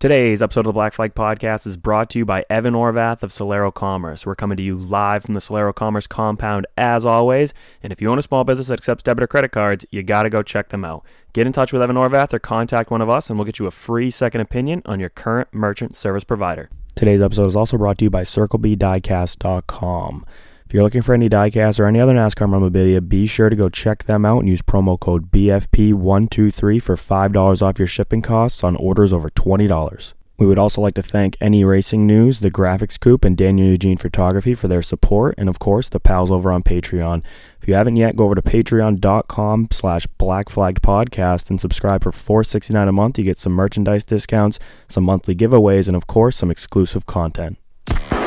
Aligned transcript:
Today's 0.00 0.40
episode 0.40 0.60
of 0.60 0.64
the 0.64 0.72
Black 0.72 0.94
Flag 0.94 1.14
Podcast 1.14 1.66
is 1.66 1.76
brought 1.76 2.08
to 2.08 2.18
you 2.18 2.24
by 2.24 2.42
Evan 2.48 2.72
Orvath 2.72 3.22
of 3.22 3.28
Solero 3.28 3.74
Commerce. 3.74 4.24
We're 4.24 4.34
coming 4.34 4.56
to 4.56 4.62
you 4.62 4.78
live 4.78 5.24
from 5.24 5.34
the 5.34 5.40
Solero 5.40 5.74
Commerce 5.74 6.06
compound 6.06 6.66
as 6.78 7.04
always. 7.04 7.52
And 7.82 7.92
if 7.92 8.00
you 8.00 8.10
own 8.10 8.18
a 8.18 8.22
small 8.22 8.42
business 8.42 8.68
that 8.68 8.80
accepts 8.80 9.02
debit 9.02 9.24
or 9.24 9.26
credit 9.26 9.52
cards, 9.52 9.84
you 9.90 10.02
got 10.02 10.22
to 10.22 10.30
go 10.30 10.42
check 10.42 10.70
them 10.70 10.86
out. 10.86 11.04
Get 11.34 11.46
in 11.46 11.52
touch 11.52 11.70
with 11.70 11.82
Evan 11.82 11.96
Orvath 11.96 12.32
or 12.32 12.38
contact 12.38 12.90
one 12.90 13.02
of 13.02 13.10
us, 13.10 13.28
and 13.28 13.38
we'll 13.38 13.44
get 13.44 13.58
you 13.58 13.66
a 13.66 13.70
free 13.70 14.10
second 14.10 14.40
opinion 14.40 14.80
on 14.86 15.00
your 15.00 15.10
current 15.10 15.52
merchant 15.52 15.94
service 15.94 16.24
provider. 16.24 16.70
Today's 16.94 17.20
episode 17.20 17.48
is 17.48 17.56
also 17.56 17.76
brought 17.76 17.98
to 17.98 18.06
you 18.06 18.10
by 18.10 18.22
CircleBDiecast.com. 18.22 20.24
If 20.70 20.74
you're 20.74 20.84
looking 20.84 21.02
for 21.02 21.14
any 21.14 21.28
diecast 21.28 21.80
or 21.80 21.86
any 21.86 21.98
other 21.98 22.14
NASCAR 22.14 22.48
memorabilia, 22.48 23.00
be 23.00 23.26
sure 23.26 23.50
to 23.50 23.56
go 23.56 23.68
check 23.68 24.04
them 24.04 24.24
out 24.24 24.38
and 24.38 24.48
use 24.48 24.62
promo 24.62 25.00
code 25.00 25.32
BFP123 25.32 26.80
for 26.80 26.94
$5 26.94 27.60
off 27.60 27.78
your 27.80 27.88
shipping 27.88 28.22
costs 28.22 28.62
on 28.62 28.76
orders 28.76 29.12
over 29.12 29.28
$20. 29.30 30.14
We 30.38 30.46
would 30.46 30.60
also 30.60 30.80
like 30.80 30.94
to 30.94 31.02
thank 31.02 31.36
Any 31.40 31.64
Racing 31.64 32.06
News, 32.06 32.38
The 32.38 32.52
Graphics 32.52 33.00
Coop, 33.00 33.24
and 33.24 33.36
Daniel 33.36 33.66
Eugene 33.66 33.96
Photography 33.96 34.54
for 34.54 34.68
their 34.68 34.80
support, 34.80 35.34
and 35.36 35.48
of 35.48 35.58
course, 35.58 35.88
the 35.88 35.98
pals 35.98 36.30
over 36.30 36.52
on 36.52 36.62
Patreon. 36.62 37.24
If 37.60 37.66
you 37.66 37.74
haven't 37.74 37.96
yet, 37.96 38.14
go 38.14 38.26
over 38.26 38.36
to 38.36 38.42
patreon.com 38.42 39.68
slash 39.72 40.06
blackflagpodcast 40.20 41.50
and 41.50 41.60
subscribe 41.60 42.04
for 42.04 42.12
$4.69 42.12 42.88
a 42.88 42.92
month. 42.92 43.18
You 43.18 43.24
get 43.24 43.38
some 43.38 43.54
merchandise 43.54 44.04
discounts, 44.04 44.60
some 44.86 45.02
monthly 45.02 45.34
giveaways, 45.34 45.88
and 45.88 45.96
of 45.96 46.06
course, 46.06 46.36
some 46.36 46.52
exclusive 46.52 47.06
content. 47.06 47.58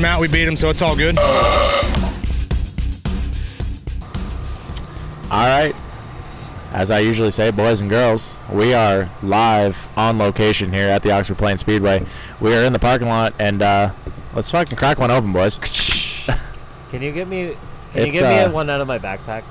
them 0.00 0.10
out. 0.10 0.20
We 0.20 0.28
beat 0.28 0.48
him, 0.48 0.56
so 0.56 0.70
it's 0.70 0.82
all 0.82 0.96
good. 0.96 1.18
All 5.30 5.46
right. 5.46 5.74
As 6.72 6.90
I 6.90 7.00
usually 7.00 7.30
say, 7.30 7.50
boys 7.50 7.80
and 7.80 7.90
girls, 7.90 8.32
we 8.50 8.74
are 8.74 9.08
live 9.22 9.88
on 9.96 10.18
location 10.18 10.72
here 10.72 10.88
at 10.88 11.02
the 11.02 11.10
Oxford 11.10 11.36
Plains 11.36 11.60
Speedway. 11.60 12.04
We 12.40 12.54
are 12.54 12.62
in 12.62 12.72
the 12.72 12.78
parking 12.78 13.08
lot, 13.08 13.34
and 13.38 13.60
uh, 13.60 13.92
let's 14.34 14.50
fucking 14.50 14.78
crack 14.78 14.98
one 14.98 15.10
open, 15.10 15.32
boys. 15.32 15.58
Can 16.90 17.02
you 17.02 17.12
give 17.12 17.28
me? 17.28 17.56
Can 17.92 18.02
you 18.02 18.06
It's, 18.06 18.12
give 18.12 18.22
me 18.22 18.38
uh, 18.40 18.50
one 18.52 18.70
out 18.70 18.80
of 18.80 18.86
my 18.86 18.98
backpack? 18.98 19.42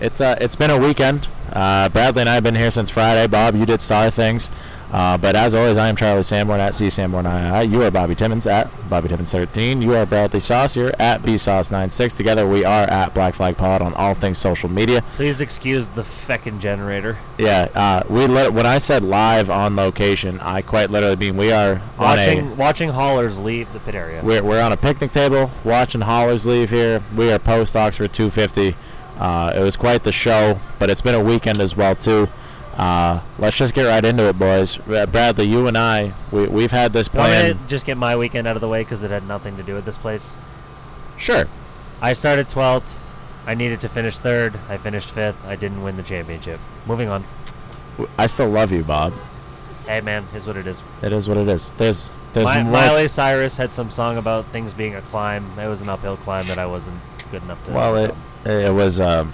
It's 0.00 0.20
uh, 0.20 0.36
it's 0.40 0.56
been 0.56 0.70
a 0.70 0.78
weekend. 0.78 1.28
Uh, 1.52 1.88
Bradley 1.88 2.20
and 2.22 2.28
I 2.28 2.34
have 2.34 2.44
been 2.44 2.54
here 2.54 2.70
since 2.70 2.90
Friday. 2.90 3.26
Bob, 3.26 3.54
you 3.54 3.66
did 3.66 3.80
star 3.80 4.10
things. 4.10 4.50
Uh, 4.92 5.16
but 5.16 5.36
as 5.36 5.54
always, 5.54 5.76
I 5.76 5.88
am 5.88 5.94
Charlie 5.94 6.24
Sanborn 6.24 6.58
at 6.58 6.74
C 6.74 6.90
Sanborn 6.90 7.24
II. 7.24 7.68
You 7.68 7.82
are 7.84 7.90
Bobby 7.92 8.16
Timmons 8.16 8.44
at 8.44 8.68
Bobby 8.90 9.08
Timmons 9.08 9.30
13. 9.30 9.80
You 9.82 9.94
are 9.94 10.04
Bradley 10.04 10.40
Saucier 10.40 10.92
at 10.98 11.22
B 11.22 11.36
Sauce 11.36 11.70
96. 11.70 12.14
Together, 12.14 12.44
we 12.46 12.64
are 12.64 12.82
at 12.90 13.14
Black 13.14 13.34
Flag 13.34 13.56
Pod 13.56 13.82
on 13.82 13.94
all 13.94 14.14
things 14.14 14.38
social 14.38 14.68
media. 14.68 15.02
Please 15.14 15.40
excuse 15.40 15.86
the 15.86 16.02
feckin' 16.02 16.58
generator. 16.58 17.16
Yeah, 17.38 17.68
uh, 17.74 18.02
we 18.08 18.26
lit- 18.26 18.52
when 18.52 18.66
I 18.66 18.78
said 18.78 19.04
live 19.04 19.48
on 19.48 19.76
location, 19.76 20.40
I 20.40 20.60
quite 20.60 20.90
literally 20.90 21.14
mean 21.16 21.36
we 21.36 21.52
are 21.52 21.74
on 21.74 21.80
Watching 21.98 22.40
a 22.50 22.54
watching 22.54 22.88
haulers 22.88 23.38
leave 23.38 23.72
the 23.72 23.78
pit 23.78 23.94
area. 23.94 24.22
we're, 24.24 24.42
we're 24.42 24.60
on 24.60 24.72
a 24.72 24.76
picnic 24.76 25.12
table 25.12 25.52
watching 25.62 26.00
haulers 26.00 26.48
leave 26.48 26.68
here. 26.70 27.00
We 27.14 27.30
are 27.30 27.38
post 27.38 27.76
Oxford 27.76 28.12
250. 28.12 28.74
Uh, 29.18 29.52
it 29.54 29.60
was 29.60 29.76
quite 29.76 30.02
the 30.02 30.12
show, 30.12 30.58
but 30.80 30.90
it's 30.90 31.00
been 31.02 31.14
a 31.14 31.22
weekend 31.22 31.60
as 31.60 31.76
well 31.76 31.94
too. 31.94 32.26
Uh, 32.80 33.20
let's 33.38 33.58
just 33.58 33.74
get 33.74 33.82
right 33.84 34.02
into 34.02 34.26
it, 34.26 34.38
boys. 34.38 34.76
Bradley, 34.76 35.44
you 35.44 35.66
and 35.66 35.76
I, 35.76 36.14
we, 36.32 36.46
we've 36.46 36.70
had 36.70 36.94
this 36.94 37.08
Do 37.08 37.18
you 37.18 37.24
want 37.24 37.30
plan. 37.58 37.58
just 37.68 37.84
get 37.84 37.98
my 37.98 38.16
weekend 38.16 38.46
out 38.46 38.56
of 38.56 38.62
the 38.62 38.68
way 38.68 38.82
because 38.82 39.02
it 39.02 39.10
had 39.10 39.28
nothing 39.28 39.58
to 39.58 39.62
do 39.62 39.74
with 39.74 39.84
this 39.84 39.98
place. 39.98 40.32
Sure. 41.18 41.46
I 42.00 42.14
started 42.14 42.48
12th. 42.48 42.96
I 43.46 43.54
needed 43.54 43.82
to 43.82 43.88
finish 43.90 44.16
third. 44.18 44.58
I 44.70 44.78
finished 44.78 45.10
fifth. 45.10 45.44
I 45.44 45.56
didn't 45.56 45.82
win 45.82 45.98
the 45.98 46.02
championship. 46.02 46.58
Moving 46.86 47.10
on. 47.10 47.24
I 48.16 48.26
still 48.28 48.48
love 48.48 48.72
you, 48.72 48.82
Bob. 48.82 49.12
Hey 49.86 50.00
man, 50.00 50.24
is 50.34 50.46
what 50.46 50.56
it 50.56 50.66
is. 50.66 50.82
It 51.02 51.12
is 51.12 51.28
what 51.28 51.36
it 51.36 51.48
is. 51.48 51.72
There's 51.72 52.14
there's 52.32 52.46
more- 52.46 52.64
Miley 52.72 53.08
Cyrus 53.08 53.58
had 53.58 53.72
some 53.74 53.90
song 53.90 54.16
about 54.16 54.46
things 54.46 54.72
being 54.72 54.94
a 54.94 55.02
climb. 55.02 55.58
It 55.58 55.66
was 55.66 55.82
an 55.82 55.90
uphill 55.90 56.16
climb 56.16 56.46
that 56.46 56.56
I 56.58 56.64
wasn't 56.64 56.96
good 57.30 57.42
enough 57.42 57.62
to. 57.66 57.72
Well, 57.72 57.96
it 57.96 58.14
it 58.46 58.72
was. 58.72 59.00
Um, 59.00 59.32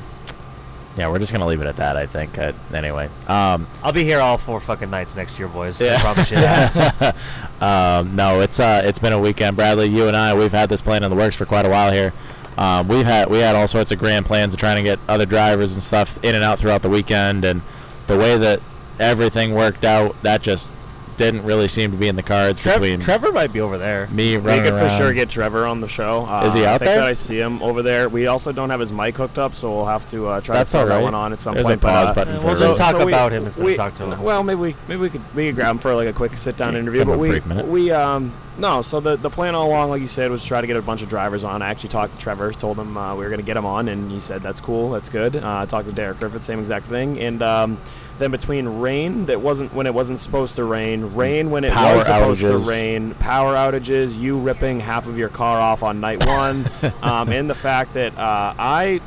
yeah, 0.96 1.08
we're 1.08 1.18
just 1.18 1.32
gonna 1.32 1.46
leave 1.46 1.60
it 1.60 1.66
at 1.66 1.76
that. 1.76 1.96
I 1.96 2.06
think. 2.06 2.38
Uh, 2.38 2.52
anyway. 2.72 3.08
Um, 3.28 3.66
I'll 3.82 3.92
be 3.92 4.04
here 4.04 4.20
all 4.20 4.38
four 4.38 4.60
fucking 4.60 4.90
nights 4.90 5.14
next 5.14 5.38
year, 5.38 5.48
boys. 5.48 5.80
Yeah. 5.80 5.96
I 5.96 5.98
promise 6.00 6.30
you 6.30 6.36
that. 6.38 7.16
um, 7.60 8.16
no, 8.16 8.40
it's 8.40 8.58
uh, 8.58 8.82
it's 8.84 8.98
been 8.98 9.12
a 9.12 9.20
weekend, 9.20 9.56
Bradley. 9.56 9.86
You 9.86 10.08
and 10.08 10.16
I, 10.16 10.34
we've 10.34 10.52
had 10.52 10.68
this 10.68 10.80
plan 10.80 11.04
in 11.04 11.10
the 11.10 11.16
works 11.16 11.36
for 11.36 11.44
quite 11.44 11.66
a 11.66 11.68
while 11.68 11.92
here. 11.92 12.12
Um, 12.58 12.88
we've 12.88 13.04
had 13.04 13.28
we 13.28 13.38
had 13.38 13.54
all 13.54 13.68
sorts 13.68 13.90
of 13.90 13.98
grand 13.98 14.24
plans 14.24 14.54
of 14.54 14.60
trying 14.60 14.76
to 14.76 14.82
get 14.82 14.98
other 15.08 15.26
drivers 15.26 15.74
and 15.74 15.82
stuff 15.82 16.22
in 16.24 16.34
and 16.34 16.42
out 16.42 16.58
throughout 16.58 16.82
the 16.82 16.88
weekend, 16.88 17.44
and 17.44 17.60
the 18.06 18.16
way 18.16 18.38
that 18.38 18.60
everything 18.98 19.54
worked 19.54 19.84
out, 19.84 20.20
that 20.22 20.40
just 20.40 20.72
didn't 21.16 21.42
really 21.44 21.68
seem 21.68 21.90
to 21.90 21.96
be 21.96 22.08
in 22.08 22.16
the 22.16 22.22
cards 22.22 22.60
Trev- 22.60 22.80
between 22.80 23.00
Trevor 23.00 23.32
might 23.32 23.52
be 23.52 23.60
over 23.60 23.78
there. 23.78 24.06
me 24.08 24.36
We 24.36 24.42
running 24.42 24.64
could 24.64 24.74
for 24.74 24.88
sure 24.90 25.12
get 25.12 25.30
Trevor 25.30 25.66
on 25.66 25.80
the 25.80 25.88
show. 25.88 26.26
Uh, 26.26 26.44
Is 26.44 26.54
he 26.54 26.64
I 26.66 26.74
out 26.74 26.78
think 26.80 26.88
there? 26.90 27.00
That 27.00 27.06
I 27.08 27.12
see 27.14 27.38
him 27.40 27.62
over 27.62 27.82
there. 27.82 28.08
We 28.08 28.26
also 28.26 28.52
don't 28.52 28.70
have 28.70 28.80
his 28.80 28.92
mic 28.92 29.16
hooked 29.16 29.38
up, 29.38 29.54
so 29.54 29.74
we'll 29.74 29.86
have 29.86 30.08
to 30.10 30.26
uh, 30.28 30.40
try 30.40 30.56
That's 30.56 30.72
to 30.72 30.78
throw 30.78 30.82
all 30.82 30.98
that 30.98 31.02
one 31.02 31.14
on 31.14 31.32
at 31.32 31.40
some 31.40 31.54
There's 31.54 31.66
a 31.66 31.70
point. 31.70 31.80
but, 31.80 31.88
pause 31.90 32.08
uh, 32.10 32.14
button 32.14 32.40
for 32.40 32.46
we'll 32.46 32.56
just 32.56 32.76
talk 32.76 32.96
we- 33.04 33.12
about 33.12 33.32
him 33.32 33.44
instead 33.46 33.64
we- 33.64 33.72
of 33.72 33.76
talk 33.78 33.94
to 33.96 34.10
him. 34.12 34.22
Well, 34.22 34.42
maybe 34.42 34.60
we 34.60 34.76
maybe 34.88 35.00
we 35.00 35.10
could 35.10 35.34
we 35.34 35.46
could 35.46 35.54
grab 35.54 35.70
him 35.72 35.78
for 35.78 35.94
like 35.94 36.08
a 36.08 36.12
quick 36.12 36.36
sit 36.36 36.56
down 36.56 36.76
interview. 36.76 37.00
give 37.00 37.08
him 37.08 37.14
But 37.14 37.18
a 37.18 37.18
we 37.18 37.28
brief 37.28 37.46
minute. 37.46 37.66
we 37.66 37.90
um 37.90 38.32
no. 38.58 38.82
So 38.82 39.00
the 39.00 39.16
the 39.16 39.30
plan 39.30 39.54
all 39.54 39.68
along, 39.68 39.90
like 39.90 40.00
you 40.00 40.06
said, 40.06 40.30
was 40.30 40.44
try 40.44 40.60
to 40.60 40.66
get 40.66 40.76
a 40.76 40.82
bunch 40.82 41.02
of 41.02 41.08
drivers 41.08 41.44
on. 41.44 41.60
I 41.62 41.68
actually 41.68 41.90
talked 41.90 42.14
to 42.14 42.18
Trevor, 42.20 42.52
told 42.52 42.78
him 42.78 42.96
uh, 42.96 43.14
we 43.14 43.20
were 43.24 43.28
going 43.30 43.40
to 43.40 43.44
get 43.46 43.56
him 43.56 43.66
on, 43.66 43.88
and 43.88 44.10
he 44.10 44.20
said 44.20 44.42
that's 44.42 44.60
cool, 44.60 44.90
that's 44.90 45.08
good. 45.08 45.36
Uh, 45.36 45.60
I 45.62 45.66
talked 45.66 45.86
to 45.88 45.92
Derek 45.94 46.18
Griffith, 46.18 46.44
same 46.44 46.58
exact 46.60 46.86
thing, 46.86 47.18
and. 47.20 47.42
Um, 47.42 47.78
then 48.18 48.30
between 48.30 48.66
rain 48.80 49.26
that 49.26 49.40
wasn't 49.40 49.72
when 49.74 49.86
it 49.86 49.94
wasn't 49.94 50.18
supposed 50.18 50.56
to 50.56 50.64
rain, 50.64 51.14
rain 51.14 51.50
when 51.50 51.64
it 51.64 51.72
Power 51.72 51.96
was 51.96 52.06
supposed 52.06 52.42
outages. 52.42 52.64
to 52.64 52.70
rain, 52.70 53.14
power 53.14 53.54
outages, 53.54 54.18
you 54.18 54.38
ripping 54.38 54.80
half 54.80 55.06
of 55.06 55.18
your 55.18 55.28
car 55.28 55.58
off 55.60 55.82
on 55.82 56.00
night 56.00 56.24
one, 56.26 56.68
um, 57.02 57.28
and 57.30 57.48
the 57.48 57.54
fact 57.54 57.94
that 57.94 58.16
uh, 58.16 58.54
I 58.58 59.00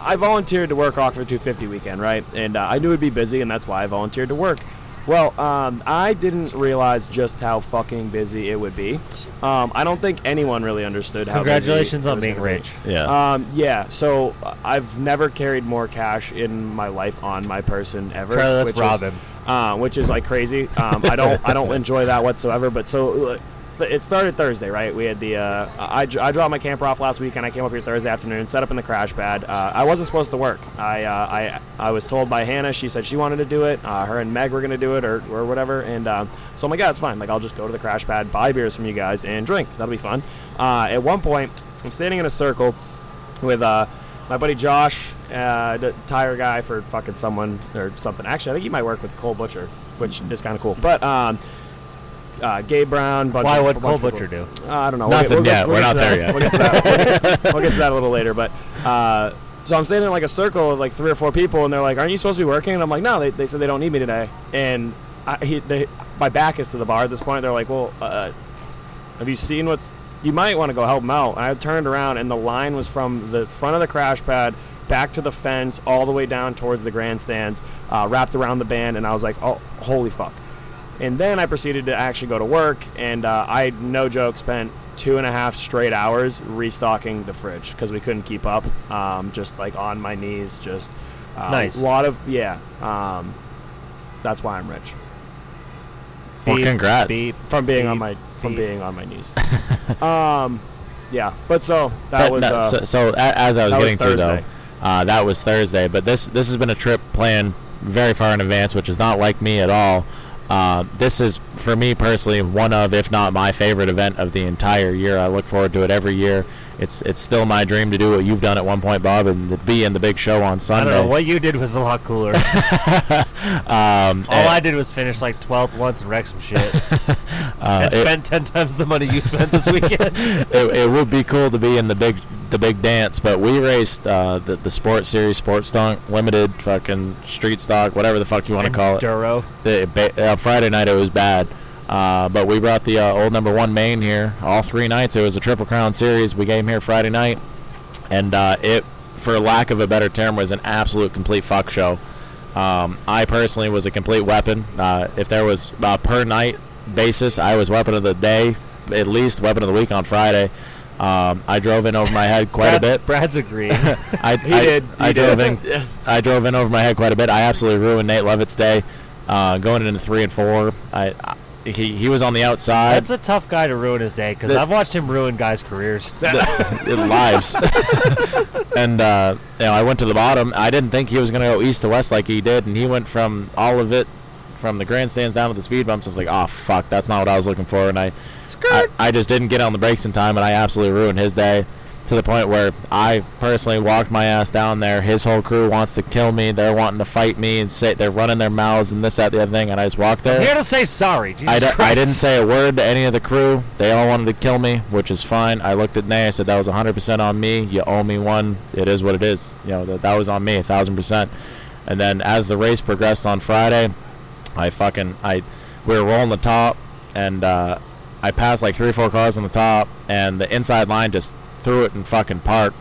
I 0.00 0.16
volunteered 0.16 0.70
to 0.70 0.76
work 0.76 0.98
Oxford 0.98 1.28
250 1.28 1.66
weekend, 1.68 2.00
right? 2.00 2.24
And 2.34 2.56
uh, 2.56 2.66
I 2.68 2.78
knew 2.78 2.88
it'd 2.88 3.00
be 3.00 3.10
busy, 3.10 3.40
and 3.40 3.50
that's 3.50 3.66
why 3.68 3.84
I 3.84 3.86
volunteered 3.86 4.30
to 4.30 4.34
work. 4.34 4.58
Well, 5.06 5.38
um, 5.40 5.82
I 5.84 6.14
didn't 6.14 6.52
realize 6.52 7.06
just 7.06 7.40
how 7.40 7.60
fucking 7.60 8.10
busy 8.10 8.50
it 8.50 8.60
would 8.60 8.76
be. 8.76 9.00
Um, 9.42 9.72
I 9.74 9.82
don't 9.84 10.00
think 10.00 10.20
anyone 10.24 10.62
really 10.62 10.84
understood 10.84 11.26
how. 11.26 11.42
busy 11.42 11.50
Congratulations 11.54 12.06
it 12.06 12.10
on 12.10 12.16
was 12.16 12.22
being 12.24 12.36
gonna 12.36 12.48
be. 12.48 12.54
rich. 12.54 12.72
Yeah. 12.86 13.32
Um, 13.32 13.46
yeah, 13.54 13.88
so 13.88 14.34
uh, 14.42 14.54
I've 14.64 14.98
never 15.00 15.28
carried 15.28 15.64
more 15.64 15.88
cash 15.88 16.30
in 16.32 16.64
my 16.66 16.88
life 16.88 17.22
on 17.24 17.46
my 17.48 17.60
person 17.62 18.12
ever. 18.12 18.34
Charlie, 18.34 18.54
let's 18.64 18.66
which 18.66 18.76
rob 18.76 18.94
is, 19.02 19.12
him. 19.12 19.14
Uh, 19.46 19.76
which 19.76 19.98
is 19.98 20.08
like 20.08 20.24
crazy. 20.24 20.68
Um, 20.76 21.02
I 21.04 21.16
don't 21.16 21.40
I 21.48 21.52
don't 21.52 21.72
enjoy 21.74 22.06
that 22.06 22.22
whatsoever. 22.22 22.70
But 22.70 22.86
so 22.86 23.12
uh, 23.12 23.28
th- 23.30 23.40
it 23.80 24.02
started 24.02 24.36
Thursday, 24.36 24.70
right? 24.70 24.94
We 24.94 25.04
had 25.04 25.18
the 25.20 25.36
uh, 25.36 25.68
I, 25.78 26.02
I 26.02 26.32
dropped 26.32 26.50
my 26.50 26.58
camper 26.58 26.86
off 26.86 27.00
last 27.00 27.20
week, 27.20 27.36
and 27.36 27.46
I 27.46 27.50
came 27.50 27.64
up 27.64 27.72
here 27.72 27.80
Thursday 27.80 28.08
afternoon, 28.08 28.46
set 28.46 28.62
up 28.62 28.70
in 28.70 28.76
the 28.76 28.82
crash 28.82 29.12
pad. 29.14 29.44
Uh, 29.44 29.72
I 29.74 29.84
wasn't 29.84 30.06
supposed 30.06 30.30
to 30.30 30.36
work. 30.36 30.60
I 30.78 31.04
uh, 31.04 31.10
I 31.10 31.60
I 31.78 31.90
was 31.90 32.04
told 32.04 32.28
by 32.28 32.44
Hannah. 32.44 32.72
She 32.72 32.88
said 32.88 33.06
she 33.06 33.16
wanted 33.16 33.36
to 33.36 33.44
do 33.44 33.64
it. 33.64 33.84
Uh, 33.84 34.04
her 34.06 34.20
and 34.20 34.32
Meg 34.32 34.52
were 34.52 34.60
gonna 34.60 34.76
do 34.76 34.96
it, 34.96 35.04
or, 35.04 35.22
or 35.30 35.44
whatever. 35.44 35.82
And 35.82 36.06
um, 36.06 36.30
so 36.56 36.66
I'm 36.66 36.70
like, 36.70 36.80
yeah, 36.80 36.90
it's 36.90 37.00
fine. 37.00 37.18
Like 37.18 37.30
I'll 37.30 37.40
just 37.40 37.56
go 37.56 37.66
to 37.66 37.72
the 37.72 37.78
crash 37.78 38.04
pad, 38.06 38.30
buy 38.30 38.52
beers 38.52 38.76
from 38.76 38.86
you 38.86 38.92
guys, 38.92 39.24
and 39.24 39.46
drink. 39.46 39.68
That'll 39.78 39.90
be 39.90 39.96
fun. 39.96 40.22
Uh, 40.58 40.88
at 40.90 41.02
one 41.02 41.20
point, 41.20 41.50
I'm 41.84 41.90
standing 41.90 42.20
in 42.20 42.26
a 42.26 42.30
circle 42.30 42.74
with 43.42 43.62
uh, 43.62 43.86
my 44.28 44.36
buddy 44.36 44.54
Josh, 44.54 45.12
uh, 45.32 45.76
the 45.76 45.94
tire 46.06 46.36
guy 46.36 46.60
for 46.60 46.82
fucking 46.82 47.14
someone 47.14 47.58
or 47.74 47.92
something. 47.96 48.26
Actually, 48.26 48.50
I 48.50 48.54
think 48.54 48.62
he 48.64 48.68
might 48.68 48.84
work 48.84 49.02
with 49.02 49.16
Cole 49.16 49.34
Butcher, 49.34 49.66
which 49.98 50.20
is 50.30 50.40
kind 50.40 50.54
of 50.54 50.62
cool. 50.62 50.76
But 50.80 51.02
um, 51.02 51.38
uh, 52.42 52.62
Gabe 52.62 52.90
Brown. 52.90 53.30
Bunch 53.30 53.44
Why 53.44 53.58
of, 53.58 53.64
would 53.64 53.76
a 53.76 53.80
Cole 53.80 53.98
Butcher 53.98 54.26
do? 54.26 54.46
Uh, 54.66 54.72
I 54.72 54.90
don't 54.90 54.98
know. 54.98 55.08
Nothing 55.08 55.42
get- 55.42 55.52
yet. 55.52 55.68
We're 55.68 55.74
get 55.76 55.80
not 55.80 55.96
there 55.96 56.16
yet. 56.18 56.34
We'll 56.34 56.42
get 56.42 56.52
to 56.52 56.58
that. 56.58 56.84
We'll 56.84 56.96
get, 57.42 57.54
we'll 57.54 57.62
get 57.62 57.72
to 57.72 57.78
that 57.78 57.92
a 57.92 57.94
little 57.94 58.10
later. 58.10 58.34
But 58.34 58.50
uh, 58.84 59.32
so 59.64 59.76
I'm 59.78 59.84
standing 59.84 60.06
in 60.06 60.10
like 60.10 60.22
a 60.24 60.28
circle 60.28 60.72
of 60.72 60.78
like 60.78 60.92
three 60.92 61.10
or 61.10 61.14
four 61.14 61.32
people, 61.32 61.64
and 61.64 61.72
they're 61.72 61.80
like, 61.82 61.98
"Aren't 61.98 62.10
you 62.10 62.18
supposed 62.18 62.38
to 62.38 62.44
be 62.44 62.48
working?" 62.48 62.74
And 62.74 62.82
I'm 62.82 62.90
like, 62.90 63.02
"No." 63.02 63.20
They, 63.20 63.30
they 63.30 63.46
said 63.46 63.60
they 63.60 63.66
don't 63.66 63.80
need 63.80 63.92
me 63.92 63.98
today, 64.00 64.28
and 64.52 64.92
I, 65.26 65.44
he, 65.44 65.58
they, 65.60 65.86
my 66.18 66.28
back 66.28 66.58
is 66.58 66.70
to 66.72 66.78
the 66.78 66.84
bar 66.84 67.04
at 67.04 67.10
this 67.10 67.20
point. 67.20 67.42
They're 67.42 67.52
like, 67.52 67.68
"Well, 67.68 67.92
uh, 68.00 68.32
have 69.18 69.28
you 69.28 69.36
seen 69.36 69.66
what's? 69.66 69.92
You 70.24 70.32
might 70.32 70.56
want 70.58 70.70
to 70.70 70.74
go 70.74 70.84
help 70.84 71.02
them 71.02 71.10
out." 71.10 71.36
And 71.36 71.44
I 71.44 71.54
turned 71.54 71.86
around, 71.86 72.18
and 72.18 72.30
the 72.30 72.36
line 72.36 72.74
was 72.74 72.88
from 72.88 73.30
the 73.30 73.46
front 73.46 73.74
of 73.74 73.80
the 73.80 73.86
crash 73.86 74.22
pad 74.24 74.54
back 74.88 75.12
to 75.12 75.20
the 75.22 75.32
fence, 75.32 75.80
all 75.86 76.04
the 76.06 76.12
way 76.12 76.26
down 76.26 76.54
towards 76.54 76.82
the 76.84 76.90
grandstands, 76.90 77.62
uh, 77.88 78.06
wrapped 78.10 78.34
around 78.34 78.58
the 78.58 78.64
band, 78.64 78.96
and 78.96 79.06
I 79.06 79.12
was 79.12 79.22
like, 79.22 79.36
"Oh, 79.42 79.60
holy 79.80 80.10
fuck!" 80.10 80.32
And 81.02 81.18
then 81.18 81.38
I 81.40 81.46
proceeded 81.46 81.86
to 81.86 81.94
actually 81.96 82.28
go 82.28 82.38
to 82.38 82.44
work, 82.44 82.82
and 82.96 83.24
uh, 83.24 83.44
I, 83.48 83.70
no 83.80 84.08
joke, 84.08 84.38
spent 84.38 84.70
two 84.96 85.18
and 85.18 85.26
a 85.26 85.32
half 85.32 85.56
straight 85.56 85.92
hours 85.92 86.40
restocking 86.42 87.24
the 87.24 87.32
fridge 87.34 87.72
because 87.72 87.90
we 87.90 87.98
couldn't 87.98 88.22
keep 88.22 88.46
up. 88.46 88.64
Um, 88.90 89.32
just 89.32 89.58
like 89.58 89.74
on 89.76 90.00
my 90.00 90.14
knees, 90.14 90.58
just 90.58 90.88
uh, 91.36 91.50
Nice. 91.50 91.76
A 91.76 91.80
lot 91.80 92.04
of 92.04 92.16
yeah. 92.28 92.58
Um, 92.80 93.34
that's 94.22 94.44
why 94.44 94.58
I'm 94.58 94.68
rich 94.68 94.92
Well, 96.46 96.54
Beep, 96.56 96.66
congrats. 96.66 97.08
beep, 97.08 97.34
from 97.48 97.66
being 97.66 97.88
on 97.88 97.98
my 97.98 98.14
from 98.38 98.52
beep. 98.52 98.58
being 98.58 98.80
on 98.82 98.94
my 98.94 99.04
knees. 99.04 99.28
um, 100.02 100.60
yeah, 101.10 101.34
but 101.48 101.62
so 101.64 101.90
that 102.10 102.20
But 102.28 102.32
was 102.32 102.40
no, 102.42 102.54
uh, 102.54 102.68
so, 102.68 102.84
so 102.84 103.08
a- 103.08 103.38
as 103.38 103.56
I 103.58 103.64
was 103.64 103.70
that 103.72 103.78
was 103.78 103.84
getting 103.96 103.98
to 103.98 104.16
though, 104.16 104.38
uh, 104.82 105.02
that 105.04 105.24
was 105.26 105.42
Thursday. 105.42 105.88
But 105.88 106.04
this 106.04 106.28
this 106.28 106.46
has 106.46 106.56
been 106.56 106.70
a 106.70 106.76
trip 106.76 107.00
planned 107.12 107.54
very 107.80 108.14
far 108.14 108.32
in 108.34 108.40
advance, 108.40 108.74
which 108.76 108.88
is 108.88 109.00
not 109.00 109.18
like 109.18 109.42
me 109.42 109.58
at 109.58 109.68
all. 109.70 110.06
Uh, 110.52 110.84
this 110.98 111.22
is 111.22 111.38
for 111.56 111.74
me 111.74 111.94
personally 111.94 112.42
one 112.42 112.74
of, 112.74 112.92
if 112.92 113.10
not 113.10 113.32
my 113.32 113.52
favorite 113.52 113.88
event 113.88 114.18
of 114.18 114.32
the 114.32 114.42
entire 114.42 114.90
year. 114.90 115.16
I 115.16 115.26
look 115.26 115.46
forward 115.46 115.72
to 115.72 115.82
it 115.82 115.90
every 115.90 116.12
year. 116.12 116.44
It's 116.78 117.00
it's 117.02 117.22
still 117.22 117.46
my 117.46 117.64
dream 117.64 117.90
to 117.90 117.96
do 117.96 118.10
what 118.10 118.26
you've 118.26 118.42
done 118.42 118.58
at 118.58 118.66
one 118.66 118.82
point, 118.82 119.02
Bob, 119.02 119.28
and 119.28 119.48
to 119.48 119.56
be 119.56 119.84
in 119.84 119.94
the 119.94 119.98
big 119.98 120.18
show 120.18 120.42
on 120.42 120.60
Sunday. 120.60 120.90
I 120.90 120.94
don't 120.94 121.04
know. 121.06 121.10
What 121.10 121.24
you 121.24 121.40
did 121.40 121.56
was 121.56 121.74
a 121.74 121.80
lot 121.80 122.04
cooler. 122.04 122.34
um, 123.66 124.26
All 124.28 124.46
I 124.46 124.60
did 124.62 124.74
was 124.74 124.92
finish 124.92 125.22
like 125.22 125.40
12th 125.40 125.74
once 125.78 126.02
and 126.02 126.10
wreck 126.10 126.26
some 126.26 126.38
shit. 126.38 126.74
uh, 127.58 127.88
and 127.90 127.94
spend 127.94 128.24
10 128.26 128.44
times 128.44 128.76
the 128.76 128.84
money 128.84 129.06
you 129.06 129.22
spent 129.22 129.52
this 129.52 129.66
weekend. 129.72 130.14
it, 130.18 130.76
it 130.76 130.90
would 130.90 131.08
be 131.08 131.24
cool 131.24 131.50
to 131.50 131.58
be 131.58 131.78
in 131.78 131.88
the 131.88 131.94
big 131.94 132.16
the 132.52 132.58
big 132.58 132.82
dance, 132.82 133.18
but 133.18 133.40
we 133.40 133.58
raced 133.58 134.06
uh, 134.06 134.38
the 134.38 134.56
the 134.56 134.70
Sport 134.70 135.06
Series, 135.06 135.38
Sports 135.38 135.70
Stunk 135.70 135.98
Limited, 136.10 136.54
fucking 136.56 137.16
Street 137.26 137.60
Stock, 137.60 137.96
whatever 137.96 138.18
the 138.18 138.26
fuck 138.26 138.46
you 138.48 138.54
want 138.54 138.66
to 138.66 138.72
call 138.72 138.96
it. 138.96 139.00
Duro. 139.00 139.42
The, 139.64 140.12
uh, 140.18 140.36
Friday 140.36 140.68
night 140.68 140.86
it 140.86 140.94
was 140.94 141.08
bad, 141.08 141.48
uh, 141.88 142.28
but 142.28 142.46
we 142.46 142.60
brought 142.60 142.84
the 142.84 142.98
uh, 142.98 143.12
old 143.14 143.32
number 143.32 143.52
one 143.52 143.72
main 143.72 144.02
here 144.02 144.34
all 144.42 144.60
three 144.62 144.86
nights. 144.86 145.16
It 145.16 145.22
was 145.22 145.34
a 145.34 145.40
Triple 145.40 145.64
Crown 145.64 145.94
Series. 145.94 146.36
We 146.36 146.44
came 146.44 146.68
here 146.68 146.82
Friday 146.82 147.08
night, 147.08 147.38
and 148.10 148.34
uh, 148.34 148.56
it, 148.62 148.84
for 149.16 149.40
lack 149.40 149.70
of 149.70 149.80
a 149.80 149.86
better 149.86 150.10
term, 150.10 150.36
was 150.36 150.52
an 150.52 150.60
absolute 150.62 151.14
complete 151.14 151.44
fuck 151.44 151.70
show. 151.70 151.98
Um, 152.54 152.98
I 153.08 153.24
personally 153.24 153.70
was 153.70 153.86
a 153.86 153.90
complete 153.90 154.20
weapon. 154.20 154.66
Uh, 154.76 155.08
if 155.16 155.26
there 155.30 155.46
was 155.46 155.72
per 156.02 156.24
night 156.24 156.58
basis, 156.94 157.38
I 157.38 157.56
was 157.56 157.70
weapon 157.70 157.94
of 157.94 158.02
the 158.02 158.12
day, 158.12 158.56
at 158.92 159.06
least 159.06 159.40
weapon 159.40 159.62
of 159.62 159.68
the 159.68 159.72
week 159.72 159.90
on 159.90 160.04
Friday. 160.04 160.50
Um, 161.02 161.42
I 161.48 161.58
drove 161.58 161.84
in 161.86 161.96
over 161.96 162.12
my 162.12 162.26
head 162.26 162.52
quite 162.52 162.74
a 162.74 162.80
bit. 162.80 163.04
Brad's 163.06 163.34
agreeing. 163.34 163.72
I, 164.22 164.36
He 164.42 164.52
I, 164.54 164.62
did, 164.62 164.84
I 165.00 165.06
he 165.08 165.12
drove 165.14 165.38
did. 165.38 165.64
in. 165.66 165.82
I 166.06 166.20
drove 166.20 166.44
in 166.44 166.54
over 166.54 166.70
my 166.70 166.80
head 166.82 166.94
quite 166.96 167.10
a 167.12 167.16
bit. 167.16 167.28
I 167.28 167.42
absolutely 167.42 167.80
ruined 167.84 168.06
Nate 168.06 168.22
Levitt's 168.24 168.54
day. 168.54 168.84
Uh, 169.26 169.58
going 169.58 169.84
into 169.84 169.98
three 169.98 170.22
and 170.22 170.32
four, 170.32 170.72
I, 170.92 171.14
I 171.24 171.36
he 171.64 171.92
he 171.96 172.08
was 172.08 172.22
on 172.22 172.34
the 172.34 172.42
outside. 172.44 172.94
That's 172.94 173.10
a 173.10 173.18
tough 173.18 173.48
guy 173.48 173.66
to 173.66 173.76
ruin 173.76 174.00
his 174.00 174.14
day 174.14 174.34
because 174.34 174.52
I've 174.54 174.70
watched 174.70 174.94
him 174.94 175.08
ruin 175.10 175.36
guys' 175.36 175.62
careers. 175.62 176.10
the- 176.20 176.96
lives. 177.08 177.56
and 178.76 179.00
uh, 179.00 179.36
you 179.58 179.66
know, 179.66 179.72
I 179.72 179.82
went 179.82 179.98
to 180.00 180.04
the 180.04 180.14
bottom. 180.14 180.52
I 180.56 180.70
didn't 180.70 180.90
think 180.90 181.08
he 181.08 181.18
was 181.18 181.30
going 181.30 181.42
to 181.42 181.58
go 181.58 181.62
east 181.62 181.82
to 181.82 181.88
west 181.88 182.10
like 182.10 182.26
he 182.26 182.40
did, 182.40 182.66
and 182.66 182.76
he 182.76 182.86
went 182.86 183.06
from 183.08 183.50
all 183.56 183.78
of 183.80 183.92
it, 183.92 184.06
from 184.62 184.78
the 184.78 184.84
grandstands 184.86 185.34
down 185.34 185.50
to 185.50 185.54
the 185.54 185.62
speed 185.62 185.86
bumps. 185.86 186.06
I 186.06 186.10
was 186.10 186.16
like, 186.16 186.28
oh 186.30 186.46
fuck, 186.46 186.88
that's 186.88 187.08
not 187.08 187.18
what 187.18 187.28
I 187.28 187.36
was 187.36 187.46
looking 187.46 187.66
for, 187.66 187.90
and 187.90 187.98
I, 187.98 188.12
I, 188.70 188.86
I 188.98 189.10
just 189.10 189.28
didn't 189.28 189.48
get 189.48 189.60
on 189.60 189.72
the 189.72 189.78
brakes 189.78 190.06
in 190.06 190.12
time, 190.12 190.38
and 190.38 190.44
I 190.44 190.52
absolutely 190.52 190.94
ruined 190.98 191.18
his 191.18 191.34
day. 191.34 191.66
To 192.06 192.16
the 192.16 192.22
point 192.24 192.48
where 192.48 192.72
I 192.90 193.22
personally 193.38 193.78
walked 193.78 194.10
my 194.10 194.24
ass 194.24 194.50
down 194.50 194.80
there. 194.80 195.00
His 195.00 195.22
whole 195.22 195.40
crew 195.40 195.70
wants 195.70 195.94
to 195.94 196.02
kill 196.02 196.32
me. 196.32 196.50
They're 196.50 196.74
wanting 196.74 196.98
to 196.98 197.04
fight 197.04 197.38
me 197.38 197.60
and 197.60 197.70
say 197.70 197.94
they're 197.94 198.10
running 198.10 198.38
their 198.38 198.50
mouths 198.50 198.90
and 198.90 199.04
this, 199.04 199.16
that, 199.16 199.30
the 199.30 199.40
other 199.40 199.52
thing. 199.52 199.70
And 199.70 199.80
I 199.80 199.86
just 199.86 199.98
walked 199.98 200.24
there. 200.24 200.40
Here 200.40 200.54
to 200.56 200.64
say 200.64 200.84
sorry. 200.84 201.34
Jesus 201.34 201.48
I, 201.48 201.58
d- 201.60 201.66
I 201.78 201.94
didn't 201.94 202.14
say 202.14 202.38
a 202.38 202.46
word 202.46 202.76
to 202.78 202.84
any 202.84 203.04
of 203.04 203.12
the 203.12 203.20
crew. 203.20 203.62
They 203.78 203.92
all 203.92 204.08
wanted 204.08 204.24
to 204.24 204.32
kill 204.32 204.58
me, 204.58 204.78
which 204.90 205.12
is 205.12 205.22
fine. 205.22 205.60
I 205.60 205.74
looked 205.74 205.96
at 205.96 206.04
Nay. 206.06 206.26
I 206.26 206.30
said 206.30 206.46
that 206.46 206.58
was 206.58 206.66
100% 206.66 207.20
on 207.20 207.38
me. 207.38 207.60
You 207.60 207.82
owe 207.82 208.02
me 208.02 208.18
one. 208.18 208.56
It 208.74 208.88
is 208.88 209.00
what 209.00 209.14
it 209.14 209.22
is. 209.22 209.52
You 209.64 209.70
know 209.70 209.84
that 209.84 210.02
that 210.02 210.16
was 210.16 210.28
on 210.28 210.42
me, 210.42 210.56
a 210.56 210.62
thousand 210.64 210.96
percent. 210.96 211.30
And 211.86 212.00
then 212.00 212.20
as 212.20 212.48
the 212.48 212.56
race 212.56 212.80
progressed 212.80 213.26
on 213.26 213.38
Friday, 213.38 213.94
I 214.56 214.70
fucking 214.70 215.16
I 215.22 215.42
we 215.86 215.98
were 215.98 216.04
rolling 216.04 216.28
the 216.30 216.36
top, 216.36 216.76
and 217.14 217.42
uh, 217.42 217.78
I 218.22 218.30
passed 218.30 218.62
like 218.62 218.76
three 218.76 218.88
or 218.88 218.92
four 218.92 219.10
cars 219.10 219.36
on 219.36 219.42
the 219.42 219.48
top, 219.48 219.88
and 220.08 220.40
the 220.40 220.54
inside 220.54 220.88
line 220.88 221.10
just 221.10 221.34
threw 221.60 221.84
it 221.84 221.94
in 221.94 222.04
fucking 222.04 222.40
park. 222.40 222.74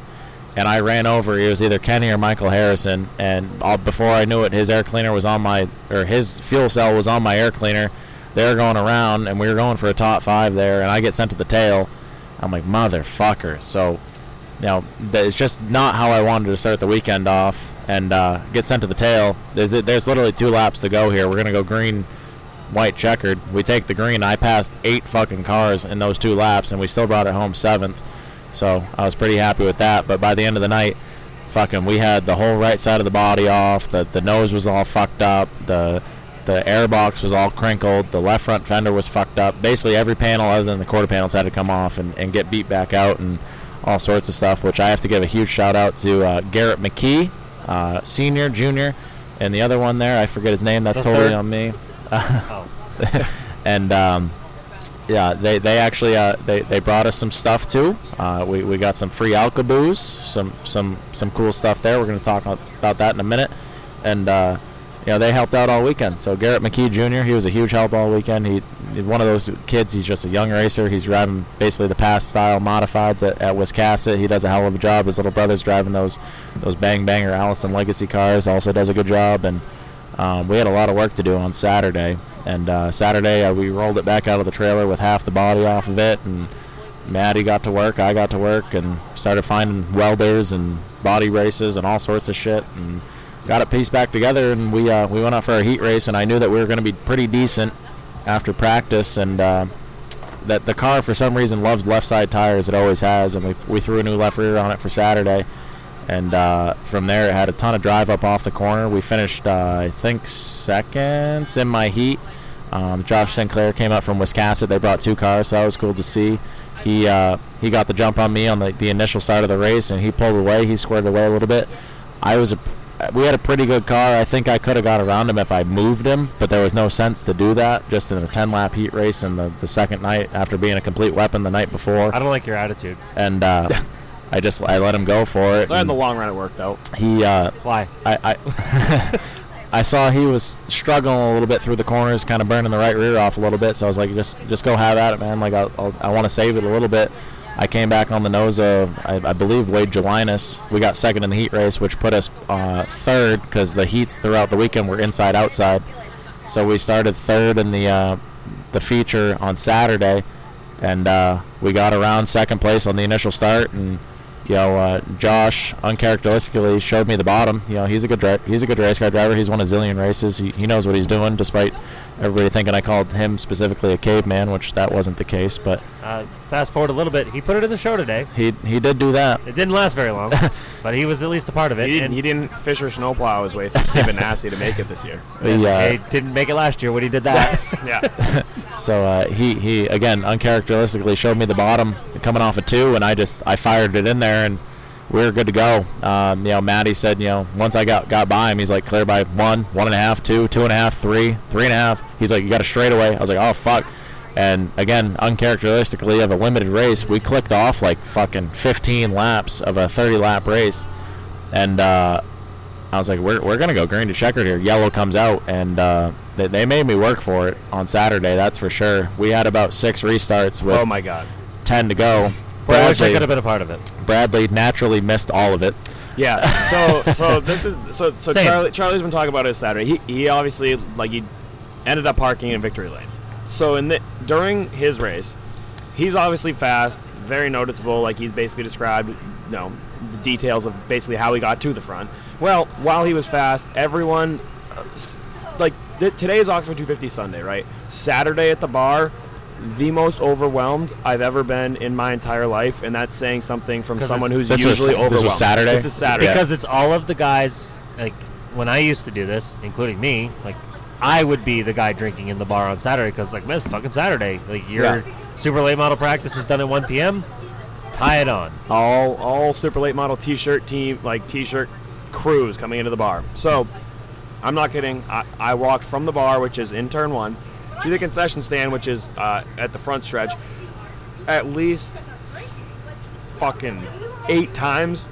And 0.56 0.68
I 0.68 0.81
ran 0.81 1.06
over. 1.06 1.39
It 1.39 1.47
was 1.47 1.62
either 1.63 1.79
Kenny 1.79 2.09
or 2.09 2.18
Michael 2.18 2.50
Harrison. 2.50 3.07
And 3.18 3.50
all, 3.63 3.77
before 3.77 4.09
I 4.09 4.25
knew 4.25 4.44
it, 4.44 4.51
his 4.51 4.69
air 4.69 4.83
cleaner 4.83 5.13
was 5.13 5.23
on 5.23 5.41
my, 5.41 5.69
or 5.89 6.03
his 6.03 6.39
fuel 6.41 6.69
cell 6.69 6.94
was 6.94 7.07
on 7.07 7.23
my 7.23 7.38
air 7.38 7.51
cleaner. 7.51 7.89
They 8.35 8.45
were 8.45 8.56
going 8.56 8.75
around, 8.75 9.27
and 9.27 9.39
we 9.39 9.47
were 9.47 9.56
going 9.56 9.77
for 9.77 9.88
a 9.88 9.94
top 9.94 10.24
five 10.24 10.53
there. 10.53 10.81
And 10.81 10.91
I 10.91 11.00
get 11.00 11.13
sent 11.13 11.31
to 11.31 11.38
the 11.38 11.45
tail. 11.45 11.88
I'm 12.41 12.51
like, 12.51 12.63
motherfucker. 12.63 13.62
So, 13.62 14.00
you 14.61 14.67
know, 14.67 14.83
it's 15.11 15.35
just 15.35 15.61
not 15.63 15.95
how 15.95 16.11
I 16.11 16.21
wanted 16.21 16.47
to 16.47 16.57
start 16.57 16.79
the 16.79 16.87
weekend 16.87 17.27
off. 17.27 17.69
And 17.87 18.13
uh, 18.13 18.39
get 18.53 18.63
sent 18.63 18.81
to 18.81 18.87
the 18.87 18.93
tail. 18.93 19.35
There's 19.55 19.71
there's 19.71 20.07
literally 20.07 20.31
two 20.31 20.49
laps 20.49 20.81
to 20.81 20.87
go 20.87 21.09
here. 21.09 21.27
We're 21.27 21.35
gonna 21.35 21.51
go 21.51 21.63
green, 21.63 22.03
white 22.71 22.95
checkered. 22.95 23.39
We 23.51 23.63
take 23.63 23.87
the 23.87 23.95
green. 23.95 24.23
I 24.23 24.35
passed 24.35 24.71
eight 24.83 25.03
fucking 25.03 25.43
cars 25.43 25.83
in 25.83 25.99
those 25.99 26.17
two 26.17 26.35
laps, 26.35 26.71
and 26.71 26.79
we 26.79 26.87
still 26.87 27.07
brought 27.07 27.27
it 27.27 27.33
home 27.33 27.53
seventh. 27.53 28.01
So 28.53 28.85
I 28.97 29.03
was 29.03 29.15
pretty 29.15 29.35
happy 29.35 29.65
with 29.65 29.79
that. 29.79 30.07
But 30.07 30.21
by 30.21 30.35
the 30.35 30.45
end 30.45 30.55
of 30.57 30.61
the 30.61 30.69
night, 30.69 30.95
fucking, 31.49 31.83
we 31.83 31.97
had 31.97 32.25
the 32.25 32.35
whole 32.35 32.57
right 32.57 32.79
side 32.79 33.01
of 33.01 33.05
the 33.05 33.11
body 33.11 33.47
off. 33.47 33.89
The 33.89 34.03
the 34.05 34.21
nose 34.21 34.53
was 34.53 34.67
all 34.67 34.85
fucked 34.85 35.23
up. 35.23 35.49
The 35.65 36.01
the 36.45 36.67
air 36.69 36.87
box 36.87 37.23
was 37.23 37.31
all 37.31 37.49
crinkled. 37.49 38.11
The 38.11 38.21
left 38.21 38.45
front 38.45 38.65
fender 38.67 38.93
was 38.93 39.07
fucked 39.07 39.39
up. 39.39 39.59
Basically, 39.61 39.95
every 39.95 40.15
panel 40.15 40.45
other 40.45 40.63
than 40.63 40.79
the 40.79 40.85
quarter 40.85 41.07
panels 41.07 41.33
had 41.33 41.43
to 41.43 41.51
come 41.51 41.69
off 41.69 41.97
and, 41.97 42.17
and 42.17 42.31
get 42.31 42.49
beat 42.49 42.69
back 42.69 42.93
out 42.93 43.19
and 43.19 43.39
all 43.83 43.99
sorts 43.99 44.29
of 44.29 44.35
stuff. 44.35 44.63
Which 44.63 44.79
I 44.79 44.89
have 44.89 44.99
to 45.01 45.07
give 45.07 45.23
a 45.23 45.27
huge 45.27 45.49
shout 45.49 45.75
out 45.75 45.97
to 45.97 46.23
uh, 46.25 46.41
Garrett 46.41 46.79
McKee, 46.79 47.29
uh, 47.67 48.01
senior, 48.03 48.49
junior, 48.49 48.95
and 49.39 49.53
the 49.53 49.61
other 49.61 49.79
one 49.79 49.97
there. 49.97 50.19
I 50.21 50.25
forget 50.25 50.51
his 50.51 50.63
name. 50.63 50.83
That's 50.83 50.99
The 50.99 51.03
totally 51.03 51.27
third? 51.29 51.33
on 51.33 51.49
me. 51.49 51.73
Oh. 52.13 52.67
and 53.65 53.91
um, 53.91 54.31
yeah, 55.07 55.33
they, 55.33 55.57
they 55.59 55.77
actually 55.77 56.15
uh, 56.15 56.35
they, 56.45 56.61
they 56.61 56.79
brought 56.79 57.05
us 57.05 57.15
some 57.15 57.31
stuff 57.31 57.67
too. 57.67 57.97
Uh, 58.19 58.45
we, 58.47 58.63
we 58.63 58.77
got 58.77 58.95
some 58.95 59.09
free 59.09 59.31
Alcaboos, 59.31 59.97
some 59.97 60.53
some 60.63 60.97
some 61.11 61.31
cool 61.31 61.51
stuff 61.51 61.81
there. 61.81 61.99
We're 61.99 62.05
going 62.05 62.19
to 62.19 62.23
talk 62.25 62.45
about 62.45 62.97
that 62.97 63.15
in 63.15 63.19
a 63.19 63.23
minute. 63.23 63.49
And 64.03 64.27
uh, 64.29 64.57
you 65.05 65.13
know 65.13 65.19
they 65.19 65.31
helped 65.31 65.53
out 65.53 65.69
all 65.69 65.83
weekend. 65.83 66.21
So 66.21 66.35
Garrett 66.35 66.61
McKee 66.61 66.91
Jr. 66.91 67.23
He 67.23 67.33
was 67.33 67.45
a 67.45 67.49
huge 67.49 67.71
help 67.71 67.93
all 67.93 68.11
weekend. 68.13 68.45
He 68.45 68.61
one 68.99 69.21
of 69.21 69.27
those 69.27 69.49
kids. 69.67 69.93
He's 69.93 70.05
just 70.05 70.25
a 70.25 70.29
young 70.29 70.51
racer. 70.51 70.89
He's 70.89 71.03
driving 71.03 71.45
basically 71.60 71.88
the 71.88 71.95
pass 71.95 72.25
style 72.25 72.60
modifieds 72.60 73.27
at, 73.27 73.41
at 73.41 73.55
Wiscasset. 73.55 74.17
He 74.17 74.27
does 74.27 74.43
a 74.43 74.50
hell 74.50 74.67
of 74.67 74.75
a 74.75 74.77
job. 74.77 75.05
His 75.05 75.17
little 75.17 75.31
brother's 75.31 75.62
driving 75.62 75.93
those 75.93 76.17
those 76.57 76.75
bang 76.75 77.05
banger 77.05 77.31
Allison 77.31 77.74
Legacy 77.74 78.07
cars. 78.07 78.48
Also 78.48 78.71
does 78.71 78.89
a 78.89 78.93
good 78.93 79.07
job. 79.07 79.45
And 79.45 79.62
um, 80.17 80.48
we 80.48 80.57
had 80.57 80.67
a 80.67 80.71
lot 80.71 80.89
of 80.89 80.95
work 80.95 81.15
to 81.15 81.24
do 81.24 81.36
on 81.36 81.53
Saturday. 81.53 82.17
And 82.45 82.69
uh, 82.69 82.91
Saturday 82.91 83.43
uh, 83.43 83.53
we 83.53 83.69
rolled 83.69 83.98
it 83.98 84.05
back 84.05 84.27
out 84.27 84.39
of 84.39 84.45
the 84.45 84.51
trailer 84.51 84.88
with 84.88 85.00
half 85.00 85.25
the 85.25 85.31
body 85.31 85.65
off 85.65 85.88
of 85.88 85.98
it. 86.00 86.19
And 86.25 86.48
Maddie 87.07 87.43
got 87.43 87.63
to 87.63 87.71
work. 87.71 88.00
I 88.00 88.13
got 88.13 88.29
to 88.31 88.39
work 88.39 88.74
and 88.74 88.98
started 89.15 89.43
finding 89.43 89.91
welders 89.93 90.51
and 90.51 90.77
body 91.03 91.29
races 91.29 91.77
and 91.77 91.86
all 91.86 92.00
sorts 92.00 92.29
of 92.29 92.36
shit. 92.36 92.63
And 92.75 93.01
got 93.48 93.62
it 93.62 93.69
pieced 93.69 93.91
back 93.91 94.12
together. 94.12 94.51
And 94.51 94.71
we 94.71 94.89
uh, 94.89 95.07
we 95.07 95.21
went 95.21 95.36
out 95.36 95.43
for 95.43 95.57
a 95.57 95.63
heat 95.63 95.81
race. 95.81 96.07
And 96.07 96.17
I 96.17 96.25
knew 96.25 96.39
that 96.39 96.50
we 96.50 96.60
were 96.60 96.67
going 96.67 96.77
to 96.77 96.83
be 96.83 96.93
pretty 96.93 97.27
decent 97.27 97.74
after 98.25 98.53
practice. 98.53 99.17
And 99.17 99.39
uh, 99.39 99.65
that 100.45 100.65
the 100.65 100.73
car 100.73 101.01
for 101.01 101.13
some 101.13 101.35
reason 101.35 101.61
loves 101.61 101.85
left 101.85 102.07
side 102.07 102.31
tires. 102.31 102.67
It 102.67 102.75
always 102.75 103.01
has. 103.01 103.35
And 103.35 103.45
we 103.45 103.55
we 103.67 103.79
threw 103.79 103.99
a 103.99 104.03
new 104.03 104.15
left 104.15 104.37
rear 104.37 104.57
on 104.57 104.71
it 104.71 104.79
for 104.79 104.89
Saturday. 104.89 105.45
And 106.07 106.33
uh, 106.33 106.73
from 106.73 107.07
there, 107.07 107.29
it 107.29 107.33
had 107.33 107.47
a 107.47 107.53
ton 107.53 107.75
of 107.75 107.81
drive 107.81 108.09
up 108.09 108.23
off 108.23 108.43
the 108.43 108.51
corner. 108.51 108.89
We 108.89 109.01
finished, 109.01 109.45
uh, 109.45 109.77
I 109.79 109.89
think, 109.89 110.25
second 110.25 111.55
in 111.55 111.67
my 111.67 111.89
heat. 111.89 112.19
Um, 112.71 113.03
Josh 113.03 113.33
Sinclair 113.35 113.73
came 113.73 113.91
up 113.91 114.03
from 114.03 114.17
Wiscasset. 114.17 114.67
They 114.67 114.77
brought 114.77 115.01
two 115.01 115.15
cars, 115.15 115.47
so 115.47 115.57
that 115.57 115.65
was 115.65 115.77
cool 115.77 115.93
to 115.93 116.03
see. 116.03 116.39
He 116.83 117.07
uh, 117.07 117.37
he 117.59 117.69
got 117.69 117.87
the 117.87 117.93
jump 117.93 118.17
on 118.17 118.33
me 118.33 118.47
on 118.47 118.59
the, 118.59 118.71
the 118.71 118.89
initial 118.89 119.19
start 119.19 119.43
of 119.43 119.49
the 119.49 119.57
race, 119.57 119.91
and 119.91 120.01
he 120.01 120.11
pulled 120.11 120.35
away. 120.35 120.65
He 120.65 120.75
squared 120.77 121.05
away 121.05 121.25
a 121.25 121.29
little 121.29 121.47
bit. 121.47 121.67
I 122.23 122.37
was 122.37 122.51
a, 122.53 122.59
we 123.13 123.24
had 123.24 123.34
a 123.34 123.38
pretty 123.38 123.65
good 123.65 123.88
car. 123.88 124.15
I 124.15 124.25
think 124.25 124.48
I 124.48 124.58
could 124.58 124.75
have 124.75 124.86
got 124.86 125.01
around 125.01 125.29
him 125.29 125.38
if 125.38 125.51
I 125.51 125.63
moved 125.63 126.05
him, 126.05 126.29
but 126.39 126.50
there 126.50 126.63
was 126.63 126.74
no 126.74 126.89
sense 126.89 127.24
to 127.25 127.34
do 127.34 127.53
that. 127.55 127.88
Just 127.89 128.12
in 128.12 128.17
a 128.17 128.27
10 128.27 128.51
lap 128.51 128.74
heat 128.74 128.93
race 128.93 129.24
and 129.24 129.38
the, 129.38 129.51
the 129.62 129.67
second 129.67 130.01
night 130.01 130.29
after 130.34 130.58
being 130.58 130.77
a 130.77 130.81
complete 130.81 131.13
weapon 131.13 131.43
the 131.43 131.51
night 131.51 131.72
before. 131.72 132.13
I 132.13 132.20
don't 132.20 132.29
like 132.29 132.46
your 132.46 132.58
attitude. 132.58 132.98
And 133.15 133.43
uh, 133.43 133.70
I 134.31 134.39
just 134.39 134.62
I 134.63 134.77
let 134.77 134.96
him 134.96 135.05
go 135.05 135.25
for 135.25 135.55
it. 135.55 135.72
in 135.72 135.88
the 135.88 135.93
long 135.93 136.17
run, 136.17 136.29
it 136.29 136.36
worked 136.36 136.60
out. 136.60 136.79
he 136.98 137.24
uh, 137.24 137.51
Why? 137.63 137.88
I 138.05 138.17
I, 138.24 139.20
I 139.74 139.81
saw 139.81 140.10
he 140.10 140.25
was 140.25 140.60
struggling 140.67 141.15
a 141.15 141.34
little 141.34 141.48
bit 141.48 141.62
through 141.62 141.77
the 141.77 141.84
corners, 141.84 142.25
kind 142.25 142.41
of 142.41 142.50
burning 142.50 142.72
the 142.72 142.77
right 142.77 142.96
rear 142.96 143.17
off 143.17 143.38
a 143.38 143.41
little 143.41 143.60
bit. 143.60 143.75
So 143.75 143.86
I 143.86 143.89
was 143.89 143.98
like, 143.98 144.13
just 144.13 144.38
just 144.48 144.63
go 144.63 144.75
have 144.75 144.98
at 144.98 145.13
it, 145.13 145.20
man. 145.20 145.39
Like 145.39 145.53
I'll, 145.53 145.72
I'll, 145.77 145.96
I 146.01 146.10
want 146.10 146.25
to 146.25 146.29
save 146.29 146.58
it 146.58 146.63
a 146.63 146.70
little 146.70 146.88
bit. 146.88 147.12
I 147.58 147.67
came 147.67 147.89
back 147.89 148.12
on 148.12 148.24
the 148.24 148.29
nose 148.29 148.60
of 148.60 148.98
I, 149.05 149.22
I 149.24 149.34
believe 149.34 149.70
Wade 149.70 149.91
Jelinas. 149.91 150.60
We 150.72 150.79
got 150.79 150.98
second 150.98 151.24
in 151.24 151.29
the 151.29 151.36
heat 151.36 151.51
race, 151.51 151.79
which 151.79 152.00
put 152.00 152.13
us 152.13 152.29
uh, 152.50 152.86
third 152.86 153.41
because 153.41 153.74
the 153.74 153.86
heats 153.86 154.15
throughout 154.15 154.50
the 154.50 154.58
weekend 154.58 154.89
were 154.89 155.00
inside 155.00 155.36
outside. 155.36 155.84
So 156.48 156.65
we 156.65 156.77
started 156.77 157.15
third 157.15 157.58
in 157.58 157.72
the 157.72 157.88
uh, 157.88 158.17
the 158.72 158.79
feature 158.79 159.38
on 159.39 159.55
Saturday, 159.55 160.24
and 160.81 161.08
uh, 161.08 161.41
we 161.62 161.74
got 161.74 161.93
around 161.93 162.25
second 162.25 162.62
place 162.62 162.88
on 162.88 162.96
the 162.96 163.03
initial 163.03 163.31
start. 163.31 163.72
And 163.74 164.00
you 164.48 164.55
know, 164.55 164.75
uh, 164.75 165.01
Josh 165.20 165.74
uncharacteristically 165.84 166.79
showed 166.79 167.08
me 167.08 167.15
the 167.15 167.24
bottom. 167.24 167.62
You 167.67 167.75
know, 167.75 167.86
he's 167.86 168.03
a 168.03 168.08
good 168.08 168.20
dri- 168.20 168.39
he's 168.46 168.63
a 168.63 168.67
good 168.67 168.79
race 168.79 168.98
car 169.00 169.12
driver. 169.12 169.36
He's 169.36 169.50
won 169.50 169.62
a 169.62 169.65
zillion 169.65 170.00
races. 170.00 170.39
He, 170.39 170.51
he 170.51 170.67
knows 170.67 170.88
what 170.88 170.96
he's 170.96 171.08
doing, 171.08 171.36
despite 171.36 171.74
everybody 172.21 172.49
thinking 172.49 172.73
I 172.73 172.81
called 172.81 173.07
him 173.13 173.37
specifically 173.37 173.91
a 173.91 173.97
caveman, 173.97 174.51
which 174.51 174.73
that 174.73 174.91
wasn't 174.91 175.17
the 175.17 175.23
case. 175.25 175.57
But 175.57 175.81
Uh, 176.03 176.23
fast 176.49 176.71
forward 176.73 176.89
a 176.89 176.93
little 176.93 177.11
bit. 177.11 177.27
He 177.27 177.41
put 177.41 177.55
it 177.57 177.63
in 177.63 177.69
the 177.69 177.77
show 177.77 177.97
today. 177.97 178.25
he 178.35 178.51
he 178.65 178.79
did 178.79 178.97
do 178.99 179.11
that. 179.11 179.41
It 179.45 179.55
didn't 179.55 179.73
last 179.73 179.95
very 179.95 180.11
long, 180.11 180.31
but 180.83 180.93
he 180.95 181.05
was 181.05 181.21
at 181.23 181.29
least 181.29 181.49
a 181.49 181.51
part 181.51 181.71
of 181.71 181.79
it. 181.79 181.87
He 181.89 181.93
didn't, 181.95 182.05
and 182.05 182.13
he 182.13 182.21
didn't 182.21 182.49
fish 182.59 182.81
or 182.81 182.89
snowplow 182.89 183.43
his 183.43 183.53
way 183.55 183.69
through 183.69 183.85
Stephen 183.85 184.15
Nasse 184.15 184.41
to 184.43 184.57
make 184.57 184.79
it 184.79 184.87
this 184.87 185.03
year. 185.03 185.21
He, 185.41 185.65
uh, 185.67 185.91
he 185.91 185.97
didn't 186.09 186.33
make 186.33 186.49
it 186.49 186.55
last 186.55 186.81
year 186.81 186.91
when 186.91 187.03
he 187.03 187.09
did 187.09 187.23
that. 187.23 187.59
Yeah. 187.85 188.43
So 188.77 189.03
uh, 189.05 189.27
he 189.27 189.55
he 189.55 189.87
again 189.87 190.23
uncharacteristically 190.23 191.15
showed 191.15 191.37
me 191.37 191.45
the 191.45 191.55
bottom 191.55 191.95
coming 192.21 192.41
off 192.41 192.57
a 192.57 192.61
two, 192.61 192.95
and 192.95 193.03
I 193.03 193.15
just 193.15 193.41
I 193.45 193.55
fired 193.55 193.95
it 193.95 194.05
in 194.07 194.19
there, 194.19 194.45
and 194.45 194.59
we 195.12 195.22
were 195.22 195.32
good 195.32 195.48
to 195.48 195.53
go. 195.53 195.86
Um, 196.01 196.46
you 196.46 196.51
know, 196.53 196.62
Matty 196.62 196.94
said, 196.94 197.20
you 197.20 197.27
know, 197.27 197.48
once 197.58 197.75
I 197.75 197.86
got 197.86 198.08
got 198.10 198.30
by 198.30 198.51
him, 198.51 198.60
he's 198.60 198.70
like 198.70 198.86
clear 198.86 199.06
by 199.06 199.24
one, 199.24 199.63
one 199.65 199.88
and 199.88 199.94
a 199.94 199.98
half, 199.98 200.24
two, 200.24 200.48
two 200.48 200.63
and 200.63 200.72
a 200.72 200.75
half, 200.75 200.98
three, 200.98 201.38
three 201.50 201.65
and 201.65 201.74
a 201.74 201.75
half. 201.75 202.20
He's 202.20 202.32
like, 202.32 202.44
you 202.44 202.50
got 202.50 202.62
a 202.62 202.65
straightaway. 202.65 203.15
I 203.15 203.20
was 203.20 203.30
like, 203.30 203.38
oh 203.38 203.53
fuck. 203.53 203.86
And 204.36 204.72
again, 204.77 205.18
uncharacteristically 205.20 206.22
of 206.22 206.32
a 206.32 206.36
limited 206.38 206.70
race, 206.70 207.08
we 207.08 207.20
clicked 207.20 207.51
off 207.51 207.82
like 207.82 207.98
fucking 208.00 208.50
15 208.50 209.12
laps 209.12 209.60
of 209.60 209.75
a 209.75 209.89
30 209.89 210.18
lap 210.18 210.48
race, 210.48 210.86
and 211.51 211.82
uh, 211.82 212.22
I 212.94 212.98
was 212.98 213.10
like, 213.10 213.20
we're, 213.20 213.41
we're 213.41 213.58
gonna 213.58 213.74
go 213.74 213.86
green 213.86 214.08
to 214.08 214.13
checkered 214.13 214.48
here. 214.48 214.58
Yellow 214.58 214.89
comes 214.89 215.18
out, 215.18 215.44
and 215.48 215.77
uh, 215.77 216.12
they, 216.38 216.48
they 216.48 216.65
made 216.65 216.88
me 216.88 216.96
work 216.96 217.20
for 217.20 217.50
it 217.50 217.58
on 217.74 217.88
Saturday. 217.88 218.38
That's 218.38 218.58
for 218.58 218.70
sure. 218.70 219.10
We 219.18 219.32
had 219.32 219.48
about 219.48 219.74
six 219.74 220.01
restarts 220.01 220.63
with 220.63 220.77
Oh 220.77 220.86
my 220.86 221.01
God. 221.01 221.27
10 221.65 221.89
to 221.89 221.96
go. 221.96 222.32
Boy, 222.68 222.74
I 222.74 222.88
wish 222.88 222.98
I 222.98 223.06
Bradley, 223.06 223.13
could 223.13 223.22
have 223.22 223.30
been 223.30 223.38
a 223.38 223.41
part 223.41 223.62
of 223.62 223.70
it. 223.70 223.80
Bradley 224.06 224.48
naturally 224.48 225.01
missed 225.01 225.32
all 225.32 225.53
of 225.53 225.63
it. 225.63 225.75
Yeah. 226.18 226.46
So 226.70 227.12
so 227.12 227.39
this 227.41 227.65
is 227.65 227.75
so 227.96 228.13
so 228.20 228.34
Same. 228.34 228.46
Charlie 228.46 228.72
Charlie's 228.72 229.01
been 229.01 229.12
talking 229.12 229.30
about 229.30 229.46
it 229.46 229.53
Saturday. 229.56 229.86
He 229.86 230.13
he 230.13 230.27
obviously 230.30 230.75
like 230.96 231.12
he 231.12 231.24
ended 231.86 232.06
up 232.06 232.18
parking 232.18 232.50
in 232.50 232.62
victory 232.62 232.89
lane. 232.89 233.08
So 233.48 233.75
in 233.75 233.88
the 233.89 234.00
during 234.25 234.70
his 234.70 235.00
race, 235.00 235.36
he's 235.96 236.15
obviously 236.15 236.53
fast, 236.53 237.01
very 237.01 237.50
noticeable. 237.50 238.01
Like 238.01 238.18
he's 238.18 238.32
basically 238.32 238.63
described, 238.63 239.10
you 239.10 239.15
know, 239.51 239.72
the 240.12 240.18
details 240.20 240.65
of 240.65 240.75
basically 240.88 241.15
how 241.18 241.34
he 241.34 241.39
got 241.41 241.62
to 241.62 241.74
the 241.74 241.82
front. 241.82 242.10
Well, 242.39 242.65
while 242.82 243.03
he 243.06 243.13
was 243.13 243.27
fast, 243.27 243.70
everyone 243.75 244.39
uh, 244.72 244.84
like 245.60 245.74
th- 246.00 246.15
today 246.18 246.38
is 246.39 246.50
Oxford 246.50 246.77
250 246.77 247.08
Sunday, 247.10 247.41
right? 247.41 247.65
Saturday 247.89 248.51
at 248.51 248.60
the 248.60 248.68
bar. 248.68 249.12
The 249.77 249.91
most 249.91 250.22
overwhelmed 250.22 250.94
I've 251.06 251.22
ever 251.22 251.44
been 251.44 251.75
in 251.75 251.96
my 251.96 252.13
entire 252.13 252.48
life, 252.48 252.82
and 252.84 252.96
that's 252.96 253.15
saying 253.15 253.41
something 253.44 253.84
from 253.84 254.00
someone 254.01 254.32
who's 254.32 254.50
This 254.50 254.65
was- 254.65 254.80
usually 254.80 255.10
This 255.10 255.24
was 255.24 255.38
Saturday. 255.38 255.75
This 255.75 255.86
is 255.86 255.94
Saturday. 255.94 256.27
Because 256.27 256.50
it's 256.51 256.65
all 256.65 256.94
of 256.94 257.06
the 257.08 257.13
guys, 257.13 257.72
like, 257.98 258.13
when 258.56 258.68
I 258.68 258.80
used 258.80 259.06
to 259.06 259.12
do 259.12 259.25
this, 259.25 259.56
including 259.63 260.00
me, 260.00 260.32
like, 260.44 260.56
I 261.00 261.24
would 261.24 261.46
be 261.46 261.62
the 261.62 261.74
guy 261.74 261.94
drinking 261.94 262.27
in 262.30 262.39
the 262.39 262.46
bar 262.46 262.68
on 262.70 262.80
Saturday 262.80 263.12
because, 263.12 263.34
like, 263.34 263.46
man, 263.46 263.58
it's 263.58 263.68
fucking 263.68 263.91
Saturday. 263.91 264.39
Like, 264.50 264.68
your 264.70 264.84
Yeah. 264.84 265.01
super 265.36 265.62
late 265.62 265.77
model 265.77 265.98
practice 265.98 266.36
is 266.36 266.46
done 266.46 266.60
at 266.60 266.68
1 266.70 266.84
p.m. 266.86 267.24
Tie 267.94 268.18
it 268.18 268.27
on. 268.30 268.51
all 268.70 269.15
all 269.18 269.53
super 269.53 269.80
late 269.80 269.94
model 269.94 270.18
t-shirt 270.18 270.65
team 270.65 270.98
like 271.03 271.27
t-shirt 271.27 271.70
crews 272.12 272.58
coming 272.58 272.80
into 272.80 272.89
the 272.89 272.98
bar 272.98 273.24
so 273.36 273.68
i'm 274.41 274.56
not 274.56 274.72
kidding 274.72 275.03
i, 275.08 275.24
I 275.39 275.53
walked 275.53 275.84
from 275.86 276.06
the 276.06 276.12
bar 276.12 276.39
which 276.39 276.58
is 276.58 276.72
in 276.72 276.89
turn 276.89 277.12
one 277.13 277.36
to 277.83 277.89
the 277.89 277.97
concession 278.00 278.41
stand 278.41 278.71
which 278.71 278.88
is 278.88 279.09
uh, 279.17 279.43
at 279.57 279.71
the 279.73 279.79
front 279.79 280.03
stretch 280.03 280.33
at 281.27 281.45
least 281.47 282.01
fucking 283.38 283.81
eight 284.29 284.53
times 284.53 285.05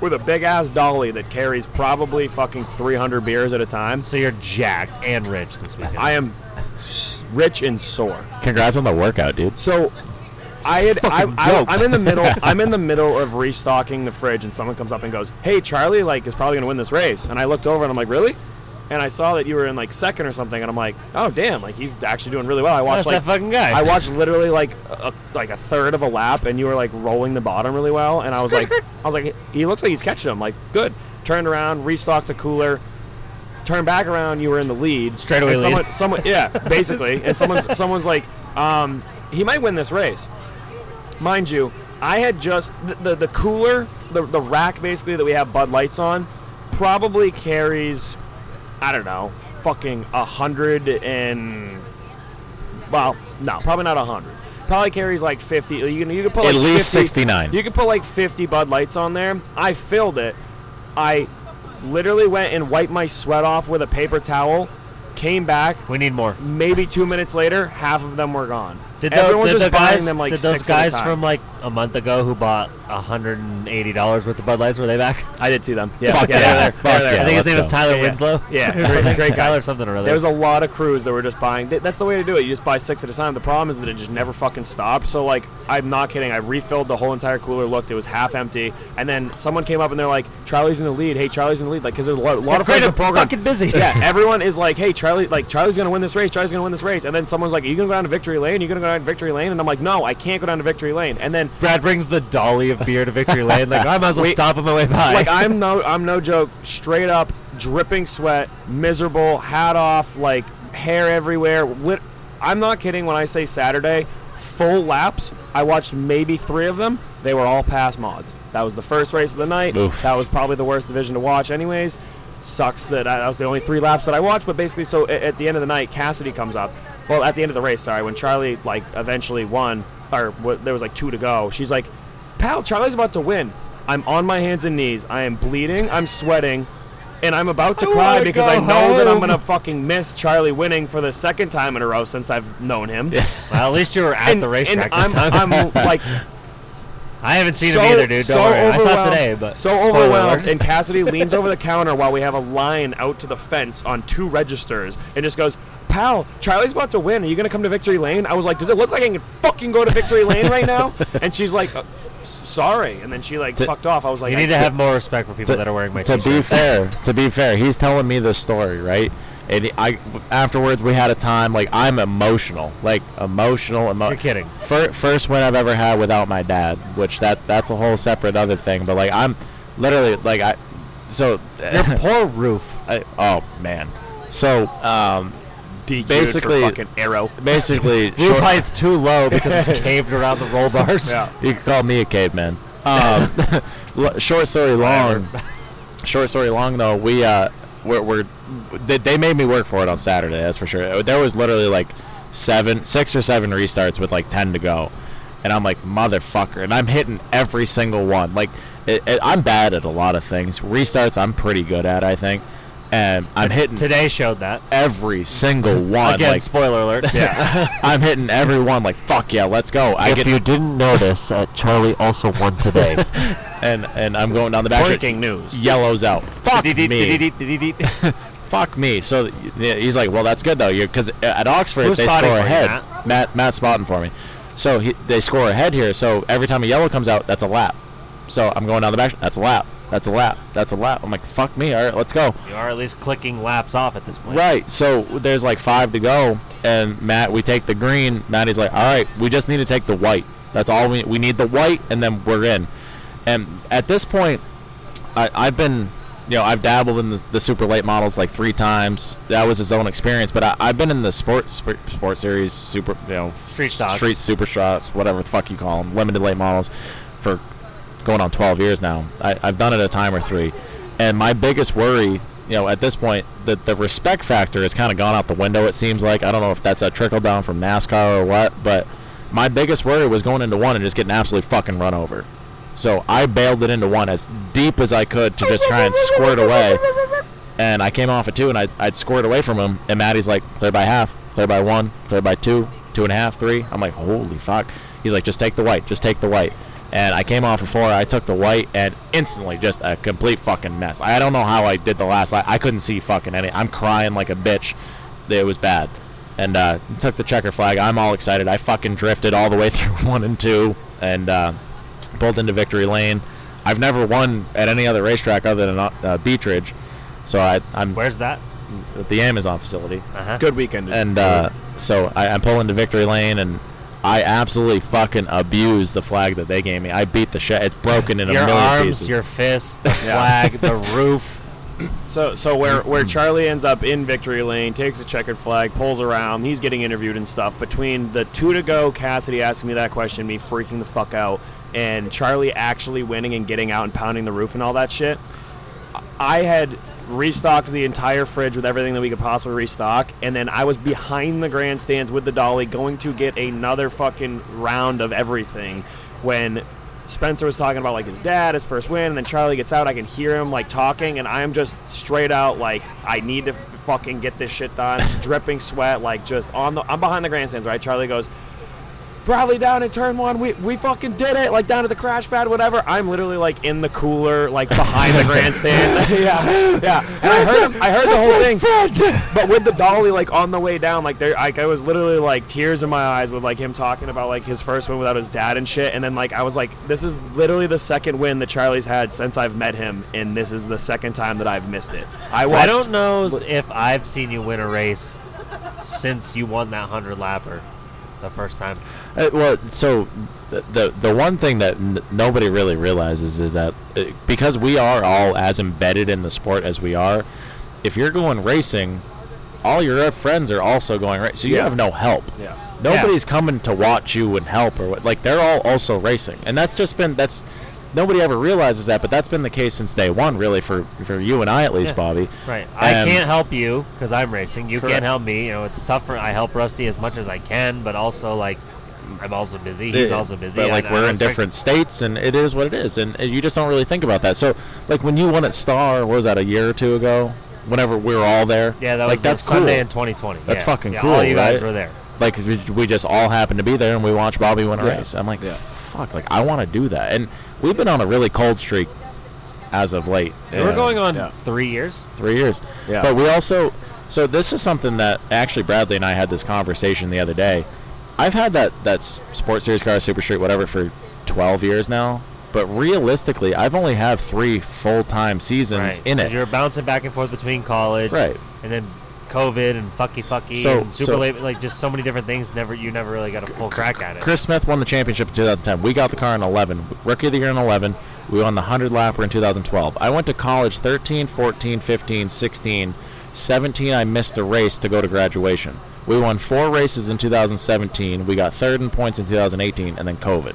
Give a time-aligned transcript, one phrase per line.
[0.00, 4.16] with a big ass dolly that carries probably fucking 300 beers at a time So
[4.16, 5.96] you're jacked and rich this weekend.
[5.98, 6.34] i am
[6.76, 9.58] s- rich and sore Congrats on the workout, dude.
[9.58, 9.90] so
[10.64, 11.64] I had I, I.
[11.68, 14.90] I'm in the middle I'm in the middle of restocking the fridge and someone comes
[14.90, 17.44] up and goes, "Hey, Charlie like is probably going to win this race." And I
[17.44, 18.34] looked over and I'm like, "Really?"
[18.88, 21.30] And I saw that you were in like second or something and I'm like, "Oh,
[21.30, 23.76] damn, like he's actually doing really well." I watched That's like that fucking guy.
[23.76, 26.90] I watched literally like a, like a third of a lap and you were like
[26.92, 29.90] rolling the bottom really well and I was like I was like he looks like
[29.90, 30.38] he's catching him.
[30.38, 32.80] Like, "Good." Turned around, restocked the cooler.
[33.64, 35.18] Turned back around, you were in the lead.
[35.18, 35.70] Straightaway and lead.
[35.72, 37.20] someone, someone, yeah, basically.
[37.24, 38.22] And someone's, someone's like,
[38.56, 39.02] um,
[39.32, 40.28] he might win this race
[41.20, 45.32] mind you, I had just the the, the cooler, the, the rack basically that we
[45.32, 46.26] have Bud Lights on,
[46.72, 48.16] probably carries,
[48.80, 51.80] I don't know, fucking a hundred and
[52.90, 54.32] well, no, probably not a hundred.
[54.66, 55.76] Probably carries like fifty.
[55.76, 57.52] You can you can put At like least 69.
[57.52, 59.40] You can put like fifty Bud Lights on there.
[59.56, 60.34] I filled it.
[60.96, 61.28] I
[61.84, 64.68] literally went and wiped my sweat off with a paper towel.
[65.14, 65.88] Came back.
[65.88, 66.34] we need more.
[66.40, 68.78] Maybe two minutes later, half of them were gone.
[69.00, 71.04] Did, Everyone's did just the buying them like did those six at a guys time.
[71.04, 73.94] from like a month ago who bought $180
[74.26, 75.24] worth of Bud Lights, were they back?
[75.40, 75.90] I did see them.
[76.00, 76.40] Yeah, Fuck yeah, yeah.
[76.40, 76.72] they're there.
[76.72, 77.14] Fuck They're there.
[77.16, 77.22] yeah.
[77.22, 77.70] I think his let's name is go.
[77.70, 78.02] Tyler Yeah.
[78.02, 78.42] Winslow.
[78.50, 79.16] Yeah, or great- something.
[79.16, 79.36] great guy.
[79.36, 80.04] Tyler something or other.
[80.04, 81.68] There was a lot of crews that were just buying.
[81.68, 82.42] th- That's the way to do it.
[82.42, 83.34] You just buy six at a time.
[83.34, 85.06] The problem is that it just never fucking stopped.
[85.06, 86.30] So like, I'm not kidding.
[86.32, 87.64] I refilled the whole entire cooler.
[87.66, 88.72] Looked, it was half empty.
[88.96, 91.16] And then someone came up and they're like, "Charlie's in the lead.
[91.16, 92.94] Hey, Charlie's in the lead." Like, because there's a lot, lot of Great, friends I'm
[92.94, 93.24] program.
[93.24, 93.68] fucking busy.
[93.76, 96.30] yeah, everyone is like, "Hey, Charlie, like Charlie's gonna win this race.
[96.30, 98.08] Charlie's gonna win this race." And then someone's like, "Are you gonna go down to
[98.10, 98.60] victory lane?
[98.60, 100.46] Are you gonna go down to victory lane?" And I'm like, "No, I can't go
[100.46, 103.68] down to victory lane." And then Brad brings the dolly of beer to victory lane.
[103.68, 104.32] Like I might as well Wait.
[104.32, 105.14] stop on my way by.
[105.14, 111.08] like I'm no I'm no joke, straight up dripping sweat, miserable, hat off, like hair
[111.08, 111.64] everywhere.
[111.64, 112.02] Lit-
[112.40, 115.32] I'm not kidding when I say Saturday, full laps.
[115.54, 116.98] I watched maybe three of them.
[117.22, 118.34] They were all pass mods.
[118.52, 119.76] That was the first race of the night.
[119.76, 120.02] Oof.
[120.02, 121.98] That was probably the worst division to watch, anyways.
[122.40, 124.46] Sucks that I, that was the only three laps that I watched.
[124.46, 126.70] But basically, so at, at the end of the night, Cassidy comes up.
[127.08, 130.58] Well, at the end of the race, sorry, when Charlie like eventually won, or w-
[130.62, 131.50] there was like two to go.
[131.50, 131.84] She's like,
[132.38, 133.52] "Pal, Charlie's about to win."
[133.88, 135.04] I'm on my hands and knees.
[135.08, 135.88] I am bleeding.
[135.90, 136.66] I'm sweating.
[137.22, 140.52] And I'm about to I cry because I know that I'm gonna fucking miss Charlie
[140.52, 143.10] winning for the second time in a row since I've known him.
[143.10, 143.22] well,
[143.68, 145.52] at least you were at and, the racetrack and this I'm, time.
[145.52, 146.02] I'm like
[147.22, 148.26] I haven't seen so, him either, dude.
[148.26, 148.58] Don't so worry.
[148.58, 150.42] I saw it today, but so overwhelmed.
[150.42, 150.48] alert.
[150.48, 153.82] And Cassidy leans over the counter while we have a line out to the fence
[153.84, 155.56] on two registers, and just goes,
[155.96, 157.22] "Pal, Charlie's about to win.
[157.24, 159.08] Are you gonna come to Victory Lane?" I was like, "Does it look like I
[159.08, 161.82] can fucking go to Victory Lane right now?" And she's like, uh,
[162.24, 164.04] "Sorry," and then she like fucked off.
[164.04, 165.94] I was like, you I- need to have more respect for people that are wearing
[165.94, 166.36] my to t-shirts.
[166.36, 169.10] be fair, to be fair, he's telling me this story, right?
[169.48, 169.98] And I
[170.30, 173.88] afterwards we had a time like I'm emotional, like emotional.
[173.90, 174.48] Emo- You're kidding.
[174.66, 178.34] Fir- first win I've ever had without my dad, which that that's a whole separate
[178.36, 178.84] other thing.
[178.84, 179.36] But like I'm
[179.78, 180.56] literally like I,
[181.08, 181.38] so
[181.72, 182.76] Your poor roof.
[182.88, 183.88] I, oh man,
[184.30, 185.32] so um,
[185.86, 187.30] DQ'd Basically- for fucking arrow.
[187.42, 191.10] basically Roof short- height's too low because it's caved around the roll bars.
[191.10, 191.30] Yeah.
[191.42, 192.56] You can call me a caveman.
[192.84, 193.30] Um,
[194.18, 195.28] short story long.
[196.04, 197.48] Short story long though, we uh,
[197.84, 198.24] we're, we're
[198.86, 200.36] they, they made me work for it on Saturday.
[200.40, 201.02] That's for sure.
[201.02, 201.88] There was literally like
[202.32, 204.92] seven, six or seven restarts with like ten to go,
[205.42, 208.34] and I'm like motherfucker, and I'm hitting every single one.
[208.34, 208.50] Like
[208.86, 210.60] it, it, I'm bad at a lot of things.
[210.60, 212.40] Restarts, I'm pretty good at, I think,
[212.92, 214.62] and I'm hitting Today showed that.
[214.70, 216.14] every single one.
[216.14, 217.06] Again, like spoiler alert.
[217.14, 217.66] Yeah.
[217.82, 218.82] I'm hitting every one.
[218.82, 219.94] Like fuck yeah, let's go.
[219.94, 222.96] I if get you didn't notice, uh, Charlie also won today.
[223.62, 224.84] and and I'm going down the back.
[224.84, 225.00] straight.
[225.00, 225.54] Breaking news.
[225.62, 226.22] Yellows out.
[226.22, 227.30] Fuck me.
[228.48, 229.00] Fuck me.
[229.00, 232.26] So yeah, he's like, well, that's good though, because at Oxford Who's they score for
[232.26, 232.66] you, ahead.
[232.70, 233.06] Matt?
[233.06, 234.10] Matt Matt's spotting for me.
[234.54, 235.92] So he, they score ahead here.
[235.92, 237.74] So every time a yellow comes out, that's a lap.
[238.28, 239.18] So I'm going down the back.
[239.20, 239.66] That's a lap.
[239.90, 240.36] That's a lap.
[240.52, 241.02] That's a lap.
[241.04, 241.72] I'm like, fuck me.
[241.72, 242.34] All right, let's go.
[242.48, 244.36] You are at least clicking laps off at this point.
[244.36, 244.68] Right.
[244.68, 248.24] So there's like five to go, and Matt, we take the green.
[248.28, 250.24] Matty's like, all right, we just need to take the white.
[250.52, 252.66] That's all we we need the white, and then we're in.
[253.26, 254.40] And at this point,
[255.14, 255.88] I, I've been,
[256.28, 259.16] you know, I've dabbled in the, the super late models like three times.
[259.28, 262.52] That was his own experience, but I, I've been in the sports sport, sport series,
[262.52, 263.96] super, you know, Street stocks.
[263.96, 266.70] street super stocks, whatever the fuck you call them, limited late models,
[267.20, 267.38] for
[268.06, 269.04] going on 12 years now.
[269.20, 270.52] I, I've done it a time or three,
[270.98, 272.06] and my biggest worry,
[272.48, 275.34] you know, at this point, the the respect factor has kind of gone out the
[275.34, 275.66] window.
[275.66, 278.52] It seems like I don't know if that's a trickle down from NASCAR or what,
[278.62, 278.86] but
[279.32, 282.24] my biggest worry was going into one and just getting absolutely fucking run over.
[282.76, 285.94] So I bailed it into one as deep as I could to just try and
[285.94, 286.78] squirt away.
[287.58, 289.78] And I came off at two, and I, I'd squirt away from him.
[289.88, 293.16] And Maddie's like, clear by half, clear by one, clear by two, two and a
[293.16, 293.64] half, three.
[293.70, 294.70] I'm like, holy fuck.
[295.02, 296.52] He's like, just take the white, just take the white.
[296.92, 300.38] And I came off at four, I took the white, and instantly just a complete
[300.38, 301.00] fucking mess.
[301.00, 302.44] I don't know how I did the last lap.
[302.48, 303.50] I couldn't see fucking any.
[303.50, 304.74] I'm crying like a bitch.
[305.28, 305.90] It was bad.
[306.38, 307.78] And uh, took the checker flag.
[307.78, 308.46] I'm all excited.
[308.46, 311.52] I fucking drifted all the way through one and two, and uh,
[312.18, 313.20] pulled into victory lane.
[313.64, 316.72] I've never won at any other racetrack other than uh, Beech Ridge,
[317.24, 318.38] so I, I'm Where's that?
[318.96, 320.38] at the Amazon facility, Uh-huh.
[320.38, 320.88] Good weekend.
[320.92, 323.58] and uh, so I, I'm pulling to victory lane, and
[324.06, 326.90] I absolutely fucking abused the flag that they gave me.
[326.92, 327.60] I beat the shit.
[327.62, 329.08] It's broken in a Your million arms, pieces.
[329.08, 331.42] your fists, the flag, the roof.
[332.10, 336.00] So, so where where Charlie ends up in victory lane, takes a checkered flag, pulls
[336.00, 336.44] around.
[336.44, 337.58] He's getting interviewed and stuff.
[337.58, 341.40] Between the two to go, Cassidy asking me that question, me freaking the fuck out,
[341.74, 345.18] and Charlie actually winning and getting out and pounding the roof and all that shit.
[346.20, 346.70] I had
[347.08, 350.76] restocked the entire fridge with everything that we could possibly restock, and then I was
[350.76, 355.82] behind the grandstands with the dolly, going to get another fucking round of everything
[356.22, 356.62] when
[357.06, 359.86] Spencer was talking about like his dad, his first win, and then Charlie gets out.
[359.86, 363.52] I can hear him like talking, and I'm just straight out like, I need to
[363.52, 365.00] fucking get this shit done.
[365.00, 366.82] It's dripping sweat, like just on the.
[366.90, 367.80] I'm behind the grandstands, right?
[367.80, 368.28] Charlie goes,
[369.26, 370.38] Bradley down in turn one.
[370.38, 371.50] We we fucking did it.
[371.50, 372.80] Like down to the crash pad, whatever.
[372.86, 376.10] I'm literally like in the cooler, like behind the grandstand.
[376.10, 377.00] yeah, yeah.
[377.22, 379.32] And I heard, I heard the whole thing.
[379.34, 382.18] But with the dolly, like on the way down, like there, like I was literally
[382.18, 385.16] like tears in my eyes with like him talking about like his first win without
[385.16, 385.92] his dad and shit.
[385.92, 389.12] And then like I was like, this is literally the second win that Charlie's had
[389.12, 392.06] since I've met him, and this is the second time that I've missed it.
[392.30, 392.62] I watched.
[392.62, 395.18] I don't know if I've seen you win a race
[395.80, 397.60] since you won that 100 lapper
[398.20, 398.78] the first time.
[399.16, 400.06] Uh, well, so
[400.50, 405.02] the, the one thing that n- nobody really realizes is that uh, because we are
[405.04, 407.24] all as embedded in the sport as we are,
[407.82, 409.00] if you're going racing,
[409.64, 411.64] all your friends are also going racing, so you Yeah.
[411.64, 412.24] have no help.
[412.38, 412.56] Yeah.
[412.82, 415.04] Nobody's coming to watch you and help or what.
[415.04, 417.44] Like they're all also racing, and that's just been that's
[417.94, 421.18] nobody ever realizes that, but that's been the case since day one, really for for
[421.18, 421.96] you and I at least, Yeah.
[421.96, 422.28] Bobby.
[422.46, 422.68] Right.
[422.76, 424.68] I Um, can't help you because I'm racing.
[424.68, 424.92] You Correct.
[424.92, 425.46] can't help me.
[425.46, 428.36] You know, it's tough for I help Rusty as much as I can, but also
[428.36, 428.58] like
[429.20, 429.90] I'm also busy.
[429.92, 430.60] He's Yeah, also busy.
[430.60, 432.98] But like and- we're and in I'm different states, and it is what it is,
[432.98, 434.36] and, and you just don't really think about that.
[434.36, 434.54] So,
[434.88, 437.32] like when you won at Star, what was that a year or two ago?
[437.66, 439.80] Whenever we were all there, Yeah, that like was that's the Sunday cool.
[439.80, 440.40] in 2020.
[440.46, 440.64] That's yeah.
[440.66, 441.10] fucking yeah, cool.
[441.14, 441.66] All you guys right?
[441.66, 441.90] were there.
[442.20, 444.84] Like we, we just all happened to be there, and we watched Bobby win a
[444.86, 444.98] Yeah.
[444.98, 445.14] race.
[445.14, 447.12] I'm like, fuck, like I want to do that.
[447.12, 447.28] And
[447.62, 448.88] we've been on a really cold streak
[449.72, 450.32] as of late.
[450.52, 451.30] We're going on Yeah.
[451.30, 451.98] three years.
[452.16, 452.60] three years.
[452.88, 453.02] Yeah.
[453.02, 453.72] But we also,
[454.08, 457.64] so this is something that actually Bradley and I had this conversation the other day.
[458.18, 460.90] I've had that that sports series car, Super Street, whatever, for
[461.26, 462.22] 12 years now.
[462.52, 466.02] But realistically, I've only had three full time seasons Right.
[466.06, 466.32] in it.
[466.32, 468.36] You're bouncing back and forth between college, Right.
[468.62, 468.84] and then
[469.28, 472.54] COVID and fucky fucky So- and super so- late, like just so many different things.
[472.54, 474.22] Never, you never really got a full crack at it.
[474.22, 475.82] Chris Smith won the championship in 2010.
[475.82, 476.86] We got the car in 11.
[477.04, 477.96] Rookie of the year in 11.
[478.30, 479.98] We won the 100 lapper in 2012.
[480.00, 482.94] I went to college 13, 14, 15, 16,
[483.34, 483.92] 17.
[483.92, 485.76] I missed a race to go to graduation.
[486.06, 488.26] We won four races in 2017.
[488.26, 490.54] We got third in points in 2018, and then COVID.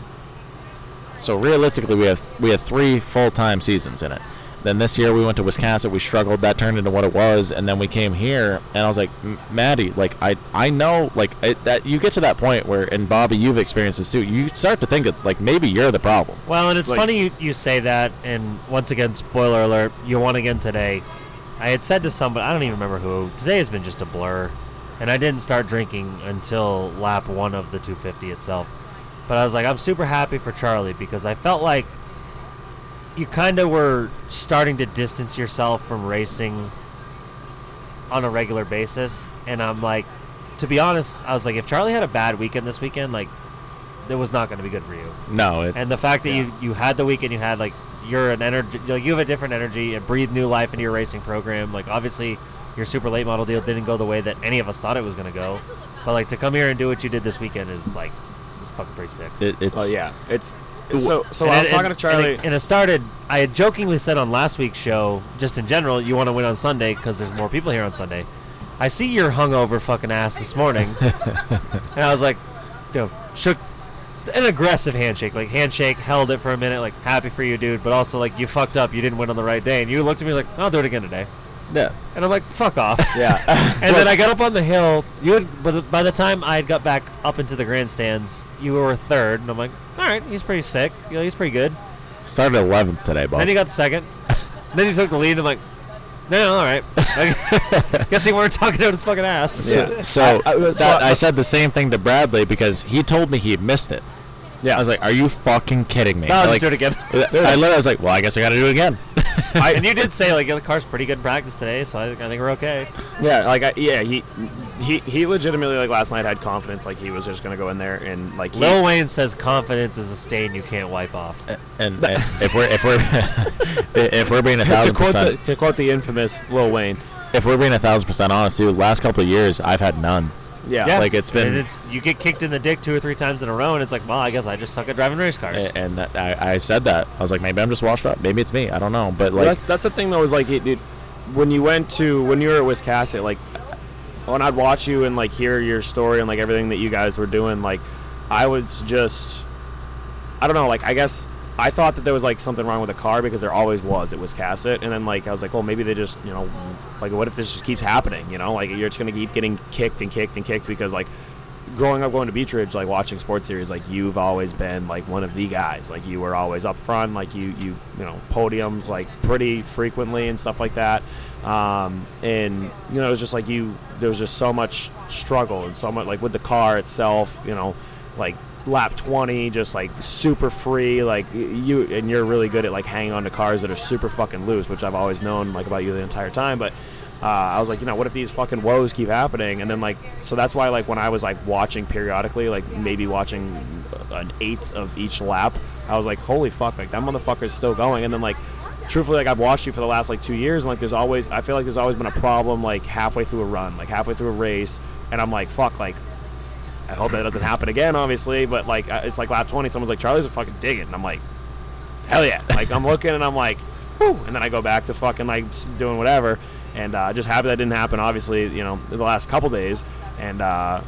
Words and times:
So 1.20 1.38
realistically, 1.38 1.96
we 1.96 2.06
have 2.06 2.40
we 2.40 2.50
had 2.52 2.60
three 2.62 3.00
full 3.00 3.32
time 3.32 3.62
seasons 3.62 4.02
in 4.02 4.12
it. 4.12 4.22
Then 4.64 4.78
this 4.78 4.96
year 4.98 5.12
we 5.12 5.26
went 5.26 5.38
to 5.38 5.44
Wiscasset. 5.44 5.90
We 5.90 5.98
struggled. 6.00 6.42
That 6.42 6.58
turned 6.60 6.78
into 6.78 6.92
what 6.92 7.04
it 7.04 7.14
was, 7.14 7.52
and 7.52 7.68
then 7.68 7.80
we 7.80 7.88
came 7.88 8.14
here, 8.14 8.62
and 8.76 8.86
I 8.86 8.88
was 8.88 8.96
like, 8.96 9.10
"M- 9.24 9.40
Maddie, 9.52 9.92
like 9.92 10.16
I 10.22 10.36
I 10.54 10.70
know 10.70 11.12
like 11.16 11.32
it, 11.44 11.64
that 11.64 11.86
you 11.86 11.98
get 12.00 12.14
to 12.14 12.22
that 12.22 12.38
point 12.38 12.68
where, 12.68 12.84
and 12.94 13.10
Bobby, 13.10 13.36
you've 13.38 13.58
experienced 13.58 13.98
this 13.98 14.12
too. 14.12 14.24
You 14.24 14.50
start 14.50 14.80
to 14.82 14.88
think 14.88 15.08
of, 15.08 15.26
like 15.26 15.42
maybe 15.42 15.68
you're 15.68 15.92
the 15.92 16.00
problem. 16.00 16.38
Well, 16.48 16.70
and 16.70 16.78
it's 16.78 16.90
Like- 16.90 17.00
funny 17.00 17.20
you, 17.20 17.32
you 17.40 17.54
say 17.56 17.80
that, 17.82 18.12
and 18.24 18.60
once 18.70 18.92
again, 18.92 19.16
spoiler 19.16 19.64
alert, 19.64 19.92
you 20.06 20.20
won 20.20 20.36
again 20.36 20.60
today. 20.60 21.02
I 21.60 21.70
had 21.70 21.84
said 21.84 22.04
to 22.04 22.12
somebody, 22.12 22.46
I 22.46 22.54
don't 22.54 22.62
even 22.64 22.74
remember 22.74 23.00
who, 23.00 23.30
today 23.38 23.58
has 23.58 23.70
been 23.70 23.84
just 23.84 24.02
a 24.02 24.06
blur, 24.06 24.50
and 25.02 25.10
I 25.10 25.18
didn't 25.18 25.42
start 25.42 25.66
drinking 25.66 26.22
until 26.26 26.92
lap 26.92 27.28
one 27.28 27.56
of 27.56 27.72
the 27.72 27.80
250 27.80 28.30
itself. 28.30 28.70
But 29.28 29.38
I 29.40 29.44
was 29.44 29.52
like, 29.52 29.66
I'm 29.66 29.80
super 29.80 30.06
happy 30.06 30.38
for 30.38 30.52
Charlie 30.52 30.94
because 30.94 31.26
I 31.26 31.34
felt 31.34 31.64
like 31.64 31.88
you 33.18 33.26
kind 33.26 33.58
of 33.58 33.72
were 33.72 34.12
starting 34.30 34.78
to 34.78 34.86
distance 34.86 35.40
yourself 35.40 35.84
from 35.88 36.06
racing 36.06 36.70
on 38.12 38.24
a 38.24 38.30
regular 38.30 38.64
basis, 38.64 39.28
and 39.48 39.62
I'm 39.62 39.82
like, 39.82 40.06
to 40.60 40.68
be 40.68 40.80
honest, 40.80 41.18
I 41.26 41.34
was 41.34 41.46
like, 41.46 41.56
if 41.56 41.66
Charlie 41.66 41.94
had 41.94 42.04
a 42.04 42.08
bad 42.08 42.38
weekend 42.38 42.68
this 42.68 42.80
weekend, 42.80 43.12
like, 43.12 43.28
it 44.08 44.16
was 44.16 44.32
not 44.32 44.50
going 44.50 44.58
to 44.58 44.64
be 44.64 44.70
good 44.70 44.84
for 44.84 44.94
you. 44.94 45.12
No, 45.32 45.62
it, 45.62 45.76
And 45.76 45.90
the 45.90 45.98
fact 45.98 46.24
that 46.26 46.32
you, 46.32 46.54
you 46.62 46.74
had 46.74 46.98
the 46.98 47.06
weekend, 47.06 47.34
you 47.34 47.40
had 47.40 47.58
like 47.58 47.74
you're 48.06 48.32
an 48.32 48.42
energy, 48.44 48.80
like, 48.88 49.04
you 49.04 49.12
have 49.12 49.20
a 49.20 49.26
different 49.26 49.54
energy 49.56 49.96
and 49.96 50.06
breathe 50.06 50.32
new 50.32 50.48
life 50.48 50.74
into 50.74 50.84
your 50.84 50.92
racing 50.92 51.22
program. 51.22 51.74
Like 51.74 51.88
obviously, 51.88 52.38
your 52.78 52.86
super 52.86 53.10
late 53.10 53.26
model 53.26 53.46
deal 53.46 53.62
didn't 53.62 53.86
go 53.86 53.98
the 53.98 54.06
way 54.06 54.22
that 54.22 54.38
any 54.44 54.60
of 54.60 54.70
us 54.70 54.80
thought 54.80 54.98
it 54.98 55.04
was 55.04 55.16
going 55.16 55.28
to 55.28 55.34
go. 55.34 55.60
But 56.06 56.14
like 56.14 56.30
to 56.30 56.38
come 56.38 56.54
here 56.54 56.70
and 56.70 56.78
do 56.80 56.88
what 56.88 57.04
you 57.04 57.10
did 57.10 57.24
this 57.24 57.40
weekend 57.40 57.70
is 57.70 57.96
like 57.96 58.12
fucking 58.78 58.94
pretty 58.96 59.14
sick. 59.14 59.32
it 59.40 59.56
it's 59.62 59.76
Oh 59.78 59.84
yeah, 59.86 60.14
it's 60.30 60.56
so. 60.98 61.24
So 61.32 61.46
And 61.46 61.54
I 61.54 61.58
it- 61.58 61.62
was 61.62 61.70
talking 61.70 61.90
to 61.90 61.96
Charlie. 61.96 62.32
and 62.32 62.40
it, 62.42 62.46
and 62.46 62.54
it 62.56 62.60
started. 62.60 63.02
I 63.30 63.40
had 63.40 63.54
jokingly 63.54 63.98
said 63.98 64.18
on 64.18 64.32
last 64.32 64.58
week's 64.58 64.80
show, 64.80 65.22
just 65.40 65.58
in 65.58 65.68
general, 65.68 66.02
you 66.02 66.16
want 66.16 66.28
to 66.28 66.34
win 66.34 66.46
on 66.46 66.56
Sunday 66.56 66.96
because 66.96 67.20
there's 67.20 67.32
more 67.38 67.48
people 67.50 67.72
here 67.72 67.84
on 67.84 67.94
Sunday. 67.94 68.26
I 68.80 68.88
see 68.88 69.06
your 69.08 69.32
hungover 69.32 69.80
fucking 69.80 70.12
ass 70.12 70.40
this 70.40 70.56
morning, 70.56 70.90
and 71.02 72.00
I 72.04 72.12
was 72.12 72.20
like, 72.20 72.38
you 72.96 73.02
know, 73.02 73.12
shook 73.36 73.58
an 74.34 74.46
aggressive 74.46 74.94
handshake, 74.96 75.36
like 75.36 75.50
handshake, 75.50 75.98
held 75.98 76.32
it 76.32 76.40
for 76.40 76.52
a 76.52 76.58
minute, 76.58 76.82
like 76.82 76.94
happy 77.02 77.30
for 77.30 77.44
you, 77.44 77.58
dude, 77.58 77.84
but 77.84 77.94
also 77.94 78.18
like 78.20 78.38
you 78.40 78.48
fucked 78.48 78.78
up, 78.78 78.92
you 78.94 79.02
didn't 79.02 79.18
win 79.20 79.30
on 79.30 79.36
the 79.36 79.44
right 79.44 79.64
day, 79.64 79.82
and 79.84 79.92
you 79.92 80.02
looked 80.04 80.22
at 80.22 80.28
me 80.28 80.34
like, 80.34 80.48
I'll 80.58 80.72
do 80.72 80.80
it 80.80 80.86
again 80.86 81.04
today, 81.04 81.28
yeah. 81.74 81.92
and 82.16 82.24
I'm 82.24 82.30
like, 82.32 82.44
fuck 82.44 82.78
off. 82.78 83.00
yeah, 83.18 83.42
And 83.82 83.96
then 83.96 84.08
I 84.08 84.16
got 84.16 84.30
up 84.30 84.42
on 84.42 84.54
the 84.54 84.64
hill. 84.64 85.04
You 85.22 85.34
had, 85.34 85.64
but 85.64 85.90
by 85.92 86.04
the 86.04 86.12
time 86.12 86.44
I 86.44 86.56
had 86.58 86.68
got 86.68 86.84
back 86.84 87.04
up 87.24 87.40
into 87.40 87.56
the 87.56 87.66
grandstands, 87.66 88.46
you 88.62 88.74
were 88.74 88.96
third, 88.96 89.42
and 89.42 89.50
I'm 89.50 89.58
like, 89.58 89.72
all 89.98 90.06
right, 90.06 90.24
he's 90.24 90.44
pretty 90.44 90.62
sick. 90.62 90.92
You 91.10 91.18
know, 91.18 91.24
he's 91.24 91.36
pretty 91.36 91.52
good. 91.52 91.74
Started 92.26 92.58
11th 92.66 93.04
today, 93.04 93.26
Bob. 93.26 93.40
Then 93.40 93.48
you 93.48 93.54
got 93.54 93.70
second. 93.70 94.06
then 94.76 94.88
he 94.88 94.94
took 94.94 95.10
the 95.10 95.18
lead. 95.18 95.32
and 95.32 95.40
I'm 95.40 95.46
like, 95.46 95.60
no, 96.30 96.54
all 96.54 96.64
right. 96.64 96.84
Guess 98.10 98.24
he 98.24 98.32
weren't 98.32 98.54
talking 98.54 98.84
out 98.86 98.92
his 98.92 99.04
fucking 99.04 99.26
ass. 99.26 99.52
So, 99.52 100.02
so, 100.02 100.42
I- 100.46 100.54
I- 100.54 100.72
so 100.72 100.86
I- 100.86 101.10
I 101.10 101.14
said 101.14 101.36
the 101.36 101.44
same 101.44 101.72
thing 101.72 101.92
to 101.92 101.98
Bradley 101.98 102.46
because 102.46 102.84
he 102.84 103.04
told 103.04 103.30
me 103.32 103.38
he 103.38 103.58
missed 103.58 103.92
it. 103.92 104.02
Yeah. 104.64 104.76
I 104.76 104.80
was 104.80 104.88
like, 104.88 105.02
"Are 105.02 105.12
you 105.12 105.28
fucking 105.28 105.86
kidding 105.86 106.20
me?" 106.20 106.28
No, 106.28 106.36
I'll 106.36 106.48
like, 106.48 106.62
just 106.62 106.62
do 106.62 106.68
it 106.68 106.74
again. 106.74 106.96
I 107.12 107.56
literally 107.56 107.76
was 107.76 107.86
like, 107.88 108.00
"Well, 108.00 108.14
I 108.14 108.22
guess 108.22 108.38
I 108.38 108.42
got 108.42 108.50
to 108.50 108.56
do 108.56 108.68
it 108.68 108.72
again." 108.72 108.96
and 109.54 109.84
you 109.86 109.94
did 109.94 110.14
say 110.14 110.34
like 110.34 110.48
yeah, 110.48 110.56
the 110.56 110.62
car's 110.62 110.86
pretty 110.86 111.06
good 111.06 111.18
in 111.18 111.22
practice 111.22 111.58
today, 111.60 111.84
so 111.84 112.00
I, 112.00 112.08
think- 112.10 112.22
I 112.22 112.28
think 112.28 112.40
we're 112.42 112.52
okay. 112.52 112.88
yeah, 113.22 113.46
like 113.48 113.64
I, 113.64 113.74
yeah, 113.76 114.02
he 114.02 114.24
he 114.80 115.00
he 115.00 115.26
legitimately 115.28 115.76
like 115.78 115.90
last 115.90 116.12
night 116.12 116.26
had 116.26 116.40
confidence, 116.40 116.86
like 116.86 116.98
he 116.98 117.12
was 117.12 117.26
just 117.26 117.44
gonna 117.44 117.58
go 117.58 117.70
in 117.70 117.78
there 117.78 117.96
and 117.98 118.36
like 118.38 118.54
he, 118.54 118.60
Lil 118.60 118.84
Wayne 118.84 119.08
says 119.08 119.36
confidence 119.36 119.98
is 119.98 120.10
a 120.12 120.16
stain 120.16 120.54
you 120.54 120.62
can't 120.64 120.90
wipe 120.90 121.14
off. 121.14 121.42
and, 121.80 122.04
and 122.04 122.24
if 122.42 122.54
we're 122.54 122.68
if 122.70 122.84
we're 122.84 123.00
if 123.96 124.30
we're 124.30 124.42
being 124.42 124.60
a 124.62 124.64
to 124.64 124.70
thousand 124.70 124.96
quote 124.96 125.14
the 125.14 125.20
percent 125.20 125.46
to 125.46 125.56
quote 125.56 125.78
the 125.78 125.90
infamous 125.92 126.40
Lil 126.50 126.72
Wayne. 126.72 126.98
if 127.34 127.46
we're 127.46 127.58
being 127.58 127.74
a 127.74 127.80
thousand 127.80 128.08
percent 128.08 128.32
honest, 128.32 128.58
dude, 128.58 128.76
last 128.78 129.02
couple 129.02 129.22
of 129.24 129.30
years 129.30 129.60
I've 129.62 129.80
had 129.82 129.98
none. 130.02 130.32
Yeah, 130.68 131.00
Like, 131.00 131.14
it's 131.14 131.32
been- 131.32 131.48
And 131.48 131.58
it's 131.58 131.80
you 131.90 132.02
get 132.02 132.20
kicked 132.20 132.44
in 132.44 132.52
the 132.52 132.60
dick 132.60 132.82
two 132.82 132.94
or 132.96 133.00
three 133.00 133.16
times 133.16 133.42
in 133.42 133.50
a 133.50 133.54
row, 133.54 133.74
and 133.74 133.82
it's 133.84 133.92
like, 133.92 134.08
well, 134.08 134.20
I 134.20 134.30
guess 134.32 134.46
I 134.46 134.56
just 134.58 134.74
suck 134.74 134.90
at 134.90 134.96
driving 134.96 135.18
race 135.18 135.38
cars. 135.38 135.58
A- 135.58 135.78
And 135.78 135.98
that, 135.98 136.16
I, 136.16 136.54
I 136.54 136.58
said 136.60 136.84
that 136.86 137.08
I 137.18 137.22
was 137.22 137.32
like, 137.32 137.42
maybe 137.42 137.62
I'm 137.62 137.70
just 137.70 137.82
washed 137.84 138.06
up. 138.06 138.22
Maybe 138.22 138.42
it's 138.42 138.54
me. 138.54 138.70
I 138.70 138.78
don't 138.80 138.92
know. 138.92 139.14
But 139.18 139.34
like, 139.34 139.46
that's, 139.46 139.66
that's 139.68 139.84
the 139.84 139.90
thing 139.90 140.10
though 140.12 140.24
is 140.24 140.32
like 140.32 140.50
it, 140.50 140.66
it, 140.68 140.80
when 141.34 141.50
you 141.52 141.64
went 141.64 141.90
to 141.92 142.24
when 142.26 142.42
you 142.42 142.50
were 142.50 142.58
at 142.58 142.62
Wiscasset, 142.64 143.24
like 143.24 143.38
when 144.28 144.42
I'd 144.42 144.56
watch 144.56 144.88
you 144.88 145.06
and 145.06 145.16
like 145.16 145.32
hear 145.32 145.60
your 145.60 145.82
story 145.82 146.20
and 146.20 146.28
like 146.28 146.40
everything 146.40 146.70
that 146.70 146.78
you 146.78 146.90
guys 146.90 147.18
were 147.18 147.26
doing, 147.26 147.62
like 147.62 147.80
I 148.30 148.48
was 148.48 148.84
just 148.84 149.44
I 150.42 150.48
don't 150.48 150.56
know, 150.56 150.68
like 150.68 150.84
I 150.84 150.94
guess 150.94 151.28
I 151.62 151.70
thought 151.70 151.96
that 151.96 152.02
there 152.02 152.14
was 152.14 152.24
like 152.24 152.40
something 152.40 152.66
wrong 152.66 152.82
with 152.82 152.88
the 152.88 153.00
car 153.00 153.22
because 153.22 153.40
there 153.40 153.54
always 153.54 153.84
was 153.84 154.14
It 154.14 154.20
was 154.20 154.34
Wiscasset, 154.34 154.82
and 154.82 154.92
then 154.92 155.06
like 155.06 155.28
I 155.28 155.32
was 155.32 155.44
like, 155.44 155.54
well, 155.54 155.62
maybe 155.62 155.84
they 155.84 155.94
just 155.94 156.18
you 156.26 156.32
know 156.32 156.50
like 157.00 157.12
what 157.12 157.28
if 157.28 157.36
this 157.36 157.52
just 157.52 157.66
keeps 157.66 157.82
happening? 157.82 158.30
You 158.32 158.40
know, 158.40 158.54
like 158.54 158.72
you're 158.72 158.90
just 158.90 158.98
gonna 158.98 159.12
keep 159.12 159.32
getting 159.34 159.60
kicked 159.72 160.02
and 160.02 160.10
kicked 160.12 160.36
and 160.38 160.44
kicked 160.44 160.66
because 160.66 160.92
like 160.92 161.06
growing 161.76 162.02
up 162.02 162.12
going 162.12 162.26
to 162.26 162.34
Beech 162.34 162.52
Ridge, 162.54 162.74
like 162.74 162.88
watching 162.88 163.20
sports 163.20 163.46
series, 163.46 163.70
like 163.70 163.88
you've 163.90 164.18
always 164.18 164.54
been 164.54 164.88
like 164.88 165.08
one 165.08 165.24
of 165.24 165.36
the 165.36 165.48
guys. 165.48 165.88
Like 165.88 166.06
you 166.08 166.20
were 166.20 166.34
always 166.34 166.66
up 166.66 166.78
front, 166.78 167.14
like 167.14 167.36
you 167.36 167.54
you 167.60 167.76
you 167.98 168.04
know 168.06 168.20
podiums 168.32 168.88
like 168.88 169.08
pretty 169.22 169.62
frequently 169.62 170.30
and 170.30 170.40
stuff 170.40 170.60
like 170.60 170.74
that. 170.74 171.04
Um, 171.44 172.08
and 172.24 172.72
you 172.92 173.02
know 173.02 173.08
it 173.08 173.12
was 173.12 173.20
just 173.20 173.34
like 173.34 173.48
you 173.48 173.76
there 174.00 174.10
was 174.10 174.18
just 174.18 174.36
so 174.38 174.52
much 174.52 174.90
struggle 175.10 175.66
and 175.66 175.78
so 175.78 175.92
much 175.92 176.08
like 176.08 176.24
with 176.24 176.34
the 176.34 176.40
car 176.40 176.80
itself, 176.80 177.40
you 177.46 177.54
know, 177.54 177.76
like 178.18 178.36
lap 178.68 178.96
20 178.96 179.50
just 179.50 179.74
like 179.74 179.90
super 180.02 180.50
free 180.50 181.04
like 181.04 181.26
you 181.34 181.88
and 181.92 182.10
you're 182.10 182.24
really 182.24 182.48
good 182.48 182.64
at 182.64 182.72
like 182.72 182.86
hanging 182.86 183.12
on 183.12 183.24
to 183.24 183.30
cars 183.30 183.62
that 183.62 183.72
are 183.72 183.76
super 183.76 184.08
fucking 184.08 184.46
loose 184.46 184.70
which 184.70 184.84
i've 184.84 184.94
always 184.94 185.22
known 185.22 185.52
like 185.52 185.66
about 185.66 185.84
you 185.84 185.92
the 185.94 186.00
entire 186.00 186.30
time 186.30 186.60
but 186.60 186.72
uh, 187.22 187.28
I 187.28 187.60
was 187.60 187.70
like, 187.70 187.82
you 187.82 187.86
know, 187.86 187.96
what 187.96 188.08
if 188.08 188.14
these 188.14 188.32
fucking 188.32 188.64
woes 188.64 188.94
keep 188.94 189.08
happening? 189.08 189.62
And 189.62 189.70
then 189.70 189.80
like, 189.80 189.98
so 190.24 190.36
that's 190.36 190.56
why 190.56 190.70
like 190.70 190.88
when 190.88 190.98
I 190.98 191.10
was 191.10 191.22
like 191.22 191.38
watching 191.46 191.86
periodically, 191.86 192.50
like 192.50 192.68
maybe 192.78 193.06
watching 193.06 193.64
an 194.12 194.34
eighth 194.42 194.74
of 194.74 194.98
each 194.98 195.22
lap, 195.22 195.56
I 195.88 195.98
was 195.98 196.06
like, 196.06 196.18
holy 196.18 196.50
fuck, 196.50 196.80
like 196.80 196.90
that 196.92 197.04
motherfucker's 197.04 197.54
still 197.54 197.76
going. 197.76 198.06
And 198.06 198.14
then 198.14 198.22
like, 198.22 198.38
truthfully, 198.90 199.18
like 199.18 199.28
I've 199.28 199.38
watched 199.38 199.68
you 199.68 199.72
for 199.72 199.82
the 199.82 199.88
last 199.88 200.10
like 200.10 200.24
two 200.24 200.34
years, 200.34 200.64
and 200.64 200.70
like 200.70 200.80
there's 200.80 200.94
always, 200.94 201.30
I 201.30 201.42
feel 201.42 201.56
like 201.56 201.66
there's 201.66 201.78
always 201.78 201.96
been 201.96 202.08
a 202.08 202.12
problem 202.12 202.64
like 202.64 202.84
halfway 202.86 203.24
through 203.24 203.42
a 203.42 203.46
run, 203.46 203.78
like 203.78 203.88
halfway 203.88 204.16
through 204.16 204.30
a 204.30 204.32
race, 204.32 204.80
and 205.12 205.22
I'm 205.22 205.32
like, 205.32 205.50
fuck, 205.50 205.80
like. 205.80 205.96
I 206.92 206.94
hope 206.96 207.12
that 207.14 207.24
doesn't 207.24 207.42
happen 207.42 207.70
again, 207.70 207.96
obviously, 207.96 208.46
but 208.46 208.68
like 208.68 208.92
uh, 208.92 209.02
it's 209.06 209.18
like 209.18 209.30
lap 209.30 209.48
20, 209.48 209.70
someone's 209.70 209.90
like, 209.90 210.00
Charlie's 210.00 210.26
a 210.26 210.30
fucking 210.30 210.56
digging. 210.60 210.84
And 210.88 210.94
I'm 210.94 211.02
like, 211.04 211.22
hell 212.08 212.26
yeah. 212.26 212.42
Like 212.50 212.70
I'm 212.70 212.86
looking 212.86 213.12
and 213.12 213.24
I'm 213.24 213.36
like, 213.36 213.58
whoo. 213.98 214.16
And 214.26 214.36
then 214.36 214.44
I 214.44 214.50
go 214.50 214.62
back 214.62 214.86
to 214.86 214.94
fucking 214.94 215.26
like 215.26 215.46
doing 215.78 215.98
whatever. 215.98 216.38
And 216.76 216.94
uh, 216.94 217.14
just 217.14 217.30
happy 217.30 217.48
that 217.48 217.56
didn't 217.58 217.72
happen, 217.72 218.00
obviously, 218.02 218.48
you 218.48 218.64
know, 218.64 218.78
the 218.90 218.98
last 218.98 219.30
couple 219.30 219.50
days. 219.50 219.86
And 220.20 220.42
uh, 220.42 220.82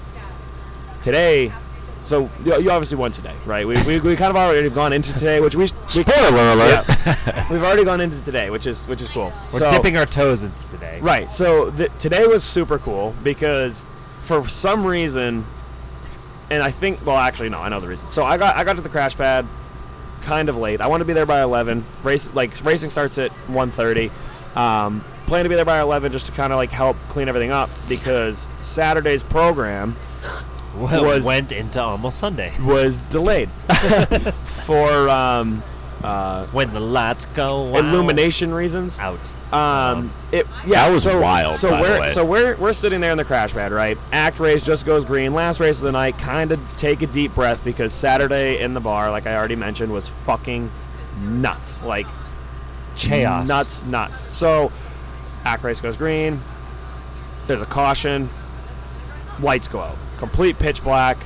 today, 1.04 1.54
so 2.02 2.30
you, 2.44 2.70
obviously 2.70 2.98
won 2.98 3.14
today, 3.14 3.34
right? 3.46 3.66
We, 3.66 3.82
we, 3.84 4.00
we 4.02 4.16
kind 4.18 4.30
of 4.30 4.36
already 4.36 4.70
gone 4.70 4.92
into 4.92 5.14
today, 5.14 5.40
which 5.40 5.56
we. 5.56 5.64
we 5.64 5.68
Spoiler 5.88 6.54
alert. 6.54 6.86
Yeah. 7.06 7.48
We've 7.50 7.64
already 7.64 7.86
gone 7.86 8.02
into 8.02 8.20
today, 8.26 8.50
which 8.50 8.66
is 8.66 8.86
which 8.88 9.02
is 9.02 9.08
cool. 9.08 9.32
We're 9.54 9.60
So- 9.60 9.72
dipping 9.72 9.96
our 9.96 10.06
toes 10.06 10.44
into 10.44 10.68
today. 10.70 11.00
Right. 11.02 11.32
So 11.32 11.72
th- 11.72 11.92
today 12.00 12.28
was 12.28 12.44
super 12.44 12.78
cool 12.78 13.16
because 13.24 13.84
for 14.22 14.48
some 14.50 14.86
reason, 14.86 15.46
and 16.50 16.62
I 16.64 16.72
think 16.72 17.06
well, 17.06 17.18
actually 17.18 17.50
no, 17.50 17.60
I 17.60 17.70
know 17.70 17.80
the 17.80 17.88
reason. 17.88 18.08
So 18.08 18.24
I 18.24 18.38
got 18.38 18.56
I 18.56 18.64
got 18.64 18.76
to 18.76 18.82
the 18.82 18.90
crash 18.90 19.16
pad 19.18 19.46
kind 20.24 20.50
of 20.50 20.58
late. 20.58 20.80
I 20.82 20.88
want 20.88 21.02
to 21.02 21.06
be 21.06 21.14
there 21.14 21.26
by 21.26 21.42
11. 21.42 21.84
Race 22.04 22.30
like 22.34 22.64
racing 22.64 22.90
starts 22.90 23.18
at 23.18 23.32
1:30. 23.48 24.12
Um, 24.58 25.04
plan 25.26 25.44
to 25.44 25.50
be 25.50 25.56
there 25.56 25.66
by 25.66 25.80
11 25.82 26.12
just 26.12 26.28
to 26.28 26.32
kind 26.32 26.54
of 26.54 26.58
like 26.58 26.70
help 26.70 26.96
clean 27.10 27.28
everything 27.28 27.52
up 27.52 27.70
because 27.90 28.48
Saturday's 28.62 29.24
program 29.24 29.96
Well, 30.78 31.06
Was- 31.06 31.24
went 31.26 31.52
into 31.52 31.82
almost 31.82 32.20
Sunday. 32.20 32.52
was 32.62 33.00
delayed 33.10 33.50
for 34.66 35.10
um, 35.10 35.62
uh, 36.04 36.46
When 36.48 36.74
the 36.74 36.80
lights 36.80 37.26
go 37.34 37.70
out. 37.76 37.76
illumination 37.86 38.54
reasons. 38.54 38.98
out. 39.00 39.20
Um, 39.54 40.12
it 40.32 40.48
yeah, 40.66 40.86
That 40.86 40.92
was 40.92 41.04
so, 41.04 41.22
wild, 41.22 41.56
So 41.56 41.70
by 41.70 41.82
we're 41.82 42.00
way. 42.02 42.12
so 42.14 42.26
we're 42.26 42.56
we're 42.58 42.74
sitting 42.74 43.00
there 43.02 43.12
in 43.12 43.18
the 43.18 43.24
crash 43.26 43.54
pad, 43.54 43.72
right? 43.72 43.98
ACT 44.12 44.40
race 44.40 44.64
just 44.64 44.86
goes 44.86 45.06
green. 45.06 45.34
Last 45.34 45.60
race 45.60 45.78
of 45.78 45.84
the 45.84 45.92
night. 45.92 46.18
Kind 46.18 46.52
of 46.52 46.60
take 46.78 47.02
a 47.04 47.08
deep 47.08 47.36
breath 47.36 47.64
because 47.64 47.94
Saturday 47.94 48.62
in 48.62 48.74
the 48.74 48.80
bar, 48.80 49.12
like 49.12 49.28
I 49.28 49.36
already 49.36 49.56
mentioned, 49.56 49.92
was 49.94 50.10
fucking 50.10 50.72
nuts. 51.22 51.82
Like 51.84 52.08
Chaos. 52.96 53.48
nuts, 53.48 53.84
nuts. 53.84 54.20
So 54.36 54.72
ACT 55.46 55.64
race 55.64 55.82
goes 55.82 55.98
green. 55.98 56.42
There's 57.48 57.62
a 57.62 57.66
caution. 57.66 58.30
Lights 59.40 59.68
go 59.68 59.80
out. 59.82 59.98
Complete 60.18 60.58
pitch 60.60 60.84
black. 60.84 61.18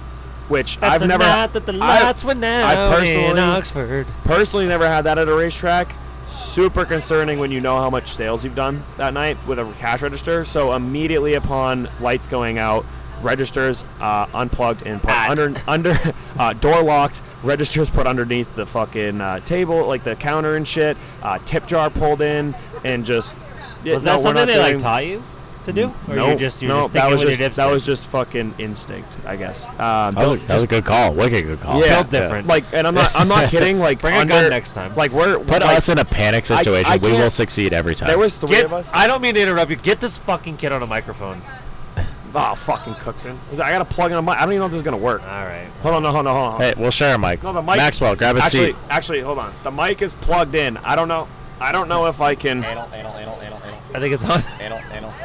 Which 0.49 0.79
That's 0.79 1.01
I've 1.01 1.07
never. 1.09 1.23
night 1.23 1.51
that 1.53 1.65
the 1.65 1.73
I- 1.73 2.03
lights 2.03 2.23
went 2.23 2.41
I 2.43 2.73
out 2.73 2.93
personally, 2.97 3.25
in 3.25 3.37
Oxford. 3.37 4.07
personally 4.23 4.65
never 4.67 4.87
had 4.87 5.01
that 5.01 5.17
at 5.17 5.27
a 5.27 5.35
racetrack. 5.35 5.93
Super 6.27 6.83
concerning 6.85 7.39
when 7.39 7.51
you 7.51 7.61
know 7.61 7.77
how 7.77 7.89
much 7.89 8.09
sales 8.11 8.43
you've 8.43 8.55
done 8.55 8.83
that 8.97 9.13
night 9.13 9.37
with 9.47 9.59
a 9.59 9.73
cash 9.79 10.01
register. 10.01 10.43
So 10.43 10.73
immediately 10.73 11.35
upon 11.35 11.89
lights 12.01 12.27
going 12.27 12.59
out, 12.59 12.85
registers 13.21 13.85
uh, 14.01 14.27
unplugged 14.33 14.85
and 14.85 15.01
put 15.01 15.11
under 15.11 15.55
under 15.67 15.95
uh, 16.37 16.53
door 16.53 16.83
locked. 16.83 17.21
Registers 17.43 17.89
put 17.89 18.05
underneath 18.07 18.53
the 18.55 18.65
fucking 18.65 19.21
uh, 19.21 19.39
table, 19.41 19.85
like 19.87 20.03
the 20.03 20.15
counter 20.15 20.57
and 20.57 20.67
shit. 20.67 20.97
Uh, 21.23 21.39
tip 21.45 21.65
jar 21.65 21.89
pulled 21.89 22.21
in 22.21 22.53
and 22.83 23.05
just. 23.05 23.37
Was 23.85 24.03
no, 24.03 24.13
that 24.13 24.19
something 24.19 24.47
they 24.47 24.59
like 24.59 24.71
doing- 24.71 24.79
taught 24.81 25.05
you 25.05 25.23
to 25.67 25.73
do, 25.73 25.93
or 26.07 26.15
no, 26.15 26.31
you 26.31 26.35
just 26.37 26.61
you're 26.61 26.69
no, 26.69 26.81
just 26.81 26.93
that 26.93 27.09
was 27.11 27.21
just 27.21 27.55
that 27.55 27.69
was 27.69 27.85
just 27.85 28.05
fucking 28.07 28.55
instinct, 28.57 29.15
I 29.25 29.35
guess. 29.35 29.67
Um, 29.67 29.75
That 29.77 30.15
was, 30.15 30.31
a, 30.31 30.37
don't- 30.37 30.47
that 30.47 30.53
was 30.55 30.63
a 30.63 30.67
good 30.67 30.85
call. 30.85 31.13
Wicked 31.13 31.45
good 31.45 31.59
call. 31.59 31.79
yeah, 31.79 31.97
Built 32.01 32.09
different. 32.09 32.47
Like, 32.47 32.63
and 32.73 32.87
I'm 32.87 32.95
not, 32.95 33.11
I'm 33.15 33.27
not 33.27 33.49
kidding. 33.51 33.77
Like, 33.79 34.01
Bring 34.01 34.15
a 34.15 34.25
gun 34.25 34.49
next 34.49 34.71
time. 34.73 34.95
Like, 34.95 35.11
we're 35.11 35.37
Put 35.37 35.61
like, 35.61 35.77
us 35.77 35.89
in 35.89 35.99
a 35.99 36.05
panic 36.05 36.45
situation. 36.45 36.91
I 36.91 36.97
we 36.97 37.11
will 37.11 37.29
succeed 37.29 37.73
every 37.73 37.95
time. 37.95 38.07
There 38.07 38.17
was 38.17 38.37
three 38.37 38.49
Get, 38.49 38.65
of 38.65 38.73
us. 38.73 38.89
I 38.93 39.07
don't 39.07 39.21
mean 39.21 39.35
to 39.35 39.41
interrupt 39.41 39.69
you. 39.69 39.75
Get 39.77 40.01
this 40.01 40.17
fucking 40.17 40.57
kid 40.57 40.71
on 40.71 40.81
a 40.81 40.87
microphone. 40.87 41.41
Oh, 42.35 42.53
fucking 42.53 42.93
Cookson. 42.95 43.39
I 43.53 43.55
gotta 43.55 43.85
plug 43.85 44.11
in 44.11 44.17
a 44.17 44.21
mic. 44.21 44.35
I 44.37 44.41
don't 44.41 44.49
even 44.49 44.59
know 44.59 44.65
if 44.65 44.71
this 44.71 44.79
is 44.79 44.83
gonna 44.83 44.97
work. 44.97 45.23
All 45.23 45.27
right. 45.45 45.65
Hold 45.81 45.95
on, 45.95 46.03
no, 46.03 46.11
hold 46.11 46.27
on, 46.27 46.35
hold 46.35 46.53
on. 46.55 46.61
hey, 46.61 46.73
we'll 46.77 46.91
share 46.91 47.15
a 47.15 47.17
mic. 47.17 47.41
No, 47.41 47.51
the 47.51 47.61
mic. 47.63 47.77
Maxwell, 47.77 48.15
grab 48.15 48.35
a 48.35 48.43
actually, 48.43 48.73
seat. 48.73 48.75
Actually, 48.91 49.21
hold 49.21 49.39
on. 49.39 49.51
The 49.63 49.71
mic 49.71 50.03
is 50.03 50.13
plugged 50.13 50.53
in. 50.53 50.77
I 50.77 50.95
don't 50.95 51.07
know. 51.07 51.27
I 51.59 51.71
don't 51.71 51.87
know 51.87 52.05
if 52.05 52.21
I 52.21 52.35
can. 52.35 52.61
I 53.93 53.99
think 53.99 54.13
it's 54.13 54.23
on. 54.23 54.41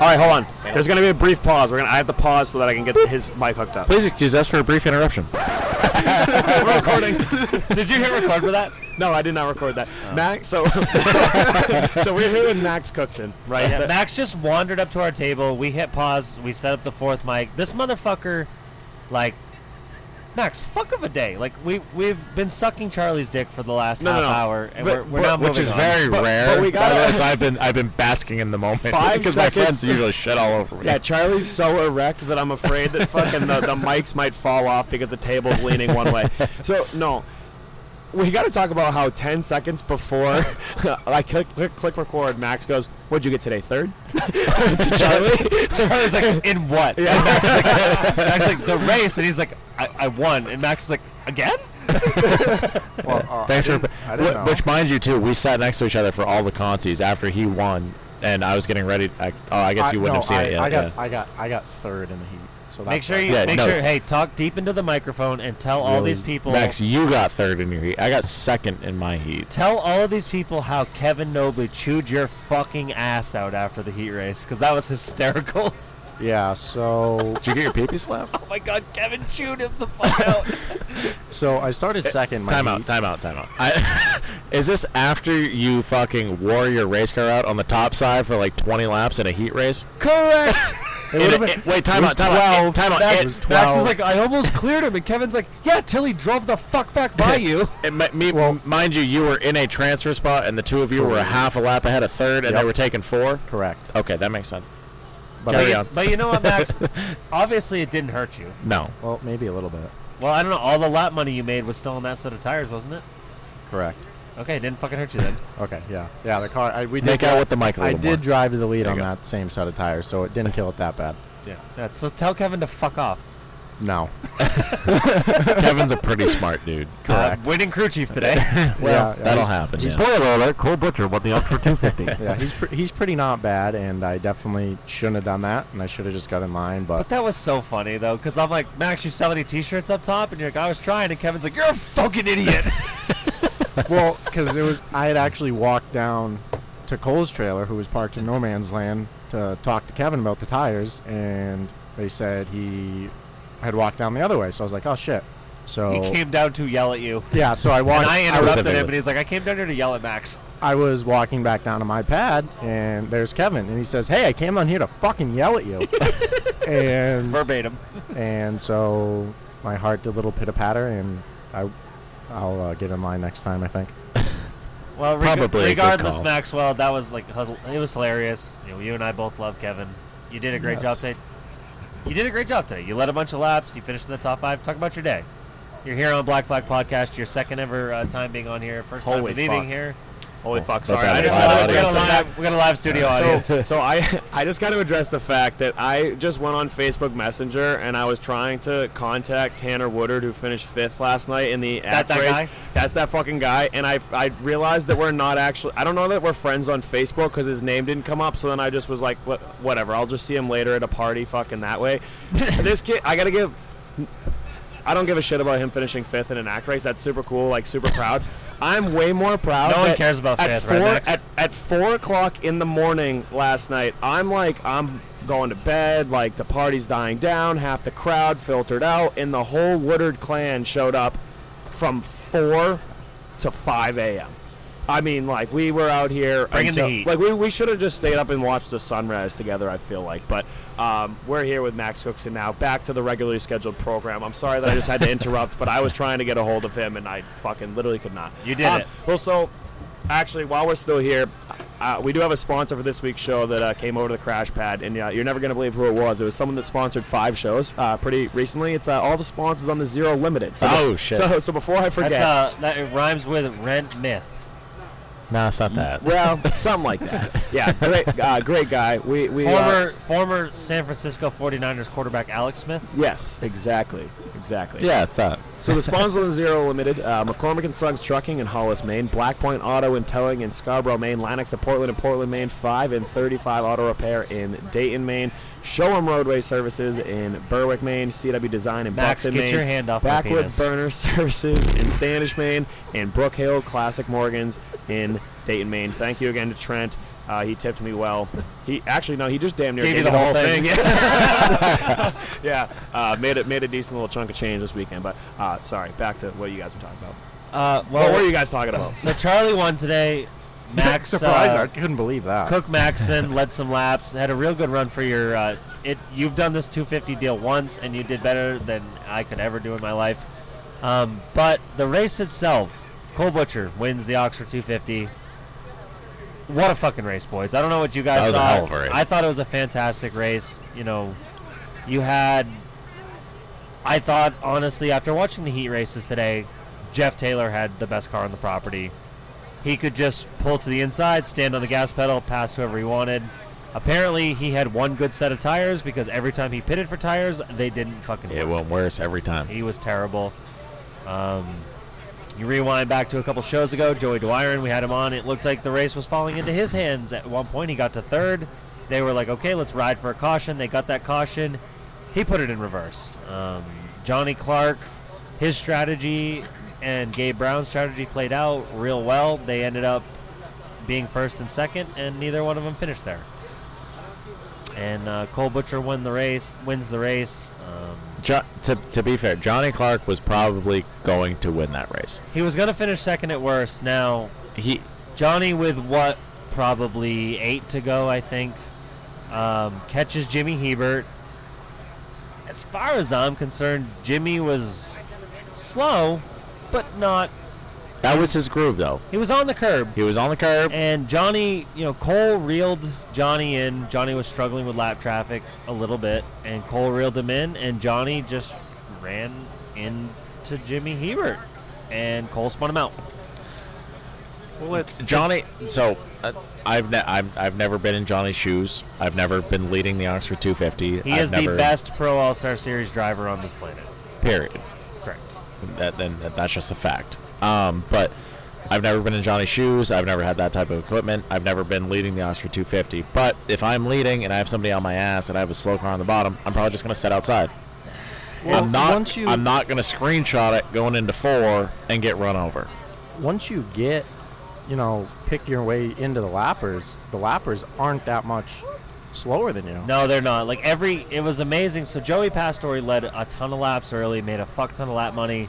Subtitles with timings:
[0.00, 0.46] All right, hold on.
[0.64, 1.70] There's gonna be a brief pause.
[1.70, 1.90] We're gonna.
[1.90, 3.86] I have to pause so that I can get his mic hooked up.
[3.86, 5.26] Please excuse us for a brief interruption.
[5.34, 7.16] We're recording.
[7.74, 8.72] Did you hit record for that?
[8.98, 9.88] No, I did not record that.
[10.10, 10.14] Oh.
[10.14, 10.48] Max.
[10.48, 10.64] So,
[12.02, 13.68] so we're here with Max Cookson, right?
[13.68, 15.56] Yeah, Max just wandered up to our table.
[15.56, 16.36] We hit pause.
[16.44, 17.54] We set up the fourth mic.
[17.56, 18.46] This motherfucker,
[19.10, 19.34] like,
[20.34, 21.36] Max, fuck of a day.
[21.36, 24.34] Like we we've been sucking Charlie's dick for the last No, no, half no.
[24.34, 25.76] hour, and But- we're, we're but- now Which is on.
[25.76, 26.46] very But- rare.
[26.46, 29.44] but we the so I've been I've been basking in the moment Five because my
[29.44, 29.64] seconds.
[29.64, 30.86] friends usually shit all over me.
[30.86, 34.90] Yeah, Charlie's so erect that I'm afraid that fucking the, the mics might fall off
[34.90, 36.28] because the table's leaning one way.
[36.62, 37.24] So no,
[38.12, 40.26] we got to talk about how 10 seconds before
[41.06, 43.60] I click, click click record, Max goes, "What'd you get today?
[43.60, 43.92] Third?
[44.10, 44.18] to
[44.98, 45.66] Charlie.
[45.76, 46.98] Charlie's like, in what?
[46.98, 47.16] Yeah.
[47.16, 50.84] And Max like, Max like, the race, and he's like, I, I won, and Max
[50.84, 51.56] is like, again?
[53.04, 53.78] Well, uh, Thanks I for.
[53.78, 54.44] didn't, I didn't wh- know.
[54.44, 57.28] Which, mind you, too, we sat next to each other for all the contests after
[57.30, 59.10] he won, and I was getting ready.
[59.18, 60.60] I, oh, I guess you wouldn't no, have seen I, it yet.
[60.60, 61.00] I got, yeah.
[61.00, 62.38] I got, I got third in the heat.
[62.72, 63.66] So Make sure you Yeah, make no.
[63.68, 63.82] sure.
[63.82, 66.52] Hey, talk deep into the microphone and tell all these people.
[66.52, 67.98] Max, you got third in your heat.
[68.00, 69.50] I got second in my heat.
[69.50, 73.90] Tell all of these people how Kevin Nobley chewed your fucking ass out after the
[73.90, 75.74] heat race, because that was hysterical.
[76.20, 76.54] Yeah.
[76.54, 78.34] So, Did you get your pee slapped?
[78.40, 80.46] oh my god, Kevin chewed him the fuck out.
[81.30, 82.44] so I started second.
[82.44, 82.86] My Time out, heat.
[82.86, 83.48] time out, time out.
[83.58, 84.20] I,
[84.52, 88.36] is this after you fucking wore your race car out on the top side for
[88.36, 89.84] like 20 laps in a heat race?
[89.98, 90.74] Correct.
[91.12, 92.74] In would've been- it- wait, time it out, was time out, 12.
[92.74, 92.98] time out.
[93.00, 93.66] That It- was twelve.
[93.66, 96.56] Max is like, I almost cleared him, and Kevin's like, Yeah, till he drove the
[96.56, 97.68] fuck back by you.
[97.84, 98.32] It, mi- me,
[98.64, 101.22] mind you, you were in a transfer spot, and the two of you were a
[101.24, 102.64] half a lap ahead of third, and they Yep.
[102.66, 103.40] were taking four.
[103.48, 103.90] Correct.
[103.94, 104.70] Okay, that makes sense.
[105.44, 105.88] But Carry I, on.
[105.94, 106.78] But you know what, Max?
[107.32, 108.52] Obviously, it didn't hurt you.
[108.64, 108.90] No.
[109.02, 109.80] well, maybe a little bit.
[110.20, 110.58] Well, I don't know.
[110.58, 113.02] All the lap money you made was still on that set of tires, wasn't it?
[113.70, 113.98] Correct.
[114.38, 115.36] Okay, it didn't fucking hurt you then.
[115.60, 115.82] Okay.
[115.90, 116.08] Yeah.
[116.24, 116.40] Yeah.
[116.40, 116.72] The car.
[116.72, 118.16] I, we did Make out with the mic a I little did more.
[118.18, 119.08] drive to the lead There on you go.
[119.08, 121.16] that same set of tires, so it didn't kill it that bad.
[121.46, 121.56] Yeah.
[121.76, 121.88] yeah.
[121.94, 123.18] So tell Kevin to fuck off.
[123.82, 124.08] No.
[125.60, 126.88] Kevin's a pretty smart dude.
[127.04, 127.44] Correct.
[127.44, 128.36] Uh, winning crew chief today.
[128.80, 129.80] Well, yeah, That'll happen.
[129.80, 129.90] yeah.
[129.90, 132.04] Spoiler alert: Cole Butcher won the Ultra 250.
[132.22, 135.82] Yeah, he's pre- he's pretty not bad, and I definitely shouldn't have done that, and
[135.82, 136.84] I should have just got in line.
[136.84, 139.90] But But that was so funny though, because I'm like, Max, you sell any T-shirts
[139.90, 140.32] up top?
[140.32, 142.64] And you're like, I was trying, and Kevin's like, you're a fucking idiot.
[143.88, 146.38] well, because it was I had actually walked down
[146.86, 150.40] to Cole's trailer, who was parked in no man's land, to talk to Kevin about
[150.40, 153.08] the tires, and they said he
[153.62, 154.50] had walked down the other way.
[154.52, 155.22] So I was like, oh shit.
[155.64, 157.22] So he came down to yell at you.
[157.32, 158.02] yeah, so I walked.
[158.02, 158.80] And I I interrupted him, Specifically.
[158.80, 160.38] and he's like, I came down here to yell at Max.
[160.60, 164.26] I was walking back down to my pad, and there's Kevin, and he says, "Hey,
[164.26, 165.80] I came down here to fucking yell at you."
[166.66, 167.76] and Verbatim.
[168.16, 171.22] and so my heart did a little pitter patter, and
[171.54, 171.68] I,
[172.30, 173.62] I'll uh, get in line next time.
[173.62, 173.88] I think.
[174.98, 176.24] Well, reg- Probably a good regardless, call.
[176.24, 178.52] Maxwell, that was like hil- it was hilarious.
[178.66, 179.88] You know, you and I both love Kevin.
[180.30, 180.82] You did a great Yes.
[180.82, 181.18] job today.
[182.06, 182.82] You did a great job today.
[182.82, 183.74] You led a bunch of laps.
[183.74, 184.62] You finished in the top five.
[184.62, 185.24] Talk about your day.
[185.84, 187.16] You're here on Black Flag Podcast.
[187.16, 188.82] Your second ever uh, time being on here.
[188.84, 189.66] First Holy time fuck.
[189.66, 189.94] here.
[190.42, 190.84] Holy oh, fuck!
[190.84, 192.26] Sorry, I just got address a the fact.
[192.26, 193.46] live, we got a live studio audience.
[193.46, 196.68] So, so I, I just got to address the fact that I just went on
[196.68, 201.50] Facebook Messenger and I was trying to contact Tanner Woodard, who finished fifth last night
[201.50, 202.30] in the That ACT that race.
[202.30, 202.48] guy?
[202.74, 203.70] That's that fucking guy.
[203.72, 205.74] And I, I realized that we're not actually.
[205.76, 208.36] I don't know that we're friends on Facebook because his name didn't come up.
[208.36, 209.94] So then I just was like, what, whatever.
[209.94, 212.00] I'll just see him later at a party, fucking that way.
[212.32, 213.54] this kid, I gotta give.
[214.84, 216.82] I don't give a shit about him finishing fifth in an ACT race.
[216.82, 218.24] That's super cool, like super proud.
[218.62, 219.72] I'm way more proud.
[219.72, 221.08] No one cares about at four, right, Max?
[221.08, 226.10] At, at four o'clock in the morning last night, I'm like, I'm going to bed.
[226.10, 230.62] Like the party's dying down, half the crowd filtered out, and the whole Woodard clan
[230.62, 231.18] showed up
[231.70, 232.78] from four
[233.40, 234.30] to five a.m.
[234.88, 236.48] I mean, like we were out here.
[236.48, 237.06] Bring in the heat.
[237.06, 239.70] Like we, we should have just stayed up and watched the sunrise together.
[239.70, 240.44] I feel like, but
[240.78, 242.52] um, we're here with Max Cookson now.
[242.52, 244.24] Back to the regularly scheduled program.
[244.24, 246.42] I'm sorry that I just had to interrupt, but I was trying to get a
[246.42, 248.32] hold of him and I fucking literally could not.
[248.44, 248.86] You did Um, it.
[249.06, 249.48] Well, so
[250.10, 251.28] actually, while we're still here,
[251.80, 254.12] uh, we do have a sponsor for this week's show that uh, came over to
[254.14, 256.20] the Crash Pad, and uh, you're never gonna believe who it was.
[256.20, 258.74] It was someone that sponsored five shows uh, pretty recently.
[258.74, 260.56] It's uh, all the sponsors on the Zero Limited.
[260.56, 261.18] So Oh, shit.
[261.18, 264.38] So, so before I forget, uh, that it rhymes with rent myth.
[265.32, 266.02] No, it's not that.
[266.02, 267.42] well, something like that.
[267.52, 268.98] Yeah, great, uh, great guy.
[268.98, 272.82] We we uh, Former former San Francisco 49ers quarterback Alex Smith.
[272.96, 274.86] yes, exactly, exactly.
[274.86, 275.38] Yeah, it's that.
[275.60, 279.38] So the sponsors on Zero Limited, uh, McCormick and Sons Trucking in Hollis, Maine, Black
[279.38, 283.06] Point Auto and Towing in Scarborough, Maine, Lennox of Portland and Portland, Maine, 5 and
[283.06, 285.30] 35 Auto Repair in Dayton, Maine,
[285.62, 289.88] Showroom Roadway Services in Berwick, Maine, CW Design in Max, Buxton, get Maine, your hand
[289.90, 290.56] off Backwoods.
[290.58, 295.92] Burner Services in Standish, Maine, and Brook Hill Classic Morgans in Dayton, Maine.
[295.92, 296.96] Thank you again to Trent.
[297.28, 298.28] Uh, he tipped me well.
[298.66, 300.64] He actually no, he just damn near Gave gave me the whole thing.
[300.64, 302.68] Yeah, yeah.
[302.92, 305.02] Uh, made it made a decent little chunk of change this weekend.
[305.04, 307.14] But uh, sorry, back to what you guys were talking about.
[307.52, 308.96] Uh, Well, well, what were you guys talking about?
[308.98, 310.26] So Charlie won today.
[310.74, 311.56] Max Surprised!
[311.56, 312.48] uh, I couldn't believe that.
[312.48, 314.12] Cook Maxon led some laps.
[314.12, 315.36] Had a real good run for your.
[315.36, 315.98] Uh, it.
[316.14, 319.74] You've done this 250 deal once, and you did better than I could ever do
[319.74, 320.24] in my life.
[320.82, 325.08] Um, but the race itself, Cole Butcher wins the Oxford 250.
[326.48, 327.54] What a fucking race, boys!
[327.54, 328.90] I don't know what you guys That was a hell of a race.
[328.92, 330.60] I thought it was a fantastic race.
[330.76, 331.14] You know,
[331.86, 332.46] you had.
[333.84, 336.46] I thought honestly, after watching the heat races today,
[336.92, 338.90] Jeff Taylor had the best car on the property.
[339.64, 342.84] He could just pull to the inside, stand on the gas pedal, pass whoever he
[342.84, 343.22] wanted.
[343.74, 347.40] Apparently, he had one good set of tires because every time he pitted for tires,
[347.56, 349.48] they didn't fucking It went worse every time.
[349.48, 350.32] He was terrible.
[351.06, 351.46] Um,
[352.38, 355.12] you rewind back to a couple shows ago, Joey Dwyer, we had him on.
[355.12, 357.12] It looked like the race was falling into his hands.
[357.12, 358.46] At one point, he got to third.
[358.88, 360.58] They were like, okay, let's ride for a caution.
[360.58, 361.58] They got that caution.
[362.14, 363.10] He put it in reverse.
[363.30, 363.64] Um,
[364.04, 364.78] Johnny Clark,
[365.38, 366.44] his strategy
[366.82, 369.38] and Gabe Brown's strategy played out real well.
[369.38, 370.02] They ended up
[370.86, 373.20] being first and second, and neither one of them finished there.
[374.76, 377.50] And uh, Cole Butcher won the race, wins the race.
[377.66, 382.20] Um, Jo- to, to be fair, Johnny Clark was probably going to win that race.
[382.34, 383.82] He was going to finish second at worst.
[383.82, 384.80] Now, he
[385.14, 386.18] Johnny with what
[386.52, 388.54] probably eight to go, I think,
[389.30, 391.04] um, catches Jimmy Hebert.
[392.48, 394.94] As far as I'm concerned, Jimmy was
[395.54, 396.20] slow,
[396.72, 397.30] but not.
[398.00, 399.00] That was his groove, though.
[399.12, 399.94] He was on the curb.
[399.94, 400.72] He was on the curb.
[400.72, 402.80] And Johnny, you know, Cole reeled
[403.12, 403.88] Johnny in.
[403.90, 407.80] Johnny was struggling with lap traffic a little bit, and Cole reeled him in, and
[407.80, 408.52] Johnny just
[409.00, 409.32] ran
[409.76, 411.38] into Jimmy Hebert,
[411.92, 412.92] and Cole spun him out.
[414.60, 415.44] Well, it's Johnny.
[415.66, 416.32] So uh,
[416.64, 418.84] I've ne- I've I've never been in Johnny's shoes.
[419.00, 421.00] I've never been leading the Oxford 250.
[421.02, 423.84] He I've is never, the best Pro All Star Series driver on this planet.
[424.20, 424.60] Period.
[425.02, 425.20] Correct.
[425.78, 427.16] That, then that's just a fact.
[427.42, 428.10] Um, but
[428.70, 429.90] I've never been in Johnny's shoes.
[429.90, 431.24] I've never had that type of equipment.
[431.30, 433.04] I've never been leading the Oxford 250.
[433.12, 435.54] But if I'm leading and I have somebody on my ass and I have a
[435.54, 437.50] slow car on the bottom, I'm probably just going to sit outside.
[438.44, 439.16] Well, I'm not.
[439.16, 442.68] you- I'm not going to screenshot it going into four and get run over.
[443.20, 444.04] once you get,
[444.68, 448.62] you know, pick your way into the lappers, the lappers aren't that much
[449.12, 449.82] slower than you.
[449.86, 450.46] No, they're not.
[450.46, 451.84] Like every, it was amazing.
[451.86, 455.14] So Joey Pastore led a ton of laps early, made a fuck ton of lap
[455.14, 455.48] money.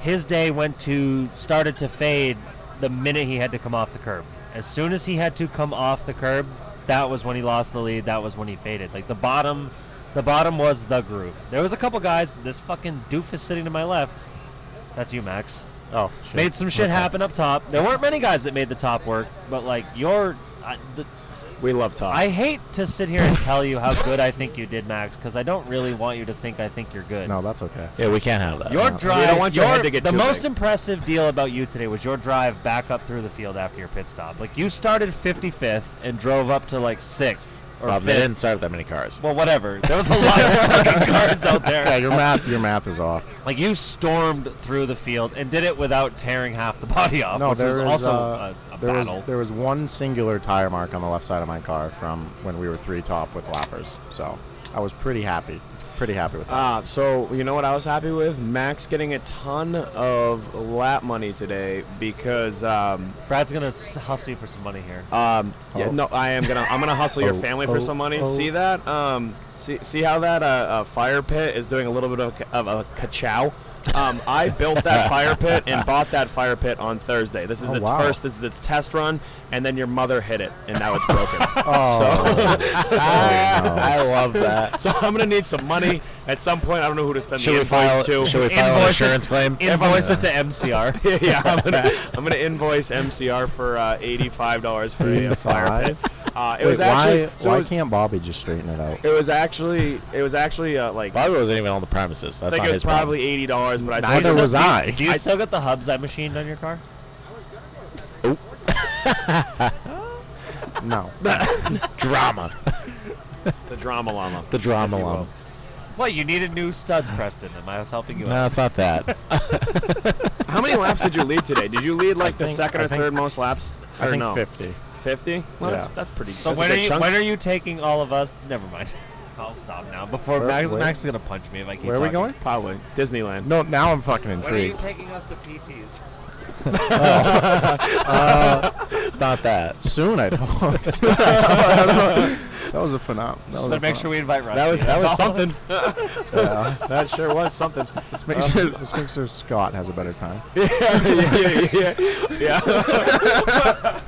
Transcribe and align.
His 0.00 0.24
day 0.24 0.50
went 0.50 0.78
to 0.80 1.28
started 1.36 1.78
to 1.78 1.88
fade 1.88 2.36
the 2.80 2.88
minute 2.88 3.26
he 3.26 3.36
had 3.36 3.50
to 3.52 3.58
come 3.58 3.74
off 3.74 3.92
the 3.92 3.98
curb. 3.98 4.24
As 4.54 4.66
soon 4.66 4.92
as 4.92 5.04
he 5.06 5.16
had 5.16 5.34
to 5.36 5.48
come 5.48 5.72
off 5.74 6.06
the 6.06 6.12
curb, 6.14 6.46
that 6.86 7.10
was 7.10 7.24
when 7.24 7.36
he 7.36 7.42
lost 7.42 7.72
the 7.72 7.80
lead. 7.80 8.04
That 8.04 8.22
was 8.22 8.36
when 8.36 8.48
he 8.48 8.56
faded. 8.56 8.92
Like 8.94 9.08
the 9.08 9.14
bottom, 9.14 9.70
the 10.14 10.22
bottom 10.22 10.58
was 10.58 10.84
the 10.84 11.00
groove. 11.02 11.34
There 11.50 11.62
was 11.62 11.72
a 11.72 11.76
couple 11.76 11.98
guys. 12.00 12.34
This 12.36 12.60
fucking 12.60 13.04
doofus 13.10 13.40
sitting 13.40 13.64
to 13.64 13.70
my 13.70 13.84
left. 13.84 14.22
That's 14.94 15.12
you, 15.12 15.22
Max. 15.22 15.64
Oh, 15.92 16.10
shit. 16.24 16.34
Made 16.34 16.54
some 16.54 16.68
shit 16.68 16.84
Okay. 16.86 16.92
happen 16.92 17.22
up 17.22 17.32
top. 17.32 17.68
There 17.70 17.82
weren't 17.82 18.00
many 18.00 18.18
guys 18.18 18.44
that 18.44 18.54
made 18.54 18.68
the 18.68 18.74
top 18.74 19.04
work, 19.06 19.26
but 19.50 19.64
like 19.64 19.84
your, 19.94 20.36
I, 20.64 20.76
the, 20.96 21.04
We 21.62 21.72
love 21.72 21.94
top. 21.94 22.14
I 22.14 22.28
hate 22.28 22.60
to 22.74 22.86
sit 22.86 23.08
here 23.08 23.22
and 23.22 23.34
tell 23.38 23.64
you 23.64 23.78
how 23.78 23.94
good 24.04 24.20
I 24.20 24.30
think 24.30 24.58
you 24.58 24.66
did, 24.66 24.86
Max, 24.86 25.16
because 25.16 25.36
I 25.36 25.42
don't 25.42 25.66
really 25.68 25.94
want 25.94 26.18
you 26.18 26.24
to 26.26 26.34
think 26.34 26.60
I 26.60 26.68
think 26.68 26.92
you're 26.92 27.02
good. 27.04 27.28
No, 27.28 27.40
that's 27.40 27.62
okay. 27.62 27.88
Yeah, 27.96 28.10
we 28.10 28.20
can't 28.20 28.42
have 28.42 28.58
that. 28.58 28.72
Your 28.72 28.90
No. 28.90 28.98
drive. 28.98 29.20
We 29.20 29.26
don't 29.26 29.38
want 29.38 29.56
your 29.56 29.64
your- 29.64 29.74
head 29.74 29.82
to 29.84 29.90
get 29.90 30.04
the 30.04 30.10
too 30.10 30.16
most 30.18 30.42
big. 30.42 30.50
impressive 30.50 31.04
deal 31.06 31.28
about 31.28 31.52
you 31.52 31.64
today 31.64 31.86
was 31.86 32.04
your 32.04 32.18
drive 32.18 32.62
back 32.62 32.90
up 32.90 33.06
through 33.06 33.22
the 33.22 33.30
field 33.30 33.56
after 33.56 33.78
your 33.78 33.88
pit 33.88 34.08
stop. 34.10 34.38
Like 34.38 34.50
you 34.56 34.68
started 34.68 35.14
55th 35.14 35.84
and 36.04 36.18
drove 36.18 36.50
up 36.50 36.66
to 36.68 36.78
like 36.78 37.00
sixth 37.00 37.50
or 37.80 37.88
Rob, 37.88 38.02
they 38.02 38.12
fifth. 38.12 38.22
didn't 38.22 38.38
start 38.38 38.54
with 38.56 38.60
that 38.62 38.70
many 38.70 38.84
cars. 38.84 39.20
Well, 39.22 39.34
whatever. 39.34 39.78
There 39.82 39.96
was 39.96 40.08
a 40.08 40.16
lot 40.16 40.40
of 40.40 40.52
fucking 40.84 41.12
cars 41.12 41.44
out 41.44 41.64
there. 41.64 41.84
Yeah, 41.86 41.96
your 41.96 42.10
math, 42.10 42.48
your 42.48 42.60
math 42.60 42.86
is 42.86 42.98
off. 43.00 43.26
Like 43.44 43.58
you 43.58 43.74
stormed 43.74 44.50
through 44.58 44.86
the 44.86 44.96
field 44.96 45.32
and 45.36 45.50
did 45.50 45.64
it 45.64 45.76
without 45.76 46.16
tearing 46.18 46.54
half 46.54 46.80
the 46.80 46.86
body 47.00 47.22
off, 47.22 47.38
No, 47.38 47.50
which 47.50 47.58
was 47.58 47.76
there 47.76 47.84
was 47.84 48.04
also 48.06 48.10
uh, 48.12 48.54
a, 48.70 48.74
a 48.74 48.78
there 48.78 48.94
battle. 48.94 49.16
was 49.16 49.24
there 49.26 49.36
was 49.36 49.52
one 49.52 49.86
singular 49.86 50.38
tire 50.38 50.70
mark 50.70 50.94
on 50.94 51.02
the 51.02 51.08
left 51.08 51.24
side 51.24 51.42
of 51.42 51.48
my 51.48 51.60
car 51.60 51.90
from 51.90 52.24
when 52.42 52.58
we 52.58 52.68
were 52.68 52.76
three 52.76 53.02
top 53.02 53.34
with 53.34 53.46
lappers. 53.48 53.96
So 54.10 54.38
I 54.74 54.80
was 54.80 54.92
pretty 54.92 55.22
happy, 55.22 55.60
pretty 55.96 56.12
happy 56.12 56.38
with 56.38 56.46
that. 56.48 56.54
Uh, 56.54 56.84
so 56.84 57.32
you 57.32 57.42
know 57.44 57.54
what 57.54 57.64
I 57.64 57.74
was 57.74 57.84
happy 57.84 58.10
with? 58.10 58.38
Max 58.38 58.86
getting 58.86 59.14
a 59.14 59.18
ton 59.20 59.74
of 59.74 60.54
lap 60.54 61.02
money 61.02 61.32
today 61.32 61.82
because 61.98 62.62
um, 62.62 63.12
Brad's 63.28 63.50
gonna 63.52 63.70
hustle 63.70 64.30
you 64.30 64.36
for 64.36 64.46
some 64.46 64.62
money 64.62 64.80
here. 64.80 65.02
um, 65.12 65.52
yeah, 65.74 65.86
Oh. 65.86 65.90
no, 65.90 66.06
I 66.12 66.30
am 66.30 66.44
gonna 66.44 66.64
I'm 66.70 66.80
gonna 66.80 66.94
hustle 66.94 67.22
your 67.22 67.34
Oh, 67.36 67.40
family 67.40 67.66
for 67.66 67.76
oh, 67.78 67.80
some 67.80 67.96
money. 67.98 68.18
oh. 68.20 68.26
See 68.26 68.50
that? 68.50 68.86
Um, 68.86 69.34
see 69.56 69.78
see 69.82 70.02
how 70.02 70.18
that 70.20 70.42
uh, 70.42 70.46
uh, 70.46 70.84
fire 70.84 71.22
pit 71.22 71.56
is 71.56 71.66
doing 71.66 71.86
a 71.86 71.90
little 71.90 72.08
bit 72.08 72.20
of, 72.20 72.42
of 72.52 72.66
a 72.68 72.84
ka-chow. 72.96 73.52
Um, 73.94 74.20
I 74.26 74.48
built 74.48 74.82
that 74.82 75.08
fire 75.08 75.36
pit 75.36 75.62
and 75.68 75.86
bought 75.86 76.08
that 76.10 76.28
fire 76.28 76.56
pit 76.56 76.80
on 76.80 76.98
Thursday. 76.98 77.46
This 77.46 77.62
is 77.62 77.70
Oh, 77.70 77.74
its 77.74 77.84
wow. 77.84 77.98
first. 78.00 78.22
This 78.24 78.36
is 78.36 78.42
its 78.42 78.58
test 78.58 78.94
run, 78.94 79.20
and 79.52 79.64
then 79.64 79.76
your 79.76 79.86
mother 79.86 80.20
hit 80.20 80.40
it, 80.40 80.52
and 80.68 80.78
now 80.78 80.94
it's 80.94 81.06
broken. 81.06 81.46
Oh. 81.68 81.98
So 82.60 82.96
I 82.96 84.00
love 84.02 84.32
that. 84.34 84.80
So 84.80 84.90
I'm 85.00 85.12
gonna 85.12 85.26
need 85.26 85.44
some 85.44 85.66
money 85.66 86.00
at 86.28 86.38
some 86.40 86.60
point. 86.60 86.82
I 86.84 86.86
don't 86.86 86.96
know 86.96 87.06
who 87.06 87.14
to 87.14 87.20
send 87.20 87.40
Should 87.42 87.54
the 87.54 87.60
invoice 87.62 87.68
file- 87.90 88.04
to. 88.04 88.26
should 88.26 88.40
we 88.42 88.48
file 88.54 88.66
an 88.66 88.74
Invoice 88.76 88.88
insurance 89.00 89.24
it- 89.24 89.28
claim? 89.28 89.56
Invoice 89.58 90.10
it 90.10 90.20
to 90.20 90.28
MCR. 90.28 91.20
yeah, 91.22 91.42
I'm 91.44 91.58
gonna, 91.64 91.90
I'm 92.14 92.22
gonna 92.24 92.36
invoice 92.36 92.90
MCR 92.90 93.48
for 93.48 93.78
uh, 93.78 93.98
eighty-five 94.00 94.62
dollars 94.62 94.94
for 94.94 95.08
a 95.08 95.28
uh, 95.28 95.34
fire 95.34 95.86
pit. 95.88 95.96
Uh, 96.36 96.56
it 96.60 96.64
Wait, 96.64 96.68
was 96.70 96.80
actually 96.80 97.22
why, 97.26 97.32
so 97.38 97.50
why 97.50 97.58
was, 97.58 97.68
can't 97.68 97.90
Bobby 97.90 98.20
just 98.20 98.38
straighten 98.40 98.68
it 98.68 98.78
out? 98.80 99.04
it 99.04 99.08
was 99.08 99.28
actually 99.28 100.00
it 100.12 100.22
was 100.22 100.34
actually 100.36 100.78
uh, 100.78 100.92
like 100.92 101.12
Bobby 101.14 101.34
wasn't 101.34 101.58
even 101.58 101.70
on 101.72 101.80
the 101.80 101.86
premises. 101.88 102.40
I 102.42 102.46
That's 102.46 102.54
think 102.56 102.62
not 102.64 102.68
it 102.70 102.72
his 102.74 102.84
was 102.84 102.84
problem. 102.84 103.00
probably 103.08 103.22
eighty 103.26 103.46
dollars, 103.46 103.82
but 103.82 103.94
I 103.94 104.00
told 104.02 104.12
Neither 104.22 104.30
him- 104.34 104.40
was 104.42 104.54
I. 104.54 104.90
Do 104.90 105.02
you 105.04 105.16
still 105.18 105.36
got 105.38 105.50
the 105.50 105.60
hubs 105.62 105.88
I 105.88 105.96
machined 105.96 106.36
on 106.36 106.46
your 106.46 106.56
car? 106.56 106.78
No. 110.82 111.10
drama. 111.96 112.52
the 113.68 113.76
drama 113.76 114.12
llama. 114.12 114.44
The 114.50 114.58
drama 114.58 114.96
if 114.96 115.00
you 115.00 115.06
will. 115.06 115.12
llama. 115.14 115.26
What, 115.96 116.12
you 116.12 116.24
needed 116.24 116.52
new 116.52 116.72
studs, 116.72 117.10
Preston, 117.12 117.50
and 117.58 117.68
I 117.68 117.78
was 117.80 117.90
helping 117.90 118.18
you 118.20 118.26
No, 118.26 118.34
out. 118.34 118.46
it's 118.46 118.56
not 118.58 118.74
that. 118.76 119.16
How 120.48 120.60
many 120.60 120.76
laps 120.76 121.02
did 121.02 121.16
you 121.16 121.22
lead 121.24 121.44
today? 121.46 121.68
Did 121.68 121.82
you 121.84 121.94
lead 121.94 122.16
like 122.18 122.36
the 122.36 122.44
think- 122.46 122.56
second 122.56 122.80
I 122.82 122.84
or 122.84 122.88
think- 122.88 123.00
third 123.00 123.14
most 123.14 123.38
laps? 123.38 123.70
I 123.98 124.06
Or 124.06 124.10
think 124.10 124.20
no? 124.20 124.34
50. 124.34 124.74
50? 125.00 125.44
Well, 125.58 125.70
Yeah. 125.70 125.76
that's, 125.78 125.94
that's 125.94 126.10
pretty. 126.10 126.32
So 126.32 126.50
that's 126.50 126.58
a 126.58 126.60
when 126.60 126.70
are 126.70 126.74
good 126.74 126.82
you 126.82 126.88
chunk. 126.88 127.00
when 127.02 127.14
are 127.14 127.20
you 127.20 127.36
taking 127.38 127.80
all 127.80 128.02
of 128.02 128.12
us? 128.12 128.30
Never 128.48 128.66
mind. 128.68 128.94
I'll 129.38 129.54
stop 129.54 129.86
now. 129.90 130.04
Before 130.06 130.38
Where- 130.40 130.48
Max, 130.48 130.70
where- 130.70 130.80
Max 130.80 130.98
is 131.00 131.06
gonna 131.06 131.18
punch 131.20 131.50
me 131.50 131.60
if 131.60 131.68
I 131.68 131.76
keep. 131.76 131.86
Where 131.86 131.96
are 131.96 132.00
we 132.00 132.06
talking. 132.08 132.20
going? 132.20 132.32
Probably 132.42 132.78
Disneyland. 132.94 133.46
No, 133.46 133.62
now 133.62 133.90
I'm 133.92 134.02
fucking 134.02 134.28
When 134.28 134.38
are 134.54 134.58
you 134.58 134.72
intrigued. 134.72 134.80
taking 134.80 135.10
us 135.12 135.24
to 135.26 135.34
PTs? 135.36 136.00
Oh. 138.08 138.12
Uh, 138.12 138.86
it's 138.90 139.18
not 139.20 139.42
that. 139.42 139.84
Soon, 139.84 140.20
I 140.20 140.28
hope. 140.34 140.80
I 141.02 141.86
don't. 141.86 142.38
That 142.72 142.80
was 142.82 142.94
a 142.94 142.98
phenomenon. 142.98 143.38
That 143.46 143.52
Just 143.52 143.64
was 143.68 143.70
to 143.72 143.76
a 143.76 143.80
make 143.80 143.94
phenom- 143.94 144.00
sure 144.00 144.10
we 144.10 144.18
invite 144.18 144.44
Rusty. 144.44 144.56
That 144.58 144.70
was 144.70 144.80
that 144.80 144.86
that's 145.00 145.02
was 145.02 145.20
all. 145.20 145.34
something. 145.34 145.54
Yeah. 146.36 146.86
that 146.88 147.08
sure 147.08 147.34
was 147.34 147.54
something. 147.54 147.86
This 148.10 148.26
makes, 148.26 148.54
Um, 148.56 148.76
this 148.80 148.92
makes 148.94 149.14
sure 149.14 149.26
Scott 149.26 149.72
has 149.74 149.88
a 149.88 149.92
better 149.92 150.12
time. 150.14 150.42
yeah, 150.54 150.68
yeah, 151.02 151.68
yeah, 151.72 151.94
yeah. 152.38 154.00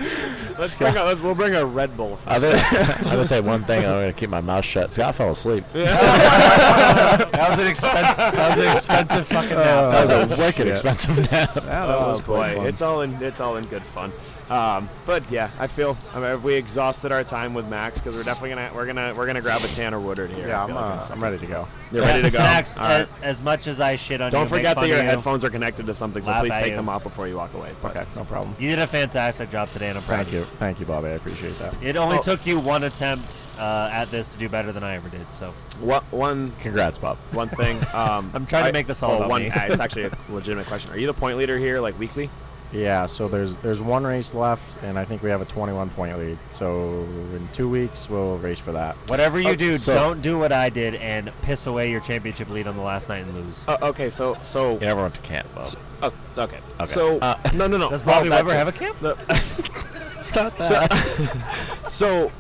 let's 0.59 0.75
bring 0.77 0.97
a, 0.97 1.05
let's 1.05 1.21
we'll 1.21 1.35
bring 1.35 1.55
a 1.55 1.65
Red 1.65 1.97
Bull. 1.97 2.17
For 2.17 2.31
I'm 2.31 2.41
gonna, 2.43 2.57
I'm 2.99 3.05
gonna 3.05 3.25
say 3.25 3.41
one 3.41 3.65
thing. 3.65 3.79
and 3.85 3.87
I'm 3.93 4.01
gonna 4.03 4.13
keep 4.13 4.31
my 4.31 4.41
mouth 4.41 4.65
shut. 4.65 4.91
Scott 4.91 5.15
fell 5.15 5.31
asleep. 5.31 5.65
that 5.73 7.47
was 7.51 7.59
an 7.59 7.67
expensive. 7.67 8.17
That 8.17 8.57
was 8.57 8.65
an 8.67 8.77
expensive 8.77 9.27
fucking 9.29 9.51
nap. 9.51 9.93
That 9.93 10.03
was 10.03 10.11
a 10.11 10.19
Oh, 10.19 10.27
wicked 10.27 10.55
shit. 10.57 10.69
expensive 10.69 11.31
nap. 11.31 11.51
Oh, 11.71 12.11
was 12.13 12.21
quite 12.21 12.27
boy, 12.27 12.55
fun. 12.57 12.67
it's 12.67 12.83
all 12.83 13.03
in 13.03 13.23
it's 13.23 13.41
all 13.41 13.57
in 13.57 13.65
good 13.67 13.83
fun. 13.83 14.13
Um, 14.51 14.89
but 15.05 15.31
yeah, 15.31 15.51
I 15.59 15.67
feel 15.67 15.97
I 16.15 16.21
mean, 16.21 16.43
we 16.43 16.55
exhausted 16.55 17.13
our 17.13 17.23
time 17.23 17.53
with 17.53 17.69
Max 17.69 17.99
because 18.01 18.15
we're 18.15 18.23
definitely 18.23 18.51
gonna 18.51 18.71
we're 18.75 18.87
gonna 18.87 19.15
we're 19.15 19.27
gonna 19.27 19.43
grab 19.43 19.63
a 19.63 19.67
Tanner 19.69 20.01
Woodard 20.01 20.31
here. 20.31 20.49
Yeah, 20.49 20.61
I 20.61 20.63
I'm, 20.63 20.67
feel 20.69 20.77
like 20.77 20.85
uh, 21.01 21.13
I'm 21.13 21.23
ready 21.23 21.39
to 21.39 21.47
go. 21.47 21.69
You're 21.93 22.03
ready 22.03 22.23
to 22.23 22.31
go. 22.31 22.39
Max, 22.39 22.77
All 22.79 22.85
right. 22.85 23.01
as, 23.01 23.09
as 23.39 23.43
much 23.43 23.67
as 23.67 23.81
I 23.81 23.97
shit 23.97 24.21
on 24.21 24.27
you, 24.29 24.31
Don't 24.33 24.41
and 24.43 24.51
forget 24.51 24.77
that 24.77 24.87
your 24.89 24.99
you, 24.99 25.03
headphones 25.05 25.43
are 25.45 25.51
connected 25.51 25.87
to 25.87 25.95
something, 25.95 26.23
so 26.23 26.31
Laugh 26.31 26.43
please 26.43 26.53
take 26.55 26.71
you. 26.71 26.77
them 26.77 26.89
off 26.89 27.03
before 27.03 27.29
you 27.29 27.37
walk 27.37 27.53
away. 27.55 27.71
But- 27.83 27.97
Okay, 27.97 28.07
no 28.15 28.25
problem. 28.25 28.55
You 28.59 28.69
did 28.71 28.79
a 28.79 28.87
fantastic 28.87 29.51
job 29.51 29.69
today, 29.71 29.89
and 29.89 29.97
I'm 29.97 30.05
proud 30.05 30.27
Thank 30.27 30.29
of 30.29 30.35
you. 30.35 30.41
Thank 30.59 30.81
you, 30.81 30.87
Bobby. 30.87 31.09
I 31.09 31.13
appreciate 31.13 31.55
that. 31.59 31.75
It 31.83 31.97
only 31.97 32.19
Oh. 32.19 32.23
took 32.23 32.45
you 32.47 32.59
one 32.59 32.85
attempt 32.85 33.27
uh, 33.59 33.89
at 33.91 34.11
this 34.11 34.29
to 34.29 34.39
do 34.39 34.49
better 34.51 34.71
than 34.73 34.85
I 34.85 34.97
ever 34.97 35.09
did. 35.09 35.31
So 35.33 35.55
What 35.81 36.03
one 36.13 36.53
Congrats, 36.61 36.99
Bob. 36.99 37.17
one 37.33 37.49
thing? 37.49 37.79
Um, 37.95 38.31
I'm 38.35 38.45
trying 38.45 38.65
to 38.67 38.73
make 38.73 38.87
this 38.87 39.03
all 39.03 39.13
oh, 39.13 39.17
about 39.19 39.31
one, 39.31 39.43
me. 39.45 39.51
uh, 39.51 39.67
It's 39.67 39.81
actually 39.81 40.05
a 40.05 40.19
legitimate 40.29 40.67
question. 40.67 40.93
Are 40.93 40.99
you 40.99 41.07
the 41.07 41.15
point 41.15 41.39
leader 41.39 41.57
here, 41.59 41.81
like 41.81 41.99
weekly? 41.99 42.29
Yeah, 42.73 43.07
so 43.07 43.29
there's 43.29 43.57
there's 43.59 43.81
one 43.81 44.05
race 44.05 44.35
left, 44.35 44.83
and 44.83 44.99
I 44.99 45.05
think 45.05 45.23
we 45.23 45.31
have 45.31 45.41
a 45.41 45.47
21 45.47 45.89
point 45.91 46.19
lead. 46.19 46.37
So 46.51 47.01
in 47.35 47.49
two 47.53 47.69
weeks, 47.69 48.11
we'll 48.11 48.37
race 48.39 48.61
for 48.61 48.73
that. 48.73 48.95
whatever 49.09 49.41
you 49.41 49.49
Oh, 49.51 49.55
do, 49.55 49.79
so- 49.79 49.95
don't 49.95 50.21
do 50.21 50.39
what 50.39 50.53
I 50.53 50.69
did 50.69 50.95
and 50.97 51.33
piss 51.43 51.67
away 51.67 51.91
your 51.91 52.01
championship 52.01 52.51
lead 52.51 52.67
on 52.67 52.77
the 52.77 52.83
last 52.83 53.09
night 53.09 53.25
and 53.25 53.35
lose. 53.35 53.65
Uh, 53.67 53.79
okay, 53.83 54.11
so 54.11 54.37
so 54.43 54.75
You 54.75 54.81
never 54.81 55.01
went 55.03 55.15
to 55.15 55.21
camp, 55.21 55.49
Bob. 55.55 55.65
oh, 56.03 56.13
okay. 56.43 56.59
Okay. 56.81 56.93
So 56.93 57.19
Uh, 57.21 57.37
no, 57.55 57.67
no, 57.67 57.79
no. 57.79 57.89
Does 57.91 58.05
Well, 58.05 58.17
Bobby 58.17 58.29
that 58.29 58.45
Weber 58.45 58.51
too. 58.51 58.57
have 58.57 58.69
a 58.69 58.73
camp? 58.73 59.83
So, 60.21 60.51
so, 61.89 62.33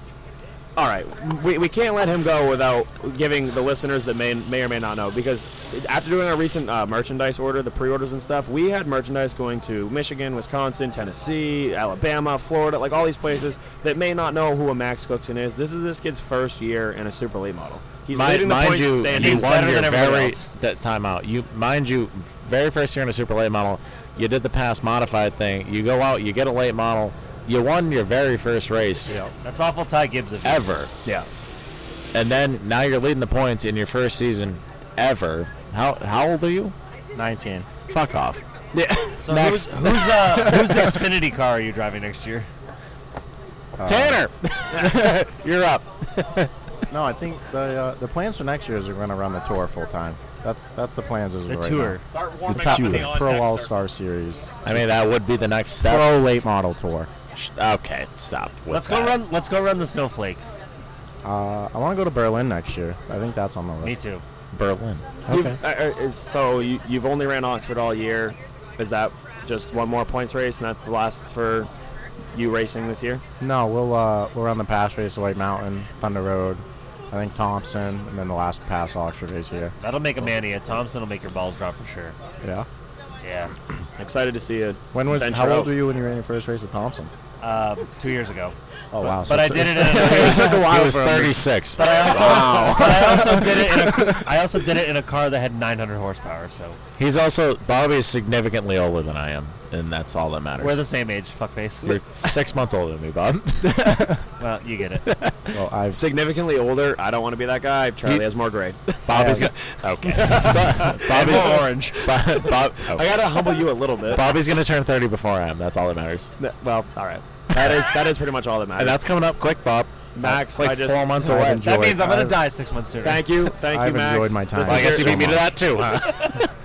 all 0.78 0.86
right, 0.86 1.04
we, 1.42 1.58
we 1.58 1.68
can't 1.68 1.96
let 1.96 2.06
him 2.08 2.22
go 2.22 2.48
without 2.48 2.86
giving 3.16 3.50
the 3.50 3.60
listeners 3.60 4.04
that 4.04 4.14
may 4.14 4.34
may 4.34 4.62
or 4.62 4.68
may 4.68 4.78
not 4.78 4.96
know 4.96 5.10
because 5.10 5.48
after 5.88 6.08
doing 6.08 6.28
our 6.28 6.36
recent 6.36 6.70
uh, 6.70 6.86
merchandise 6.86 7.40
order, 7.40 7.62
the 7.62 7.70
pre-orders 7.72 8.12
and 8.12 8.22
stuff, 8.22 8.48
we 8.48 8.70
had 8.70 8.86
merchandise 8.86 9.34
going 9.34 9.60
to 9.62 9.90
Michigan, 9.90 10.36
Wisconsin, 10.36 10.92
Tennessee, 10.92 11.74
Alabama, 11.74 12.38
Florida, 12.38 12.78
like 12.78 12.92
all 12.92 13.04
these 13.04 13.16
places 13.16 13.58
that 13.82 13.96
may 13.96 14.14
not 14.14 14.34
know 14.34 14.54
who 14.54 14.68
a 14.68 14.74
Max 14.74 15.04
Cookson 15.04 15.36
is. 15.36 15.56
This 15.56 15.72
is 15.72 15.82
this 15.82 15.98
kid's 15.98 16.20
first 16.20 16.60
year 16.60 16.92
in 16.92 17.08
a 17.08 17.12
super 17.12 17.40
late 17.40 17.56
model. 17.56 17.80
He's 18.06 18.16
mind, 18.16 18.34
leading 18.34 18.48
the 18.48 18.54
mind 18.54 18.68
points 18.68 18.80
you, 18.80 19.00
standings. 19.00 19.34
you 19.34 19.40
better 19.40 19.72
than 19.72 19.84
everybody 19.84 20.10
very 20.12 20.24
else. 20.26 20.48
that 20.60 20.80
time 20.80 21.04
out. 21.04 21.26
You 21.26 21.42
mind 21.56 21.88
you, 21.88 22.08
very 22.46 22.70
first 22.70 22.94
year 22.94 23.02
in 23.02 23.08
a 23.08 23.12
super 23.12 23.34
late 23.34 23.50
model, 23.50 23.80
you 24.16 24.28
did 24.28 24.44
the 24.44 24.48
pass 24.48 24.80
modified 24.84 25.34
thing. 25.34 25.74
You 25.74 25.82
go 25.82 26.00
out, 26.00 26.22
you 26.22 26.32
get 26.32 26.46
a 26.46 26.52
late 26.52 26.76
model. 26.76 27.12
You 27.48 27.62
won 27.62 27.90
your 27.90 28.04
very 28.04 28.36
first 28.36 28.70
race 28.70 29.12
Yeah, 29.12 29.28
That's 29.42 29.58
awful 29.58 29.84
Ty 29.84 30.06
Gibbs 30.08 30.30
of 30.32 30.44
you. 30.44 30.50
ever, 30.50 30.86
yeah. 31.06 31.24
and 32.14 32.30
then 32.30 32.60
now 32.68 32.82
you're 32.82 33.00
leading 33.00 33.20
the 33.20 33.26
points 33.26 33.64
in 33.64 33.74
your 33.74 33.86
first 33.86 34.16
season 34.18 34.58
ever. 34.96 35.48
How 35.72 35.94
how 35.94 36.28
old 36.28 36.44
are 36.44 36.50
you? 36.50 36.72
19. 37.16 37.62
Fuck 37.90 38.14
off. 38.14 38.40
Yeah. 38.74 38.94
So 39.22 39.34
Next. 39.34 39.74
who's 39.74 39.74
who's 39.92 40.08
uh, 40.08 40.50
whose 40.58 40.70
Xfinity 40.70 41.34
car 41.34 41.50
are 41.54 41.60
you 41.60 41.70
driving 41.72 42.00
next 42.00 42.26
year? 42.26 42.46
Tanner, 43.86 44.28
you're 45.44 45.64
up. 45.64 45.82
No, 46.92 47.04
I 47.04 47.12
think 47.12 47.36
the 47.52 47.58
uh, 47.58 47.94
the 47.96 48.08
plans 48.08 48.38
for 48.38 48.44
next 48.44 48.68
year 48.68 48.78
is 48.78 48.88
we're 48.88 48.94
going 48.94 49.10
to 49.10 49.14
run 49.14 49.32
the 49.32 49.40
tour 49.40 49.68
full 49.68 49.84
time. 49.86 50.16
That's 50.42 50.66
that's 50.76 50.94
the 50.94 51.02
plans 51.02 51.34
as 51.36 51.44
of 51.44 51.48
The 51.50 51.58
right 51.58 51.68
tour. 51.68 51.94
now. 51.98 52.04
Start 52.06 52.32
The 52.32 52.38
warming 52.44 52.66
up 52.66 52.78
in 52.78 52.92
the 52.92 52.98
tour. 52.98 53.16
Pro 53.16 53.42
All. 53.42 53.58
Star 53.58 53.86
Series. 53.86 54.48
I 54.64 54.72
mean, 54.72 54.88
that 54.88 55.06
would 55.06 55.26
be 55.26 55.36
the 55.36 55.48
next 55.48 55.72
step. 55.72 55.96
Pro 55.96 56.18
late 56.18 56.44
model 56.44 56.72
tour. 56.72 57.06
Sh- 57.38 57.50
Okay, 57.58 58.06
stop. 58.16 58.50
with 58.66 58.74
Let's 58.74 58.88
go 58.88 58.96
that. 58.96 59.08
run. 59.08 59.30
Let's 59.30 59.48
go 59.48 59.62
run 59.62 59.78
the 59.78 59.86
snowflake. 59.86 60.38
Uh, 61.24 61.66
I 61.74 61.78
want 61.78 61.92
to 61.92 61.96
go 61.96 62.04
to 62.04 62.10
Berlin 62.10 62.48
next 62.48 62.76
year. 62.76 62.94
I 63.10 63.18
think 63.18 63.34
that's 63.34 63.56
on 63.56 63.66
the 63.66 63.74
list. 63.74 64.04
Me 64.04 64.10
too. 64.10 64.20
Berlin. 64.56 64.96
You've- 65.32 65.48
Okay. 65.48 65.56
uh, 65.64 65.90
uh, 65.98 65.98
is, 66.04 66.14
so 66.14 66.60
you, 66.60 66.80
you've 66.88 67.06
only 67.06 67.26
ran 67.26 67.44
Oxford 67.44 67.78
all 67.78 67.92
year. 67.94 68.34
Is 68.78 68.90
that 68.90 69.12
just 69.46 69.72
one 69.74 69.88
more 69.88 70.04
points 70.04 70.34
race, 70.34 70.58
and 70.58 70.66
that's 70.68 70.80
the 70.84 70.90
last 70.90 71.26
for 71.26 71.66
you 72.36 72.50
racing 72.50 72.88
this 72.88 73.02
year? 73.02 73.20
No, 73.40 73.66
we'll 73.66 73.92
uh, 73.94 74.28
we'll 74.34 74.44
run 74.44 74.58
the 74.58 74.64
pass 74.64 74.96
race 74.96 75.18
at 75.18 75.20
White 75.22 75.36
Mountain, 75.36 75.84
Thunder 76.00 76.22
Road. 76.22 76.56
I 77.08 77.12
think 77.12 77.34
Thompson, 77.34 77.98
and 78.08 78.18
then 78.18 78.28
the 78.28 78.34
last 78.34 78.64
pass 78.66 78.94
Oxford 78.94 79.30
race 79.30 79.48
here. 79.48 79.72
That'll 79.82 80.00
make 80.00 80.16
a 80.18 80.20
mania. 80.20 80.60
Thompson 80.60 81.00
will 81.00 81.08
make 81.08 81.22
your 81.22 81.32
balls 81.32 81.56
drop 81.56 81.74
for 81.74 81.86
sure. 81.86 82.12
Yeah. 82.44 82.64
Yeah. 83.24 83.48
Excited 83.98 84.34
to 84.34 84.40
see 84.40 84.58
it. 84.58 84.76
When 84.92 85.08
was 85.10 85.20
venture 85.22 85.40
how 85.42 85.48
old 85.48 85.58
out. 85.60 85.66
were 85.66 85.72
you 85.72 85.86
when 85.86 85.96
you 85.96 86.04
ran 86.04 86.14
your 86.14 86.22
first 86.22 86.46
race 86.48 86.62
at 86.64 86.70
Thompson? 86.70 87.08
Um, 87.42 87.86
two 88.00 88.10
years 88.10 88.30
ago. 88.30 88.52
Oh 88.92 89.02
wow! 89.02 89.24
But 89.28 89.38
I 89.38 89.48
did 89.48 89.66
it 89.66 89.76
in 89.76 89.86
it's- 89.86 89.98
a. 90.00 90.04
it's 90.28 90.38
like 90.38 90.50
a 90.52 90.56
He 90.56 90.62
while 90.62 90.84
was 90.84 90.94
for 90.96 91.02
him. 91.02 91.08
36. 91.08 91.76
But 91.76 91.88
I 91.88 92.00
also, 92.08 92.78
but 92.78 92.90
I 92.90 93.04
also 93.10 93.40
did 93.40 93.58
it 93.58 93.72
in 93.72 94.08
a. 94.08 94.22
I 94.26 94.38
also 94.38 94.58
did 94.60 94.76
it 94.76 94.88
in 94.88 94.96
a 94.96 95.02
car 95.02 95.28
that 95.30 95.38
had 95.40 95.54
900 95.58 95.96
horsepower. 95.98 96.48
So 96.48 96.72
He's 96.98 97.16
also 97.16 97.56
Bobby 97.56 97.94
is 97.96 98.06
significantly 98.06 98.78
older 98.78 99.02
than 99.02 99.16
I 99.16 99.30
am, 99.30 99.46
and 99.72 99.92
that's 99.92 100.16
all 100.16 100.30
that 100.30 100.40
matters. 100.40 100.64
we're 100.64 100.74
the 100.74 100.84
same 100.84 101.10
age. 101.10 101.26
Fuckface. 101.26 101.86
You're 101.86 102.00
six 102.14 102.54
months 102.54 102.72
older 102.74 102.94
than 102.94 103.02
me, 103.02 103.10
Bob. 103.10 103.42
Well, 104.40 104.60
you 104.64 104.76
get 104.78 104.92
it. 104.92 105.02
Well, 105.48 105.68
I've 105.70 105.94
Significantly 105.94 106.56
older. 106.56 106.94
I 106.98 107.10
don't 107.10 107.22
want 107.22 107.34
to 107.34 107.36
be 107.38 107.44
that 107.46 107.60
guy. 107.62 107.90
Charlie 107.90 108.16
He- 108.16 108.22
has 108.22 108.34
more 108.36 108.48
gray. 108.50 108.72
Bobby's 109.06 109.38
Yeah. 109.40 109.48
gonna 109.82 109.94
okay. 109.94 110.98
Bobby 111.08 111.32
More 111.32 111.60
orange. 111.60 111.92
Bob, 112.06 112.48
Bob, 112.48 112.72
I 112.88 113.04
gotta 113.04 113.28
humble 113.28 113.52
you 113.54 113.70
a 113.70 113.72
little 113.72 113.96
bit. 113.96 114.16
Bobby's 114.16 114.46
gonna 114.48 114.64
turn 114.64 114.82
30 114.84 115.08
before 115.08 115.32
I 115.32 115.48
am. 115.48 115.58
That's 115.58 115.76
all 115.76 115.88
that 115.88 115.96
matters. 115.96 116.30
Well, 116.64 116.84
all 116.96 117.04
right. 117.04 117.20
That 117.58 117.72
is 117.72 117.84
that 117.94 118.06
is 118.06 118.16
pretty 118.18 118.32
much 118.32 118.46
all 118.46 118.60
that 118.60 118.68
matters. 118.68 118.82
And 118.82 118.88
that's 118.88 119.04
coming 119.04 119.24
up 119.24 119.38
quick, 119.40 119.62
Bob. 119.64 119.84
Max. 120.14 120.58
like 120.58 120.70
I 120.70 120.74
just, 120.74 120.94
four 120.94 121.06
months 121.06 121.28
away. 121.28 121.54
That 121.56 121.80
means 121.80 122.00
I'm 122.00 122.08
gonna 122.08 122.22
I've- 122.22 122.30
die 122.30 122.48
six 122.48 122.72
months 122.72 122.90
sooner. 122.90 123.04
Thank 123.04 123.28
you, 123.28 123.48
thank 123.48 123.80
I've 123.80 123.88
you, 123.92 123.98
Max. 123.98 124.16
enjoyed 124.16 124.32
my 124.32 124.44
time. 124.44 124.60
Well, 124.60 124.70
I 124.72 124.82
guess 124.82 124.98
you 124.98 125.04
your- 125.04 125.14
beat 125.16 125.26
me 125.26 125.32
to 125.32 125.32
that 125.38 125.56
too, 125.56 125.76
huh? 125.78 126.46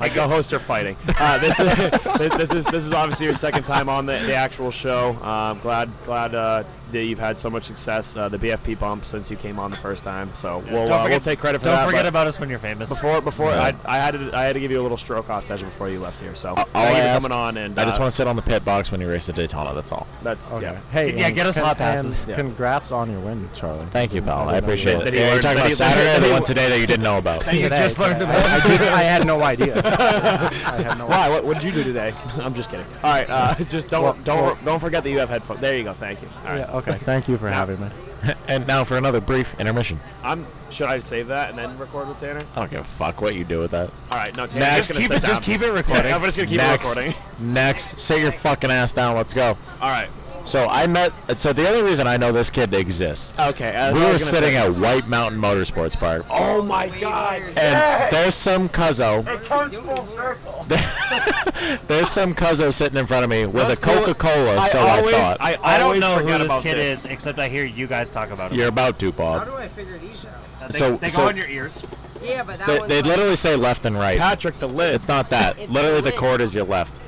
My 0.00 0.08
co-hosts 0.08 0.50
are 0.54 0.58
fighting. 0.58 0.96
Uh, 1.18 1.36
this 1.36 1.60
is 1.60 1.74
this 2.38 2.50
is 2.52 2.64
this 2.66 2.86
is 2.86 2.92
obviously 2.92 3.26
your 3.26 3.34
second 3.34 3.64
time 3.64 3.90
on 3.90 4.06
the, 4.06 4.14
the 4.26 4.34
actual 4.34 4.70
show. 4.70 5.10
Um, 5.22 5.58
glad 5.60 5.90
glad 6.06 6.34
uh, 6.34 6.64
that 6.92 7.04
you've 7.04 7.18
had 7.18 7.38
so 7.38 7.48
much 7.50 7.64
success. 7.64 8.16
Uh, 8.16 8.28
the 8.28 8.38
BFP 8.38 8.78
bump 8.78 9.04
since 9.04 9.30
you 9.30 9.36
came 9.36 9.58
on 9.58 9.70
the 9.70 9.76
first 9.76 10.04
time. 10.04 10.30
So 10.34 10.58
we'll, 10.70 10.86
Don't 10.88 10.92
uh, 10.92 11.06
we'll 11.08 11.20
take 11.20 11.38
credit 11.38 11.58
for 11.60 11.66
that. 11.66 11.80
don't 11.80 11.88
forget 11.90 12.06
about 12.06 12.26
us 12.26 12.38
when 12.40 12.48
you're 12.48 12.58
famous. 12.58 12.88
Before 12.88 13.20
before 13.20 13.50
Yeah. 13.50 13.72
I, 13.84 13.96
I 13.96 13.98
had 13.98 14.12
to 14.12 14.30
I 14.36 14.44
had 14.44 14.52
to 14.54 14.60
give 14.60 14.70
you 14.70 14.80
a 14.80 14.82
little 14.82 14.96
stroke 14.96 15.30
off 15.30 15.44
session 15.44 15.66
before 15.68 15.90
you 15.90 16.00
left 16.00 16.20
here. 16.20 16.34
So 16.34 16.50
All 16.50 16.56
thank 16.56 16.68
I 16.74 16.88
you 16.90 16.94
for 16.96 17.00
ask, 17.08 17.22
coming 17.28 17.38
on 17.38 17.56
and 17.56 17.78
I 17.78 17.84
just 17.84 17.98
uh, 17.98 18.02
want 18.02 18.10
to 18.10 18.16
sit 18.16 18.26
on 18.26 18.36
the 18.36 18.42
pit 18.42 18.64
box 18.64 18.90
when 18.92 19.00
you 19.00 19.08
race 19.08 19.28
at 19.28 19.34
Daytona. 19.34 19.74
That's 19.74 19.92
all. 19.92 20.06
That's 20.22 20.52
Okay. 20.52 20.62
yeah. 20.66 20.80
Hey, 20.92 21.18
Yeah, 21.18 21.30
get 21.30 21.46
us 21.46 21.56
con- 21.56 21.64
hot 21.66 21.78
passes. 21.78 22.24
Yeah. 22.28 22.36
Congrats 22.36 22.90
on 22.92 23.10
your 23.10 23.20
win, 23.20 23.48
Charlie. 23.54 23.86
Thank 23.90 24.14
you, 24.14 24.22
pal. 24.22 24.48
I 24.48 24.54
didn't 24.54 24.64
appreciate 24.64 24.98
it. 25.00 25.04
That 25.04 25.14
yeah, 25.14 25.32
you're 25.32 25.42
talking 25.42 25.58
about 25.58 25.72
Saturday 25.72 26.04
that 26.04 26.26
the 26.26 26.32
one 26.32 26.44
today 26.44 26.68
that 26.68 26.78
you 26.80 26.86
didn't 26.86 27.02
know 27.04 27.18
about? 27.18 27.42
Today, 27.42 27.68
just 27.68 27.98
learned 27.98 28.22
about 28.22 28.36
I, 28.44 29.02
had 29.02 29.26
no 29.26 29.42
idea. 29.42 29.80
I 29.84 30.82
had 30.82 30.98
no 30.98 31.06
Why? 31.06 31.28
What, 31.28 31.44
what 31.44 31.54
did 31.58 31.64
you 31.64 31.72
do 31.72 31.84
today? 31.84 32.14
I'm 32.38 32.54
just 32.54 32.70
kidding. 32.70 32.86
All 33.02 33.10
right, 33.10 33.28
uh, 33.28 33.54
just 33.70 33.88
don't 33.88 34.22
don't 34.24 34.62
don't 34.64 34.80
forget 34.80 35.02
that 35.04 35.10
you 35.10 35.18
have 35.18 35.28
headphones. 35.28 35.60
There 35.60 35.76
you 35.76 35.84
go. 35.84 35.92
Thank 35.92 36.22
you. 36.22 36.28
All 36.46 36.52
right. 36.54 36.68
Yeah, 36.86 36.94
okay. 36.94 37.04
Thank 37.04 37.28
you 37.28 37.36
for 37.38 37.50
Now- 37.50 37.56
having 37.66 37.80
me. 37.80 37.88
and 38.48 38.66
now 38.66 38.84
for 38.84 38.98
another 38.98 39.20
brief 39.20 39.58
intermission. 39.58 39.98
I'm. 40.22 40.46
Should 40.68 40.88
I 40.88 40.98
save 41.00 41.28
that 41.28 41.48
and 41.50 41.58
then 41.58 41.76
record 41.78 42.06
with 42.06 42.20
Tanner? 42.20 42.42
I 42.54 42.60
don't 42.60 42.70
give 42.70 42.80
a 42.82 42.84
fuck 42.84 43.20
what 43.22 43.34
you 43.34 43.44
do 43.44 43.58
with 43.60 43.70
that. 43.72 43.90
All 44.12 44.18
right. 44.18 44.36
No, 44.36 44.46
Tanner's 44.46 44.60
Next. 44.60 44.88
just 44.88 44.92
gonna 44.92 45.00
Keep 45.00 45.08
sit 45.08 45.24
it- 45.24 45.26
just 45.26 45.42
keep 45.42 45.62
it 45.62 45.70
recording. 45.72 46.04
Yeah, 46.06 46.16
I'm 46.16 46.22
just 46.22 46.36
gonna 46.36 46.48
keep 46.48 46.58
Next. 46.58 46.86
it 46.86 46.96
recording. 46.96 47.14
Next, 47.40 47.98
sit 47.98 48.20
your 48.20 48.30
fucking 48.32 48.70
ass 48.70 48.92
down. 48.92 49.16
Let's 49.16 49.32
go. 49.34 49.56
All 49.80 49.90
right. 49.90 50.08
So 50.50 50.66
I 50.66 50.86
met. 50.88 51.12
So 51.38 51.52
the 51.52 51.68
only 51.68 51.82
reason 51.82 52.06
I 52.08 52.16
know 52.16 52.32
this 52.32 52.50
kid 52.50 52.74
exists. 52.74 53.32
Okay. 53.38 53.70
as 53.70 53.94
we 53.94 54.00
were 54.04 54.18
sitting 54.18 54.50
say- 54.54 54.56
at 54.56 54.74
White 54.74 55.06
Mountain 55.06 55.40
Motorsports 55.40 55.96
Park, 55.96 56.26
Oh 56.28 56.60
my 56.62 56.88
God. 56.98 57.40
and 57.56 58.12
there's 58.12 58.34
some 58.34 58.68
cuzzo. 58.68 59.26
It 59.26 59.44
comes 59.44 59.76
full 59.76 60.04
circle. 60.04 60.66
There's 61.86 62.08
some 62.08 62.34
cuzzo 62.34 62.72
sitting 62.72 62.98
in 62.98 63.06
front 63.06 63.24
of 63.24 63.30
me 63.30 63.44
with 63.46 63.68
That's 63.68 63.78
a. 63.78 63.82
Coca-Cola. 63.82 64.58
I 64.58 64.66
so 64.68 64.78
always, 64.80 65.14
I 65.14 65.20
thought 65.20 65.36
I, 65.40 65.58
I 65.62 65.78
don't 65.78 65.86
always 65.86 66.00
know 66.00 66.18
who 66.18 66.38
this 66.48 66.62
kid 66.62 66.76
this. 66.76 66.98
is, 67.00 67.04
except 67.06 67.38
I 67.38 67.48
hear 67.48 67.64
you 67.64 67.86
guys 67.86 68.08
talk 68.10 68.30
about 68.30 68.50
him. 68.52 68.58
you're 68.58 68.68
about 68.68 68.98
to, 69.00 69.12
Bob. 69.12 69.40
How 69.40 69.44
do 69.44 69.56
I 69.56 69.68
figure 69.68 69.98
these 69.98 70.26
out? 70.26 70.70
They, 70.70 70.78
so- 70.78 70.96
they 70.96 71.08
so- 71.08 71.24
go 71.24 71.28
in 71.28 71.36
your 71.36 71.48
ears. 71.48 71.82
Yeah, 72.22 72.42
but 72.44 72.56
that 72.58 72.66
They, 72.66 72.78
one's 72.78 72.88
they 72.88 72.96
like- 72.96 73.04
literally 73.06 73.36
say 73.36 73.56
left 73.56 73.84
and 73.86 73.96
right. 73.96 74.18
Patrick 74.18 74.58
the 74.58 74.68
lid. 74.68 74.94
It's 74.94 75.08
not 75.08 75.30
that. 75.30 75.58
It's 75.58 75.70
literally, 75.70 76.00
the 76.02 76.10
the 76.10 76.16
cord 76.16 76.40
is 76.40 76.54
your 76.54 76.64
left. 76.64 76.98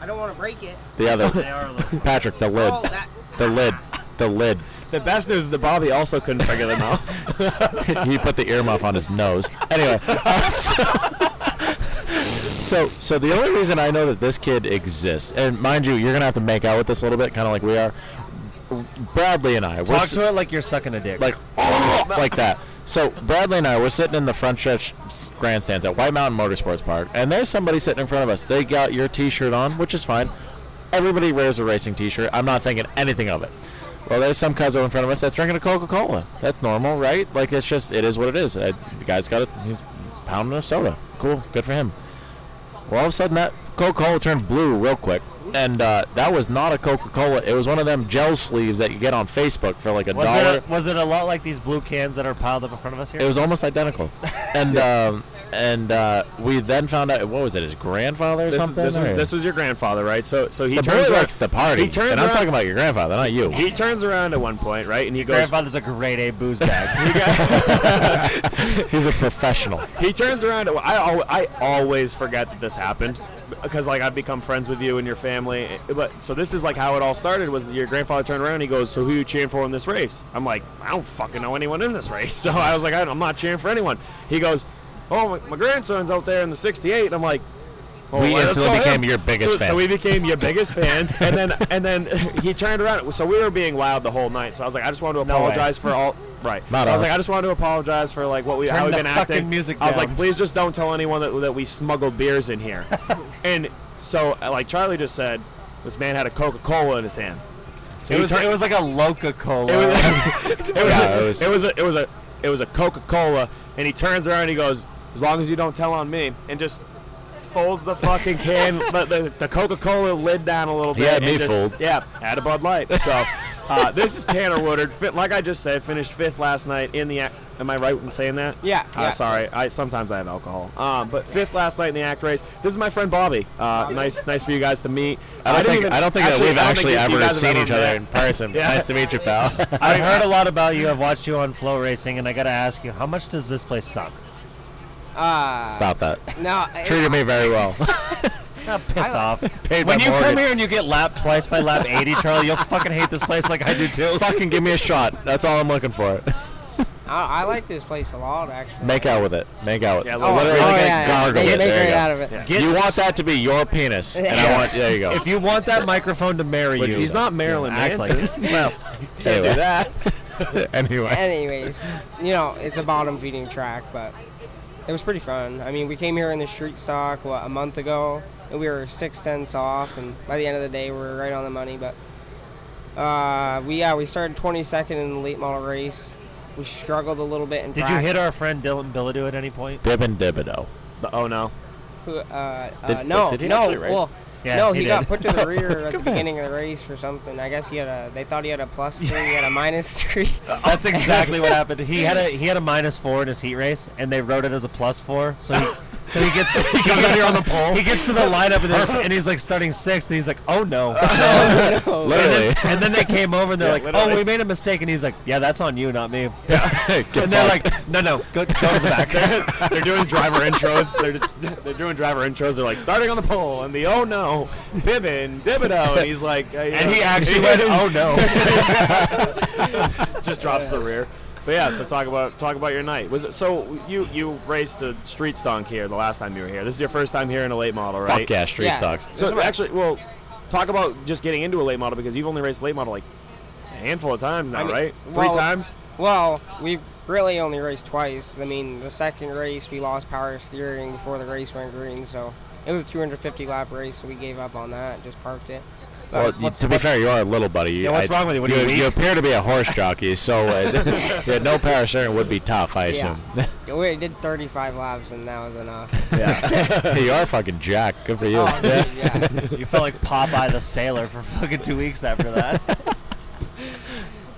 I 0.00 0.06
don't 0.06 0.18
want 0.18 0.32
to 0.32 0.38
break 0.38 0.62
it. 0.62 0.76
The 0.96 1.08
other. 1.12 1.28
They 1.30 1.48
are 1.48 1.66
a 1.66 1.72
little. 1.72 2.00
Patrick, 2.04 2.38
the 2.38 2.48
lid. 2.48 2.70
Oh, 2.72 2.82
that. 2.82 3.08
The 3.38 3.48
lid. 3.48 3.74
The 4.18 4.28
lid. 4.28 4.58
the 4.90 5.00
best 5.00 5.28
news 5.28 5.44
is 5.44 5.50
that 5.50 5.58
Bobby 5.58 5.90
also 5.92 6.18
couldn't 6.20 6.44
figure 6.46 6.66
them 6.66 6.80
out. 6.82 6.98
he 8.08 8.18
put 8.18 8.36
the 8.36 8.44
earmuff 8.46 8.82
on 8.84 8.94
his 8.94 9.08
nose. 9.10 9.48
Anyway, 9.70 9.98
uh, 10.08 10.50
so, 10.50 10.84
so 12.58 12.88
so 12.88 13.18
the 13.18 13.32
only 13.36 13.50
reason 13.56 13.78
I 13.78 13.90
know 13.90 14.06
that 14.06 14.18
this 14.20 14.38
kid 14.38 14.66
exists, 14.66 15.32
and 15.32 15.60
mind 15.60 15.86
you, 15.86 15.94
you're 15.94 16.12
gonna 16.12 16.24
have 16.24 16.34
to 16.34 16.40
make 16.40 16.64
out 16.64 16.78
with 16.78 16.86
this 16.88 17.02
a 17.02 17.04
little 17.04 17.18
bit, 17.18 17.32
kind 17.34 17.46
of 17.46 17.52
like 17.52 17.62
we 17.62 17.76
are. 17.78 17.92
Bradley 19.14 19.56
and 19.56 19.64
I, 19.64 19.78
we're 19.80 19.86
Talk 19.86 20.02
s- 20.02 20.12
to 20.14 20.28
it 20.28 20.32
like 20.34 20.52
you're 20.52 20.62
sucking 20.62 20.94
a 20.94 21.00
dick. 21.00 21.20
like 21.20 21.36
like 22.08 22.36
that. 22.36 22.58
So 22.88 23.10
Bradley 23.10 23.58
and 23.58 23.66
I 23.66 23.78
were 23.78 23.90
sitting 23.90 24.14
in 24.14 24.24
the 24.24 24.32
front 24.32 24.58
stretch 24.58 24.94
grandstands 25.38 25.84
at 25.84 25.94
White 25.94 26.14
Mountain 26.14 26.38
Motorsports 26.38 26.82
Park, 26.82 27.08
and 27.12 27.30
there's 27.30 27.50
somebody 27.50 27.78
sitting 27.78 28.00
in 28.00 28.06
front 28.06 28.24
of 28.24 28.30
us. 28.30 28.46
They 28.46 28.64
got 28.64 28.94
your 28.94 29.08
T-shirt 29.08 29.52
on, 29.52 29.76
which 29.76 29.92
is 29.92 30.04
fine. 30.04 30.30
Everybody 30.90 31.30
wears 31.30 31.58
a 31.58 31.64
racing 31.64 31.96
T-shirt. 31.96 32.30
I'm 32.32 32.46
not 32.46 32.62
thinking 32.62 32.86
anything 32.96 33.28
of 33.28 33.42
it. 33.42 33.50
Well, 34.08 34.20
there's 34.20 34.38
some 34.38 34.54
cuzzo 34.54 34.84
in 34.84 34.90
front 34.90 35.04
of 35.04 35.10
us 35.10 35.20
that's 35.20 35.34
drinking 35.34 35.58
a 35.58 35.60
Coca-Cola. 35.60 36.24
That's 36.40 36.62
normal, 36.62 36.98
right? 36.98 37.28
Like 37.34 37.52
it's 37.52 37.68
just 37.68 37.92
it 37.92 38.06
is 38.06 38.16
what 38.16 38.28
it 38.28 38.36
is. 38.36 38.56
Uh, 38.56 38.72
the 38.98 39.04
guy's 39.04 39.28
got 39.28 39.42
it. 39.42 39.50
He's 39.66 39.78
pounding 40.24 40.56
a 40.56 40.62
soda. 40.62 40.96
Cool, 41.18 41.44
good 41.52 41.66
for 41.66 41.74
him. 41.74 41.92
Well, 42.90 43.00
all 43.00 43.06
of 43.06 43.10
a 43.10 43.12
sudden 43.12 43.34
that 43.34 43.52
Coca-Cola 43.76 44.18
turned 44.18 44.48
blue 44.48 44.74
real 44.78 44.96
quick, 44.96 45.20
and 45.54 45.80
uh, 45.80 46.04
that 46.14 46.32
was 46.32 46.48
not 46.48 46.72
a 46.72 46.78
Coca-Cola. 46.78 47.42
It 47.42 47.54
was 47.54 47.66
one 47.66 47.78
of 47.78 47.86
them 47.86 48.08
gel 48.08 48.36
sleeves 48.36 48.78
that 48.78 48.92
you 48.92 48.98
get 48.98 49.14
on 49.14 49.26
Facebook 49.26 49.76
for 49.76 49.92
like 49.92 50.08
a 50.08 50.14
was 50.14 50.26
dollar. 50.26 50.56
it, 50.58 50.64
a, 50.66 50.70
was 50.70 50.86
it 50.86 50.96
a 50.96 51.04
lot 51.04 51.26
like 51.26 51.42
these 51.42 51.60
blue 51.60 51.80
cans 51.80 52.16
that 52.16 52.26
are 52.26 52.34
piled 52.34 52.64
up 52.64 52.72
in 52.72 52.78
front 52.78 52.94
of 52.94 53.00
us 53.00 53.12
here? 53.12 53.20
It 53.20 53.26
was 53.26 53.38
almost 53.38 53.64
identical, 53.64 54.10
and 54.54 54.76
um, 54.78 55.24
and 55.52 55.90
uh, 55.90 56.24
we 56.38 56.60
then 56.60 56.86
found 56.86 57.10
out 57.10 57.26
what 57.28 57.42
was 57.42 57.54
it? 57.54 57.62
His 57.62 57.74
grandfather 57.74 58.44
or 58.44 58.50
this, 58.50 58.56
something? 58.56 58.84
this 58.84 58.96
was 58.96 59.10
or- 59.10 59.14
this 59.14 59.32
was 59.32 59.44
your 59.44 59.52
grandfather, 59.52 60.04
right? 60.04 60.26
So 60.26 60.48
so 60.50 60.66
he 60.66 60.76
the 60.76 60.82
turns 60.82 61.06
boy 61.06 61.12
around, 61.12 61.20
likes 61.20 61.34
the 61.36 61.48
party, 61.48 61.82
He 61.84 61.88
turns 61.88 62.12
and 62.12 62.20
I'm 62.20 62.30
talking 62.30 62.48
about 62.48 62.66
your 62.66 62.74
grandfather, 62.74 63.16
not 63.16 63.32
you. 63.32 63.50
He 63.50 63.70
turns 63.70 64.04
around 64.04 64.34
at 64.34 64.40
one 64.40 64.58
point, 64.58 64.88
right, 64.88 65.06
and 65.06 65.16
he 65.16 65.24
goes. 65.24 65.36
Grandfather's 65.36 65.74
a 65.74 65.80
great 65.80 66.18
A 66.18 66.30
booze 66.30 66.58
bag. 66.58 66.88
He's 68.90 69.06
a 69.06 69.12
professional. 69.12 69.78
He 69.98 70.12
turns 70.12 70.44
around. 70.44 70.68
I, 70.68 70.94
al- 70.96 71.24
I 71.28 71.46
always 71.60 72.14
forget 72.14 72.50
that 72.50 72.60
this 72.60 72.74
happened 72.74 73.20
because 73.62 73.86
like 73.86 74.02
I've 74.02 74.14
become 74.14 74.40
friends 74.40 74.68
with 74.68 74.80
you 74.80 74.98
and 74.98 75.06
your 75.06 75.16
family. 75.16 75.68
But 75.88 76.10
so 76.22 76.34
this 76.34 76.54
is 76.54 76.62
like 76.62 76.76
how 76.76 76.96
it 76.96 77.02
all 77.02 77.14
started. 77.14 77.48
Was 77.48 77.68
your 77.70 77.86
grandfather 77.86 78.22
turned 78.22 78.42
around? 78.42 78.54
and 78.54 78.62
He 78.62 78.68
goes, 78.68 78.90
"So 78.90 79.04
who 79.04 79.12
you 79.12 79.24
cheering 79.24 79.48
for 79.48 79.64
in 79.64 79.70
this 79.70 79.86
race?" 79.86 80.22
I'm 80.34 80.44
like, 80.44 80.62
"I 80.82 80.90
don't 80.90 81.04
fucking 81.04 81.42
know 81.42 81.54
anyone 81.54 81.82
in 81.82 81.92
this 81.92 82.10
race." 82.10 82.32
So 82.48 82.52
I 82.52 82.72
was 82.72 82.82
like, 82.82 82.94
"I'm 82.94 83.18
not 83.18 83.36
cheering 83.36 83.58
for 83.58 83.68
anyone." 83.68 83.98
He 84.28 84.40
goes, 84.40 84.64
"Oh, 85.10 85.28
my, 85.28 85.40
my 85.48 85.56
grandson's 85.56 86.10
out 86.10 86.24
there 86.26 86.42
in 86.42 86.50
the 86.50 86.56
'68." 86.56 87.06
And 87.06 87.14
I'm 87.14 87.22
like. 87.22 87.40
"Oh, 88.12 88.20
We 88.22 88.32
well, 88.32 88.44
let's 88.44 88.56
instantly 88.56 88.78
go 88.78 88.84
became 88.84 89.02
him." 89.02 89.08
your 89.10 89.18
biggest 89.18 89.52
so, 89.52 89.58
fan. 89.58 89.68
So 89.68 89.76
we 89.76 89.86
became 89.86 90.24
your 90.24 90.36
biggest 90.38 90.72
fans, 90.80 91.12
and 91.20 91.36
then 91.36 91.52
and 91.70 91.84
then 91.84 92.06
he 92.42 92.54
turned 92.54 92.80
around. 92.82 93.12
So 93.12 93.26
we 93.26 93.38
were 93.42 93.50
being 93.50 93.76
loud 93.76 94.02
the 94.02 94.10
whole 94.10 94.30
night. 94.30 94.54
So 94.54 94.62
I 94.62 94.66
was 94.66 94.74
like, 94.74 94.84
I 94.84 94.88
just 94.88 95.02
wanted 95.02 95.18
to 95.20 95.24
No 95.26 95.36
apologize 95.36 95.76
for 95.78 95.90
all. 95.90 96.16
Right. 96.42 96.62
Not 96.70 96.84
so 96.84 96.90
I 96.90 96.92
was 96.94 97.02
us. 97.02 97.08
like, 97.08 97.14
I 97.14 97.16
just 97.16 97.28
wanted 97.28 97.46
to 97.48 97.52
apologize 97.52 98.12
for 98.12 98.24
like 98.24 98.46
what 98.46 98.58
we 98.58 98.66
Turn 98.68 98.76
how 98.76 98.84
we've 98.84 98.92
the 98.92 98.98
been 98.98 99.06
fucking 99.06 99.34
acting. 99.36 99.50
music 99.50 99.76
I 99.80 99.88
was 99.88 99.96
like, 99.96 100.14
please 100.14 100.38
just 100.38 100.54
don't 100.54 100.72
tell 100.74 100.94
anyone 100.94 101.20
that, 101.20 101.30
that 101.40 101.52
we 101.54 101.64
smuggled 101.64 102.16
beers 102.16 102.48
in 102.48 102.60
here. 102.60 102.86
and 103.44 103.68
so, 104.00 104.38
uh, 104.40 104.50
like 104.50 104.68
Charlie 104.68 104.96
just 104.96 105.16
said, 105.16 105.40
this 105.84 105.98
man 105.98 106.14
had 106.14 106.26
a 106.26 106.30
Coca 106.30 106.58
Cola 106.58 106.98
in 106.98 107.04
his 107.04 107.16
hand. 107.16 107.40
So 108.02 108.14
it 108.14 108.20
was 108.20 108.30
turned- 108.30 108.44
it 108.44 108.48
was 108.48 108.60
like 108.60 108.70
a 108.70 108.80
Loca 108.80 109.32
Cola. 109.32 109.72
it 109.72 109.76
was, 109.88 110.68
it 110.68 110.74
was, 110.76 110.92
Yeah, 110.92 111.08
a, 111.08 111.20
it 111.20 111.26
was- 111.26 111.42
it 111.42 111.48
was 111.50 111.64
a 111.64 111.68
it 111.76 111.82
was 111.82 111.96
a 111.96 112.08
it 112.44 112.48
was 112.48 112.60
a 112.60 112.66
Coca 112.66 113.00
Cola, 113.08 113.48
and 113.76 113.84
he 113.86 113.92
turns 113.92 114.28
around 114.28 114.42
and 114.42 114.50
he 114.50 114.54
goes, 114.56 114.86
"As 115.18 115.22
long 115.22 115.40
as 115.40 115.50
you 115.50 115.56
don't 115.56 115.74
tell 115.74 115.92
on 115.92 116.08
me," 116.08 116.32
and 116.48 116.58
just 116.60 116.80
folds 117.50 117.84
the 117.84 117.96
fucking 117.96 118.38
can, 118.38 118.78
the, 118.92 119.04
the, 119.08 119.32
the 119.38 119.48
Coca 119.48 119.76
Cola 119.76 120.12
lid 120.12 120.44
down 120.44 120.68
a 120.68 120.76
little 120.76 120.94
bit. 120.94 121.08
had 121.08 121.22
and 121.22 121.32
me 121.32 121.38
just- 121.38 121.50
fooled. 121.50 121.72
Yeah, 121.80 122.04
had 122.20 122.38
a 122.38 122.40
Bud 122.42 122.62
Light. 122.62 122.92
So. 123.02 123.24
Uh, 123.70 123.90
this 123.90 124.16
is 124.16 124.24
Tanner 124.24 124.58
Woodard. 124.58 124.90
Fit, 124.94 125.14
like 125.14 125.30
I 125.30 125.42
just 125.42 125.62
said, 125.62 125.82
finished 125.82 126.14
fifth 126.14 126.38
last 126.38 126.66
night 126.66 126.94
in 126.94 127.06
the. 127.06 127.18
ac- 127.18 127.34
Am 127.60 127.68
I 127.68 127.76
right 127.76 127.92
in 127.92 128.10
saying 128.10 128.36
that? 128.36 128.56
Yeah, 128.62 128.80
Uh, 128.96 129.00
yeah. 129.02 129.10
sorry, 129.10 129.46
I 129.50 129.68
sometimes 129.68 130.10
I 130.10 130.16
have 130.16 130.26
alcohol. 130.26 130.70
Um, 130.78 131.10
but 131.10 131.26
fifth 131.26 131.52
last 131.52 131.78
night 131.78 131.88
in 131.88 131.94
the 131.94 132.00
ACT 132.00 132.22
race. 132.22 132.42
This 132.62 132.70
is 132.72 132.78
my 132.78 132.88
friend 132.88 133.10
Bobby. 133.10 133.46
Uh, 133.58 133.90
nice, 133.92 134.26
nice 134.26 134.42
for 134.42 134.52
you 134.52 134.58
guys 134.58 134.80
to 134.82 134.88
meet. 134.88 135.18
I 135.44 135.52
don't 135.52 135.56
didn't 135.58 135.66
think 135.72 135.80
even- 135.80 135.92
I 135.92 136.00
don't 136.00 136.12
think 136.14 136.24
actually, 136.24 136.46
that 136.46 136.50
we've 136.54 136.58
actually 136.58 136.94
think 136.96 137.12
ever 137.20 137.34
seen 137.34 137.56
each 137.58 137.70
other 137.70 137.94
in 137.94 138.06
person. 138.06 138.52
Yeah. 138.54 138.68
Nice 138.68 138.86
to 138.86 138.94
meet 138.94 139.12
you, 139.12 139.18
pal. 139.18 139.52
I've 139.82 140.00
heard 140.00 140.22
a 140.22 140.26
lot 140.28 140.46
about 140.48 140.74
you. 140.74 140.88
I've 140.88 140.98
watched 140.98 141.26
you 141.26 141.36
on 141.36 141.52
FloRacing, 141.52 142.18
and 142.18 142.26
I 142.26 142.32
gotta 142.32 142.48
ask 142.48 142.82
you, 142.84 142.92
how 142.92 143.06
much 143.06 143.28
does 143.28 143.50
this 143.50 143.64
place 143.64 143.86
suck? 143.86 144.12
Uh, 145.18 145.70
Stop 145.72 145.98
that. 145.98 146.18
No, 146.40 146.66
Treated 146.84 147.10
me 147.12 147.22
very 147.22 147.50
well. 147.50 147.74
Ah, 148.70 148.78
piss 148.88 149.14
off. 149.14 149.40
Paid 149.64 149.86
When 149.86 149.96
my 149.98 150.04
you 150.04 150.10
come 150.10 150.20
mortgage. 150.20 150.38
here 150.40 150.50
and 150.50 150.60
you 150.60 150.66
get 150.66 150.84
lapped 150.84 151.16
twice 151.22 151.46
by 151.46 151.60
lap 151.60 151.86
80, 151.88 152.14
Charlie, 152.16 152.48
you'll 152.48 152.56
fucking 152.56 152.92
hate 152.92 153.08
this 153.08 153.24
place 153.24 153.48
like 153.48 153.66
I 153.66 153.72
do 153.72 153.88
too. 153.88 154.18
Fucking 154.18 154.50
give 154.50 154.62
me 154.62 154.72
a 154.72 154.76
shot. 154.76 155.24
That's 155.24 155.46
all 155.46 155.58
I'm 155.58 155.68
looking 155.68 155.90
for. 155.90 156.20
I, 157.06 157.40
I 157.40 157.44
like 157.44 157.66
this 157.66 157.82
place 157.82 158.12
a 158.12 158.18
lot, 158.18 158.50
actually. 158.50 158.84
Make 158.84 159.06
out 159.06 159.22
with 159.22 159.32
it. 159.32 159.46
Make 159.64 159.82
out 159.84 160.00
with 160.00 160.06
it. 160.06 160.10
Yeah, 160.10 160.18
so 160.18 160.26
oh, 160.28 160.34
literally 160.34 160.58
oh, 160.60 160.64
like 160.64 160.80
yeah, 160.82 161.04
a 161.04 161.06
gargle 161.06 161.42
Make, 161.44 161.54
it. 161.54 161.58
make 161.58 161.68
There 161.70 161.78
you 161.78 161.84
right 161.84 161.90
go. 161.92 161.96
out 161.96 162.10
of 162.10 162.20
it. 162.20 162.30
Yeah. 162.30 162.44
Get 162.44 162.60
You 162.62 162.74
want 162.74 162.94
that 162.96 163.16
to 163.16 163.22
be 163.24 163.32
your 163.32 163.64
penis, 163.64 164.16
and 164.18 164.26
I 164.28 164.34
Yeah. 164.34 164.58
want. 164.58 164.72
There 164.72 164.92
you 164.92 165.00
go. 165.00 165.10
If 165.12 165.26
you 165.26 165.38
want 165.38 165.64
that 165.64 165.86
microphone 165.86 166.36
to 166.36 166.44
marry 166.44 166.78
But 166.78 166.90
you, 166.90 166.98
he's 166.98 167.14
not 167.14 167.32
Marilyn 167.32 167.72
act 167.72 167.98
like 167.98 168.12
Manson. 168.14 168.44
it. 168.44 168.52
well, 168.52 168.70
Can't 169.20 169.26
anyway. 169.26 169.48
do 169.48 169.54
that. 169.54 169.90
anyway. 170.74 171.08
Anyways, 171.16 171.82
you 172.20 172.32
know, 172.32 172.54
it's 172.60 172.76
a 172.76 172.82
bottom 172.82 173.16
feeding 173.16 173.48
track, 173.48 173.82
but 173.94 174.12
it 174.88 174.92
was 174.92 175.02
pretty 175.02 175.20
fun. 175.20 175.60
I 175.60 175.70
mean, 175.70 175.86
we 175.86 175.96
came 175.96 176.16
here 176.16 176.30
in 176.30 176.38
the 176.38 176.46
street 176.46 176.78
stock, 176.78 177.22
what, 177.22 177.44
a 177.44 177.48
month 177.48 177.76
ago, 177.76 178.22
and 178.50 178.58
we 178.58 178.68
were 178.68 178.86
six 178.86 179.20
tenths 179.20 179.54
off, 179.54 179.98
and 179.98 180.16
by 180.26 180.38
the 180.38 180.46
end 180.46 180.56
of 180.56 180.62
the 180.62 180.68
day, 180.70 180.90
we 180.90 180.96
were 180.96 181.14
right 181.14 181.32
on 181.32 181.44
the 181.44 181.50
money. 181.50 181.76
But 181.76 181.94
uh, 182.98 183.60
we, 183.66 183.76
yeah, 183.76 183.94
we 183.94 184.06
started 184.06 184.34
22nd 184.38 184.92
in 184.92 185.10
the 185.10 185.18
late 185.18 185.38
model 185.38 185.62
race. 185.62 186.14
We 186.56 186.64
struggled 186.64 187.18
a 187.18 187.22
little 187.22 187.46
bit 187.46 187.66
in 187.66 187.72
Did 187.72 187.88
you 187.88 187.98
hit 187.98 188.16
our 188.16 188.32
friend 188.32 188.62
Dylan 188.62 188.90
Billadu 188.90 189.28
at 189.28 189.34
any 189.34 189.50
point? 189.50 189.82
Bib 189.82 190.00
and 190.00 190.18
Dibido. 190.18 190.66
oh 191.12 191.26
no. 191.26 191.52
Who, 192.06 192.16
uh, 192.16 192.22
uh, 192.82 192.86
Did- 192.86 193.06
no, 193.06 193.30
did 193.30 193.42
he 193.42 193.48
no. 193.48 193.58
actually 193.58 193.76
race? 193.76 193.92
Well, 193.92 194.10
Yeah, 194.44 194.56
no, 194.56 194.72
he 194.72 194.82
he, 194.82 194.86
got 194.86 195.06
put 195.06 195.20
to 195.22 195.32
the 195.32 195.46
rear 195.46 195.86
at 195.86 195.92
the 195.96 195.98
beginning 195.98 196.38
of 196.38 196.50
the 196.50 196.56
race 196.56 196.82
for 196.82 196.96
something. 196.96 197.38
I 197.40 197.48
guess 197.48 197.68
he 197.68 197.76
had 197.76 197.88
a. 197.88 198.10
They 198.14 198.24
thought 198.24 198.44
he 198.44 198.50
had 198.50 198.60
a 198.60 198.66
plus 198.66 198.98
three. 198.98 199.08
He 199.08 199.34
had 199.34 199.44
a 199.44 199.50
minus 199.50 200.00
three. 200.02 200.30
That's 200.46 200.86
exactly 200.86 201.40
what 201.40 201.52
happened. 201.52 201.80
He 201.80 202.02
had 202.02 202.16
a 202.16 202.30
he 202.30 202.46
had 202.46 202.56
a 202.56 202.60
minus 202.60 202.98
four 202.98 203.22
in 203.22 203.28
his 203.28 203.40
heat 203.40 203.56
race, 203.56 203.88
and 203.98 204.12
they 204.12 204.22
wrote 204.22 204.44
it 204.44 204.52
as 204.52 204.64
a 204.64 204.68
plus 204.68 205.00
four. 205.00 205.36
So 205.40 205.54
he, 205.54 205.66
So 206.08 206.20
he 206.20 206.30
gets 206.34 206.54
he 206.54 206.82
comes 206.82 207.04
out 207.04 207.14
here 207.14 207.24
on 207.24 207.34
the 207.34 207.42
pole. 207.42 207.74
He 207.74 207.82
gets 207.82 208.06
to 208.06 208.12
the 208.14 208.20
lineup 208.22 208.62
and, 208.64 208.72
they're- 208.72 209.00
and 209.04 209.12
he's 209.12 209.26
like 209.26 209.38
starting 209.38 209.72
sixth, 209.72 210.08
and 210.10 210.16
he's 210.16 210.26
like, 210.26 210.38
"Oh 210.48 210.62
no!" 210.64 210.96
Oh, 211.00 211.82
no. 211.86 212.00
And 212.02 212.08
Literally. 212.10 212.54
then, 212.54 212.56
and 212.64 212.82
then 212.82 212.92
they 212.92 213.04
came 213.04 213.34
over 213.34 213.52
and 213.52 213.60
they're 213.60 213.68
Yeah, 213.68 213.72
like, 213.74 213.84
literally. 213.84 214.12
"Oh, 214.12 214.16
we 214.16 214.24
made 214.24 214.40
a 214.40 214.44
mistake," 214.44 214.80
and 214.80 214.88
he's 214.88 215.02
like, 215.02 215.14
"Yeah, 215.26 215.38
that's 215.38 215.60
on 215.60 215.76
you, 215.76 215.92
not 215.92 216.10
me." 216.10 216.30
Get 216.48 217.16
and 217.16 217.30
they're 217.32 217.46
like, 217.48 217.88
"No, 217.88 218.00
no, 218.00 218.18
go, 218.32 218.44
go 218.44 218.74
to 218.74 218.78
the 218.80 218.88
back." 218.88 219.10
they're, 219.10 219.44
they're 219.68 219.82
doing 219.84 220.04
driver 220.04 220.40
intros. 220.40 220.96
They're 220.98 221.12
just, 221.18 221.64
they're 221.64 221.74
doing 221.74 221.94
driver 221.94 222.28
intros. 222.28 222.56
They're 222.56 222.64
like 222.64 222.78
starting 222.78 223.10
on 223.10 223.16
the 223.16 223.22
pole 223.22 223.62
and 223.64 223.74
the 223.74 223.86
oh 223.86 224.04
no, 224.04 224.48
Bibbin, 224.76 225.40
Bibido, 225.40 225.96
and 225.98 226.06
he's 226.06 226.22
like, 226.22 226.46
uh, 226.54 226.58
and 226.58 226.86
know, 226.88 226.92
he 226.96 227.02
actually 227.02 227.40
went, 227.40 227.60
"Oh 227.64 227.88
no!" 227.88 228.16
just 230.22 230.40
drops 230.40 230.68
the 230.68 230.78
rear. 230.78 231.06
But 231.48 231.54
yeah, 231.54 231.70
so 231.70 231.82
talk 231.82 232.06
about 232.06 232.38
talk 232.38 232.56
about 232.56 232.74
your 232.74 232.82
night. 232.82 233.08
Was 233.08 233.24
it 233.24 233.32
so 233.32 233.80
you 233.88 234.06
you 234.12 234.38
raced 234.46 234.80
the 234.80 234.94
street 235.04 235.34
stonk 235.36 235.66
here 235.66 235.88
the 235.88 235.94
last 235.96 236.18
time 236.18 236.36
you 236.36 236.42
were 236.42 236.48
here? 236.48 236.62
This 236.62 236.74
is 236.74 236.80
your 236.80 236.90
first 236.90 237.10
time 237.10 237.30
here 237.30 237.42
in 237.42 237.50
a 237.50 237.56
late 237.56 237.74
model, 237.74 238.02
right? 238.02 238.20
Fuck 238.20 238.28
yeah, 238.28 238.44
street 238.44 238.66
Yeah. 238.66 238.76
stocks. 238.76 239.08
So 239.14 239.40
actually, 239.40 239.70
well, 239.70 239.98
talk 240.50 240.68
about 240.68 241.06
just 241.06 241.22
getting 241.22 241.40
into 241.40 241.58
a 241.58 241.64
late 241.64 241.78
model 241.78 241.96
because 241.96 242.14
you've 242.14 242.26
only 242.26 242.42
raced 242.42 242.60
late 242.60 242.74
model 242.74 242.92
like 242.92 243.02
a 243.72 243.76
handful 243.76 244.12
of 244.12 244.20
times 244.20 244.52
now, 244.52 244.58
I 244.58 244.64
mean, 244.64 244.72
right? 244.72 244.94
Three 245.04 245.14
well- 245.14 245.36
times. 245.36 245.72
Well, 245.96 246.42
we've 246.60 246.82
really 247.06 247.40
only 247.40 247.60
raced 247.60 247.86
twice. 247.86 248.34
I 248.38 248.44
mean, 248.44 248.80
the 248.80 248.90
second 248.90 249.30
race 249.30 249.70
we 249.70 249.80
lost 249.80 250.10
power 250.10 250.38
steering 250.38 250.92
before 250.92 251.16
the 251.16 251.24
race 251.24 251.54
went 251.54 251.72
green, 251.72 252.04
so 252.04 252.34
it 252.66 252.72
was 252.72 252.82
a 252.82 252.86
250 252.86 253.46
lap 253.46 253.72
race, 253.72 253.96
so 253.96 254.06
we 254.06 254.16
gave 254.16 254.38
up 254.38 254.54
on 254.54 254.70
that, 254.72 255.02
just 255.02 255.20
parked 255.22 255.48
it. 255.48 255.62
Well, 256.12 256.34
you, 256.40 256.50
to 256.50 256.68
be 256.68 256.78
fair, 256.78 256.98
you 256.98 257.08
are 257.08 257.20
a 257.20 257.24
little 257.24 257.48
buddy. 257.48 257.72
Yeah, 257.72 257.90
what's 257.90 258.10
I- 258.10 258.14
wrong 258.14 258.26
with 258.26 258.36
you? 258.36 258.42
What, 258.42 258.50
are 258.50 258.68
you 258.68 258.76
you 258.76 258.86
appear 258.86 259.14
to 259.14 259.22
be 259.22 259.32
a 259.32 259.42
horse 259.42 259.72
jockey, 259.74 260.14
so 260.14 260.48
uh, 260.48 261.22
yeah, 261.26 261.38
no 261.38 261.58
power 261.58 261.86
steering 261.86 262.14
would 262.14 262.28
be 262.28 262.40
tough, 262.40 262.76
I 262.76 262.86
assume. 262.86 263.20
Yeah, 263.66 263.74
we 263.74 263.96
did 263.96 264.16
35 264.18 264.76
laps, 264.76 265.10
and 265.12 265.26
that 265.28 265.38
was 265.44 265.56
enough. 265.56 265.92
Yeah. 266.12 266.96
you 266.98 267.12
are 267.12 267.26
fucking 267.26 267.58
Jack. 267.58 267.94
Good 268.06 268.18
for 268.18 268.26
you. 268.26 268.38
Oh, 268.38 268.60
dude, 268.62 268.86
yeah. 268.96 269.54
you 269.56 269.66
felt 269.66 269.82
like 269.82 270.00
Popeye 270.00 270.50
the 270.50 270.60
Sailor 270.60 271.08
for 271.08 271.22
fucking 271.22 271.62
two 271.62 271.76
weeks 271.76 272.04
after 272.04 272.30
that. 272.30 272.96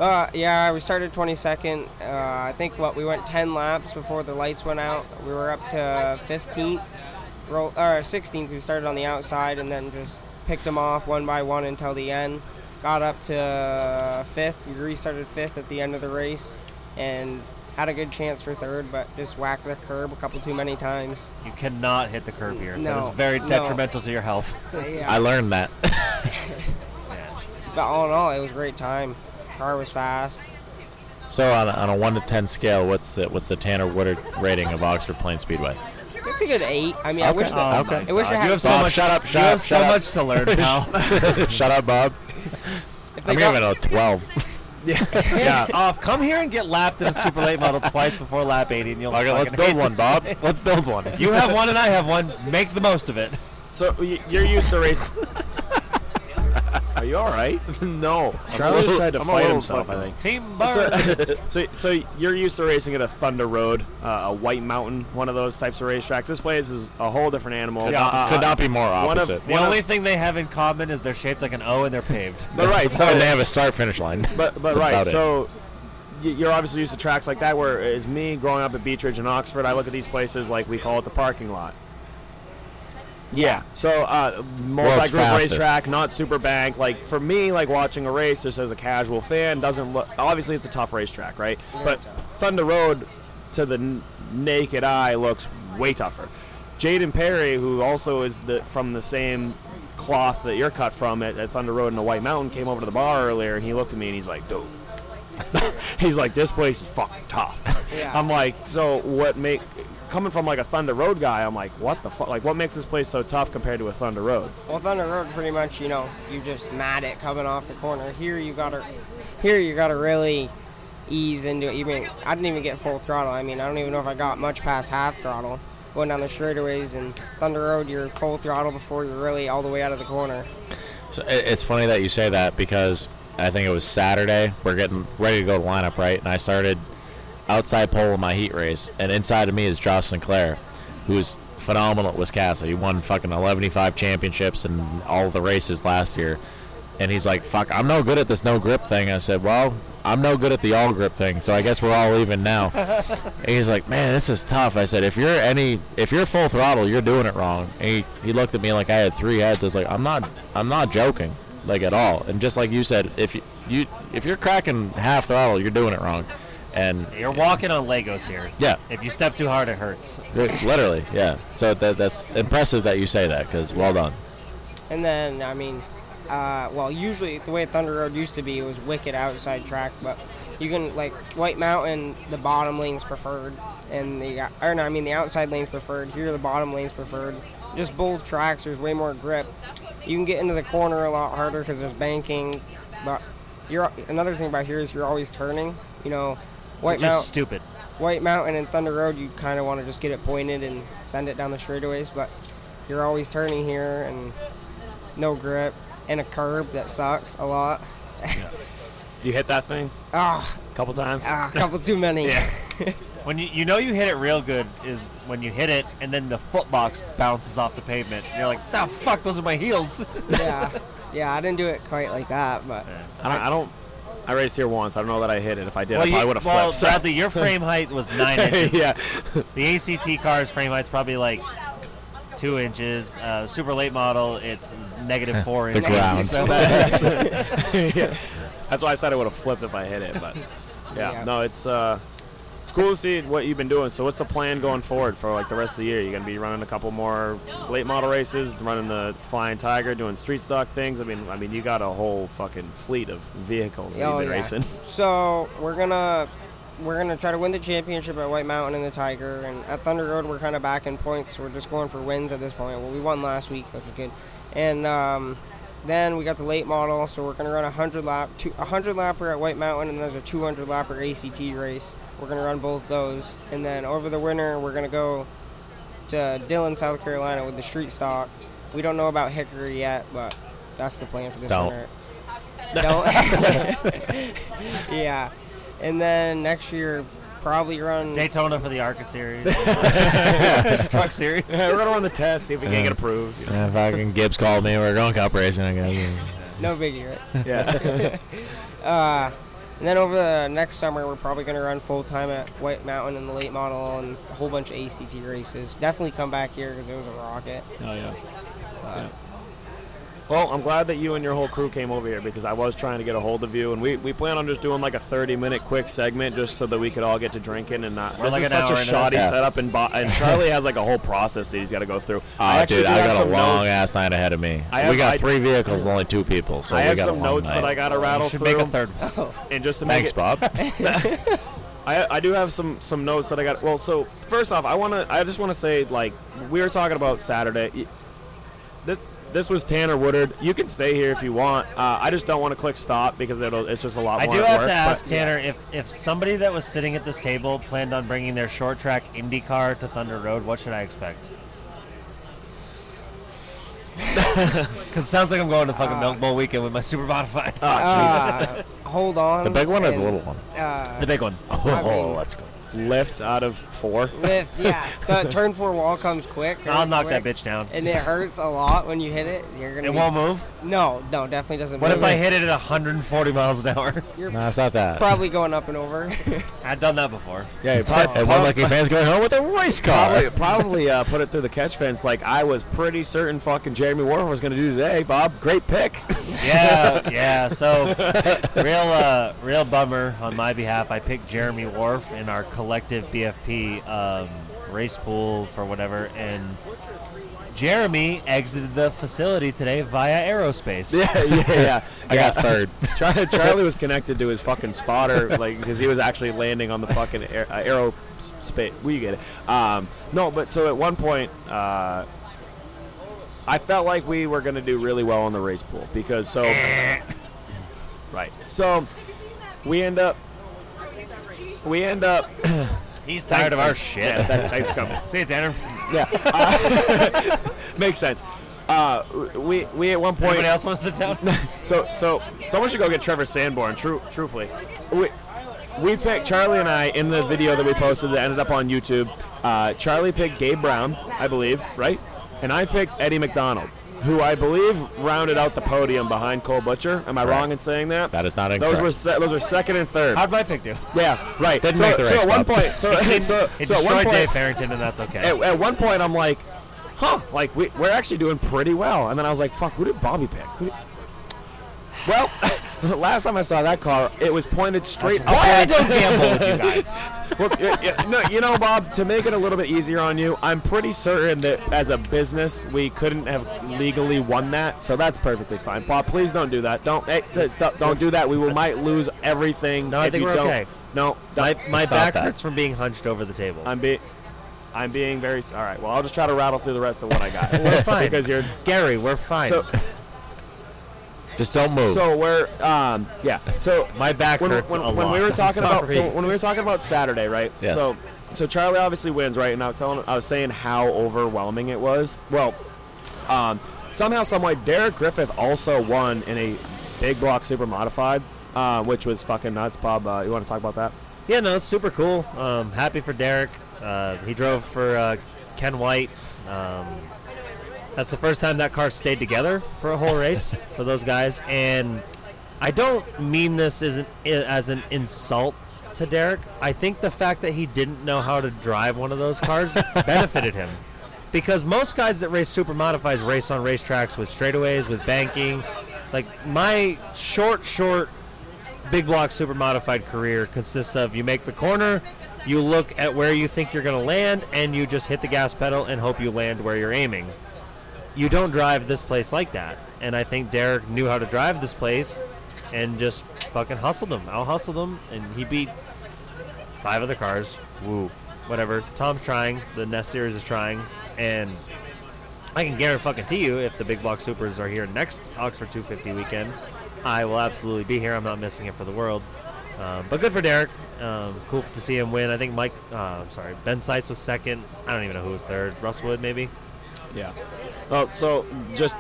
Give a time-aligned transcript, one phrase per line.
[0.01, 1.87] Uh, yeah, we started 22nd.
[2.01, 5.05] Uh, I think what we went 10 laps before the lights went out.
[5.27, 6.83] We were up to 15th,
[7.51, 8.49] roll, or 16th.
[8.49, 11.95] We started on the outside and then just picked them off one by one until
[11.95, 12.43] the end.
[12.83, 14.67] Got up to fifth.
[14.67, 16.59] Restarted fifth at the end of the race
[16.97, 17.41] and
[17.77, 20.75] had a good chance for third, but just whacked the curb a couple too many
[20.75, 21.31] times.
[21.47, 22.73] You cannot hit the curb here.
[22.73, 23.47] that No, is very no.
[23.47, 24.53] detrimental to your health.
[24.91, 25.09] Yeah.
[25.09, 25.71] I learned that.
[27.73, 29.15] But all in all, it was a great time.
[29.57, 30.43] Car was fast.
[31.29, 34.19] So on a, on a one to ten scale, what's the what's the Tanner Woodard
[34.41, 35.77] rating of Oxford Plains Speedway?
[36.31, 36.95] It's a good eight.
[37.05, 37.77] I mean, I wish that.
[37.77, 38.05] Oh Okay.
[38.09, 38.35] I wish God.
[38.35, 39.87] I had You have so Bob, much- shut up, you shut have up, so up.
[39.89, 41.47] much to learn, pal.
[41.51, 42.13] Shut up, Bob.
[43.17, 44.25] If they I'm got- giving it a twelve.
[44.87, 45.67] Yeah.
[45.75, 46.01] Off.
[46.01, 49.03] Come here and get lapped in a super late model twice before lap 80, and
[49.03, 49.15] you'll.
[49.15, 50.27] Okay, let's fucking build hate one, this Bob.
[50.43, 51.05] Let's build one.
[51.19, 52.33] You have one and I have one.
[52.51, 53.31] Make the most of it.
[53.73, 55.15] So y- you're used to racing.
[57.11, 57.83] Are you all right?
[57.83, 58.39] no.
[58.57, 59.91] Charlie just tried to I'm fight little himself.
[59.91, 60.19] I think.
[60.21, 60.69] Team Bird.
[60.69, 65.05] So, so, so you're used to racing at a Thunder Road, uh, a White Mountain,
[65.13, 66.27] one of those types of racetracks.
[66.27, 67.87] This place is a whole different animal.
[67.87, 69.45] Could, Uh, not, could not be more one of- opposite.
[69.47, 71.85] The one of- only thing they have in common is they're shaped like an O
[71.85, 72.47] and they're paved.
[72.57, 74.23] But right, so and they have a start finish line.
[74.37, 75.11] But but That's right, about it.
[75.11, 75.49] so
[76.23, 77.57] y- you're obviously used to tracks like that.
[77.57, 80.49] Where as me growing up at Beech Ridge and Oxford, I look at these places
[80.49, 81.75] like we call it the parking lot.
[83.33, 83.63] Yeah.
[83.75, 85.53] So uh, multi-group fastest.
[85.53, 86.79] racetrack, not super bank.
[86.79, 90.09] Like for me, like watching a race just as a casual fan doesn't look.
[90.19, 91.59] Obviously, it's a tough racetrack, right?
[91.85, 92.01] But
[92.35, 93.07] Thunder Road,
[93.53, 94.03] to the n-
[94.33, 96.29] naked eye, looks way tougher.
[96.79, 99.55] Jaden Perry, who also is the from the same
[99.97, 102.81] cloth that you're cut from at, at Thunder Road in the White Mountain, came over
[102.81, 104.63] to the bar earlier and he looked at me and he's like, "Dude."
[105.99, 107.59] he's like, "This place is fucking tough."
[107.97, 108.11] Yeah.
[108.19, 109.61] I'm like, "So what make?"
[110.11, 112.27] Coming from like a Thunder Road guy, I'm like, "What the fuck?
[112.27, 115.29] Like, what makes this place so tough compared to a Thunder Road?" Well, Thunder Road,
[115.31, 118.11] pretty much, you know, you just mad it coming off the corner.
[118.13, 118.85] Here, you gotta,
[119.41, 120.51] here you gotta really
[121.09, 121.75] ease into it.
[121.75, 123.33] Even I didn't even get full throttle.
[123.33, 125.61] I mean, I don't even know if I got much past half throttle
[125.95, 126.97] going down the straightaways.
[126.97, 130.05] And Thunder Road, you're full throttle before you're really all the way out of the
[130.05, 130.45] corner.
[131.13, 133.09] So it's funny that you say that because
[133.39, 134.53] I think it was Saturday.
[134.65, 136.19] We're getting ready to go to lineup, right?
[136.19, 136.79] And I started
[137.51, 140.57] outside pole in my heat race, and inside of me is Josh Sinclair,
[141.07, 142.67] who's phenomenal at Wiscasset.
[142.67, 146.39] He won fucking 11 championships and all the races last year.
[146.99, 149.75] And he's like, "Fuck, I'm no good at this no grip thing." I said, "Well,
[150.05, 152.71] I'm no good at the all grip thing, so I guess we're all even now."
[152.75, 156.49] and he's like, "Man, this is tough." I said, "If you're any, if you're full
[156.49, 159.39] throttle, you're doing it wrong." And he, he looked at me like I had three
[159.39, 159.63] heads.
[159.63, 161.35] I was like, "I'm not, I'm not joking,
[161.65, 165.29] like at all." And just like you said, if you, you if you're cracking half
[165.29, 166.27] throttle, you're doing it wrong.
[166.75, 168.51] And You're walking on Legos here.
[168.59, 168.77] Yeah.
[168.91, 170.21] If you step too hard, it hurts.
[170.35, 171.37] literally, yeah.
[171.57, 174.13] So that that's impressive that you say that, because well done.
[174.89, 175.83] And then, I mean,
[176.29, 179.93] uh, well, usually the way Thunder Road used to be, it was wicked outside track,
[180.03, 180.19] but
[180.61, 183.53] you can like White Mountain, the bottom lane's preferred,
[183.91, 186.11] and the or no, I mean the outside lane's preferred.
[186.11, 187.35] Here, the bottom lane's preferred.
[187.77, 189.47] Just both tracks, there's way more grip.
[190.07, 192.61] You can get into the corner a lot harder because there's banking,
[193.05, 193.23] but
[193.69, 195.75] you're another thing about here is you're always turning.
[196.05, 196.39] You know,
[196.81, 197.23] White Mountain.
[197.23, 197.63] stupid.
[197.99, 200.83] White Mountain and Thunder Road, you kind of want to just get it pointed and
[201.07, 202.31] send it down the straightaways, but
[202.89, 204.33] you're always turning here and
[205.17, 205.75] no grip
[206.09, 207.81] and a curb that sucks a lot.
[208.25, 208.49] Yeah.
[209.23, 211.23] You hit that thing Ah, a couple times.
[211.27, 212.29] ah, a couple too many.
[212.29, 212.49] yeah.
[213.25, 216.11] When you you know you hit it real good is when you hit it and
[216.11, 218.25] then the foot box bounces off the pavement.
[218.35, 220.03] You're like, oh fuck, those are my heels.
[220.31, 220.71] yeah,
[221.13, 221.35] yeah.
[221.35, 222.87] I didn't do it quite like that, but
[223.23, 223.71] I don't, I don't
[224.27, 224.97] I raced here once.
[224.97, 225.67] I don't know that I hit it.
[225.67, 226.81] If I did, well, I probably would have well, flipped.
[226.81, 228.73] Bradley, your frame height was nine inches.
[228.73, 228.97] yeah.
[229.55, 231.41] The ACT car's frame height's probably like
[232.37, 233.17] two inches.
[233.17, 234.73] Uh, super late model, it's
[235.07, 235.91] negative four The inches.
[235.93, 236.27] ground.
[236.27, 236.45] So
[237.75, 238.17] yeah.
[238.69, 240.15] That's why I said I would have flipped if I hit it.
[240.21, 240.37] But
[240.97, 241.25] yeah, Yeah.
[241.25, 241.99] no, it's uh,
[242.71, 243.91] it's cool to see what you've been doing.
[243.91, 246.03] So what's the plan going forward for like the rest of the year?
[246.03, 247.37] You're gonna be running a couple more
[247.69, 251.01] late model races, running the Flying Tiger, doing street stock things.
[251.01, 253.19] I mean, I mean, you got a whole fucking fleet of
[253.49, 254.37] vehicles that Oh, you've been yeah.
[254.37, 254.65] racing.
[254.85, 256.29] So we're gonna
[256.85, 259.81] we're gonna try to win the championship at White Mountain and the Tiger, and at
[259.81, 261.41] Thunder Road we're kind of back in points.
[261.41, 262.79] We're just going for wins at this point.
[262.81, 264.13] Well, we won last week, which was good,
[264.53, 265.37] and um,
[265.87, 268.95] then we got the late model, so we're gonna run a hundred lap, a hundred
[268.95, 271.97] lapper at White Mountain, and there's a 200 lapper ACT race.
[272.21, 275.27] We're gonna run both those, and then over the winter we're gonna go
[276.11, 278.29] to Dillon, South Carolina, with the street stock.
[278.75, 280.37] We don't know about Hickory yet, but
[280.77, 281.69] that's the plan for this Don't.
[281.69, 281.89] winter.
[282.75, 283.07] Don't.
[284.93, 285.31] yeah,
[285.81, 287.05] and then next year
[287.41, 289.45] probably run Daytona for the ARCA series,
[290.91, 291.43] truck series.
[291.49, 293.41] Yeah, we're gonna run the test, see if we can get approved.
[293.51, 296.11] Yeah, if fucking Gibbs called me, we're going cup racing, I guess.
[296.61, 297.47] No biggie, right?
[297.47, 298.19] Yeah.
[298.87, 299.31] uh,
[299.81, 302.85] and then over the next summer, we're probably going to run full time at White
[302.85, 305.73] Mountain in the late model and a whole bunch of ACT races.
[305.81, 307.65] Definitely come back here because it was a rocket.
[307.83, 308.15] Oh yeah.
[308.85, 309.09] Uh,
[310.31, 312.77] Well, I'm glad that you and your whole crew came over here because I was
[312.77, 314.95] trying to get a hold of you, and we, we plan on just doing like
[314.95, 317.97] a 30 minute quick segment just so that we could all get to drinking and
[317.97, 318.17] not.
[318.17, 319.17] We're this like is an such a shoddy.
[319.17, 319.31] Yeah.
[319.31, 321.99] setup, and, bo- and Charlie has like a whole process that he's got to go
[321.99, 322.23] through.
[322.39, 323.69] Ah, I Oh, actually dude, I got a long notes.
[323.71, 324.63] ass night ahead of me.
[324.71, 327.07] I have- we got I- three vehicles, only two people, so I we have got
[327.07, 327.55] some notes night.
[327.57, 328.57] that I got to rattle should through.
[328.57, 328.91] make a third.
[329.51, 330.39] And just to Thanks, Bob.
[331.87, 333.63] I, I do have some some notes that I got.
[333.65, 336.13] Well, so first off, I want to I just want to say like
[336.51, 337.89] we were talking about Saturday.
[339.31, 340.33] Y- This this was Tanner Woodard.
[340.41, 341.67] You can stay here if you want.
[341.77, 344.27] Uh, I just don't want to click stop because it'll it's just a lot more
[344.27, 344.29] fun.
[344.35, 344.37] I more.
[344.37, 347.19] do have work, to ask but- Tanner if, if somebody that was sitting at this
[347.19, 350.83] table planned on bringing their short track Indy car to Thunder Road, what should I
[350.83, 351.19] expect?
[354.01, 357.03] Because it sounds like I'm going to fucking Uh, Milk Bowl weekend with my super
[357.05, 357.53] modified.
[357.63, 359.45] uh, hold on.
[359.45, 360.37] The big one or the little one?
[360.57, 361.37] Uh, the big one.
[361.51, 362.45] Oh, I mean- let's go.
[362.75, 364.07] Lift out of four.
[364.23, 364.89] lift, yeah.
[365.07, 366.59] The turn four wall comes quick.
[366.67, 367.69] I'll very knock that bitch down.
[367.73, 369.45] And it hurts a lot when you hit it.
[369.59, 369.89] You're gonna.
[369.89, 370.45] It be, won't move.
[370.63, 371.81] No, no, definitely doesn't.
[371.81, 371.99] What move.
[371.99, 374.03] if I hit it at 140 miles an hour?
[374.19, 374.99] You're No, it's not that.
[374.99, 376.13] probably going up and over.
[376.65, 377.47] I've done that before.
[377.65, 380.11] Yeah, you And prob- one lucky fan's going home with a race car.
[380.31, 383.75] probably probably uh, put it through the catch fence like I was pretty certain fucking
[383.75, 385.03] Jeremy Warren was going to do today.
[385.03, 385.97] Bob, great pick.
[386.45, 387.49] Yeah, yeah.
[387.49, 387.87] So,
[388.57, 390.91] real, uh, real bummer on my behalf.
[390.91, 394.29] I picked Jeremy Wharf in our collective BFP um,
[394.71, 396.59] race pool for whatever, and
[397.55, 400.93] Jeremy exited the facility today via aerospace.
[400.99, 401.85] yeah, yeah, yeah.
[402.11, 402.69] I got third.
[402.99, 406.83] Charlie, Charlie was connected to his fucking spotter, like because he was actually landing on
[406.83, 408.75] the fucking air, uh, aero space.
[408.83, 409.49] We get it.
[409.49, 412.05] Um, no, but so at one point, uh,
[413.49, 416.43] I felt like we were gonna do really well on the race pool because so,
[418.13, 418.33] right.
[418.49, 418.87] So
[419.65, 420.17] we end up,
[421.65, 422.31] we end up.
[423.07, 424.05] He's tired of our shit.
[424.05, 424.99] Yeah, that, thanks for coming.
[425.11, 425.55] See you, Tanner.
[425.93, 427.37] Yeah, uh,
[427.79, 428.23] makes sense.
[428.69, 429.05] Uh,
[429.35, 430.35] we we at one point.
[430.35, 431.19] Anybody else want to down?
[431.63, 433.75] So so someone should go get Trevor Sanborn.
[433.75, 434.49] True, truthfully,
[434.93, 435.09] we
[435.81, 438.69] we picked Charlie and I in the video that we posted that ended up on
[438.69, 439.11] YouTube.
[439.43, 441.99] Uh, Charlie picked Gabe Brown, I believe, right?
[442.43, 443.69] And I picked Eddie MacDonald,
[444.03, 447.05] who I believe rounded out the podium behind Cole Butcher.
[447.07, 448.11] Am I wrong in saying that?
[448.13, 448.83] That is not Those incorrect.
[448.83, 450.17] were se- those were second and third.
[450.17, 450.75] How'd my pick do?
[450.95, 451.61] yeah, right.
[451.61, 453.95] Didn't so, make the so at one point, so It, so, it so at one
[453.95, 455.19] destroyed point, Dave Farrington, and that's okay.
[455.19, 456.39] at, at one point, I'm like,
[456.97, 459.11] huh, like we, we're actually doing pretty well.
[459.11, 460.41] And then I was like, fuck, who did Bobby pick?
[460.43, 460.75] Who did...
[462.09, 462.31] Well,
[462.97, 466.31] last time I saw that car, it was pointed straight That's why I don't gamble
[466.31, 467.17] with you guys.
[467.39, 470.19] Well, y- y- no, you know, Bob, to make it a little bit easier on
[470.19, 473.47] you, I'm pretty certain that as a business, we couldn't have
[473.79, 475.87] legally won that, so that's perfectly fine.
[475.87, 476.85] Bob, please don't do that.
[476.85, 478.29] Don't, hey, stop, don't do that.
[478.29, 479.91] We will, might lose everything.
[479.91, 480.49] No, I if think you we're don't.
[480.49, 480.67] okay.
[480.95, 482.25] No, My, my back that.
[482.25, 483.63] hurts from being hunched over the table.
[483.65, 484.01] I'm being,
[484.75, 485.43] I'm being very.
[485.55, 485.81] All right.
[485.81, 487.53] Well, I'll just try to rattle through the rest of what I got.
[487.63, 488.07] We're fine.
[488.07, 488.43] because you're.
[488.65, 489.49] Gary, we're fine.
[489.51, 489.65] So,
[491.41, 491.95] Just don't move.
[491.95, 493.39] so we're, um, yeah.
[493.61, 495.15] So my back when, hurts when, a when lot.
[495.15, 497.51] we were talking about so when we were talking about Saturday, right?
[497.63, 497.79] Yes.
[497.79, 497.97] So
[498.35, 499.55] so Charlie obviously wins, right?
[499.55, 502.19] And I was telling I was saying how overwhelming it was.
[502.31, 502.55] Well,
[503.31, 503.59] um,
[503.91, 506.57] somehow, someway, Derek Griffith also won in a
[507.01, 508.23] big block super modified,
[508.55, 509.79] uh, which was fucking nuts.
[509.79, 510.93] Bob, uh, you want to talk about that?
[511.27, 512.27] Yeah, no, it's super cool.
[512.37, 513.49] Um, happy for Derek.
[513.81, 515.17] Uh, he drove for uh,
[515.57, 516.11] Ken White.
[516.47, 516.87] Um,
[517.97, 521.43] that's the first time that car stayed together for a whole race for those guys.
[521.49, 522.03] And
[522.61, 525.55] I don't mean this as an, as an insult
[525.95, 526.41] to Derek.
[526.61, 529.75] I think the fact that he didn't know how to drive one of those cars
[530.07, 530.69] benefited him.
[531.33, 535.63] Because most guys that race super modifieds race on racetracks with straightaways, with banking.
[536.13, 538.09] Like my short, short,
[538.91, 542.03] big block super modified career consists of you make the corner,
[542.47, 545.29] you look at where you think you're going to land, and you just hit the
[545.29, 547.27] gas pedal and hope you land where you're aiming.
[548.15, 549.79] You don't drive this place like that.
[550.01, 552.17] And I think Derek knew how to drive this place
[552.73, 554.23] and just fucking hustled him.
[554.29, 555.69] I'll hustle him, and he beat
[556.81, 557.57] five other cars.
[557.85, 558.11] Woo.
[558.47, 558.83] Whatever.
[558.95, 559.61] Tom's trying.
[559.77, 560.81] The Nest Series is trying.
[561.19, 561.51] And
[562.57, 566.13] I can guarantee to you, if the Big Block Supers are here next Oxford 250
[566.13, 566.53] weekend,
[567.05, 568.15] I will absolutely be here.
[568.15, 569.23] I'm not missing it for the world.
[569.79, 570.71] Um, but good for Derek.
[571.01, 572.29] Um, cool to see him win.
[572.29, 574.63] I think Mike, uh, I'm sorry, Ben Seitz was second.
[574.87, 575.75] I don't even know who was third.
[575.81, 576.51] Russ Wood, maybe?
[577.15, 577.33] Yeah.
[577.91, 578.97] Oh, so just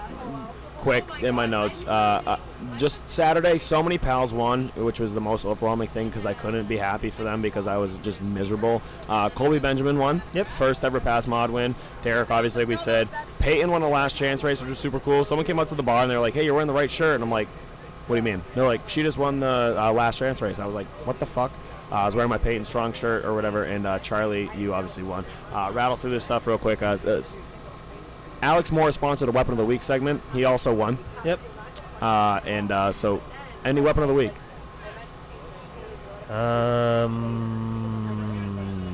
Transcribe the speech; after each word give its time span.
quick 0.78 1.04
in 1.22 1.34
my 1.34 1.46
notes. 1.46 1.84
Uh, 1.86 2.22
uh, 2.26 2.36
just 2.78 3.08
Saturday, 3.08 3.58
so 3.58 3.82
many 3.82 3.98
pals 3.98 4.32
won, 4.32 4.68
which 4.76 4.98
was 4.98 5.14
the 5.14 5.20
most 5.20 5.44
overwhelming 5.44 5.88
thing 5.88 6.08
because 6.08 6.26
I 6.26 6.34
couldn't 6.34 6.66
be 6.66 6.76
happy 6.76 7.10
for 7.10 7.22
them 7.22 7.42
because 7.42 7.66
I 7.66 7.76
was 7.76 7.96
just 7.98 8.20
miserable. 8.22 8.82
Uh, 9.08 9.28
Colby 9.28 9.58
Benjamin 9.58 9.98
won. 9.98 10.22
Yep. 10.32 10.46
First 10.46 10.84
ever 10.84 11.00
pass 11.00 11.26
mod 11.26 11.50
win. 11.50 11.74
Derek, 12.02 12.30
obviously, 12.30 12.64
we 12.64 12.76
said. 12.76 13.08
Peyton 13.38 13.70
won 13.70 13.82
a 13.82 13.88
last 13.88 14.16
chance 14.16 14.42
race, 14.42 14.60
which 14.60 14.70
was 14.70 14.78
super 14.78 15.00
cool. 15.00 15.24
Someone 15.24 15.46
came 15.46 15.58
up 15.58 15.68
to 15.68 15.74
the 15.74 15.82
bar 15.82 16.02
and 16.02 16.10
they're 16.10 16.20
like, 16.20 16.34
"Hey, 16.34 16.44
you're 16.44 16.54
wearing 16.54 16.68
the 16.68 16.74
right 16.74 16.90
shirt," 16.90 17.14
and 17.14 17.22
I'm 17.22 17.30
like, 17.30 17.48
"What 18.06 18.16
do 18.16 18.18
you 18.18 18.36
mean?" 18.36 18.42
They're 18.54 18.66
like, 18.66 18.88
"She 18.88 19.02
just 19.02 19.18
won 19.18 19.40
the 19.40 19.76
uh, 19.78 19.92
last 19.92 20.18
chance 20.18 20.40
race." 20.40 20.58
I 20.58 20.66
was 20.66 20.74
like, 20.74 20.86
"What 21.06 21.18
the 21.20 21.26
fuck?" 21.26 21.52
Uh, 21.92 21.96
I 21.96 22.06
was 22.06 22.14
wearing 22.14 22.30
my 22.30 22.38
Peyton 22.38 22.64
Strong 22.64 22.92
shirt 22.94 23.24
or 23.24 23.34
whatever, 23.34 23.64
and 23.64 23.86
uh, 23.86 23.98
Charlie, 23.98 24.48
you 24.56 24.72
obviously 24.72 25.02
won. 25.02 25.24
Uh, 25.52 25.70
rattle 25.74 25.96
through 25.96 26.10
this 26.10 26.24
stuff 26.24 26.46
real 26.46 26.58
quick. 26.58 26.82
Uh, 26.82 26.96
Alex 28.42 28.72
Moore 28.72 28.90
sponsored 28.92 29.28
a 29.28 29.32
Weapon 29.32 29.52
of 29.52 29.58
the 29.58 29.64
Week 29.64 29.82
segment. 29.82 30.22
He 30.32 30.44
also 30.44 30.72
won. 30.72 30.98
Yep. 31.24 31.40
Uh, 32.00 32.40
and 32.46 32.70
uh, 32.70 32.92
so, 32.92 33.22
any 33.64 33.80
Weapon 33.80 34.02
of 34.02 34.08
the 34.08 34.14
Week? 34.14 34.32
Um, 36.30 37.10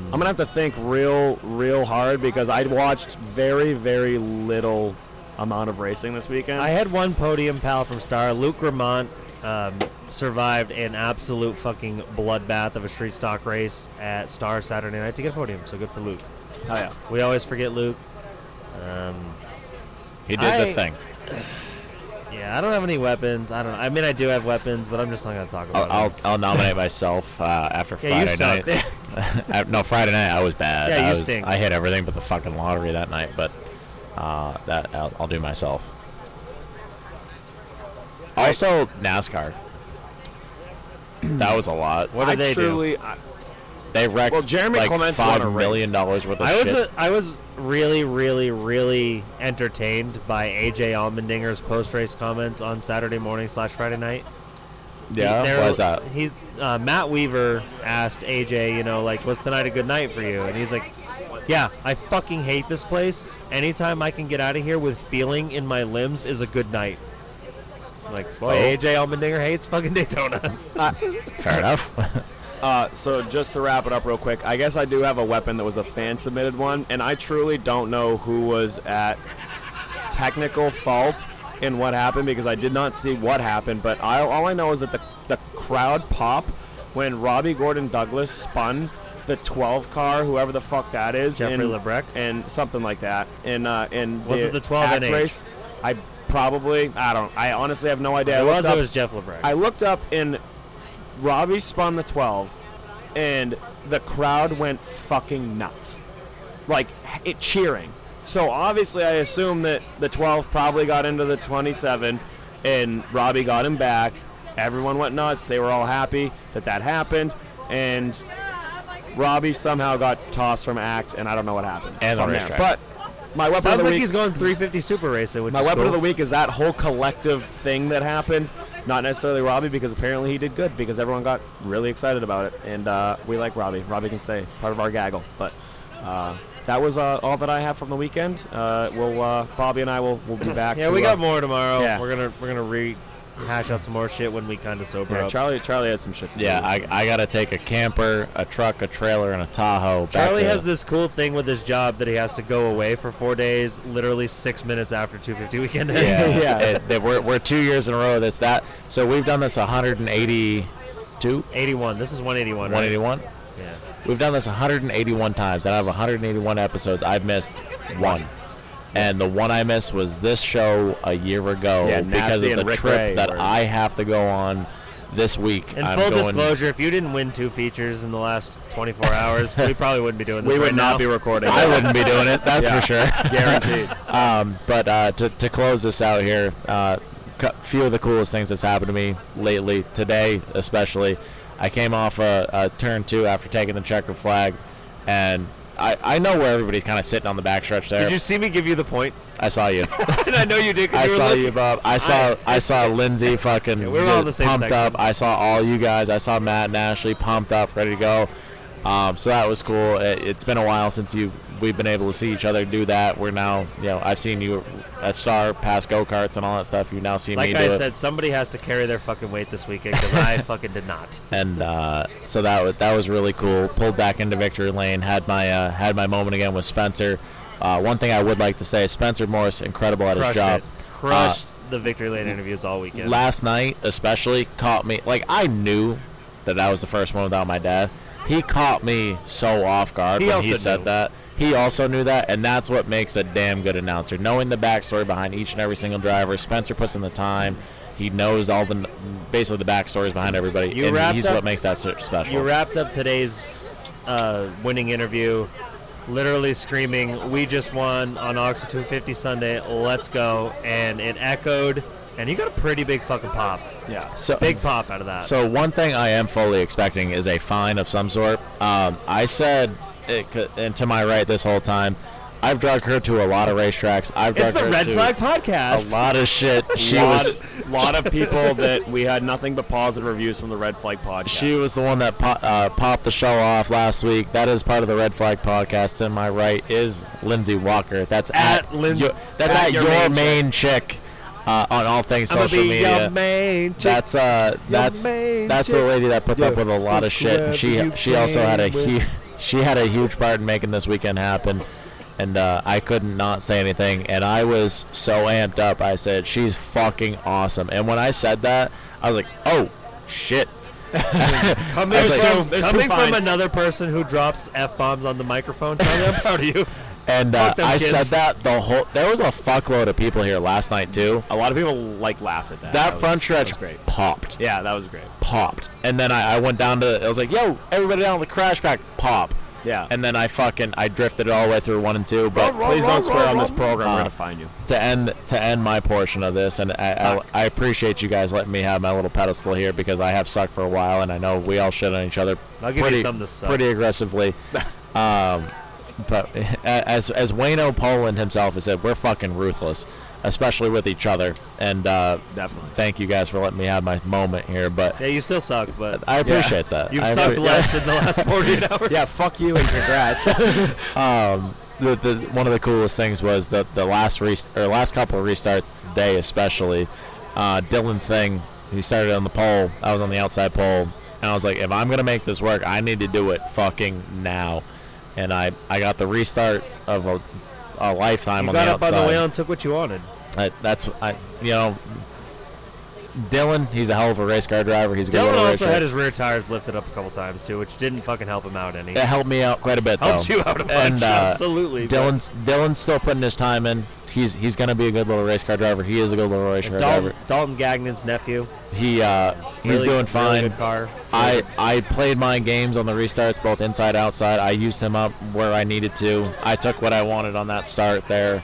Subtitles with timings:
[0.05, 4.95] I'm gonna have to think real, real hard because I watched very, very little
[5.37, 6.59] amount of racing this weekend.
[6.59, 9.07] I had one podium pal from Star, Luke Gramont.
[9.43, 9.77] Um,
[10.07, 15.21] survived an absolute fucking bloodbath of a street stock race at Star Saturday night to
[15.21, 15.61] get a podium.
[15.65, 16.19] So good for Luke.
[16.69, 16.91] Oh yeah.
[17.11, 17.97] We always forget Luke.
[18.83, 19.15] Um,
[20.27, 20.93] He did I- the thing.
[22.33, 23.51] Yeah, I don't have any weapons.
[23.51, 23.73] I don't.
[23.73, 26.07] I mean, I do have weapons, but I'm just not gonna talk I'll, about I'll,
[26.07, 26.13] it.
[26.23, 28.67] I'll nominate myself uh, after Yeah, Friday suck.
[28.67, 28.85] night.
[29.51, 30.89] Uh, no, Friday night I was bad.
[30.91, 31.47] Yeah, I you was, stink.
[31.47, 33.29] I hit everything but the fucking lottery that night.
[33.35, 33.51] But
[34.15, 35.89] uh, that I'll, I'll do myself.
[38.35, 39.53] Also, NASCAR.
[41.23, 42.13] that was a lot.
[42.13, 42.61] What did I they do?
[42.67, 43.17] truly, I,
[43.93, 45.91] They wrecked Well, Jeremy like Clements won five a race.
[45.91, 46.75] dollars worth of I was shit.
[46.75, 53.17] a, I was really really really entertained by AJ Allmendinger's post race comments on Saturday
[53.19, 54.23] morning slash Friday night.
[55.13, 56.03] Yeah, There- why is that?
[56.09, 60.21] He uh, Matt Weaver asked AJ, you know, like, "Was tonight a good night for
[60.21, 60.91] you?" And he's like,
[61.47, 63.25] "Yeah, I fucking hate this place.
[63.51, 66.71] Anytime I can get out of here with feeling in my limbs is a good
[66.73, 66.97] night."
[68.05, 68.77] I'm like, boy, Oh.
[68.77, 70.39] AJ Allmendinger hates fucking Daytona.
[71.39, 71.91] Fair enough.
[72.61, 75.23] Uh, so just to wrap it up real quick, I guess I do have a
[75.23, 79.17] weapon that was a fan submitted one, and I truly don't know who was at
[80.11, 81.25] technical fault
[81.61, 83.83] in what happened because I did not see what happened.
[83.83, 86.45] But I, all I know is that the the crowd pop
[86.93, 88.89] when Robbie Gordon Douglas spun
[89.27, 92.05] the 12 car, whoever the fuck that is, Jeffrey in- Lebrecht?
[92.15, 93.27] and something like that.
[93.43, 95.11] And uh, in Was it the 12 ACT NH?
[95.11, 95.43] race.
[95.83, 95.95] I
[96.29, 97.31] probably I don't.
[97.37, 98.41] I honestly have no idea.
[98.41, 99.41] It was up- it was Jeff Lebrecht.
[99.43, 100.39] I looked up and
[101.21, 102.53] Robbie spun the 12
[103.15, 103.55] and
[103.89, 105.99] the crowd went fucking nuts.
[106.67, 106.87] Like
[107.25, 107.91] it cheering.
[108.23, 112.19] So obviously I assume that the 12 probably got into the 27
[112.63, 114.13] and Robbie got him back.
[114.57, 115.47] Everyone went nuts.
[115.47, 117.35] They were all happy that that happened
[117.69, 118.21] and
[119.15, 121.97] Robbie somehow got tossed from ACT and I don't know what happened.
[122.01, 122.55] And the from there.
[122.57, 122.79] But
[123.35, 125.65] my weapon Sounds of the like week he's going 350 super racing, which my is
[125.67, 125.87] weapon cool.
[125.87, 128.51] of the week is that whole collective thing that happened.
[128.87, 132.59] Not necessarily Robbie, because apparently he did good because everyone got really excited about it,
[132.65, 133.81] and uh, we like Robbie.
[133.81, 135.23] Robbie can stay part of our gaggle.
[135.37, 135.51] But
[136.01, 138.43] uh, that was uh, all that I have from the weekend.
[138.51, 140.77] Uh, we'll uh, Bobby and I will will be back.
[140.77, 141.81] Yeah, we uh, got more tomorrow.
[141.81, 141.99] yeah.
[141.99, 142.63] We're gonna we're gonna
[143.39, 145.31] rehash out some more shit when we kind of sober Yeah, up.
[145.31, 146.33] Charlie Charlie has some shit.
[146.33, 146.85] To yeah, do.
[146.89, 150.05] I, I got to take a camper, a truck, a trailer, and a Tahoe.
[150.05, 152.71] back Charlie to- has this cool thing with his job that he has to go
[152.71, 156.29] away for four days, literally six minutes after 250 weekend ends.
[156.29, 156.59] Yeah, Yeah.
[156.59, 158.63] It- that we're, we're two years in a row of this that.
[158.89, 161.99] So we've done this 182, 81.
[161.99, 162.71] This is 181.
[162.71, 162.75] right?
[162.75, 163.19] 181.
[163.59, 163.73] Yeah.
[164.05, 165.65] We've done this 181 times.
[165.65, 167.53] and Out of 181 episodes, I've missed
[167.99, 168.25] one.
[168.95, 172.65] And the one I missed was this show a year ago Yeah, because of the
[172.65, 174.65] Rick trip Ray that I have to go on
[175.13, 175.73] this week.
[175.73, 179.13] In I'm full going, disclosure, if you didn't win two features in the last 24
[179.13, 180.97] hours, we probably wouldn't be doing this we right would not now.
[180.97, 181.49] be recording.
[181.53, 182.43] I wouldn't be doing it.
[182.43, 183.05] That's Yeah, for sure.
[183.31, 183.89] guaranteed.
[184.07, 186.97] Um, but uh, to, to close this out here, uh,
[187.39, 191.17] a few of the coolest things that's happened to me lately, today especially.
[191.59, 194.53] I came off a, a turn two after taking the checker flag,
[195.07, 195.47] and
[195.79, 198.03] I, I know where everybody's kind of sitting on the backstretch there.
[198.03, 199.13] Did you see me give you the point?
[199.39, 199.81] I saw you.
[200.25, 200.93] and I know you did.
[200.93, 201.43] I you saw looking.
[201.43, 201.81] you, Bob.
[201.83, 204.77] I saw I, saw Lindsay fucking we were all the same pumped section.
[204.77, 204.99] up.
[204.99, 206.09] I saw all you guys.
[206.09, 208.27] I saw Matt and Ashley pumped up, ready to go.
[208.85, 209.97] Um, so that was cool.
[209.97, 212.85] It, it's been a while since you we've been able to see each other do
[212.85, 213.17] that.
[213.17, 214.63] We're now, you know, I've seen you
[215.01, 216.91] at Star pass go karts and all that stuff.
[216.91, 217.77] You now see Like me I do it.
[217.77, 221.19] said, somebody has to carry their fucking weight this weekend because I fucking did not.
[221.31, 223.67] and uh, so that was that was really cool.
[223.69, 227.19] Pulled back into victory lane, had my uh, had my moment again with Spencer.
[227.61, 230.59] Uh, one thing I would like to say, Spencer Morris, incredible at Crushed his job.
[230.59, 230.63] it.
[230.91, 233.09] Crushed the victory lane interviews all weekend.
[233.09, 235.97] Last night, especially, caught me like I knew
[236.45, 237.89] that I was the first one without my dad.
[238.27, 240.85] He caught me so off guard He when he said knew.
[240.85, 241.11] that.
[241.37, 244.17] He also knew that, and that's what makes a damn good announcer.
[244.17, 246.35] Knowing the backstory behind each and every single driver.
[246.37, 247.57] Spencer puts in the time.
[247.97, 248.89] He knows all the
[249.31, 252.33] basically the backstories behind everybody, You and he's up- what makes that special.
[252.33, 253.43] You wrapped up today's
[254.07, 255.47] uh, winning interview,
[256.07, 259.59] literally screaming, "We just won on Oxford 250 Sunday.
[259.67, 261.83] Let's go!" And it echoed,
[262.17, 263.59] and you got a pretty big fucking pop.
[263.89, 265.25] Yeah, So- big pop out of that.
[265.25, 268.39] So one thing I am fully expecting is a fine of some sort.
[268.61, 269.71] Um, I said,
[270.09, 271.95] it, could- and to my right this whole time,
[272.39, 274.11] I've drugged her to a lot of racetracks.
[274.15, 275.89] I've it's drugged the her Red to Flag podcast.
[275.89, 276.63] a lot of shit.
[276.77, 277.35] She lot, was
[277.65, 280.99] a lot of people that we had nothing but positive reviews from the Red Flag
[280.99, 281.29] podcast.
[281.29, 284.31] she was the one that po- uh, popped the show off last week.
[284.33, 285.97] That is part of the Red Flag podcast.
[285.97, 288.05] To my right is Lindsay Walker.
[288.05, 290.97] That's at, At Linds- your, that's at at, your your, main main, chick.
[291.47, 292.99] Uh, on all things I'ma social be media.
[293.03, 293.81] your main chick.
[293.83, 297.39] That's uh that's main that's the lady that puts up with a lot of shit.
[297.39, 299.03] And she she also had a playing huge
[299.39, 301.61] she had a huge part in making this weekend happen.
[302.19, 305.81] And uh, I couldn't not say anything, and I was so amped up.
[305.81, 308.71] I said, "She's fucking awesome." And when I said that,
[309.03, 309.69] I was like, "Oh,
[310.07, 310.49] shit!"
[310.93, 316.05] Coming, like- from, coming from another person who drops f bombs on the microphone, Charlie,
[316.07, 316.65] I'm proud of you.
[317.07, 317.87] And uh, I kids.
[317.87, 318.85] said that the whole.
[318.93, 321.23] There was a fuckload of people here last night too.
[321.29, 322.73] a lot of people like laughed at that.
[322.73, 323.85] That, was- front stretch that great.
[323.85, 325.03] popped, Yeah, that was great.
[325.21, 327.03] popped, and then I, I went down to.
[327.03, 329.33] I was like, "Yo, everybody down on the crash pack, pop!"
[329.65, 329.87] Yeah.
[329.89, 332.29] And then I fucking I drifted it all the way through one and two.
[332.29, 333.89] But Please don't swear on this program.
[333.89, 334.49] Uh, We're gonna find you.
[334.67, 338.31] to end to end my portion of this, and I, I, I appreciate you guys
[338.31, 341.11] letting me have my little pedestal here because I have sucked for a while, and
[341.11, 343.49] I know we all shit on each other I'll give you pretty something to suck.
[343.49, 344.33] pretty aggressively.
[344.95, 345.45] um,
[346.07, 346.29] but
[346.63, 349.85] as as Wayno Poland himself has said, we're fucking ruthless,
[350.23, 351.33] especially with each other.
[351.59, 352.69] And uh, Definitely.
[352.75, 354.69] thank you guys for letting me have my moment here.
[354.69, 356.93] But Yeah, you still suck, but I appreciate that.
[356.93, 358.91] you've I sucked appre- less in the last 48 hours.
[358.91, 360.27] Yeah, fuck you and congrats.
[360.95, 364.93] um, the, the one of the coolest things was the the last rest- or last
[364.93, 366.87] couple of restarts today, especially
[367.35, 368.41] uh, Dylan Thing.
[368.71, 369.71] He started on the pole.
[369.81, 370.87] I was on the outside pole,
[371.21, 373.41] and I was like, if I'm gonna make this work, I need to do it
[373.51, 374.63] fucking now.
[375.17, 377.21] And I I got the restart of a,
[377.79, 378.97] a lifetime You on got the up outside.
[378.97, 380.01] on the wheel and took what you wanted.
[380.37, 381.77] I, that's I you know.
[383.31, 384.93] Dylan, he's a hell of a race car driver.
[384.93, 387.47] He's a good Dylan little also had his rear tires lifted up a couple times
[387.47, 388.91] too, which didn't fucking help him out any.
[388.91, 390.05] It helped me out quite a bit, though.
[390.05, 391.87] Helped you out a bunch, And, uh, absolutely.
[391.87, 393.87] Dylan's Dylan's still putting his time in.
[394.17, 395.83] He's he's gonna be a good little race car driver.
[395.83, 397.17] He is a good little race car Dalton, driver.
[397.27, 398.47] Dalton Gagnon's nephew.
[398.73, 400.41] He uh, he's Really- doing really fine.
[400.41, 400.89] good car.
[401.13, 404.39] I I played my games on the restarts, both inside outside.
[404.39, 406.27] I used him up where I needed to.
[406.41, 408.41] I took what I wanted on that start there,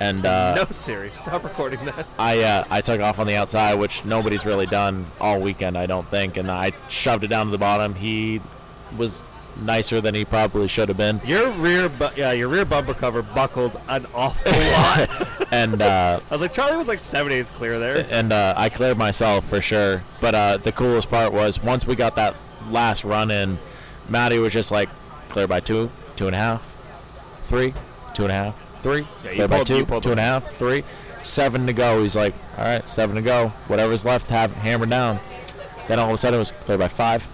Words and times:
and 0.00 0.24
uh, 0.24 0.54
no, 0.56 0.64
Siri, 0.72 1.10
stop 1.10 1.44
recording 1.44 1.84
that. 1.84 2.06
I 2.18 2.40
uh, 2.42 2.64
I 2.70 2.80
took 2.80 3.02
off 3.02 3.18
on 3.18 3.26
the 3.26 3.36
outside, 3.36 3.74
which 3.74 4.06
nobody's 4.06 4.46
really 4.46 4.64
done 4.66 5.04
all 5.20 5.38
weekend, 5.38 5.76
I 5.76 5.84
don't 5.84 6.08
think, 6.08 6.38
and 6.38 6.50
I 6.50 6.72
shoved 6.88 7.22
it 7.22 7.28
down 7.28 7.44
to 7.46 7.52
the 7.52 7.58
bottom. 7.58 7.94
He 7.94 8.40
was 8.96 9.26
nicer 9.56 10.00
than 10.00 10.14
he 10.14 10.24
probably 10.24 10.68
should 10.68 10.88
have 10.88 10.96
been. 10.96 11.20
Your 11.24 11.50
rear, 11.50 11.88
bu- 11.88 12.08
yeah, 12.16 12.32
your 12.32 12.48
rear 12.48 12.64
bumper 12.64 12.94
cover 12.94 13.22
buckled 13.22 13.78
an 13.88 14.06
awful 14.14 14.52
lot. 14.52 15.48
and 15.52 15.80
uh, 15.82 16.20
I 16.30 16.34
was 16.34 16.40
like, 16.40 16.52
Charlie 16.52 16.76
was 16.76 16.88
like 16.88 16.98
seven 16.98 17.32
eighths 17.32 17.50
clear 17.50 17.78
there. 17.78 18.06
and 18.10 18.32
uh, 18.32 18.54
I 18.56 18.68
cleared 18.68 18.98
myself 18.98 19.48
for 19.48 19.60
sure. 19.60 20.02
But 20.20 20.34
uh, 20.34 20.56
the 20.58 20.72
coolest 20.72 21.10
part 21.10 21.32
was 21.32 21.62
once 21.62 21.86
we 21.86 21.94
got 21.94 22.16
that 22.16 22.34
last 22.70 23.04
run 23.04 23.30
in, 23.30 23.58
Matty 24.08 24.38
was 24.38 24.52
just 24.52 24.70
like, 24.70 24.88
clear 25.28 25.46
by 25.46 25.60
two, 25.60 25.90
two 26.16 26.26
and 26.26 26.34
a 26.36 26.38
half, 26.38 26.74
three, 27.44 27.74
two 28.14 28.22
and 28.24 28.32
a 28.32 28.34
half, 28.34 28.82
three, 28.82 29.06
Yeah, 29.24 29.30
you 29.30 29.36
clear 29.36 29.48
pulled- 29.48 29.68
you 29.70 29.84
two, 29.86 30.00
two 30.00 30.10
and 30.10 30.20
a 30.20 30.22
half, 30.22 30.50
three, 30.54 30.84
seven 31.22 31.66
to 31.66 31.72
go. 31.72 32.02
He's 32.02 32.16
like, 32.16 32.34
all 32.58 32.64
right, 32.64 32.88
seven 32.88 33.16
to 33.16 33.22
go. 33.22 33.48
Whatever's 33.68 34.04
left, 34.04 34.28
have 34.30 34.52
hammered 34.52 34.90
down. 34.90 35.20
Then 35.88 35.98
all 35.98 36.08
of 36.08 36.14
a 36.14 36.16
sudden 36.16 36.36
it 36.36 36.38
was 36.38 36.50
clear 36.64 36.78
by 36.78 36.88
five, 36.88 37.26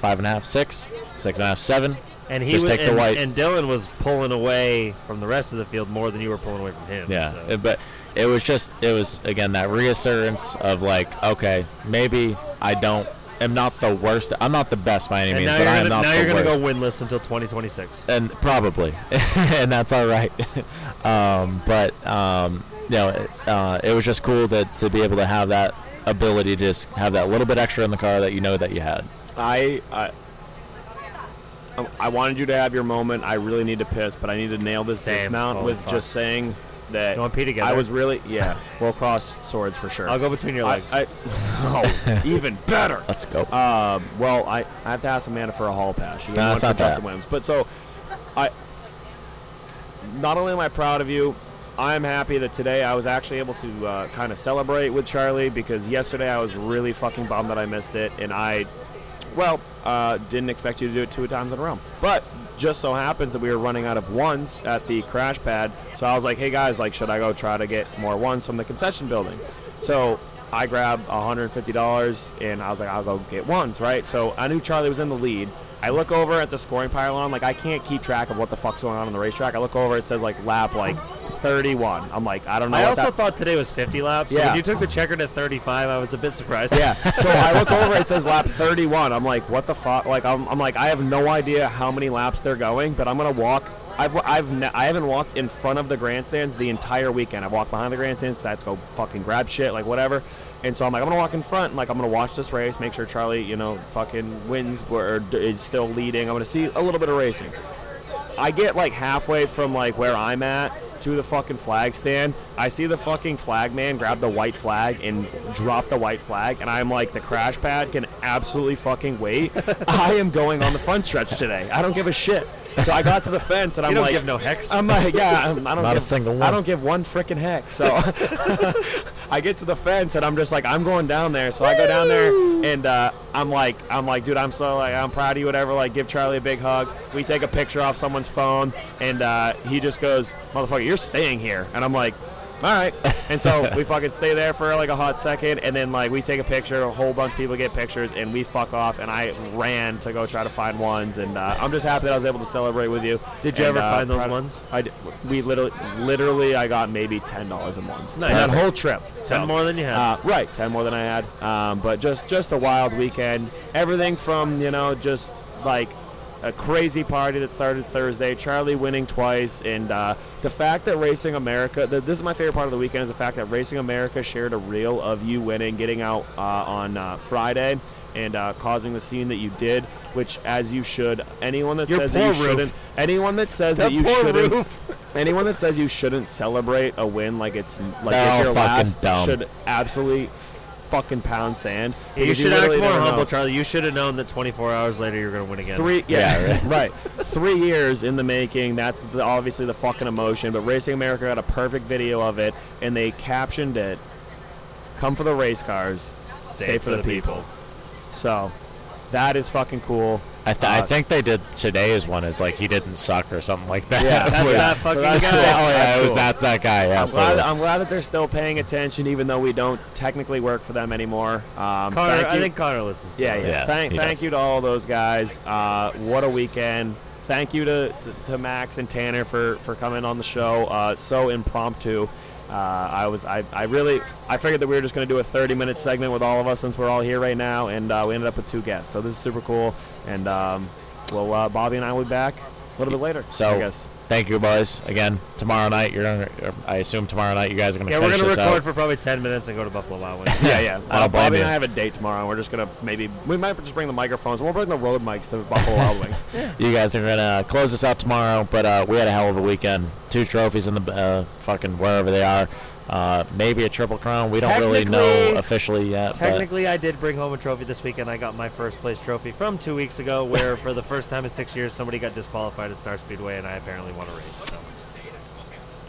five 0.00 0.18
and 0.18 0.26
a 0.26 0.30
half, 0.30 0.44
six, 0.44 0.88
six 1.16 1.38
and 1.38 1.44
a 1.44 1.48
half, 1.48 1.58
seven. 1.58 1.96
And 2.28 2.42
he 2.42 2.50
just 2.52 2.64
was, 2.64 2.70
take 2.70 2.80
the 2.80 2.88
and, 2.88 2.96
white. 2.96 3.18
and 3.18 3.36
Dylan 3.36 3.68
was 3.68 3.86
pulling 4.00 4.32
away 4.32 4.94
from 5.06 5.20
the 5.20 5.26
rest 5.28 5.52
of 5.52 5.60
the 5.60 5.64
field 5.64 5.88
more 5.88 6.10
than 6.10 6.20
you 6.20 6.28
were 6.30 6.38
pulling 6.38 6.60
away 6.60 6.72
from 6.72 6.86
him. 6.86 7.06
Yeah, 7.10 7.32
so. 7.32 7.46
it- 7.50 7.62
but 7.62 7.78
it 8.16 8.26
was 8.26 8.42
just 8.42 8.72
it 8.82 8.92
was 8.92 9.20
again 9.24 9.52
that 9.52 9.68
reassurance 9.70 10.54
of 10.56 10.82
like, 10.82 11.22
okay, 11.22 11.64
maybe 11.84 12.36
I 12.60 12.74
don't 12.74 13.08
am 13.40 13.52
not 13.54 13.78
the 13.80 13.94
worst. 13.94 14.32
I'm 14.40 14.50
not 14.50 14.70
the 14.70 14.76
best 14.76 15.08
by 15.10 15.20
any 15.22 15.30
And 15.32 15.38
means, 15.40 15.50
but 15.52 15.58
you're 15.60 15.68
I 15.68 15.76
am 15.76 15.82
gonna, 15.88 15.88
not 15.90 16.02
now 16.02 16.10
the 16.12 16.16
you're 16.16 16.26
gonna 16.26 16.46
worst. 16.46 16.60
go 16.60 16.66
winless 16.66 17.02
until 17.02 17.18
2026. 17.20 18.06
and 18.08 18.30
probably, 18.32 18.92
and 19.10 19.70
that's 19.70 19.92
all 19.92 20.06
right. 20.06 20.32
um, 21.04 21.62
but 21.66 21.92
um, 22.06 22.64
you 22.88 22.96
know, 22.96 23.08
it, 23.10 23.30
uh, 23.48 23.78
it 23.84 23.92
was 23.92 24.04
just 24.04 24.22
cool 24.22 24.48
to 24.48 24.64
to 24.78 24.90
be 24.90 25.02
able 25.02 25.16
to 25.16 25.26
have 25.26 25.50
that 25.50 25.74
ability 26.06 26.56
to 26.56 26.62
just 26.62 26.88
have 26.94 27.12
that 27.12 27.28
little 27.28 27.46
bit 27.46 27.58
extra 27.58 27.84
in 27.84 27.90
the 27.90 27.96
car 27.96 28.20
that 28.20 28.32
you 28.32 28.40
know 28.40 28.56
that 28.56 28.72
you 28.72 28.80
had. 28.80 29.04
I, 29.36 29.82
I 29.92 30.10
I 32.00 32.08
wanted 32.08 32.38
you 32.38 32.46
to 32.46 32.56
have 32.56 32.72
your 32.74 32.84
moment. 32.84 33.24
I 33.24 33.34
really 33.34 33.64
need 33.64 33.78
to 33.80 33.84
piss, 33.84 34.16
but 34.16 34.30
I 34.30 34.36
need 34.36 34.48
to 34.48 34.58
nail 34.58 34.84
this 34.84 35.00
Same. 35.00 35.18
dismount 35.18 35.58
Holy 35.58 35.72
with 35.72 35.82
fuck. 35.82 35.92
just 35.94 36.10
saying 36.10 36.54
that 36.92 37.16
You 37.16 37.20
want 37.20 37.32
pee 37.34 37.44
together? 37.44 37.68
I 37.68 37.72
was 37.74 37.90
really 37.90 38.22
yeah. 38.26 38.56
We'll 38.80 38.92
cross 38.92 39.38
swords 39.46 39.76
for 39.76 39.90
sure. 39.90 40.08
I'll 40.08 40.18
go 40.18 40.30
between 40.30 40.54
your 40.54 40.66
I- 40.66 40.74
legs. 40.76 40.92
I, 40.92 41.06
oh, 41.26 42.22
even 42.24 42.56
better. 42.66 43.02
Let's 43.08 43.24
go. 43.26 43.40
Um, 43.46 44.04
well, 44.18 44.46
I, 44.48 44.60
I 44.84 44.90
have 44.92 45.02
to 45.02 45.08
ask 45.08 45.26
Amanda 45.28 45.52
for 45.52 45.66
a 45.68 45.72
hall 45.72 45.92
pass. 45.94 46.22
She 46.22 46.28
No, 46.30 46.36
got 46.36 46.42
one 46.46 46.52
it's 46.52 46.60
for 46.62 46.66
not 46.68 46.76
Justin. 46.78 47.04
Williams. 47.04 47.26
But 47.28 47.44
so, 47.44 47.66
I 48.36 48.50
not 50.20 50.38
only 50.38 50.52
am 50.52 50.60
I 50.60 50.68
proud 50.68 51.00
of 51.00 51.10
you, 51.10 51.34
I'm 51.78 52.04
happy 52.04 52.38
that 52.38 52.52
today 52.54 52.82
I 52.84 52.94
was 52.94 53.06
actually 53.06 53.38
able 53.38 53.54
to 53.54 53.86
uh, 53.86 54.08
kind 54.08 54.32
of 54.32 54.38
celebrate 54.38 54.90
with 54.90 55.04
Charlie 55.04 55.50
because 55.50 55.86
yesterday 55.88 56.30
I 56.30 56.38
was 56.38 56.54
really 56.56 56.92
fucking 56.92 57.26
bummed 57.26 57.50
that 57.50 57.58
I 57.58 57.66
missed 57.66 57.94
it, 57.94 58.12
and 58.18 58.32
I, 58.32 58.64
well, 59.34 59.60
uh, 59.84 60.18
didn't 60.30 60.50
expect 60.50 60.80
you 60.80 60.88
to 60.88 60.94
do 60.94 61.02
it 61.02 61.10
two 61.10 61.26
times 61.26 61.52
in 61.52 61.58
a 61.58 61.62
row. 61.62 61.78
But 62.00 62.22
just 62.56 62.80
so 62.80 62.94
happens 62.94 63.32
that 63.32 63.40
we 63.40 63.50
were 63.50 63.58
running 63.58 63.84
out 63.84 63.96
of 63.96 64.12
ones 64.12 64.60
at 64.64 64.86
the 64.86 65.02
crash 65.02 65.38
pad, 65.40 65.72
so 65.94 66.06
I 66.06 66.14
was 66.14 66.24
like, 66.24 66.38
hey 66.38 66.50
guys, 66.50 66.78
like, 66.78 66.94
should 66.94 67.10
I 67.10 67.18
go 67.18 67.32
try 67.32 67.56
to 67.56 67.66
get 67.66 67.86
more 67.98 68.16
ones 68.16 68.46
from 68.46 68.56
the 68.56 68.64
concession 68.64 69.08
building? 69.08 69.38
So 69.80 70.18
I 70.52 70.66
grabbed 70.66 71.06
$150 71.08 72.26
and 72.40 72.62
I 72.62 72.70
was 72.70 72.80
like, 72.80 72.88
I'll 72.88 73.04
go 73.04 73.18
get 73.30 73.46
ones, 73.46 73.80
right? 73.80 74.04
So 74.04 74.34
I 74.38 74.48
knew 74.48 74.60
Charlie 74.60 74.88
was 74.88 74.98
in 74.98 75.08
the 75.08 75.18
lead. 75.18 75.48
I 75.82 75.90
look 75.90 76.10
over 76.10 76.32
at 76.40 76.50
the 76.50 76.58
scoring 76.58 76.88
pylon, 76.88 77.30
like 77.30 77.42
I 77.42 77.52
can't 77.52 77.84
keep 77.84 78.02
track 78.02 78.30
of 78.30 78.38
what 78.38 78.50
the 78.50 78.56
fuck's 78.56 78.82
going 78.82 78.96
on 78.96 79.06
on 79.06 79.12
the 79.12 79.18
racetrack. 79.18 79.54
I 79.54 79.58
look 79.58 79.76
over, 79.76 79.96
it 79.96 80.04
says 80.04 80.22
like 80.22 80.42
lap 80.44 80.74
like 80.74 80.96
31. 81.36 82.08
I'm 82.12 82.24
like, 82.24 82.46
I 82.46 82.58
don't 82.58 82.70
know. 82.70 82.76
I 82.76 82.84
also 82.84 83.02
that- 83.04 83.14
thought 83.14 83.36
today 83.36 83.56
was 83.56 83.70
50 83.70 84.02
laps. 84.02 84.30
So 84.32 84.38
Yeah. 84.38 84.46
when 84.48 84.56
you 84.56 84.62
took 84.62 84.78
the 84.80 84.86
checker 84.86 85.16
to 85.16 85.28
35, 85.28 85.88
I 85.88 85.98
was 85.98 86.12
a 86.12 86.18
bit 86.18 86.32
surprised. 86.32 86.74
Yeah. 86.76 86.94
So 87.20 87.30
I 87.30 87.52
look 87.58 87.70
over, 87.72 87.94
it 87.94 88.06
says 88.08 88.24
lap 88.24 88.46
31. 88.46 89.12
I'm 89.12 89.24
like, 89.24 89.48
what 89.48 89.66
the 89.66 89.74
fuck? 89.74 90.04
Like, 90.06 90.24
I'm, 90.24 90.46
I'm 90.48 90.58
like, 90.58 90.76
I 90.76 90.86
have 90.88 91.02
no 91.02 91.28
idea 91.28 91.68
how 91.68 91.90
many 91.90 92.08
laps 92.10 92.40
they're 92.40 92.56
going, 92.56 92.92
but 92.92 93.08
I'm 93.08 93.16
gonna 93.16 93.30
walk. 93.32 93.64
I've, 93.98 94.14
I've 94.18 94.50
ne- 94.52 94.70
I 94.74 94.84
haven't 94.84 95.06
walked 95.06 95.36
in 95.38 95.48
front 95.48 95.78
of 95.78 95.88
the 95.88 95.96
grandstands 95.96 96.54
the 96.56 96.68
entire 96.68 97.10
weekend. 97.10 97.44
I've 97.44 97.52
walked 97.52 97.70
behind 97.70 97.92
the 97.92 97.96
grandstands 97.96 98.36
because 98.36 98.46
I 98.46 98.50
had 98.50 98.60
to 98.60 98.64
go 98.66 98.76
fucking 98.96 99.22
grab 99.22 99.48
shit, 99.48 99.72
like 99.72 99.86
whatever. 99.86 100.22
And 100.62 100.76
so 100.76 100.84
I'm 100.86 100.92
like, 100.92 101.02
I'm 101.02 101.08
gonna 101.08 101.18
walk 101.20 101.32
in 101.34 101.42
front, 101.42 101.70
and 101.70 101.76
like 101.76 101.88
I'm 101.88 101.96
gonna 101.96 102.08
watch 102.12 102.34
this 102.36 102.52
race, 102.52 102.78
make 102.78 102.92
sure 102.92 103.06
Charlie, 103.06 103.42
you 103.42 103.56
know, 103.56 103.76
fucking 103.92 104.48
wins 104.48 104.82
or 104.90 105.22
is 105.32 105.60
still 105.60 105.88
leading. 105.88 106.28
I'm 106.28 106.34
gonna 106.34 106.44
see 106.44 106.66
a 106.66 106.80
little 106.80 107.00
bit 107.00 107.08
of 107.08 107.16
racing. 107.16 107.50
I 108.38 108.50
get 108.50 108.76
like 108.76 108.92
halfway 108.92 109.46
from 109.46 109.72
like 109.72 109.96
where 109.96 110.14
I'm 110.14 110.42
at 110.42 110.72
to 111.06 111.14
the 111.14 111.22
fucking 111.22 111.56
flag 111.56 111.94
stand. 111.94 112.34
I 112.58 112.66
see 112.66 112.86
the 112.86 112.98
fucking 112.98 113.36
flag 113.36 113.72
man 113.72 113.96
grab 113.96 114.18
the 114.18 114.28
white 114.28 114.56
flag 114.56 114.98
and 115.04 115.28
drop 115.54 115.88
the 115.88 115.96
white 115.96 116.18
flag, 116.18 116.60
and 116.60 116.68
I'm 116.68 116.90
like, 116.90 117.12
the 117.12 117.20
crash 117.20 117.60
pad 117.60 117.92
can 117.92 118.06
absolutely 118.22 118.74
fucking 118.74 119.20
wait. 119.20 119.52
I 119.88 120.14
am 120.14 120.30
going 120.30 120.64
on 120.64 120.72
the 120.72 120.80
front 120.80 121.06
stretch 121.06 121.38
today. 121.38 121.70
I 121.70 121.80
don't 121.80 121.94
give 121.94 122.08
a 122.08 122.12
shit. 122.12 122.48
So 122.84 122.92
I 122.92 123.02
got 123.02 123.22
to 123.24 123.30
the 123.30 123.40
fence, 123.40 123.78
and 123.78 123.84
You 123.84 123.88
I'm 123.88 123.94
don't 123.94 124.02
like, 124.04 124.12
give 124.12 124.24
no 124.24 124.36
hex? 124.38 124.70
I'm 124.72 124.86
like, 124.86 125.14
yeah, 125.14 125.50
I'm, 125.50 125.66
I 125.66 125.74
don't 125.74 125.82
Not 125.84 125.92
a 125.92 125.94
give, 125.96 126.02
single 126.02 126.34
I 126.34 126.46
one. 126.46 126.52
don't 126.52 126.66
give 126.66 126.82
one 126.82 127.04
freaking 127.04 127.36
heck. 127.38 127.70
So 127.72 127.86
I 129.30 129.40
get 129.42 129.56
to 129.58 129.64
the 129.64 129.76
fence, 129.76 130.14
and 130.14 130.24
I'm 130.24 130.36
just 130.36 130.52
like, 130.52 130.64
I'm 130.64 130.84
going 130.84 131.06
down 131.06 131.32
there. 131.32 131.52
So 131.52 131.64
I 131.64 131.76
go 131.76 131.86
down 131.86 132.08
there, 132.08 132.30
and 132.64 132.84
uh, 132.86 133.12
I'm 133.34 133.50
like, 133.50 133.76
I'm 133.90 134.06
like, 134.06 134.24
dude, 134.24 134.36
I'm 134.36 134.52
so 134.52 134.76
like, 134.76 134.94
I'm 134.94 135.10
proud 135.10 135.36
of 135.36 135.40
you, 135.40 135.46
whatever. 135.46 135.72
Like, 135.72 135.94
give 135.94 136.06
Charlie 136.06 136.36
a 136.36 136.40
big 136.40 136.58
hug. 136.60 136.88
We 137.14 137.24
take 137.24 137.42
a 137.42 137.48
picture 137.48 137.80
off 137.80 137.96
someone's 137.96 138.28
phone, 138.28 138.72
and 139.00 139.22
uh, 139.22 139.54
he 139.68 139.80
just 139.80 140.00
goes, 140.00 140.32
motherfucker, 140.52 140.84
you're 140.84 140.96
staying 140.96 141.40
here, 141.40 141.66
and 141.74 141.84
I'm 141.84 141.92
like. 141.92 142.14
All 142.66 142.72
right, 142.72 142.92
and 143.30 143.40
so 143.40 143.72
we 143.76 143.84
fucking 143.84 144.10
stay 144.10 144.34
there 144.34 144.52
for 144.52 144.74
like 144.74 144.88
a 144.88 144.96
hot 144.96 145.20
second, 145.20 145.60
and 145.60 145.76
then 145.76 145.92
like 145.92 146.10
we 146.10 146.20
take 146.20 146.40
a 146.40 146.44
picture. 146.44 146.82
A 146.82 146.90
whole 146.90 147.12
bunch 147.12 147.30
of 147.30 147.36
people 147.38 147.54
get 147.54 147.72
pictures, 147.74 148.12
and 148.12 148.32
we 148.32 148.42
fuck 148.42 148.72
off. 148.72 148.98
And 148.98 149.08
I 149.08 149.34
ran 149.52 150.00
to 150.00 150.12
go 150.12 150.26
try 150.26 150.42
to 150.42 150.50
find 150.50 150.80
ones, 150.80 151.18
and 151.18 151.38
uh, 151.38 151.56
I'm 151.60 151.70
just 151.70 151.86
happy 151.86 152.06
that 152.06 152.12
I 152.12 152.16
was 152.16 152.24
able 152.24 152.40
to 152.40 152.46
celebrate 152.46 152.88
with 152.88 153.04
you. 153.04 153.20
Did 153.40 153.56
you 153.56 153.66
And, 153.66 153.76
ever 153.76 153.86
uh, 153.86 153.92
find 153.92 154.10
those 154.10 154.28
ones? 154.28 154.60
I 154.72 154.82
did, 154.82 154.92
we 155.28 155.42
literally, 155.42 155.70
literally, 155.98 156.56
I 156.56 156.66
got 156.66 156.90
maybe 156.90 157.20
ten 157.20 157.48
dollars 157.48 157.78
in 157.78 157.86
ones. 157.86 158.16
Nice. 158.16 158.32
That 158.32 158.50
whole 158.50 158.72
trip. 158.72 159.00
10 159.26 159.46
more 159.46 159.62
than 159.62 159.78
you 159.78 159.84
had. 159.84 159.94
Uh, 159.94 160.18
right, 160.24 160.52
ten 160.54 160.72
more 160.72 160.82
than 160.82 160.92
I 160.92 161.02
had. 161.04 161.24
Um, 161.40 161.78
but 161.78 162.00
just 162.00 162.26
just 162.26 162.50
a 162.50 162.56
wild 162.56 162.92
weekend. 162.94 163.48
Everything 163.74 164.16
from 164.16 164.60
you 164.60 164.72
know 164.72 164.96
just 164.96 165.32
like 165.64 165.88
a 166.46 166.52
crazy 166.52 167.02
party 167.04 167.38
that 167.40 167.50
started 167.50 167.84
Thursday. 167.86 168.34
Charlie 168.34 168.76
winning 168.76 169.06
twice, 169.06 169.60
and 169.62 169.90
uh, 169.90 170.14
the 170.42 170.50
fact 170.50 170.84
that 170.84 170.96
Racing 170.96 171.34
America. 171.34 171.86
The, 171.86 172.00
this 172.00 172.18
is 172.18 172.22
my 172.22 172.34
favorite 172.34 172.54
part 172.54 172.66
of 172.66 172.70
the 172.70 172.78
weekend 172.78 173.02
is 173.02 173.08
the 173.08 173.14
fact 173.14 173.36
that 173.36 173.46
Racing 173.46 173.78
America 173.78 174.22
shared 174.22 174.52
a 174.52 174.56
reel 174.58 175.00
of 175.00 175.24
you 175.24 175.40
winning, 175.40 175.76
getting 175.76 176.00
out 176.02 176.24
uh, 176.38 176.40
on 176.40 176.96
uh, 176.96 177.16
Friday. 177.16 177.78
And 178.14 178.34
uh, 178.34 178.54
causing 178.54 178.94
the 178.94 179.00
scene 179.00 179.28
that 179.28 179.34
you 179.36 179.50
did, 179.58 179.84
which, 180.14 180.38
as 180.42 180.72
you 180.72 180.82
should, 180.82 181.20
anyone 181.42 181.76
that 181.76 181.90
Your 181.90 181.98
says 181.98 182.12
that 182.12 182.20
you 182.22 182.28
roof. 182.28 182.36
shouldn't, 182.50 182.72
anyone 182.96 183.36
that 183.36 183.50
says 183.50 183.76
That 183.76 183.90
that 183.90 183.92
you 183.92 184.06
shouldn't, 184.06 184.52
roof. 184.54 184.90
anyone 185.14 185.44
that 185.44 185.58
says 185.58 185.76
you 185.76 185.86
shouldn't 185.86 186.26
celebrate 186.26 186.94
a 186.96 187.06
win 187.06 187.38
like 187.38 187.56
it's 187.56 187.78
like 188.02 188.12
They're 188.12 188.36
it's 188.36 188.44
your 188.44 188.54
last 188.54 189.02
dumb. 189.02 189.28
should 189.28 189.48
absolutely 189.66 190.30
fucking 190.90 191.22
pound 191.22 191.56
sand. 191.56 191.94
You 192.14 192.22
because 192.22 192.38
should 192.38 192.52
act 192.52 192.70
literally 192.70 192.80
more 192.80 193.00
humble, 193.00 193.18
know. 193.18 193.24
Charlie. 193.24 193.52
You 193.52 193.64
should 193.64 193.84
have 193.84 193.94
known 193.94 194.16
that 194.16 194.28
24 194.28 194.72
hours 194.72 194.98
later 195.00 195.18
you're 195.18 195.32
going 195.32 195.44
to 195.44 195.50
win 195.50 195.60
again. 195.60 195.76
Three, 195.76 196.04
yeah, 196.08 196.40
Yeah, 196.40 196.60
right. 196.68 196.92
Three 197.20 197.58
years 197.58 198.02
in 198.02 198.16
the 198.16 198.24
making. 198.24 198.76
That's 198.76 199.00
the, 199.12 199.22
obviously 199.22 199.66
the 199.66 199.74
fucking 199.74 200.06
emotion. 200.06 200.52
But 200.52 200.60
Racing 200.60 200.94
America 200.94 201.24
got 201.24 201.38
a 201.38 201.42
perfect 201.42 201.86
video 201.86 202.20
of 202.20 202.38
it, 202.38 202.54
and 202.82 202.96
they 202.96 203.10
captioned 203.12 203.76
it: 203.76 203.98
"Come 204.98 205.14
for 205.14 205.24
the 205.24 205.34
race 205.34 205.62
cars, 205.62 206.14
stay, 206.44 206.78
for, 206.78 206.90
the, 206.90 207.02
people. 207.02 207.44
So, 208.10 208.52
that 209.12 209.36
is 209.36 209.48
fucking 209.48 209.80
cool. 209.80 210.20
I, 210.46 210.52
th- 210.52 210.64
I 210.64 210.78
Uh, 210.78 210.86
think 210.86 211.08
they 211.08 211.22
did 211.22 211.40
today's 211.54 212.06
one 212.06 212.22
is 212.22 212.38
like 212.40 212.54
he 212.54 212.68
didn't 212.68 212.96
suck 212.96 213.32
or 213.32 213.40
something 213.40 213.68
like 213.68 213.88
that. 213.88 214.04
Yeah, 214.04 214.28
That's 214.28 214.48
Yeah. 214.52 214.56
that 214.56 214.76
So 214.76 214.82
fucking 214.84 215.02
that's 215.02 215.20
guy. 215.20 215.30
cool. 215.30 215.38
oh 215.40 215.42
yeah, 215.42 215.72
That's 215.72 215.98
it 215.98 216.02
was 216.02 216.14
that's 216.14 216.40
that 216.42 216.62
guy. 216.62 216.86
Yeah, 216.86 217.00
I'm 217.02 217.06
that's 217.08 217.16
glad. 217.16 217.38
I'm 217.40 217.58
glad 217.58 217.78
that 217.78 217.90
they're 217.90 218.00
still 218.00 218.28
paying 218.28 218.60
attention, 218.60 219.08
even 219.08 219.26
though 219.26 219.40
we 219.40 219.52
don't 219.52 219.80
technically 219.94 220.38
work 220.40 220.62
for 220.62 220.72
them 220.72 220.92
anymore. 220.92 221.42
Um, 221.56 221.92
Connor, 221.92 222.16
thank 222.16 222.28
I 222.28 222.34
you- 222.36 222.40
think 222.42 222.54
Connor 222.56 222.82
listens. 222.82 223.16
to 223.16 223.22
Yeah, 223.22 223.34
us. 223.34 223.44
yeah. 223.44 223.50
Yeah, 223.50 223.66
thank 223.66 223.92
thank 223.94 224.10
does. 224.10 224.22
you 224.22 224.30
to 224.30 224.36
all 224.36 224.60
those 224.60 224.86
guys. 224.86 225.36
Uh, 225.44 225.90
what 225.92 226.22
a 226.22 226.28
weekend. 226.30 226.94
Thank 227.26 227.52
you 227.52 227.64
to, 227.64 227.88
to, 227.88 228.14
to 228.30 228.38
Max 228.38 228.78
and 228.78 228.88
Tanner 228.88 229.24
for, 229.24 229.56
for 229.64 229.74
coming 229.74 230.04
on 230.04 230.16
the 230.16 230.22
show. 230.22 230.66
Uh, 230.66 230.94
so 230.94 231.28
impromptu. 231.30 232.08
Uh, 232.48 232.52
I 232.52 233.08
was 233.08 233.24
I, 233.24 233.42
I 233.52 233.64
really 233.64 234.00
I 234.28 234.36
figured 234.36 234.60
that 234.60 234.68
we 234.68 234.76
were 234.76 234.80
just 234.80 234.94
going 234.94 235.08
to 235.08 235.12
do 235.12 235.18
a 235.18 235.24
30 235.24 235.56
minute 235.56 235.80
segment 235.80 236.12
with 236.12 236.22
all 236.22 236.40
of 236.40 236.46
us 236.46 236.60
since 236.60 236.78
we're 236.78 236.88
all 236.88 237.00
here 237.00 237.18
right 237.18 237.36
now, 237.36 237.66
and 237.66 237.90
uh, 237.90 238.04
we 238.06 238.14
ended 238.14 238.28
up 238.28 238.36
with 238.36 238.46
two 238.46 238.62
guests. 238.62 238.92
So 238.92 239.00
this 239.00 239.10
is 239.14 239.18
super 239.18 239.40
cool. 239.40 239.74
And 240.06 240.28
um, 240.28 240.68
well, 241.12 241.32
uh, 241.32 241.48
Bobby 241.48 241.76
and 241.76 241.84
I 241.84 241.92
will 241.92 242.04
be 242.04 242.10
back 242.10 242.34
a 242.38 242.78
little 242.78 242.92
bit 242.96 243.02
later. 243.02 243.24
So 243.28 243.50
I 243.50 243.58
guess. 243.58 243.88
thank 244.08 244.28
you, 244.28 244.38
boys. 244.38 244.82
Again, 244.86 245.18
tomorrow 245.36 245.68
night 245.68 245.92
you're 245.92 246.02
gonna. 246.04 246.28
I 246.66 246.76
assume 246.76 247.06
tomorrow 247.06 247.34
night 247.34 247.50
you 247.50 247.56
guys 247.56 247.74
are 247.74 247.78
gonna. 247.80 247.90
Yeah, 247.90 247.98
we're 247.98 248.08
going 248.10 248.20
to 248.20 248.26
this 248.26 248.36
record 248.36 248.56
out. 248.58 248.62
for 248.62 248.72
probably 248.72 248.96
10 248.96 249.22
minutes 249.22 249.48
and 249.48 249.56
go 249.56 249.64
to 249.64 249.70
Buffalo 249.70 249.98
Wild 250.00 250.24
Wings. 250.24 250.42
Yeah, 250.42 250.60
yeah. 250.60 250.76
I 250.90 250.98
don't 251.00 251.02
Uh, 251.04 251.08
Bobby 251.08 251.36
you. 251.36 251.42
and 251.42 251.50
I 251.50 251.52
have 251.52 251.62
a 251.62 251.68
date 251.68 251.94
tomorrow, 251.94 252.20
and 252.20 252.28
we're 252.28 252.36
just 252.36 252.50
gonna 252.50 252.68
maybe 252.82 253.08
we 253.26 253.36
might 253.36 253.56
just 253.58 253.74
bring 253.74 253.86
the 253.86 253.92
microphones. 253.92 254.40
We'll 254.42 254.52
bring 254.52 254.68
the 254.68 254.76
road 254.76 255.00
mics 255.02 255.30
to 255.30 255.38
Buffalo 255.38 255.76
Wild 255.76 256.00
Wings. 256.04 256.26
You 256.58 256.72
guys 256.72 256.94
are 256.94 257.00
gonna 257.02 257.44
close 257.48 257.70
this 257.72 257.82
out 257.84 257.98
tomorrow, 257.98 258.46
but 258.50 258.64
uh, 258.66 258.86
we 258.88 258.96
had 258.98 259.08
a 259.08 259.12
hell 259.12 259.28
of 259.30 259.36
a 259.36 259.42
weekend. 259.42 259.90
Two 260.10 260.24
trophies 260.24 260.68
in 260.68 260.74
the 260.74 260.92
uh, 260.92 261.24
fucking 261.40 261.78
wherever 261.78 262.10
they 262.10 262.22
are. 262.22 262.48
Uh, 262.88 263.24
maybe 263.36 263.64
a 263.64 263.68
triple 263.68 263.98
crown. 263.98 264.30
We 264.30 264.38
don't 264.40 264.60
really 264.60 264.84
know 264.84 265.34
officially 265.36 265.88
yet. 265.90 266.10
but- 266.12 266.18
Technically, 266.18 266.66
I 266.66 266.76
did 266.76 267.00
bring 267.00 267.16
home 267.16 267.32
a 267.32 267.36
trophy 267.36 267.64
this 267.64 267.82
weekend. 267.82 268.08
I 268.08 268.16
got 268.16 268.36
my 268.36 268.48
first 268.48 268.78
place 268.78 269.02
trophy 269.04 269.32
from 269.32 269.58
two 269.58 269.74
weeks 269.74 269.98
ago, 269.98 270.24
where 270.24 270.56
for 270.64 270.72
the 270.72 270.82
first 270.82 271.10
time 271.10 271.24
in 271.24 271.30
six 271.30 271.56
years, 271.56 271.72
somebody 271.72 271.98
got 271.98 272.14
disqualified 272.14 272.70
at 272.70 272.76
Star 272.76 272.96
Speedway, 272.96 273.38
and 273.38 273.46
I 273.46 273.52
apparently 273.56 273.92
won 273.92 274.06
a 274.06 274.10
race. 274.12 274.22
So. 274.50 274.56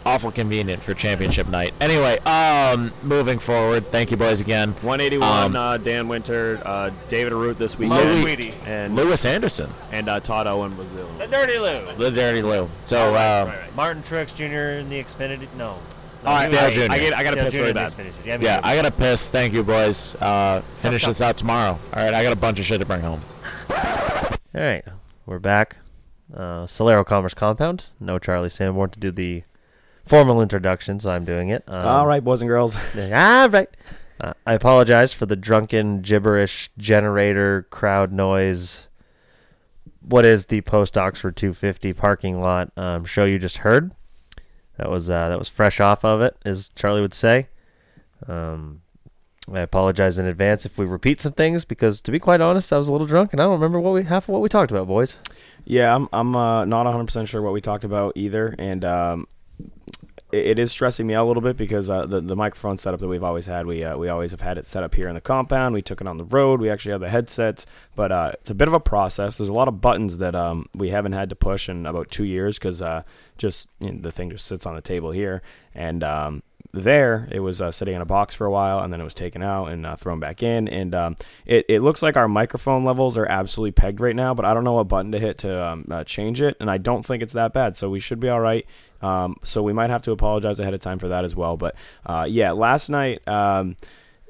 awful 0.06 0.32
convenient 0.32 0.82
for 0.82 0.94
championship 0.94 1.46
night. 1.48 1.74
Anyway, 1.82 2.18
um, 2.20 2.90
moving 3.02 3.38
forward, 3.38 3.86
thank 3.92 4.10
you 4.10 4.16
boys 4.16 4.40
again. 4.40 4.70
181, 4.80 5.44
Um, 5.44 5.54
uh, 5.56 5.76
Dan 5.76 6.08
Winter, 6.08 6.60
uh, 6.64 6.90
David 7.08 7.32
Arute 7.34 7.58
this 7.58 7.78
Mo 7.78 7.88
weekend, 7.94 8.22
Tweedy. 8.22 8.54
and 8.64 8.96
Lewis 8.96 9.24
Anderson, 9.26 9.70
and 9.92 10.08
uh, 10.08 10.18
Todd 10.18 10.46
Owen 10.46 10.76
was 10.78 10.88
the 10.92 11.04
The 11.18 11.26
Dirty 11.26 11.58
Lou. 11.58 11.94
the 11.98 12.10
Dirty 12.10 12.40
Lou. 12.42 12.70
So, 12.86 13.12
right, 13.12 13.40
uh, 13.42 13.46
right, 13.46 13.58
right. 13.60 13.76
Martin 13.76 14.02
Truex 14.02 14.34
Jr. 14.34 14.80
in 14.80 14.88
the 14.88 14.96
Xfinity. 15.02 15.46
No. 15.58 15.78
No, 16.24 16.30
All 16.30 16.36
right, 16.36 16.50
Dale 16.50 16.60
I, 16.60 16.70
Jr. 16.72 16.92
I, 16.92 16.98
get, 16.98 17.14
I 17.14 17.22
got 17.22 17.30
to 17.30 17.36
Dale 17.36 17.44
piss 17.44 17.52
Jr. 17.52 17.58
really 17.58 17.70
in 17.70 17.76
the 17.76 17.80
bad. 17.80 18.12
Yeah, 18.24 18.36
me 18.38 18.44
yeah, 18.44 18.56
too. 18.60 18.66
I 18.66 18.76
gotta 18.76 18.90
piss. 18.90 19.30
Thank 19.30 19.52
you, 19.52 19.62
boys. 19.62 20.16
Uh, 20.16 20.62
finish 20.76 21.02
Tough, 21.02 21.10
this 21.10 21.20
out 21.20 21.36
tomorrow. 21.36 21.78
All 21.92 22.04
right, 22.04 22.12
I 22.12 22.22
got 22.22 22.32
a 22.32 22.36
bunch 22.36 22.58
of 22.58 22.66
shit 22.66 22.80
to 22.80 22.86
bring 22.86 23.02
home. 23.02 23.20
All 23.70 24.36
right, 24.54 24.84
we're 25.26 25.38
back. 25.38 25.76
Uh, 26.34 26.64
Solero 26.66 27.06
Commerce 27.06 27.34
Compound. 27.34 27.86
No 28.00 28.18
Charlie 28.18 28.48
Sanborn 28.48 28.90
to 28.90 28.98
do 28.98 29.10
the 29.10 29.44
formal 30.06 30.42
introduction, 30.42 30.98
so 30.98 31.10
I'm 31.10 31.24
doing 31.24 31.50
it. 31.50 31.62
Um, 31.68 31.86
All 31.86 32.06
right, 32.06 32.22
boys 32.22 32.40
and 32.40 32.48
girls. 32.48 32.74
All 32.96 33.48
right. 33.48 33.68
Uh, 34.20 34.32
I 34.44 34.54
apologize 34.54 35.12
for 35.12 35.26
the 35.26 35.36
drunken 35.36 36.00
gibberish 36.00 36.70
generator 36.76 37.66
crowd 37.70 38.12
noise. 38.12 38.88
What 40.00 40.24
is 40.24 40.46
the 40.46 40.62
post 40.62 40.98
Oxford 40.98 41.36
250 41.36 41.92
parking 41.92 42.40
lot 42.40 42.72
um, 42.76 43.04
show 43.04 43.24
you 43.24 43.38
just 43.38 43.58
heard? 43.58 43.92
That 44.78 44.90
was 44.90 45.10
uh, 45.10 45.28
that 45.28 45.38
was 45.38 45.48
fresh 45.48 45.80
off 45.80 46.04
of 46.04 46.22
it, 46.22 46.36
as 46.44 46.70
Charlie 46.70 47.00
would 47.00 47.14
say. 47.14 47.48
Um, 48.26 48.82
I 49.52 49.60
apologize 49.60 50.18
in 50.18 50.26
advance 50.26 50.66
if 50.66 50.78
we 50.78 50.84
repeat 50.84 51.20
some 51.20 51.32
things 51.32 51.64
because, 51.64 52.00
to 52.02 52.12
be 52.12 52.18
quite 52.18 52.40
honest, 52.40 52.72
I 52.72 52.78
was 52.78 52.88
a 52.88 52.92
little 52.92 53.06
drunk 53.06 53.32
and 53.32 53.40
I 53.40 53.44
don't 53.44 53.52
remember 53.52 53.80
what 53.80 53.94
we 53.94 54.04
half 54.04 54.24
of 54.24 54.30
what 54.30 54.42
we 54.42 54.48
talked 54.48 54.70
about, 54.70 54.86
boys. 54.86 55.18
Yeah, 55.64 55.94
I'm 55.94 56.08
I'm 56.12 56.36
uh, 56.36 56.64
not 56.64 56.84
100 56.84 57.04
percent 57.04 57.28
sure 57.28 57.42
what 57.42 57.52
we 57.52 57.60
talked 57.60 57.84
about 57.84 58.12
either, 58.14 58.54
and 58.58 58.84
um, 58.84 59.26
it, 60.30 60.58
is 60.58 60.70
stressing 60.70 61.06
me 61.06 61.14
out 61.14 61.24
a 61.24 61.28
little 61.28 61.42
bit 61.42 61.56
because 61.56 61.88
uh, 61.88 62.06
the 62.06 62.20
the 62.20 62.36
microphone 62.36 62.78
setup 62.78 63.00
that 63.00 63.08
we've 63.08 63.24
always 63.24 63.46
had, 63.46 63.66
we 63.66 63.84
uh, 63.84 63.96
we 63.96 64.08
always 64.08 64.30
have 64.32 64.40
had 64.40 64.58
it 64.58 64.66
set 64.66 64.82
up 64.82 64.94
here 64.94 65.08
in 65.08 65.14
the 65.14 65.20
compound. 65.20 65.74
We 65.74 65.82
took 65.82 66.00
it 66.00 66.06
on 66.06 66.18
the 66.18 66.24
road. 66.24 66.60
We 66.60 66.70
actually 66.70 66.92
have 66.92 67.00
the 67.00 67.08
headsets, 67.08 67.66
but 67.96 68.12
uh, 68.12 68.32
it's 68.34 68.50
a 68.50 68.54
bit 68.54 68.68
of 68.68 68.74
a 68.74 68.80
process. 68.80 69.38
There's 69.38 69.48
a 69.48 69.54
lot 69.54 69.68
of 69.68 69.80
buttons 69.80 70.18
that 70.18 70.34
um, 70.34 70.66
we 70.74 70.90
haven't 70.90 71.12
had 71.12 71.30
to 71.30 71.36
push 71.36 71.68
in 71.68 71.86
about 71.86 72.10
two 72.10 72.24
years 72.24 72.58
because 72.58 72.82
uh, 72.82 73.02
just 73.38 73.68
you 73.80 73.92
know, 73.92 74.00
the 74.00 74.12
thing 74.12 74.30
just 74.30 74.46
sits 74.46 74.66
on 74.66 74.74
the 74.74 74.82
table 74.82 75.10
here, 75.10 75.42
and 75.74 76.04
um, 76.04 76.42
there 76.72 77.28
it 77.30 77.40
was 77.40 77.60
uh, 77.60 77.70
sitting 77.70 77.94
in 77.94 78.02
a 78.02 78.06
box 78.06 78.34
for 78.34 78.46
a 78.46 78.50
while 78.50 78.80
and 78.80 78.92
then 78.92 79.00
it 79.00 79.04
was 79.04 79.14
taken 79.14 79.42
out 79.42 79.66
and 79.66 79.86
uh, 79.86 79.96
thrown 79.96 80.20
back 80.20 80.42
in 80.42 80.68
and 80.68 80.94
um, 80.94 81.16
it, 81.46 81.64
it 81.68 81.80
looks 81.80 82.02
like 82.02 82.16
our 82.16 82.28
microphone 82.28 82.84
levels 82.84 83.16
are 83.16 83.26
absolutely 83.26 83.72
pegged 83.72 84.00
right 84.00 84.16
now 84.16 84.34
but 84.34 84.44
i 84.44 84.52
don't 84.52 84.64
know 84.64 84.74
what 84.74 84.86
button 84.86 85.10
to 85.10 85.18
hit 85.18 85.38
to 85.38 85.64
um, 85.66 85.86
change 86.04 86.42
it 86.42 86.56
and 86.60 86.70
i 86.70 86.76
don't 86.76 87.06
think 87.06 87.22
it's 87.22 87.32
that 87.32 87.52
bad 87.52 87.76
so 87.76 87.88
we 87.88 88.00
should 88.00 88.20
be 88.20 88.28
all 88.28 88.40
right 88.40 88.66
um, 89.02 89.36
so 89.42 89.62
we 89.62 89.72
might 89.72 89.90
have 89.90 90.02
to 90.02 90.12
apologize 90.12 90.58
ahead 90.58 90.74
of 90.74 90.80
time 90.80 90.98
for 90.98 91.08
that 91.08 91.24
as 91.24 91.34
well 91.34 91.56
but 91.56 91.74
uh, 92.06 92.26
yeah 92.28 92.52
last 92.52 92.88
night 92.90 93.26
um, 93.26 93.76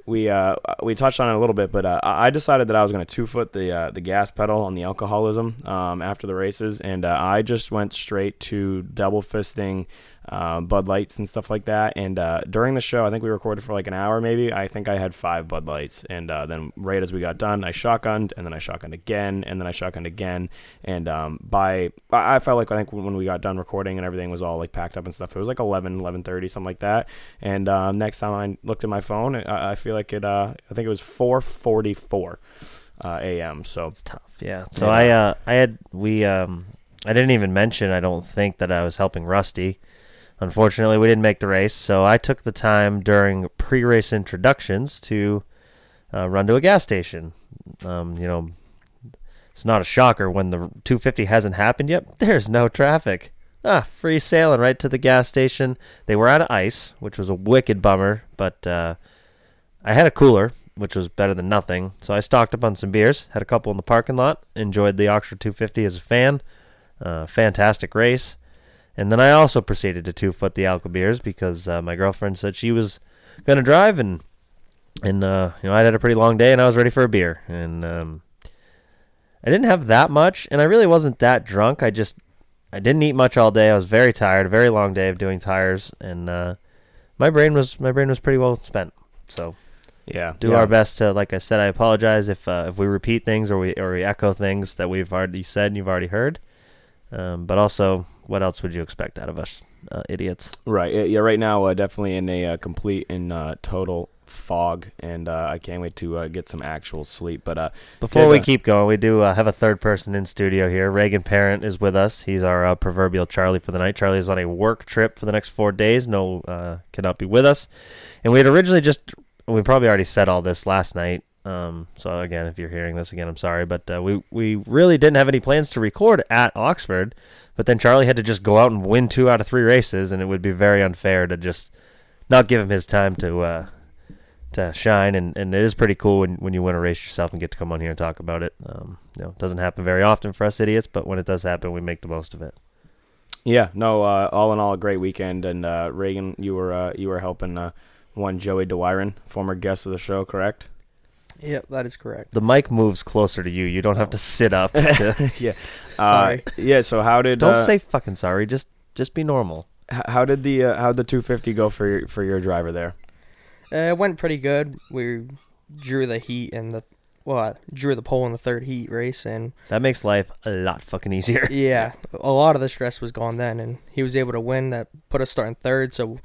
we 0.09 0.29
uh, 0.29 0.57
we 0.83 0.95
touched 0.95 1.21
on 1.21 1.29
it 1.29 1.37
a 1.37 1.39
little 1.39 1.55
bit, 1.55 1.71
but 1.71 1.85
uh, 1.85 2.01
I 2.03 2.31
decided 2.31 2.69
that 2.69 2.77
I 2.77 2.83
was 2.83 2.91
going 2.91 3.05
to 3.05 3.15
two 3.15 3.27
foot 3.27 3.53
the 3.53 3.71
uh, 3.71 3.91
the 3.91 4.01
gas 4.01 4.31
pedal 4.31 4.63
on 4.63 4.75
the 4.75 4.83
alcoholism 4.85 5.57
um, 5.65 6.03
after 6.03 6.27
the 6.27 6.35
races, 6.35 6.81
and 6.81 7.05
uh, 7.05 7.17
I 7.21 7.43
just 7.43 7.71
went 7.71 7.93
straight 7.93 8.41
to 8.41 8.83
double 8.83 9.23
fisting 9.23 9.87
uh, 10.29 10.61
Bud 10.61 10.89
Lights 10.89 11.19
and 11.19 11.29
stuff 11.29 11.51
like 11.51 11.65
that. 11.65 11.95
And 11.97 12.19
uh, 12.19 12.41
during 12.49 12.75
the 12.75 12.81
show, 12.81 13.05
I 13.07 13.11
think 13.11 13.23
we 13.23 13.31
recorded 13.31 13.65
for 13.65 13.73
like 13.73 13.87
an 13.87 13.95
hour, 13.95 14.21
maybe. 14.21 14.53
I 14.53 14.69
think 14.69 14.89
I 14.89 14.99
had 14.99 15.15
five 15.15 15.49
Bud 15.49 15.67
Lights, 15.67 16.05
and 16.11 16.31
uh, 16.31 16.47
then 16.47 16.73
right 16.77 17.03
as 17.03 17.13
we 17.13 17.21
got 17.21 17.39
done, 17.39 17.65
I 17.65 17.73
shotgunned, 17.73 18.33
and 18.37 18.47
then 18.47 18.53
I 18.53 18.59
shotgunned 18.59 18.93
again, 18.93 19.45
and 19.45 19.61
then 19.61 19.67
I 19.67 19.73
shotgunned 19.73 20.07
again. 20.07 20.51
And 20.85 21.09
um, 21.09 21.39
by 21.43 21.93
I 22.11 22.39
felt 22.41 22.59
like 22.59 22.71
I 22.71 22.77
think 22.77 22.93
when 22.93 23.17
we 23.17 23.25
got 23.25 23.41
done 23.41 23.59
recording 23.59 23.99
and 23.99 24.07
everything 24.07 24.31
was 24.31 24.43
all 24.43 24.59
like 24.59 24.73
packed 24.73 24.97
up 24.97 25.05
and 25.05 25.15
stuff, 25.15 25.35
it 25.35 25.39
was 25.39 25.49
like 25.49 25.61
11, 25.61 26.01
11.30, 26.01 26.51
something 26.51 26.65
like 26.65 26.81
that. 26.81 27.09
And 27.41 27.69
um, 27.69 27.99
next 27.99 28.21
time 28.21 28.33
I 28.33 28.59
looked 28.67 28.85
at 28.85 28.91
my 28.91 29.01
phone, 29.01 29.37
I, 29.37 29.73
I 29.73 29.75
feel 29.75 29.95
like 29.95 30.13
it. 30.13 30.25
Uh, 30.25 30.55
I 30.71 30.75
think 30.75 30.87
it 30.87 30.91
was 30.91 31.01
four 31.01 31.41
forty 31.41 31.95
four. 31.95 32.41
Uh, 33.01 33.21
a.m. 33.23 33.65
So 33.65 33.87
it's 33.87 34.03
tough. 34.03 34.37
Yeah. 34.41 34.65
So 34.73 34.87
yeah. 34.87 34.93
I 34.93 35.09
uh, 35.09 35.35
I 35.47 35.55
had 35.55 35.79
we 35.93 36.25
um 36.25 36.67
I 37.07 37.13
didn't 37.13 37.31
even 37.31 37.53
mention 37.53 37.93
I 37.93 38.01
don't 38.01 38.25
think 38.25 38.59
that 38.59 38.73
I 38.73 38.83
was 38.83 38.97
helping 38.97 39.25
Rusty. 39.25 39.79
Unfortunately, 40.41 40.99
we 40.99 41.09
didn't 41.09 41.23
make 41.23 41.41
the 41.41 41.49
race, 41.49 41.75
so 41.75 42.05
I 42.05 42.17
took 42.17 42.43
the 42.43 42.53
time 42.53 43.01
during 43.01 43.49
pre-race 43.59 44.13
introductions 44.13 45.01
to 45.03 45.43
uh, 46.15 46.29
run 46.29 46.47
to 46.47 46.55
a 46.55 46.61
gas 46.61 46.83
station. 46.83 47.33
Um, 47.85 48.17
you 48.17 48.27
know, 48.27 48.51
it's 49.51 49.65
not 49.65 49.81
a 49.81 49.85
shocker 49.85 50.31
when 50.31 50.51
the 50.51 50.59
250 50.85 51.25
hasn't 51.25 51.57
happened 51.57 51.91
yet. 51.91 52.07
There's 52.19 52.49
no 52.49 52.69
traffic. 52.69 53.33
Ah, 53.65 53.81
free 53.81 54.21
sailing 54.21 54.61
right 54.61 54.79
to 54.79 54.89
the 54.89 54.99
gas 54.99 55.29
station. 55.29 55.77
They 56.07 56.15
were 56.15 56.29
out 56.29 56.43
of 56.43 56.51
ice, 56.51 56.95
which 57.01 57.19
was 57.19 57.29
a 57.29 57.35
wicked 57.35 57.83
bummer, 57.83 58.23
but 58.37 58.65
uh, 58.65 58.95
I 59.85 59.95
had 59.95 60.07
a 60.07 60.13
cooler, 60.13 60.53
which 60.77 60.95
was 60.95 61.09
better 61.09 61.35
than 61.35 61.49
nothing. 61.49 61.93
So 62.01 62.15
I 62.15 62.21
stocked 62.21 62.55
up 62.55 62.63
on 62.63 62.77
some 62.77 62.93
beers, 62.93 63.27
had 63.33 63.43
a 63.43 63.45
couple 63.45 63.71
in 63.73 63.77
the 63.77 63.83
parking 63.83 64.15
lot, 64.15 64.45
enjoyed 64.55 64.97
the 64.97 65.09
Oxford 65.09 65.41
250 65.41 65.85
as 65.85 65.97
a 65.97 66.01
fan. 66.01 66.41
Uh, 67.03 67.27
fantastic 67.27 67.95
race. 67.97 68.37
And 68.99 69.13
then 69.13 69.21
I 69.21 69.31
also 69.31 69.61
proceeded 69.61 70.05
to 70.07 70.13
two 70.13 70.33
foot 70.33 70.57
the 70.57 70.67
Alka 70.67 70.89
beers 70.89 71.21
because 71.21 71.69
uh, 71.69 71.81
my 71.81 71.95
girlfriend 71.95 72.37
said 72.37 72.57
she 72.57 72.73
was 72.73 72.99
gonna 73.45 73.63
drive, 73.63 74.01
and 74.01 74.25
and 75.05 75.23
uh, 75.23 75.53
you 75.63 75.69
know 75.69 75.75
I 75.75 75.83
had 75.83 75.95
a 75.95 76.01
pretty 76.01 76.17
long 76.17 76.37
day 76.37 76.53
and 76.53 76.61
I 76.61 76.67
was 76.67 76.77
ready 76.77 76.91
for 76.91 77.05
a 77.05 77.09
beer, 77.09 77.41
and 77.47 77.85
um, 77.85 78.23
I 79.45 79.51
didn't 79.51 79.67
have 79.67 79.87
that 79.87 80.11
much, 80.11 80.49
and 80.51 80.61
I 80.61 80.65
really 80.65 80.87
wasn't 80.87 81.21
that 81.21 81.47
drunk. 81.47 81.81
I 81.81 81.91
just 81.91 82.17
I 82.73 82.81
didn't 82.81 83.05
eat 83.05 83.13
much 83.13 83.37
all 83.37 83.53
day. 83.53 83.71
I 83.71 83.75
was 83.77 83.85
very 83.85 84.13
tired, 84.13 84.47
a 84.47 84.51
very 84.51 84.69
long 84.69 84.95
day 84.95 85.09
of 85.09 85.17
doing 85.17 85.39
tires, 85.39 85.93
and 86.01 86.29
uh, 86.29 86.57
my 87.19 87.31
brain 87.31 87.55
was 87.55 87.79
my 87.79 87.93
brain 87.93 88.09
was 88.09 88.19
pretty 88.19 88.39
well 88.39 88.57
spent. 88.57 88.93
So 89.29 89.55
yeah, 90.07 90.35
do 90.41 90.51
yeah. 90.51 90.57
our 90.57 90.67
best 90.67 90.99
to, 90.99 91.13
like 91.13 91.33
I 91.33 91.39
said, 91.39 91.61
I 91.61 91.67
apologize 91.67 92.29
if 92.29 92.49
uh, 92.49 92.67
if 92.67 92.79
we 92.79 92.87
repeat 92.87 93.25
things 93.25 93.53
or 93.53 93.61
we 93.61 93.75
or 93.75 93.93
we 93.93 94.03
echo 94.03 94.33
things 94.33 94.75
that 94.75 94.91
we've 94.91 95.13
already 95.13 95.45
said 95.45 95.67
and 95.67 95.77
you've 95.77 95.89
already 95.89 96.09
heard. 96.09 96.41
Um, 97.13 97.47
but 97.47 97.59
also, 97.59 98.05
what 98.29 98.43
else 98.43 98.63
would 98.63 98.75
you 98.75 98.83
expect 98.83 99.19
out 99.19 99.31
of 99.31 99.39
us, 99.39 99.63
uh, 99.91 100.03
idiots? 100.09 100.53
Right. 100.67 101.09
Yeah. 101.09 101.21
Right 101.21 101.39
now, 101.39 101.65
uh, 101.65 101.75
definitely 101.75 102.15
in 102.15 102.29
a 102.29 102.45
uh, 102.45 102.57
complete 102.59 103.07
and 103.09 103.33
uh, 103.33 103.55
total 103.63 104.11
fog, 104.27 104.89
and 105.01 105.31
uh, 105.31 105.49
I 105.51 105.59
can't 105.59 105.81
wait 105.81 105.97
to 105.97 106.19
uh, 106.19 106.29
get 106.29 106.47
some 106.47 106.61
actual 106.61 107.05
sleep. 107.05 107.41
But 107.43 107.73
before 108.01 108.29
we 108.29 108.39
keep 108.39 108.65
going, 108.65 108.87
we 108.87 108.99
do 108.99 109.21
have 109.21 109.47
a 109.47 109.53
third 109.53 109.81
person 109.81 110.15
in 110.15 110.27
studio 110.27 110.69
here. 110.69 110.91
Reagan 110.91 111.23
Parent 111.23 111.65
is 111.65 111.81
with 111.81 111.97
us. 111.97 112.25
He's 112.25 112.43
our 112.43 112.77
proverbial 112.77 113.25
Charlie 113.25 113.61
for 113.61 113.73
the 113.73 113.79
night. 113.79 113.97
Charlie 113.97 114.19
is 114.19 114.29
on 114.29 114.39
a 114.39 114.45
work 114.45 114.85
trip 114.85 115.19
for 115.19 115.25
the 115.25 115.33
next 115.33 115.49
four 115.49 115.73
days. 115.73 116.07
No, 116.07 116.43
cannot 116.93 117.17
be 117.17 117.25
with 117.25 117.47
us. 117.47 117.67
And 118.23 118.33
we 118.33 118.39
had 118.41 118.47
originally 118.47 118.83
just 118.83 119.15
we 119.47 119.63
probably 119.63 119.89
already 119.89 120.05
said 120.05 120.29
all 120.29 120.43
this 120.43 120.67
last 120.67 120.95
night. 120.95 121.25
Um, 121.45 121.87
so 121.97 122.21
again, 122.21 122.47
if 122.47 122.59
you're 122.59 122.69
hearing 122.69 122.97
this 122.97 123.13
again, 123.13 123.29
I'm 123.29 123.37
sorry, 123.37 123.65
but 123.65 123.91
uh, 123.91 124.03
we 124.03 124.23
we 124.31 124.57
really 124.57 124.99
didn't 124.99 125.17
have 125.17 125.29
any 125.29 125.41
plans 125.41 125.71
to 125.71 125.81
record 125.81 126.23
at 126.31 126.53
Oxford. 126.57 127.15
But 127.57 127.67
then 127.67 127.79
Charlie 127.79 128.07
had 128.07 128.17
to 128.17 128.23
just 128.23 128.43
go 128.43 128.59
out 128.59 128.71
and 128.71 128.87
win 128.87 129.09
two 129.09 129.29
out 129.29 129.41
of 129.41 129.47
three 129.47 129.63
races, 129.63 130.13
and 130.13 130.23
it 130.23 130.27
would 130.27 130.43
be 130.43 130.53
very 130.53 130.83
unfair 130.83 131.27
to 131.27 131.37
just 131.37 131.73
not 132.29 132.49
give 132.49 132.61
him 132.61 132.69
his 132.69 132.87
time 132.87 133.17
to 133.17 133.41
uh, 133.41 133.67
to 134.53 134.73
shine. 134.73 135.15
And, 135.15 135.37
and 135.37 135.55
it 135.55 135.63
is 135.63 135.75
pretty 135.75 135.95
cool 135.95 136.21
when, 136.21 136.37
when 136.37 136.55
you 136.55 136.63
win 136.63 136.75
a 136.75 136.81
race 136.81 137.03
yourself 137.05 137.33
and 137.33 137.41
get 137.41 137.51
to 137.53 137.59
come 137.59 137.73
on 137.73 137.81
here 137.81 137.91
and 137.91 137.99
talk 137.99 138.21
about 138.21 138.43
it. 138.43 138.55
Um, 138.67 138.99
you 139.17 139.25
know, 139.25 139.31
it 139.31 139.39
doesn't 139.39 139.59
happen 139.59 139.85
very 139.85 140.03
often 140.03 140.33
for 140.33 140.45
us 140.45 140.61
idiots, 140.61 140.87
but 140.87 141.07
when 141.07 141.19
it 141.19 141.27
does 141.27 141.43
happen, 141.43 141.73
we 141.73 141.81
make 141.81 142.03
the 142.03 142.09
most 142.09 142.35
of 142.35 142.43
it. 142.43 142.55
Yeah, 143.45 143.71
no. 143.75 144.03
Uh, 144.03 144.29
all 144.31 144.53
in 144.53 144.59
all, 144.59 144.75
a 144.75 144.79
great 144.79 144.99
weekend. 144.99 145.45
And 145.45 145.65
uh, 145.65 145.91
Reagan, 145.93 146.35
you 146.39 146.55
were 146.55 146.73
uh, 146.73 146.93
you 146.97 147.09
were 147.09 147.21
helping 147.21 147.57
uh, 147.57 147.71
one 148.15 148.39
Joey 148.39 148.67
Doiron, 148.67 149.15
former 149.27 149.55
guest 149.55 149.87
of 149.87 149.93
the 149.93 149.99
show, 149.99 150.25
correct? 150.25 150.69
Yep, 151.41 151.67
that 151.71 151.87
is 151.87 151.97
correct. 151.97 152.33
The 152.33 152.41
mic 152.41 152.71
moves 152.71 153.03
closer 153.03 153.43
to 153.43 153.51
you. 153.51 153.65
You 153.65 153.83
don't 153.83 153.97
have 153.97 154.11
to 154.11 154.19
sit 154.19 154.53
up. 154.53 154.73
To 154.73 155.33
yeah. 155.39 155.53
Sorry. 155.97 156.43
Uh, 156.47 156.51
yeah. 156.57 156.81
So 156.81 157.03
how 157.03 157.23
did? 157.23 157.39
Don't 157.39 157.55
uh, 157.55 157.65
say 157.65 157.79
fucking 157.79 158.17
sorry. 158.17 158.47
Just 158.47 158.69
just 158.95 159.15
be 159.15 159.25
normal. 159.25 159.67
How 159.91 160.25
did 160.25 160.43
the 160.43 160.65
uh, 160.65 160.77
how 160.77 160.93
the 160.93 161.05
250 161.05 161.53
go 161.55 161.69
for 161.69 161.87
your 161.87 162.09
for 162.09 162.25
your 162.25 162.41
driver 162.41 162.73
there? 162.73 162.95
Uh, 163.73 163.91
it 163.91 163.99
went 163.99 164.19
pretty 164.19 164.39
good. 164.39 164.79
We 164.91 165.29
drew 165.77 166.07
the 166.07 166.19
heat 166.19 166.53
and 166.53 166.73
the 166.73 166.83
well, 167.29 167.59
drew 167.75 167.95
the 167.95 168.01
pole 168.01 168.25
in 168.25 168.33
the 168.33 168.39
third 168.39 168.65
heat 168.65 168.91
race, 168.91 169.27
and 169.27 169.53
that 169.69 169.83
makes 169.83 170.03
life 170.03 170.31
a 170.47 170.51
lot 170.51 170.83
fucking 170.83 171.13
easier. 171.13 171.47
yeah, 171.51 171.93
a 172.19 172.31
lot 172.31 172.57
of 172.57 172.63
the 172.63 172.71
stress 172.71 173.03
was 173.03 173.13
gone 173.13 173.37
then, 173.37 173.61
and 173.61 173.77
he 173.93 174.03
was 174.03 174.17
able 174.17 174.33
to 174.33 174.41
win. 174.41 174.71
That 174.71 174.89
put 175.11 175.21
us 175.21 175.31
starting 175.31 175.55
third. 175.57 175.93
So 175.93 176.21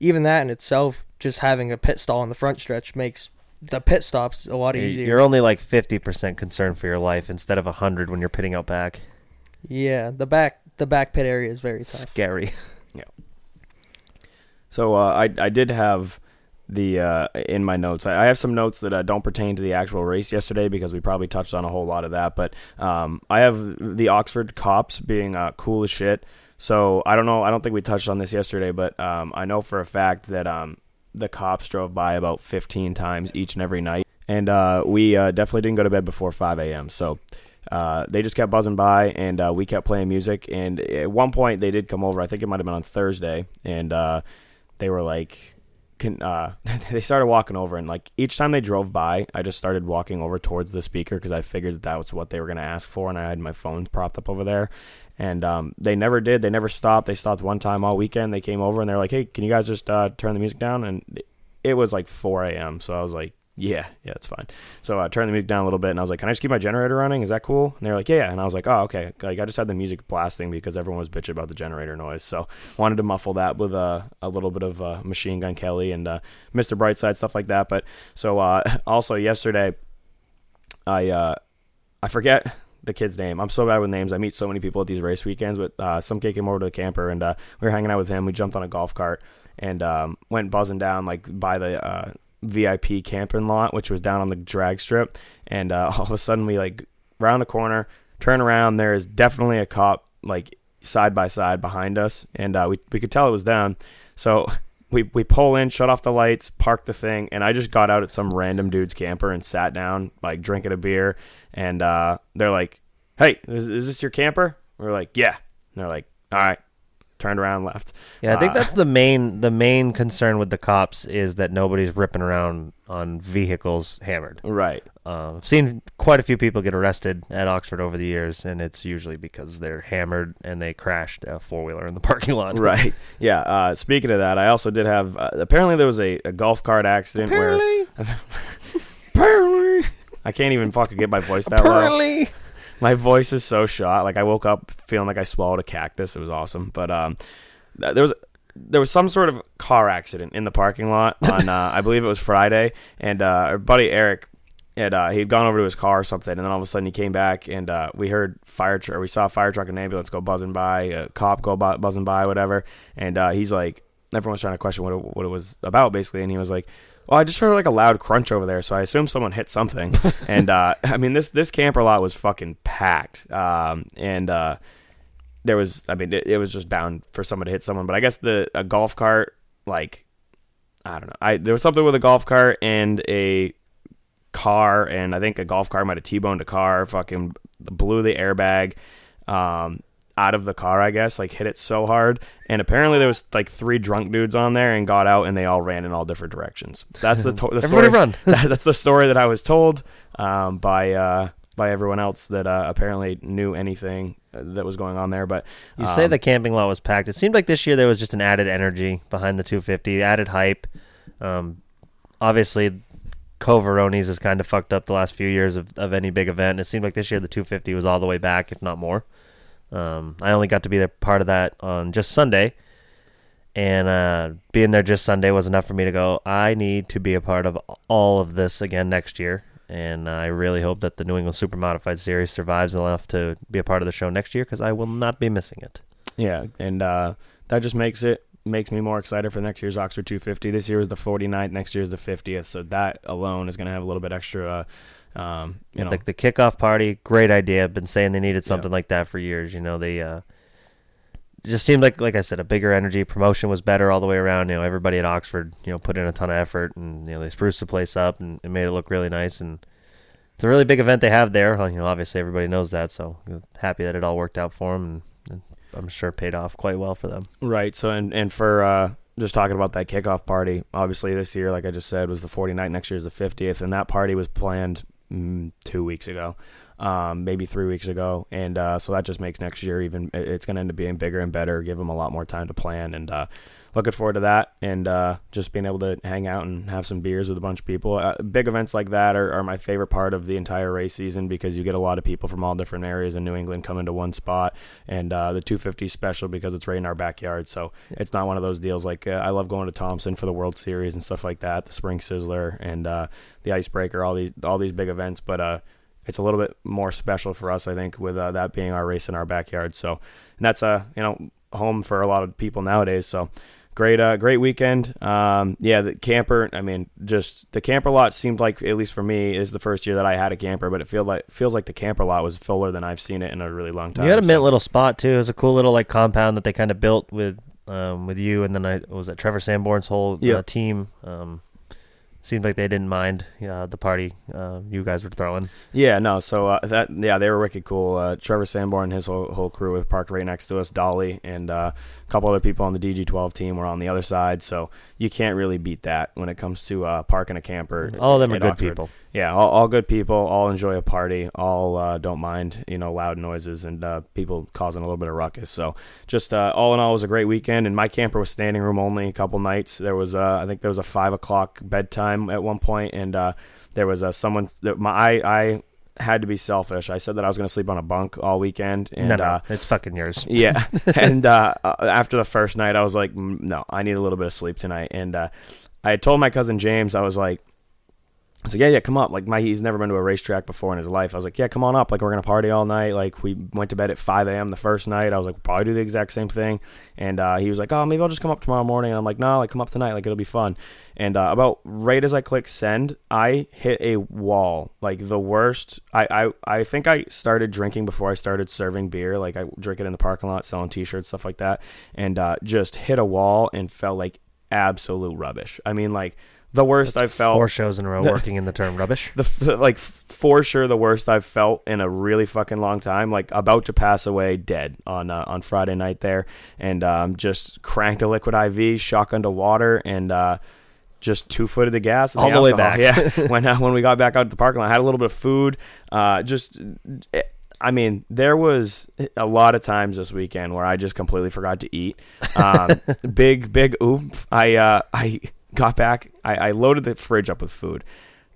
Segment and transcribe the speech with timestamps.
[0.00, 3.30] even that in itself, just having a pit stall in the front stretch makes
[3.70, 5.06] the pit stops a lot easier.
[5.06, 8.66] You're only like 50% concerned for your life instead of 100 when you're pitting out
[8.66, 9.00] back.
[9.66, 12.08] Yeah, the back the back pit area is very tough.
[12.08, 12.52] Scary.
[12.94, 13.04] yeah.
[14.70, 16.20] So uh, I I did have
[16.68, 18.06] the uh, in my notes.
[18.06, 21.00] I, have some notes that uh, don't pertain to the actual race yesterday because we
[21.00, 22.36] probably touched on a whole lot of that.
[22.36, 26.24] But um, I have the Oxford cops being uh, cool as shit.
[26.56, 27.42] So I don't know.
[27.42, 30.28] I don't think we touched on this yesterday, but um, I know for a fact
[30.28, 30.78] that um,
[31.14, 35.30] the cops drove by about 15 times each and every night, and uh, we uh,
[35.30, 36.88] definitely didn't go to bed before 5 a.m.
[36.88, 37.18] So
[37.70, 40.46] uh, they just kept buzzing by, and uh, we kept playing music.
[40.50, 42.20] And at one point, they did come over.
[42.20, 44.22] I think it might have been on Thursday, and uh,
[44.78, 45.52] they were like.
[45.96, 46.56] Can, uh,
[46.90, 50.20] they started walking over and like each time they drove by i just started walking
[50.20, 52.64] over towards the speaker because i figured that, that was what they were going to
[52.64, 54.70] ask for and i had my phone propped up over there
[55.18, 56.42] and um, they never did.
[56.42, 57.06] They never stopped.
[57.06, 58.32] They stopped one time all weekend.
[58.34, 60.58] They came over and they're like, "Hey, can you guys just uh, turn the music
[60.58, 61.22] down?" And
[61.62, 62.80] it was like 4 a.m.
[62.80, 64.46] So I was like, "Yeah, yeah, it's fine."
[64.82, 66.32] So I turned the music down a little bit and I was like, "Can I
[66.32, 67.22] just keep my generator running?
[67.22, 69.44] Is that cool?" And they're like, "Yeah." And I was like, "Oh, okay." Like I
[69.44, 72.24] just had the music blasting because everyone was bitching about the generator noise.
[72.24, 75.92] So wanted to muffle that with uh, a little bit of uh, Machine Gun Kelly
[75.92, 76.20] and uh,
[76.54, 76.76] Mr.
[76.76, 77.68] Brightside stuff like that.
[77.68, 77.84] But
[78.14, 79.74] so uh, also yesterday,
[80.88, 81.34] I uh,
[82.02, 82.54] I forget
[82.84, 83.40] the kid's name.
[83.40, 84.12] I'm so bad with names.
[84.12, 86.58] I meet so many people at these race weekends, but uh, some kid came over
[86.58, 88.24] to the camper and uh, we were hanging out with him.
[88.24, 89.22] We jumped on a golf cart
[89.58, 92.12] and um, went buzzing down like by the uh,
[92.42, 95.18] VIP camping lot, which was down on the drag strip.
[95.46, 96.84] And uh, all of a sudden, we like
[97.18, 97.88] round the corner,
[98.20, 98.76] turn around.
[98.76, 103.00] There is definitely a cop like side by side behind us, and uh, we we
[103.00, 103.76] could tell it was them.
[104.14, 104.46] So
[104.94, 107.90] we we pull in, shut off the lights, park the thing, and I just got
[107.90, 111.16] out at some random dude's camper and sat down, like drinking a beer.
[111.52, 112.80] And uh, they're like,
[113.18, 116.58] "Hey, is, is this your camper?" We're like, "Yeah." And they're like, "All right."
[117.18, 117.92] Turned around, left.
[118.22, 121.52] Yeah, I think Uh, that's the main the main concern with the cops is that
[121.52, 124.40] nobody's ripping around on vehicles hammered.
[124.44, 124.82] Right.
[125.06, 128.60] Uh, I've seen quite a few people get arrested at Oxford over the years, and
[128.60, 132.58] it's usually because they're hammered and they crashed a four wheeler in the parking lot.
[132.58, 132.92] Right.
[133.18, 133.40] Yeah.
[133.40, 135.16] Uh, speaking of that, I also did have.
[135.16, 137.84] Uh, apparently, there was a, a golf cart accident Apparently.
[137.96, 138.18] where.
[139.14, 139.88] apparently.
[140.24, 141.60] I can't even fucking get my voice that.
[141.60, 142.28] Apparently.
[142.80, 144.04] My voice is so shot.
[144.04, 146.16] Like I woke up feeling like I swallowed a cactus.
[146.16, 146.70] It was awesome.
[146.72, 147.16] But um,
[147.76, 148.12] there was
[148.56, 152.04] there was some sort of car accident in the parking lot on uh, I believe
[152.04, 154.28] it was Friday, and uh, our buddy Eric
[154.76, 156.66] had uh, he'd gone over to his car or something, and then all of a
[156.66, 159.52] sudden he came back, and uh, we heard fire truck, or we saw a fire
[159.52, 162.64] truck and ambulance go buzzing by, a cop go bu- buzzing by, whatever,
[162.96, 163.82] and uh, he's like,
[164.14, 166.66] everyone's trying to question what it, what it was about, basically, and he was like.
[167.06, 169.48] Well, I just heard like a loud crunch over there, so I assume someone hit
[169.48, 169.94] something.
[170.28, 174.56] and uh, I mean, this this camper lot was fucking packed, um, and uh,
[175.44, 177.86] there was I mean it, it was just bound for someone to hit someone.
[177.86, 179.36] But I guess the a golf cart
[179.66, 180.04] like
[180.84, 181.16] I don't know.
[181.20, 183.52] I there was something with a golf cart and a
[184.32, 186.86] car, and I think a golf cart might have t-boned a car.
[186.86, 188.74] Fucking blew the airbag
[189.28, 189.80] um,
[190.16, 190.80] out of the car.
[190.80, 194.34] I guess like hit it so hard, and apparently there was like three drunk dudes
[194.34, 196.84] on there and got out, and they all ran in all different directions.
[197.00, 197.88] That's the, to- the Everybody story.
[197.90, 198.16] run.
[198.24, 199.82] that- that's the story that I was told
[200.18, 200.92] um, by.
[200.92, 205.24] Uh, by everyone else that uh, apparently knew anything uh, that was going on there,
[205.24, 205.46] but
[205.78, 207.08] You say um, the camping lot was packed.
[207.08, 210.26] It seemed like this year there was just an added energy behind the 250, added
[210.26, 210.66] hype.
[211.20, 211.62] Um,
[212.20, 212.80] obviously,
[213.38, 216.58] Coronavirus has kind of fucked up the last few years of, of any big event.
[216.58, 219.04] It seemed like this year the 250 was all the way back, if not more.
[219.74, 222.54] Um, I only got to be a part of that on just Sunday,
[223.56, 226.20] and uh, being there just Sunday was enough for me to go.
[226.24, 230.26] I need to be a part of all of this again next year, and I
[230.26, 233.82] really hope that the New England Super Modified Series survives enough to be a part
[233.82, 235.80] of the show next year because I will not be missing it.
[236.16, 237.14] Yeah, and uh,
[237.48, 240.50] that just makes it makes me more excited for next year's Oxford 250.
[240.50, 243.66] This year is the 49th, next year is the 50th, so that alone is going
[243.66, 244.48] to have a little bit extra.
[244.48, 244.64] Uh,
[245.16, 247.64] um, you know, the, the kickoff party, great idea.
[247.64, 249.54] I've been saying they needed something like that for years.
[249.54, 250.22] You know, they uh,
[251.44, 253.04] just seemed like, like I said, a bigger energy.
[253.04, 254.48] Promotion was better all the way around.
[254.48, 257.14] You know, everybody at Oxford, you know, put in a ton of effort, and you
[257.14, 259.40] know, they spruced the place up and it made it look really nice.
[259.40, 259.64] And
[260.34, 261.54] it's a really big event they have there.
[261.68, 263.18] You know, obviously everybody knows that, so
[263.58, 265.42] happy that it all worked out for them, and, and
[265.74, 267.22] I'm sure paid off quite well for them.
[267.40, 267.74] Right.
[267.74, 271.64] So and and for uh, just talking about that kickoff party, obviously this year, like
[271.64, 272.70] I just said, was the 49th.
[272.70, 274.82] Next year is the 50th, and that party was planned
[275.64, 276.36] two weeks ago,
[276.78, 280.10] um, maybe three weeks ago, and uh, so that just makes next year even.
[280.12, 281.62] It's going to end up being bigger and better.
[281.62, 283.26] Give them a lot more time to plan, and uh,
[283.74, 287.00] looking forward to that, and uh, just being able to hang out and have some
[287.00, 287.96] beers with a bunch of people.
[287.96, 291.28] Uh, big events like that are, are my favorite part of the entire race season
[291.28, 293.78] because you get a lot of people from all different areas in New England come
[293.78, 294.54] into one spot,
[294.86, 297.48] and uh, the 250 is special because it's right in our backyard.
[297.48, 300.26] So it's not one of those deals like uh, I love going to Thompson for
[300.26, 303.08] the World Series and stuff like that, the Spring Sizzler and uh,
[303.42, 305.40] the Icebreaker, all these all these big events, but.
[305.40, 305.58] Uh,
[306.06, 308.84] it's a little bit more special for us, I think, with uh, that being our
[308.84, 309.74] race in our backyard.
[309.74, 313.06] So, and that's a you know home for a lot of people nowadays.
[313.06, 313.30] So,
[313.74, 314.94] great, uh, great weekend.
[315.02, 316.48] Um, yeah, the camper.
[316.52, 319.86] I mean, just the camper lot seemed like, at least for me, is the first
[319.86, 320.70] year that I had a camper.
[320.70, 323.32] But it feels like feels like the camper lot was fuller than I've seen it
[323.32, 324.04] in a really long time.
[324.04, 325.10] You had a So- mint little spot too.
[325.10, 327.38] It was a cool little like compound that they kind of built with
[327.68, 330.88] um, with you, and then I was at Trevor Sanborn's whole uh, team.
[331.02, 331.40] Um,
[332.20, 335.50] seemed like they didn't mind uh, the party uh, you guys were throwing.
[335.72, 336.20] Yeah, no.
[336.20, 337.96] So uh, that yeah, they were wicked cool.
[337.96, 340.70] Uh, Trevor Sanborn and his whole, whole crew were parked right next to us.
[340.70, 341.72] Dolly and uh,
[342.06, 344.42] a couple other people on the DG12 team were on the other side.
[344.42, 347.92] So you can't really beat that when it comes to uh, parking a camper.
[347.98, 348.68] All of them are good Oxford.
[348.68, 348.90] people.
[349.12, 350.16] Yeah, all, all good people.
[350.16, 351.28] All enjoy a party.
[351.34, 355.08] All uh, don't mind you know loud noises and uh, people causing a little bit
[355.08, 355.50] of ruckus.
[355.50, 355.76] So
[356.06, 357.66] just uh, all in all, it was a great weekend.
[357.66, 359.08] And my camper was standing room only.
[359.08, 362.42] A couple nights there was uh, I think there was a five o'clock bedtime at
[362.42, 363.32] one point, and uh,
[363.74, 365.62] there was uh, someone that my I, I
[365.98, 366.90] had to be selfish.
[366.90, 369.16] I said that I was going to sleep on a bunk all weekend, and no,
[369.16, 370.26] no, uh, it's fucking yours.
[370.30, 370.66] yeah.
[370.96, 374.00] and uh, uh, after the first night, I was like, "Mm, no, I need a
[374.00, 374.88] little bit of sleep tonight.
[374.90, 375.28] And uh,
[375.82, 377.40] I told my cousin James, I was like,
[378.44, 379.10] I was like, yeah, yeah, come up.
[379.10, 381.14] Like my, he's never been to a racetrack before in his life.
[381.14, 381.90] I was like, yeah, come on up.
[381.90, 382.92] Like we're gonna party all night.
[382.92, 384.48] Like we went to bed at 5 a.m.
[384.48, 385.14] the first night.
[385.14, 386.60] I was like, we'll probably do the exact same thing.
[386.98, 388.90] And uh, he was like, oh, maybe I'll just come up tomorrow morning.
[388.90, 389.94] And I'm like, no, like come up tonight.
[389.94, 390.58] Like it'll be fun.
[390.94, 394.72] And uh, about right as I click send, I hit a wall.
[394.82, 395.80] Like the worst.
[395.94, 399.18] I, I I think I started drinking before I started serving beer.
[399.18, 401.62] Like I drink it in the parking lot, selling T-shirts, stuff like that,
[401.94, 405.60] and uh, just hit a wall and felt like absolute rubbish.
[405.64, 406.16] I mean, like
[406.54, 407.34] the worst I've felt.
[407.34, 409.12] Four shows in a row working in the term rubbish.
[409.24, 413.10] The, the, like for sure the worst I've felt in a really fucking long time.
[413.10, 416.26] Like about to pass away, dead on uh, on Friday night there,
[416.58, 420.10] and um, just cranked a liquid IV, shotgun to water, and.
[420.10, 420.38] Uh,
[421.00, 422.78] just two foot of the gas all the, the way back.
[422.78, 424.82] Yeah, when uh, when we got back out to the parking lot, I had a
[424.82, 425.58] little bit of food.
[425.92, 426.58] Uh, just,
[427.60, 431.60] I mean, there was a lot of times this weekend where I just completely forgot
[431.60, 432.00] to eat.
[432.36, 432.80] Um,
[433.14, 434.26] big, big oof.
[434.32, 435.20] I uh, I
[435.54, 436.12] got back.
[436.24, 437.84] I, I loaded the fridge up with food.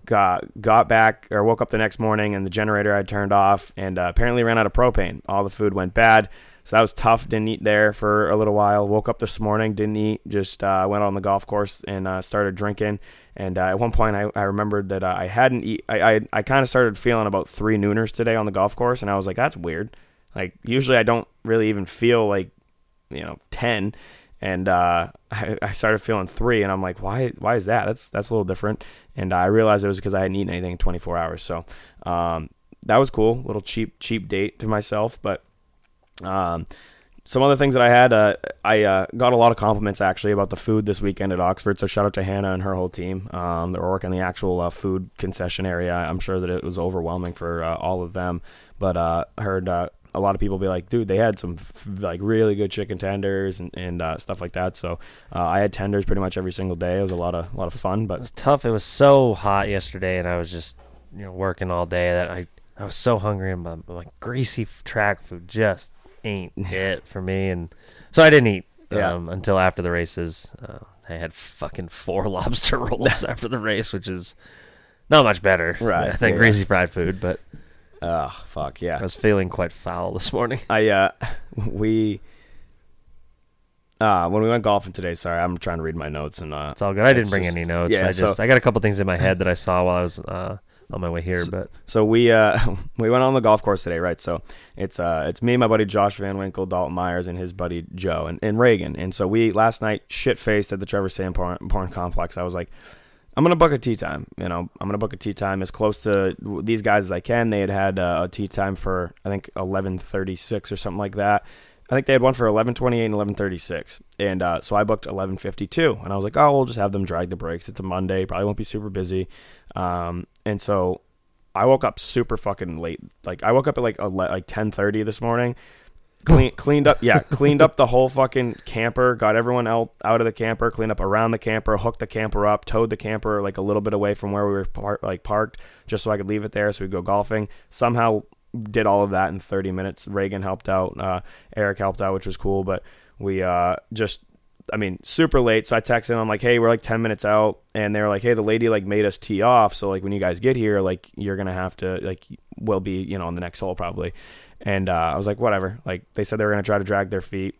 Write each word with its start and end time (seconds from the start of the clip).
Got 0.06 0.60
got 0.60 0.88
back 0.88 1.28
or 1.30 1.44
woke 1.44 1.60
up 1.60 1.70
the 1.70 1.78
next 1.78 1.98
morning 1.98 2.34
and 2.34 2.46
the 2.46 2.50
generator 2.50 2.94
had 2.94 3.08
turned 3.08 3.32
off 3.32 3.72
and 3.76 3.98
uh, 3.98 4.06
apparently 4.08 4.42
ran 4.42 4.56
out 4.56 4.66
of 4.66 4.72
propane. 4.72 5.20
All 5.28 5.44
the 5.44 5.50
food 5.50 5.74
went 5.74 5.92
bad. 5.92 6.30
So 6.64 6.76
that 6.76 6.82
was 6.82 6.92
tough. 6.92 7.26
Didn't 7.26 7.48
eat 7.48 7.64
there 7.64 7.94
for 7.94 8.28
a 8.28 8.36
little 8.36 8.52
while. 8.52 8.86
Woke 8.86 9.08
up 9.08 9.20
this 9.20 9.40
morning, 9.40 9.72
didn't 9.72 9.96
eat. 9.96 10.20
Just 10.28 10.62
uh, 10.62 10.86
went 10.88 11.02
on 11.02 11.14
the 11.14 11.20
golf 11.22 11.46
course 11.46 11.82
and 11.88 12.06
uh, 12.06 12.20
started 12.20 12.56
drinking. 12.56 13.00
And 13.36 13.56
uh, 13.56 13.68
at 13.68 13.78
one 13.78 13.90
point, 13.90 14.16
I, 14.16 14.30
I 14.34 14.42
remembered 14.42 14.90
that 14.90 15.02
uh, 15.02 15.14
I 15.16 15.28
hadn't 15.28 15.64
eat. 15.64 15.84
I 15.88 16.00
I, 16.00 16.20
I 16.30 16.42
kind 16.42 16.60
of 16.60 16.68
started 16.68 16.98
feeling 16.98 17.26
about 17.26 17.48
three 17.48 17.78
nooners 17.78 18.12
today 18.12 18.36
on 18.36 18.44
the 18.44 18.52
golf 18.52 18.76
course, 18.76 19.00
and 19.00 19.10
I 19.10 19.16
was 19.16 19.26
like, 19.26 19.36
that's 19.36 19.56
weird. 19.56 19.96
Like 20.34 20.54
usually, 20.62 20.98
I 20.98 21.04
don't 21.04 21.26
really 21.42 21.70
even 21.70 21.86
feel 21.86 22.28
like 22.28 22.50
you 23.08 23.22
know 23.22 23.38
ten 23.50 23.94
and 24.40 24.68
uh, 24.68 25.08
I, 25.30 25.58
I, 25.62 25.72
started 25.72 25.98
feeling 25.98 26.26
three, 26.26 26.62
and 26.62 26.72
I'm 26.72 26.82
like, 26.82 27.02
why? 27.02 27.30
Why 27.38 27.56
is 27.56 27.66
that? 27.66 27.86
That's 27.86 28.10
that's 28.10 28.30
a 28.30 28.34
little 28.34 28.44
different. 28.44 28.84
And 29.16 29.32
I 29.32 29.46
realized 29.46 29.84
it 29.84 29.88
was 29.88 29.96
because 29.96 30.14
I 30.14 30.20
hadn't 30.20 30.36
eaten 30.36 30.50
anything 30.50 30.72
in 30.72 30.78
24 30.78 31.16
hours. 31.16 31.42
So 31.42 31.64
um, 32.06 32.50
that 32.86 32.96
was 32.96 33.10
cool. 33.10 33.42
Little 33.42 33.62
cheap 33.62 33.98
cheap 34.00 34.28
date 34.28 34.58
to 34.60 34.66
myself, 34.66 35.20
but. 35.22 35.44
Um, 36.22 36.66
some 37.28 37.42
other 37.42 37.56
things 37.56 37.74
that 37.74 37.82
I 37.82 37.90
had, 37.90 38.10
uh, 38.14 38.36
I 38.64 38.84
uh, 38.84 39.06
got 39.14 39.34
a 39.34 39.36
lot 39.36 39.52
of 39.52 39.58
compliments 39.58 40.00
actually 40.00 40.32
about 40.32 40.48
the 40.48 40.56
food 40.56 40.86
this 40.86 41.02
weekend 41.02 41.30
at 41.30 41.38
Oxford. 41.38 41.78
So 41.78 41.86
shout 41.86 42.06
out 42.06 42.14
to 42.14 42.22
Hannah 42.22 42.54
and 42.54 42.62
her 42.62 42.74
whole 42.74 42.88
team. 42.88 43.28
Um, 43.34 43.72
they 43.72 43.78
were 43.78 43.90
working 43.90 44.10
the 44.10 44.20
actual 44.20 44.62
uh, 44.62 44.70
food 44.70 45.10
concession 45.18 45.66
area. 45.66 45.94
I'm 45.94 46.20
sure 46.20 46.40
that 46.40 46.48
it 46.48 46.64
was 46.64 46.78
overwhelming 46.78 47.34
for 47.34 47.62
uh, 47.62 47.74
all 47.74 48.02
of 48.02 48.14
them. 48.14 48.40
But 48.78 48.96
uh, 48.96 49.26
heard 49.36 49.68
uh, 49.68 49.90
a 50.14 50.20
lot 50.20 50.34
of 50.34 50.40
people 50.40 50.58
be 50.58 50.68
like, 50.68 50.88
dude, 50.88 51.08
they 51.08 51.16
had 51.16 51.38
some 51.38 51.56
f- 51.58 51.88
like 51.98 52.20
really 52.22 52.54
good 52.54 52.70
chicken 52.70 52.98
tenders 52.98 53.60
and, 53.60 53.70
and 53.74 54.02
uh, 54.02 54.16
stuff 54.18 54.40
like 54.40 54.52
that. 54.52 54.76
So 54.76 54.98
uh, 55.34 55.44
I 55.44 55.60
had 55.60 55.72
tenders 55.72 56.04
pretty 56.04 56.20
much 56.20 56.36
every 56.36 56.52
single 56.52 56.76
day. 56.76 56.98
It 56.98 57.02
was 57.02 57.10
a 57.10 57.16
lot 57.16 57.34
of 57.34 57.52
a 57.52 57.56
lot 57.56 57.66
of 57.66 57.74
fun, 57.74 58.06
but 58.06 58.14
it 58.14 58.20
was 58.20 58.30
tough. 58.32 58.64
It 58.64 58.70
was 58.70 58.84
so 58.84 59.34
hot 59.34 59.68
yesterday, 59.68 60.18
and 60.18 60.26
I 60.26 60.38
was 60.38 60.50
just 60.50 60.76
you 61.14 61.24
know 61.24 61.32
working 61.32 61.70
all 61.70 61.86
day 61.86 62.10
that 62.10 62.30
I 62.30 62.46
I 62.76 62.84
was 62.84 62.94
so 62.94 63.18
hungry, 63.18 63.52
and 63.52 63.62
my, 63.62 63.76
my 63.86 64.04
greasy 64.20 64.66
track 64.84 65.22
food 65.22 65.48
just 65.48 65.92
ain't 66.24 66.52
it 66.56 67.06
for 67.06 67.20
me, 67.20 67.50
and 67.50 67.74
so 68.12 68.22
I 68.22 68.30
didn't 68.30 68.48
eat 68.48 68.64
yeah. 68.90 69.12
um, 69.12 69.28
until 69.28 69.58
after 69.58 69.82
the 69.82 69.90
races. 69.90 70.50
Uh, 70.60 70.78
I 71.08 71.14
had 71.14 71.34
fucking 71.34 71.88
four 71.88 72.28
lobster 72.28 72.78
rolls 72.78 73.24
after 73.28 73.48
the 73.48 73.58
race, 73.58 73.92
which 73.92 74.08
is 74.08 74.34
not 75.10 75.24
much 75.24 75.42
better 75.42 75.76
right, 75.80 76.18
than 76.18 76.30
yeah. 76.30 76.36
greasy 76.36 76.64
fried 76.64 76.90
food, 76.90 77.20
but 77.20 77.40
Oh 78.00 78.44
fuck 78.46 78.80
yeah! 78.80 78.98
I 78.98 79.02
was 79.02 79.16
feeling 79.16 79.48
quite 79.48 79.72
foul 79.72 80.12
this 80.12 80.32
morning. 80.32 80.60
I 80.70 80.88
uh, 80.88 81.10
we 81.66 82.20
uh, 84.00 84.28
when 84.28 84.42
we 84.42 84.48
went 84.48 84.62
golfing 84.62 84.92
today. 84.92 85.14
Sorry, 85.14 85.38
I'm 85.38 85.56
trying 85.56 85.78
to 85.78 85.82
read 85.82 85.96
my 85.96 86.08
notes 86.08 86.40
and 86.40 86.54
uh, 86.54 86.68
it's 86.72 86.82
all 86.82 86.94
good. 86.94 87.04
I 87.04 87.12
didn't 87.12 87.30
bring 87.30 87.42
just, 87.42 87.56
any 87.56 87.66
notes. 87.66 87.92
Yeah, 87.92 88.06
I 88.06 88.12
just 88.12 88.36
so, 88.36 88.42
I 88.42 88.46
got 88.46 88.56
a 88.56 88.60
couple 88.60 88.80
things 88.80 89.00
in 89.00 89.06
my 89.06 89.16
head 89.16 89.40
that 89.40 89.48
I 89.48 89.54
saw 89.54 89.84
while 89.84 89.96
I 89.96 90.02
was 90.02 90.18
uh, 90.20 90.58
on 90.92 91.00
my 91.00 91.10
way 91.10 91.20
here. 91.20 91.42
So, 91.42 91.50
but 91.50 91.70
so 91.86 92.04
we 92.04 92.30
uh 92.30 92.58
we 92.98 93.10
went 93.10 93.22
on 93.22 93.34
the 93.34 93.40
golf 93.40 93.62
course 93.62 93.82
today, 93.82 93.98
right? 93.98 94.20
So 94.20 94.42
it's 94.76 95.00
uh 95.00 95.26
it's 95.28 95.42
me, 95.42 95.56
my 95.56 95.66
buddy 95.66 95.84
Josh 95.84 96.16
Van 96.16 96.38
Winkle, 96.38 96.66
Dalton 96.66 96.94
Myers, 96.94 97.26
and 97.26 97.38
his 97.38 97.52
buddy 97.52 97.86
Joe 97.94 98.26
and, 98.26 98.38
and 98.42 98.58
Reagan. 98.58 98.96
And 98.96 99.14
so 99.14 99.26
we 99.26 99.52
last 99.52 99.82
night 99.82 100.02
shit 100.08 100.38
faced 100.38 100.72
at 100.72 100.80
the 100.80 100.86
Trevor 100.86 101.08
Sanborn 101.08 101.58
porn 101.68 101.88
complex. 101.88 102.38
I 102.38 102.42
was 102.42 102.54
like, 102.54 102.70
I'm 103.38 103.44
gonna 103.44 103.54
book 103.54 103.70
a 103.70 103.78
tee 103.78 103.94
time. 103.94 104.26
You 104.36 104.48
know, 104.48 104.68
I'm 104.80 104.88
gonna 104.88 104.98
book 104.98 105.12
a 105.12 105.16
tee 105.16 105.32
time 105.32 105.62
as 105.62 105.70
close 105.70 106.02
to 106.02 106.34
these 106.64 106.82
guys 106.82 107.04
as 107.04 107.12
I 107.12 107.20
can. 107.20 107.50
They 107.50 107.60
had 107.60 107.70
had 107.70 107.98
uh, 108.00 108.22
a 108.24 108.28
tee 108.28 108.48
time 108.48 108.74
for 108.74 109.14
I 109.24 109.28
think 109.28 109.48
11:36 109.54 110.72
or 110.72 110.76
something 110.76 110.98
like 110.98 111.14
that. 111.14 111.46
I 111.88 111.94
think 111.94 112.06
they 112.06 112.14
had 112.14 112.20
one 112.20 112.34
for 112.34 112.48
11:28 112.48 113.04
and 113.04 113.14
11:36, 113.14 114.00
and 114.18 114.42
uh, 114.42 114.60
so 114.60 114.74
I 114.74 114.82
booked 114.82 115.06
11:52, 115.06 116.02
and 116.02 116.12
I 116.12 116.16
was 116.16 116.24
like, 116.24 116.36
oh, 116.36 116.50
we'll 116.50 116.64
just 116.64 116.80
have 116.80 116.90
them 116.90 117.04
drag 117.04 117.30
the 117.30 117.36
brakes. 117.36 117.68
It's 117.68 117.78
a 117.78 117.84
Monday, 117.84 118.26
probably 118.26 118.44
won't 118.44 118.56
be 118.56 118.64
super 118.64 118.90
busy, 118.90 119.28
um, 119.76 120.26
and 120.44 120.60
so 120.60 121.02
I 121.54 121.64
woke 121.66 121.84
up 121.84 122.00
super 122.00 122.36
fucking 122.36 122.78
late. 122.78 122.98
Like 123.24 123.44
I 123.44 123.52
woke 123.52 123.68
up 123.68 123.78
at 123.78 123.84
like 123.84 124.00
like 124.00 124.48
10:30 124.48 125.04
this 125.04 125.20
morning 125.20 125.54
Clean, 126.28 126.54
cleaned 126.56 126.86
up, 126.86 126.98
yeah, 127.00 127.20
cleaned 127.20 127.62
up 127.62 127.76
the 127.76 127.86
whole 127.86 128.08
fucking 128.08 128.56
camper. 128.64 129.14
Got 129.14 129.34
everyone 129.34 129.66
out 129.66 129.92
out 130.04 130.20
of 130.20 130.24
the 130.24 130.32
camper, 130.32 130.70
cleaned 130.70 130.92
up 130.92 131.00
around 131.00 131.30
the 131.30 131.38
camper, 131.38 131.76
hooked 131.76 132.00
the 132.00 132.06
camper 132.06 132.46
up, 132.46 132.64
towed 132.64 132.90
the 132.90 132.96
camper 132.96 133.42
like 133.42 133.56
a 133.56 133.62
little 133.62 133.82
bit 133.82 133.94
away 133.94 134.14
from 134.14 134.32
where 134.32 134.46
we 134.46 134.52
were 134.52 134.64
par- 134.64 135.00
like 135.02 135.22
parked, 135.22 135.58
just 135.86 136.04
so 136.04 136.10
I 136.10 136.16
could 136.16 136.28
leave 136.28 136.44
it 136.44 136.52
there 136.52 136.70
so 136.72 136.84
we'd 136.84 136.90
go 136.90 137.02
golfing. 137.02 137.48
Somehow 137.70 138.22
did 138.62 138.86
all 138.86 139.04
of 139.04 139.10
that 139.10 139.30
in 139.30 139.40
30 139.40 139.72
minutes. 139.72 140.08
Reagan 140.08 140.42
helped 140.42 140.68
out, 140.68 140.98
uh, 140.98 141.20
Eric 141.56 141.78
helped 141.78 142.00
out, 142.00 142.14
which 142.14 142.26
was 142.26 142.36
cool. 142.36 142.64
But 142.64 142.82
we 143.18 143.42
uh, 143.42 143.76
just, 143.92 144.20
I 144.72 144.76
mean, 144.76 144.98
super 145.02 145.40
late. 145.40 145.66
So 145.66 145.76
I 145.76 145.80
texted 145.80 146.08
them. 146.08 146.18
I'm 146.18 146.28
like, 146.28 146.42
hey, 146.42 146.58
we're 146.58 146.68
like 146.68 146.82
10 146.82 147.02
minutes 147.02 147.24
out, 147.24 147.60
and 147.74 147.94
they're 147.94 148.08
like, 148.08 148.22
hey, 148.22 148.34
the 148.34 148.42
lady 148.42 148.68
like 148.68 148.84
made 148.84 149.04
us 149.04 149.18
tee 149.18 149.42
off. 149.42 149.74
So 149.74 149.88
like 149.88 150.02
when 150.02 150.12
you 150.12 150.20
guys 150.20 150.40
get 150.40 150.56
here, 150.56 150.80
like 150.80 151.10
you're 151.16 151.36
gonna 151.36 151.52
have 151.52 151.76
to 151.78 151.98
like 152.02 152.26
we'll 152.60 152.80
be 152.80 153.02
you 153.02 153.18
know 153.18 153.26
on 153.26 153.34
the 153.34 153.40
next 153.40 153.60
hole 153.60 153.74
probably. 153.74 154.12
And 154.60 154.88
uh, 154.88 155.12
I 155.14 155.16
was 155.16 155.26
like, 155.26 155.38
whatever. 155.38 155.78
Like 155.84 156.12
they 156.14 156.24
said 156.24 156.38
they 156.38 156.44
were 156.44 156.50
gonna 156.50 156.62
try 156.62 156.78
to 156.78 156.84
drag 156.84 157.10
their 157.10 157.20
feet. 157.20 157.54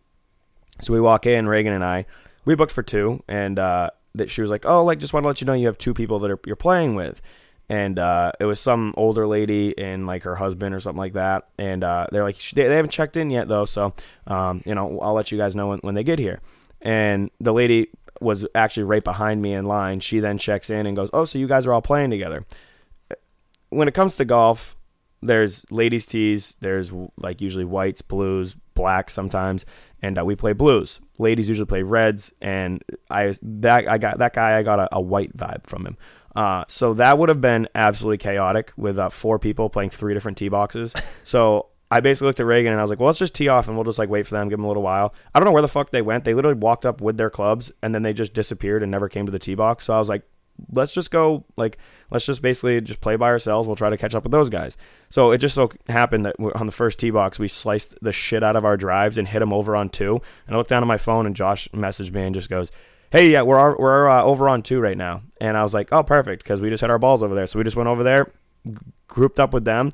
So 0.80 0.92
we 0.92 1.00
walk 1.00 1.26
in, 1.26 1.46
Reagan 1.46 1.72
and 1.72 1.84
I. 1.84 2.06
We 2.44 2.54
booked 2.54 2.72
for 2.72 2.82
two, 2.82 3.22
and 3.28 3.58
uh, 3.58 3.90
that 4.14 4.30
she 4.30 4.40
was 4.40 4.50
like, 4.50 4.64
oh, 4.66 4.84
like 4.84 4.98
just 4.98 5.12
want 5.12 5.24
to 5.24 5.28
let 5.28 5.40
you 5.40 5.46
know 5.46 5.52
you 5.52 5.66
have 5.66 5.78
two 5.78 5.94
people 5.94 6.18
that 6.20 6.30
are, 6.30 6.40
you're 6.46 6.56
playing 6.56 6.94
with. 6.94 7.20
And 7.70 7.98
uh, 7.98 8.32
it 8.40 8.46
was 8.46 8.60
some 8.60 8.94
older 8.96 9.26
lady 9.26 9.76
and 9.76 10.06
like 10.06 10.22
her 10.22 10.34
husband 10.34 10.74
or 10.74 10.80
something 10.80 10.98
like 10.98 11.12
that. 11.12 11.48
And 11.58 11.84
uh, 11.84 12.06
they're 12.10 12.24
like, 12.24 12.38
they, 12.38 12.66
they 12.66 12.76
haven't 12.76 12.92
checked 12.92 13.16
in 13.16 13.28
yet 13.28 13.48
though, 13.48 13.66
so 13.66 13.94
um, 14.26 14.62
you 14.64 14.74
know 14.74 14.98
I'll 15.00 15.14
let 15.14 15.30
you 15.32 15.38
guys 15.38 15.54
know 15.54 15.68
when, 15.68 15.78
when 15.80 15.94
they 15.94 16.04
get 16.04 16.18
here. 16.18 16.40
And 16.80 17.30
the 17.40 17.52
lady 17.52 17.88
was 18.20 18.46
actually 18.54 18.84
right 18.84 19.04
behind 19.04 19.42
me 19.42 19.52
in 19.52 19.66
line. 19.66 20.00
She 20.00 20.20
then 20.20 20.38
checks 20.38 20.70
in 20.70 20.86
and 20.86 20.96
goes, 20.96 21.10
"Oh, 21.12 21.24
so 21.24 21.38
you 21.38 21.46
guys 21.46 21.66
are 21.66 21.74
all 21.74 21.82
playing 21.82 22.10
together." 22.10 22.46
When 23.68 23.86
it 23.86 23.94
comes 23.94 24.16
to 24.16 24.24
golf, 24.24 24.77
there's 25.22 25.64
ladies 25.70 26.06
tees 26.06 26.56
there's 26.60 26.92
like 27.16 27.40
usually 27.40 27.64
whites 27.64 28.02
blues 28.02 28.54
blacks 28.74 29.12
sometimes 29.12 29.66
and 30.02 30.18
uh, 30.18 30.24
we 30.24 30.36
play 30.36 30.52
blues 30.52 31.00
ladies 31.18 31.48
usually 31.48 31.66
play 31.66 31.82
reds 31.82 32.32
and 32.40 32.82
i 33.10 33.32
that 33.42 33.88
i 33.88 33.98
got 33.98 34.18
that 34.18 34.32
guy 34.32 34.56
i 34.56 34.62
got 34.62 34.78
a, 34.78 34.88
a 34.92 35.00
white 35.00 35.36
vibe 35.36 35.66
from 35.66 35.86
him 35.86 35.96
uh, 36.36 36.64
so 36.68 36.94
that 36.94 37.18
would 37.18 37.28
have 37.28 37.40
been 37.40 37.66
absolutely 37.74 38.18
chaotic 38.18 38.72
with 38.76 38.96
uh, 38.96 39.08
four 39.08 39.40
people 39.40 39.68
playing 39.68 39.90
three 39.90 40.14
different 40.14 40.38
tee 40.38 40.48
boxes 40.48 40.94
so 41.24 41.68
I 41.90 42.00
basically 42.00 42.26
looked 42.26 42.40
at 42.40 42.46
Reagan 42.46 42.72
and 42.72 42.78
I 42.78 42.84
was 42.84 42.90
like, 42.90 42.98
well, 42.98 43.06
let's 43.06 43.18
just 43.18 43.34
tee 43.34 43.48
off 43.48 43.66
and 43.66 43.76
we'll 43.76 43.84
just 43.84 43.98
like 43.98 44.10
wait 44.10 44.26
for 44.26 44.34
them, 44.34 44.48
give 44.48 44.58
them 44.58 44.64
a 44.64 44.68
little 44.68 44.82
while. 44.82 45.14
I 45.34 45.38
don't 45.38 45.46
know 45.46 45.52
where 45.52 45.62
the 45.62 45.68
fuck 45.68 45.90
they 45.90 46.02
went. 46.02 46.24
They 46.24 46.34
literally 46.34 46.58
walked 46.58 46.84
up 46.84 47.00
with 47.00 47.16
their 47.16 47.30
clubs 47.30 47.72
and 47.82 47.94
then 47.94 48.02
they 48.02 48.12
just 48.12 48.34
disappeared 48.34 48.82
and 48.82 48.92
never 48.92 49.08
came 49.08 49.24
to 49.24 49.32
the 49.32 49.38
tee 49.38 49.54
box. 49.54 49.84
So 49.84 49.94
I 49.94 49.98
was 49.98 50.08
like, 50.10 50.22
let's 50.72 50.92
just 50.92 51.10
go 51.10 51.44
like 51.56 51.78
let's 52.10 52.26
just 52.26 52.42
basically 52.42 52.80
just 52.80 53.00
play 53.00 53.16
by 53.16 53.28
ourselves. 53.28 53.66
We'll 53.66 53.76
try 53.76 53.90
to 53.90 53.96
catch 53.96 54.14
up 54.14 54.22
with 54.22 54.32
those 54.32 54.48
guys. 54.48 54.76
So 55.08 55.30
it 55.30 55.38
just 55.38 55.54
so 55.54 55.70
happened 55.88 56.26
that 56.26 56.36
on 56.54 56.66
the 56.66 56.72
first 56.72 56.98
tee 56.98 57.10
box 57.10 57.38
we 57.38 57.48
sliced 57.48 57.98
the 58.02 58.12
shit 58.12 58.42
out 58.42 58.56
of 58.56 58.64
our 58.64 58.76
drives 58.76 59.18
and 59.18 59.28
hit 59.28 59.40
them 59.40 59.52
over 59.52 59.76
on 59.76 59.88
two. 59.88 60.20
And 60.46 60.54
I 60.54 60.58
looked 60.58 60.70
down 60.70 60.82
at 60.82 60.86
my 60.86 60.98
phone 60.98 61.26
and 61.26 61.36
Josh 61.36 61.68
messaged 61.68 62.12
me 62.12 62.22
and 62.22 62.34
just 62.34 62.50
goes, 62.50 62.70
"Hey, 63.10 63.30
yeah, 63.30 63.42
we're 63.42 63.76
we're 63.76 64.08
uh, 64.08 64.22
over 64.22 64.48
on 64.48 64.62
two 64.62 64.80
right 64.80 64.96
now." 64.96 65.22
And 65.40 65.56
I 65.56 65.62
was 65.62 65.74
like, 65.74 65.88
"Oh, 65.92 66.02
perfect," 66.02 66.42
because 66.42 66.60
we 66.60 66.70
just 66.70 66.80
had 66.80 66.90
our 66.90 66.98
balls 66.98 67.22
over 67.22 67.34
there. 67.34 67.46
So 67.46 67.58
we 67.58 67.64
just 67.64 67.76
went 67.76 67.88
over 67.88 68.02
there, 68.02 68.32
grouped 69.06 69.40
up 69.40 69.52
with 69.52 69.64
them. 69.64 69.90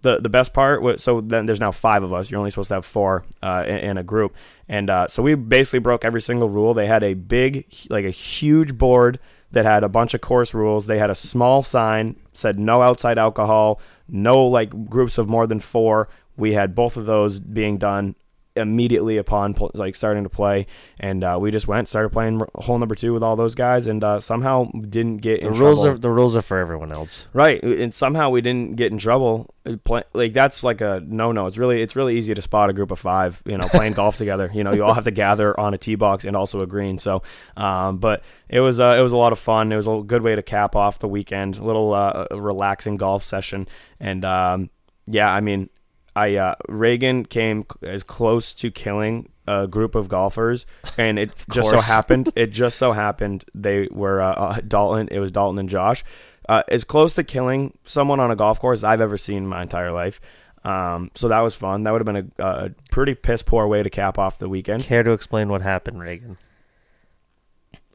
The, 0.00 0.20
the 0.20 0.28
best 0.28 0.54
part 0.54 0.80
was 0.80 1.02
so 1.02 1.20
then 1.20 1.46
there's 1.46 1.58
now 1.58 1.72
five 1.72 2.04
of 2.04 2.12
us. 2.12 2.30
You're 2.30 2.38
only 2.38 2.50
supposed 2.50 2.68
to 2.68 2.74
have 2.74 2.86
four 2.86 3.24
uh, 3.42 3.64
in, 3.66 3.78
in, 3.78 3.98
a 3.98 4.04
group, 4.04 4.36
and 4.68 4.88
uh, 4.88 5.08
so 5.08 5.24
we 5.24 5.34
basically 5.34 5.80
broke 5.80 6.04
every 6.04 6.20
single 6.20 6.48
rule. 6.48 6.72
They 6.72 6.86
had 6.86 7.02
a 7.02 7.14
big, 7.14 7.66
like 7.90 8.04
a 8.04 8.10
huge 8.10 8.78
board 8.78 9.18
that 9.52 9.64
had 9.64 9.84
a 9.84 9.88
bunch 9.88 10.14
of 10.14 10.20
course 10.20 10.54
rules. 10.54 10.86
They 10.86 10.98
had 10.98 11.10
a 11.10 11.14
small 11.14 11.62
sign 11.62 12.16
said 12.32 12.58
no 12.58 12.82
outside 12.82 13.18
alcohol, 13.18 13.80
no 14.08 14.44
like 14.44 14.88
groups 14.88 15.18
of 15.18 15.28
more 15.28 15.46
than 15.46 15.60
four. 15.60 16.08
We 16.36 16.52
had 16.52 16.74
both 16.74 16.96
of 16.96 17.06
those 17.06 17.40
being 17.40 17.78
done 17.78 18.14
immediately 18.58 19.16
upon 19.16 19.54
like 19.74 19.94
starting 19.94 20.24
to 20.24 20.28
play, 20.28 20.66
and 21.00 21.24
uh, 21.24 21.38
we 21.40 21.50
just 21.50 21.66
went 21.66 21.88
started 21.88 22.10
playing 22.10 22.40
r- 22.42 22.48
hole 22.56 22.78
number 22.78 22.94
two 22.94 23.12
with 23.14 23.22
all 23.22 23.36
those 23.36 23.54
guys, 23.54 23.86
and 23.86 24.04
uh, 24.04 24.20
somehow 24.20 24.70
didn't 24.72 25.18
get 25.18 25.40
The 25.40 25.46
in 25.48 25.52
rules 25.54 25.80
trouble. 25.80 25.94
are 25.96 25.98
the 25.98 26.10
rules 26.10 26.36
are 26.36 26.42
for 26.42 26.58
everyone 26.58 26.92
else. 26.92 27.26
Right, 27.32 27.62
and 27.62 27.94
somehow 27.94 28.30
we 28.30 28.40
didn't 28.42 28.76
get 28.76 28.92
in 28.92 28.98
trouble. 28.98 29.54
Uh, 29.64 30.02
like 30.12 30.32
that's 30.32 30.62
like 30.62 30.80
a 30.80 31.02
no 31.06 31.32
no. 31.32 31.46
It's 31.46 31.56
really 31.58 31.80
it's 31.82 31.96
really 31.96 32.18
easy 32.18 32.34
to 32.34 32.42
spot 32.42 32.68
a 32.70 32.72
group 32.72 32.90
of 32.90 32.98
five. 32.98 33.42
You 33.46 33.56
know, 33.56 33.68
playing 33.68 33.94
golf 33.94 34.16
together. 34.24 34.50
You 34.52 34.64
know, 34.64 34.72
you 34.72 34.84
all 34.84 34.94
have 34.94 35.04
to 35.04 35.10
gather 35.10 35.58
on 35.58 35.72
a 35.74 35.78
tee 35.78 35.94
box 35.94 36.24
and 36.24 36.36
also 36.36 36.60
a 36.60 36.66
green. 36.66 36.98
So, 36.98 37.22
um, 37.56 37.98
but 37.98 38.22
it 38.48 38.60
was 38.60 38.80
uh, 38.80 38.96
it 38.98 39.02
was 39.02 39.12
a 39.12 39.16
lot 39.16 39.32
of 39.32 39.38
fun. 39.38 39.72
It 39.72 39.76
was 39.76 39.86
a 39.86 40.02
good 40.06 40.22
way 40.22 40.34
to 40.34 40.42
cap 40.42 40.76
off 40.76 40.98
the 40.98 41.08
weekend. 41.08 41.58
A 41.58 41.64
little 41.64 41.92
uh, 41.94 42.26
relaxing 42.32 42.96
golf 42.96 43.22
session, 43.22 43.68
and 44.00 44.24
um, 44.24 44.70
yeah, 45.06 45.30
I 45.32 45.40
mean, 45.40 45.70
I 46.18 46.34
uh, 46.34 46.54
Reagan 46.68 47.24
came 47.24 47.62
c- 47.62 47.86
as 47.88 48.02
close 48.02 48.52
to 48.54 48.70
killing 48.72 49.28
a 49.46 49.68
group 49.68 49.94
of 49.94 50.08
golfers, 50.08 50.66
and 50.96 51.18
it 51.18 51.30
just 51.50 51.70
so 51.70 51.80
happened. 51.80 52.32
It 52.36 52.48
just 52.48 52.76
so 52.78 52.92
happened 52.92 53.44
they 53.54 53.88
were 53.90 54.20
uh, 54.20 54.32
uh, 54.32 54.60
Dalton. 54.66 55.08
It 55.10 55.20
was 55.20 55.30
Dalton 55.30 55.58
and 55.58 55.68
Josh. 55.68 56.04
Uh, 56.48 56.62
as 56.68 56.82
close 56.82 57.14
to 57.14 57.24
killing 57.24 57.76
someone 57.84 58.20
on 58.20 58.30
a 58.30 58.36
golf 58.36 58.58
course 58.58 58.82
I've 58.82 59.00
ever 59.00 59.16
seen 59.16 59.38
in 59.38 59.46
my 59.46 59.62
entire 59.62 59.92
life. 59.92 60.20
Um, 60.64 61.10
so 61.14 61.28
that 61.28 61.40
was 61.40 61.54
fun. 61.54 61.84
That 61.84 61.92
would 61.92 62.00
have 62.00 62.06
been 62.06 62.32
a, 62.38 62.44
a 62.44 62.70
pretty 62.90 63.14
piss 63.14 63.42
poor 63.42 63.66
way 63.68 63.82
to 63.82 63.90
cap 63.90 64.18
off 64.18 64.38
the 64.38 64.48
weekend. 64.48 64.82
Care 64.82 65.02
to 65.02 65.12
explain 65.12 65.50
what 65.50 65.62
happened, 65.62 66.00
Reagan? 66.00 66.36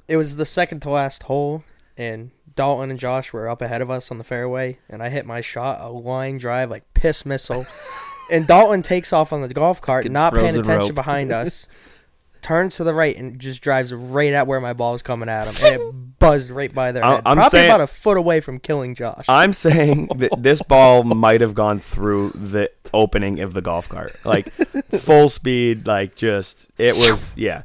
It 0.07 0.17
was 0.17 0.37
the 0.37 0.45
second 0.45 0.81
to 0.81 0.89
last 0.89 1.23
hole, 1.23 1.63
and 1.97 2.31
Dalton 2.55 2.89
and 2.89 2.99
Josh 2.99 3.33
were 3.33 3.49
up 3.49 3.61
ahead 3.61 3.81
of 3.81 3.89
us 3.89 4.11
on 4.11 4.17
the 4.17 4.23
fairway, 4.23 4.79
and 4.89 5.01
I 5.01 5.09
hit 5.09 5.25
my 5.25 5.41
shot, 5.41 5.81
a 5.81 5.89
line 5.89 6.37
drive, 6.37 6.69
like 6.69 6.93
piss 6.93 7.25
missile. 7.25 7.65
and 8.33 8.45
Dalton 8.47 8.81
takes 8.81 9.13
off 9.13 9.31
on 9.31 9.41
the 9.41 9.47
golf 9.53 9.81
cart, 9.81 10.09
not 10.09 10.33
paying 10.33 10.45
frozen 10.45 10.61
attention 10.61 10.87
rope. 10.87 10.95
behind 10.95 11.31
us, 11.41 11.67
turns 12.41 12.75
to 12.77 12.83
the 12.83 12.93
right, 12.93 13.15
and 13.15 13.39
just 13.39 13.61
drives 13.61 13.93
right 13.93 14.33
at 14.33 14.47
where 14.47 14.59
my 14.59 14.73
ball 14.73 14.91
was 14.91 15.01
coming 15.01 15.29
at 15.29 15.47
him. 15.47 15.55
And 15.73 15.81
it 15.81 16.19
buzzed 16.19 16.51
right 16.51 16.73
by 16.73 16.91
their 16.91 17.03
I- 17.05 17.15
head. 17.15 17.21
I'm 17.25 17.37
Probably 17.37 17.59
saying- 17.59 17.69
about 17.71 17.81
a 17.81 17.87
foot 17.87 18.17
away 18.17 18.39
from 18.41 18.59
killing 18.59 18.95
Josh. 18.95 19.25
I'm 19.29 19.53
saying 19.53 20.07
that 20.17 20.31
this 20.41 20.61
ball 20.61 21.03
might 21.03 21.39
have 21.41 21.53
gone 21.53 21.79
through 21.79 22.31
the 22.31 22.69
opening 22.93 23.39
of 23.39 23.53
the 23.53 23.61
golf 23.61 23.87
cart, 23.89 24.15
like 24.25 24.49
full 24.51 25.29
speed, 25.29 25.87
like 25.87 26.15
just 26.15 26.69
it 26.77 26.93
was 26.95 27.33
yeah. 27.37 27.63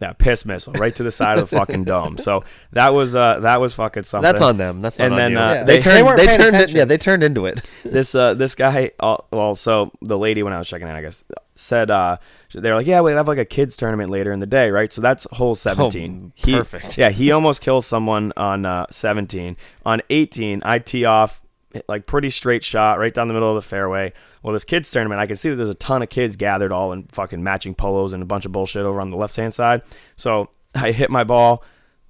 Yeah, 0.00 0.14
piss 0.14 0.46
missile 0.46 0.72
right 0.74 0.94
to 0.96 1.02
the 1.02 1.12
side 1.12 1.38
of 1.38 1.50
the 1.50 1.56
fucking 1.58 1.84
dome. 1.84 2.16
So 2.16 2.42
that 2.72 2.94
was 2.94 3.14
uh 3.14 3.40
that 3.40 3.60
was 3.60 3.74
fucking 3.74 4.04
something. 4.04 4.22
That's 4.22 4.40
on 4.40 4.56
them. 4.56 4.80
That's 4.80 4.98
not 4.98 5.04
and 5.04 5.12
on 5.14 5.18
then 5.18 5.32
you. 5.32 5.38
Uh, 5.38 5.52
Yeah. 5.52 5.64
They 5.64 5.80
turned- 5.80 6.18
they 6.18 6.26
turned 6.26 6.56
it- 6.56 6.70
yeah, 6.70 6.84
they 6.86 6.96
turned 6.96 7.22
into 7.22 7.44
it. 7.44 7.60
This 7.84 8.14
uh 8.14 8.32
this 8.34 8.54
guy 8.54 8.92
uh, 9.00 9.18
well 9.30 9.54
so 9.54 9.92
the 10.00 10.16
lady 10.16 10.42
when 10.42 10.52
I 10.54 10.58
was 10.58 10.68
checking 10.68 10.88
in 10.88 10.94
I 10.94 11.02
guess 11.02 11.22
said 11.54 11.90
uh 11.90 12.16
they 12.54 12.70
were 12.70 12.76
like 12.76 12.86
yeah 12.86 13.02
we 13.02 13.12
have 13.12 13.28
like 13.28 13.36
a 13.36 13.44
kids 13.44 13.76
tournament 13.76 14.08
later 14.08 14.32
in 14.32 14.40
the 14.40 14.46
day 14.46 14.70
right 14.70 14.90
so 14.90 15.02
that's 15.02 15.26
hole 15.32 15.54
17 15.54 16.32
he, 16.34 16.54
perfect. 16.54 16.96
yeah 16.96 17.10
he 17.10 17.30
almost 17.30 17.60
kills 17.60 17.84
someone 17.86 18.32
on 18.38 18.64
uh 18.64 18.86
17 18.90 19.58
on 19.84 20.00
18 20.08 20.62
I 20.64 20.78
tee 20.78 21.04
off 21.04 21.42
like 21.88 22.06
pretty 22.06 22.30
straight 22.30 22.64
shot 22.64 22.98
right 22.98 23.14
down 23.14 23.28
the 23.28 23.34
middle 23.34 23.48
of 23.48 23.54
the 23.54 23.68
fairway 23.68 24.12
well 24.42 24.52
this 24.52 24.64
kids 24.64 24.90
tournament 24.90 25.20
I 25.20 25.26
can 25.26 25.36
see 25.36 25.50
that 25.50 25.56
there's 25.56 25.68
a 25.68 25.74
ton 25.74 26.02
of 26.02 26.08
kids 26.08 26.36
gathered 26.36 26.72
all 26.72 26.92
in 26.92 27.04
fucking 27.04 27.42
matching 27.42 27.74
polos 27.74 28.12
and 28.12 28.22
a 28.22 28.26
bunch 28.26 28.44
of 28.44 28.52
bullshit 28.52 28.84
over 28.84 29.00
on 29.00 29.10
the 29.10 29.16
left 29.16 29.36
hand 29.36 29.54
side 29.54 29.82
so 30.16 30.50
I 30.74 30.92
hit 30.92 31.10
my 31.10 31.24
ball 31.24 31.64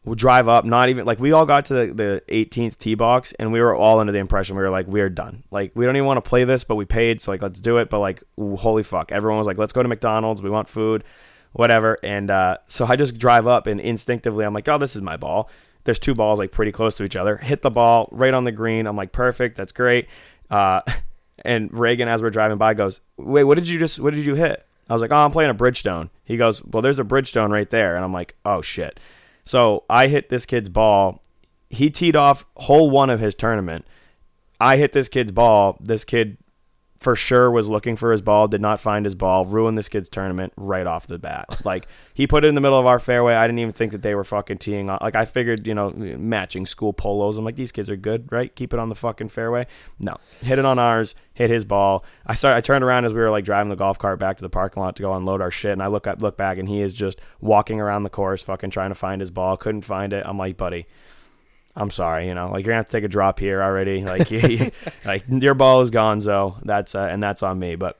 we 0.04 0.16
drive 0.16 0.48
up, 0.48 0.64
not 0.64 0.88
even 0.88 1.04
like 1.04 1.20
we 1.20 1.32
all 1.32 1.44
got 1.44 1.66
to 1.66 1.74
the, 1.74 1.92
the 1.92 2.22
18th 2.28 2.78
tee 2.78 2.94
box 2.94 3.34
and 3.34 3.52
we 3.52 3.60
were 3.60 3.74
all 3.74 4.00
under 4.00 4.12
the 4.12 4.18
impression 4.18 4.56
we 4.56 4.62
were 4.62 4.70
like, 4.70 4.86
we're 4.86 5.10
done. 5.10 5.44
Like, 5.50 5.72
we 5.74 5.84
don't 5.84 5.96
even 5.96 6.06
want 6.06 6.16
to 6.22 6.26
play 6.28 6.44
this, 6.44 6.64
but 6.64 6.76
we 6.76 6.86
paid, 6.86 7.20
so 7.20 7.30
like, 7.30 7.42
let's 7.42 7.60
do 7.60 7.76
it. 7.76 7.90
But 7.90 7.98
like, 7.98 8.22
holy 8.38 8.82
fuck. 8.82 9.12
Everyone 9.12 9.38
was 9.38 9.46
like, 9.46 9.58
let's 9.58 9.74
go 9.74 9.82
to 9.82 9.88
McDonald's. 9.88 10.40
We 10.40 10.48
want 10.48 10.68
food, 10.68 11.04
whatever. 11.52 11.98
And 12.02 12.30
uh, 12.30 12.58
so 12.66 12.86
I 12.86 12.96
just 12.96 13.18
drive 13.18 13.46
up 13.46 13.66
and 13.66 13.78
instinctively 13.78 14.46
I'm 14.46 14.54
like, 14.54 14.68
oh, 14.68 14.78
this 14.78 14.96
is 14.96 15.02
my 15.02 15.18
ball. 15.18 15.50
There's 15.84 15.98
two 15.98 16.14
balls 16.14 16.38
like 16.38 16.52
pretty 16.52 16.72
close 16.72 16.96
to 16.98 17.04
each 17.04 17.16
other. 17.16 17.36
Hit 17.36 17.62
the 17.62 17.70
ball 17.70 18.08
right 18.12 18.34
on 18.34 18.44
the 18.44 18.52
green. 18.52 18.86
I'm 18.86 18.96
like, 18.96 19.12
perfect. 19.12 19.56
That's 19.56 19.72
great. 19.72 20.08
Uh, 20.50 20.82
and 21.44 21.72
Reagan, 21.72 22.08
as 22.08 22.22
we're 22.22 22.30
driving 22.30 22.58
by, 22.58 22.74
goes, 22.74 23.00
wait, 23.16 23.44
what 23.44 23.56
did 23.56 23.68
you 23.68 23.78
just, 23.78 23.98
what 23.98 24.14
did 24.14 24.24
you 24.24 24.34
hit? 24.34 24.66
I 24.88 24.92
was 24.92 25.02
like, 25.02 25.12
oh, 25.12 25.16
I'm 25.16 25.30
playing 25.30 25.50
a 25.50 25.54
Bridgestone. 25.54 26.10
He 26.24 26.36
goes, 26.36 26.64
well, 26.64 26.82
there's 26.82 26.98
a 26.98 27.04
Bridgestone 27.04 27.50
right 27.50 27.70
there. 27.70 27.94
And 27.94 28.04
I'm 28.04 28.12
like, 28.12 28.34
oh, 28.44 28.60
shit. 28.60 28.98
So 29.44 29.84
I 29.88 30.08
hit 30.08 30.28
this 30.28 30.46
kid's 30.46 30.68
ball. 30.68 31.22
He 31.68 31.90
teed 31.90 32.16
off 32.16 32.44
hole 32.56 32.90
one 32.90 33.08
of 33.08 33.20
his 33.20 33.34
tournament. 33.34 33.86
I 34.58 34.76
hit 34.76 34.92
this 34.92 35.08
kid's 35.08 35.32
ball. 35.32 35.78
This 35.80 36.04
kid 36.04 36.36
for 37.00 37.16
sure 37.16 37.50
was 37.50 37.70
looking 37.70 37.96
for 37.96 38.12
his 38.12 38.20
ball, 38.20 38.46
did 38.46 38.60
not 38.60 38.78
find 38.78 39.06
his 39.06 39.14
ball, 39.14 39.46
ruined 39.46 39.78
this 39.78 39.88
kid's 39.88 40.10
tournament 40.10 40.52
right 40.56 40.86
off 40.86 41.06
the 41.06 41.18
bat. 41.18 41.46
Like 41.70 41.86
he 42.14 42.26
put 42.26 42.44
it 42.44 42.48
in 42.48 42.54
the 42.54 42.60
middle 42.60 42.78
of 42.78 42.86
our 42.86 42.98
fairway. 42.98 43.34
I 43.34 43.46
didn't 43.46 43.60
even 43.60 43.72
think 43.72 43.92
that 43.92 44.02
they 44.02 44.14
were 44.14 44.24
fucking 44.24 44.58
teeing 44.58 44.90
off. 44.90 45.00
Like 45.02 45.14
I 45.14 45.24
figured, 45.24 45.66
you 45.66 45.74
know, 45.74 45.90
matching 45.90 46.66
school 46.66 46.92
polos. 46.92 47.36
I'm 47.36 47.44
like, 47.44 47.54
these 47.54 47.70
kids 47.70 47.88
are 47.90 47.96
good, 47.96 48.30
right? 48.32 48.52
Keep 48.54 48.72
it 48.72 48.80
on 48.80 48.88
the 48.88 48.94
fucking 48.94 49.28
fairway. 49.28 49.66
No, 50.00 50.16
hit 50.40 50.58
it 50.58 50.64
on 50.64 50.78
ours. 50.78 51.14
Hit 51.34 51.48
his 51.48 51.64
ball. 51.64 52.04
I 52.26 52.34
started. 52.34 52.56
I 52.56 52.60
turned 52.60 52.82
around 52.82 53.04
as 53.04 53.14
we 53.14 53.20
were 53.20 53.30
like 53.30 53.44
driving 53.44 53.68
the 53.68 53.76
golf 53.76 53.98
cart 53.98 54.18
back 54.18 54.38
to 54.38 54.42
the 54.42 54.50
parking 54.50 54.82
lot 54.82 54.96
to 54.96 55.02
go 55.02 55.14
unload 55.14 55.40
our 55.40 55.50
shit, 55.50 55.72
and 55.72 55.82
I 55.82 55.86
look 55.86 56.06
up, 56.06 56.20
look 56.20 56.36
back, 56.36 56.58
and 56.58 56.68
he 56.68 56.80
is 56.80 56.92
just 56.92 57.20
walking 57.40 57.80
around 57.80 58.02
the 58.02 58.10
course, 58.10 58.42
fucking 58.42 58.70
trying 58.70 58.90
to 58.90 58.96
find 58.96 59.20
his 59.20 59.30
ball. 59.30 59.56
Couldn't 59.56 59.82
find 59.82 60.12
it. 60.12 60.24
I'm 60.26 60.38
like, 60.38 60.56
buddy. 60.56 60.86
I'm 61.80 61.90
sorry, 61.90 62.26
you 62.28 62.34
know, 62.34 62.50
like 62.50 62.64
you're 62.66 62.72
gonna 62.72 62.76
have 62.76 62.88
to 62.88 62.96
take 62.96 63.04
a 63.04 63.08
drop 63.08 63.38
here 63.38 63.62
already. 63.62 64.04
Like, 64.04 64.30
you- 64.30 64.70
like 65.04 65.24
your 65.28 65.54
ball 65.54 65.80
is 65.80 65.90
gone, 65.90 66.20
so 66.20 66.56
that's 66.64 66.94
uh, 66.94 67.08
and 67.10 67.22
that's 67.22 67.42
on 67.42 67.58
me. 67.58 67.74
But 67.76 67.98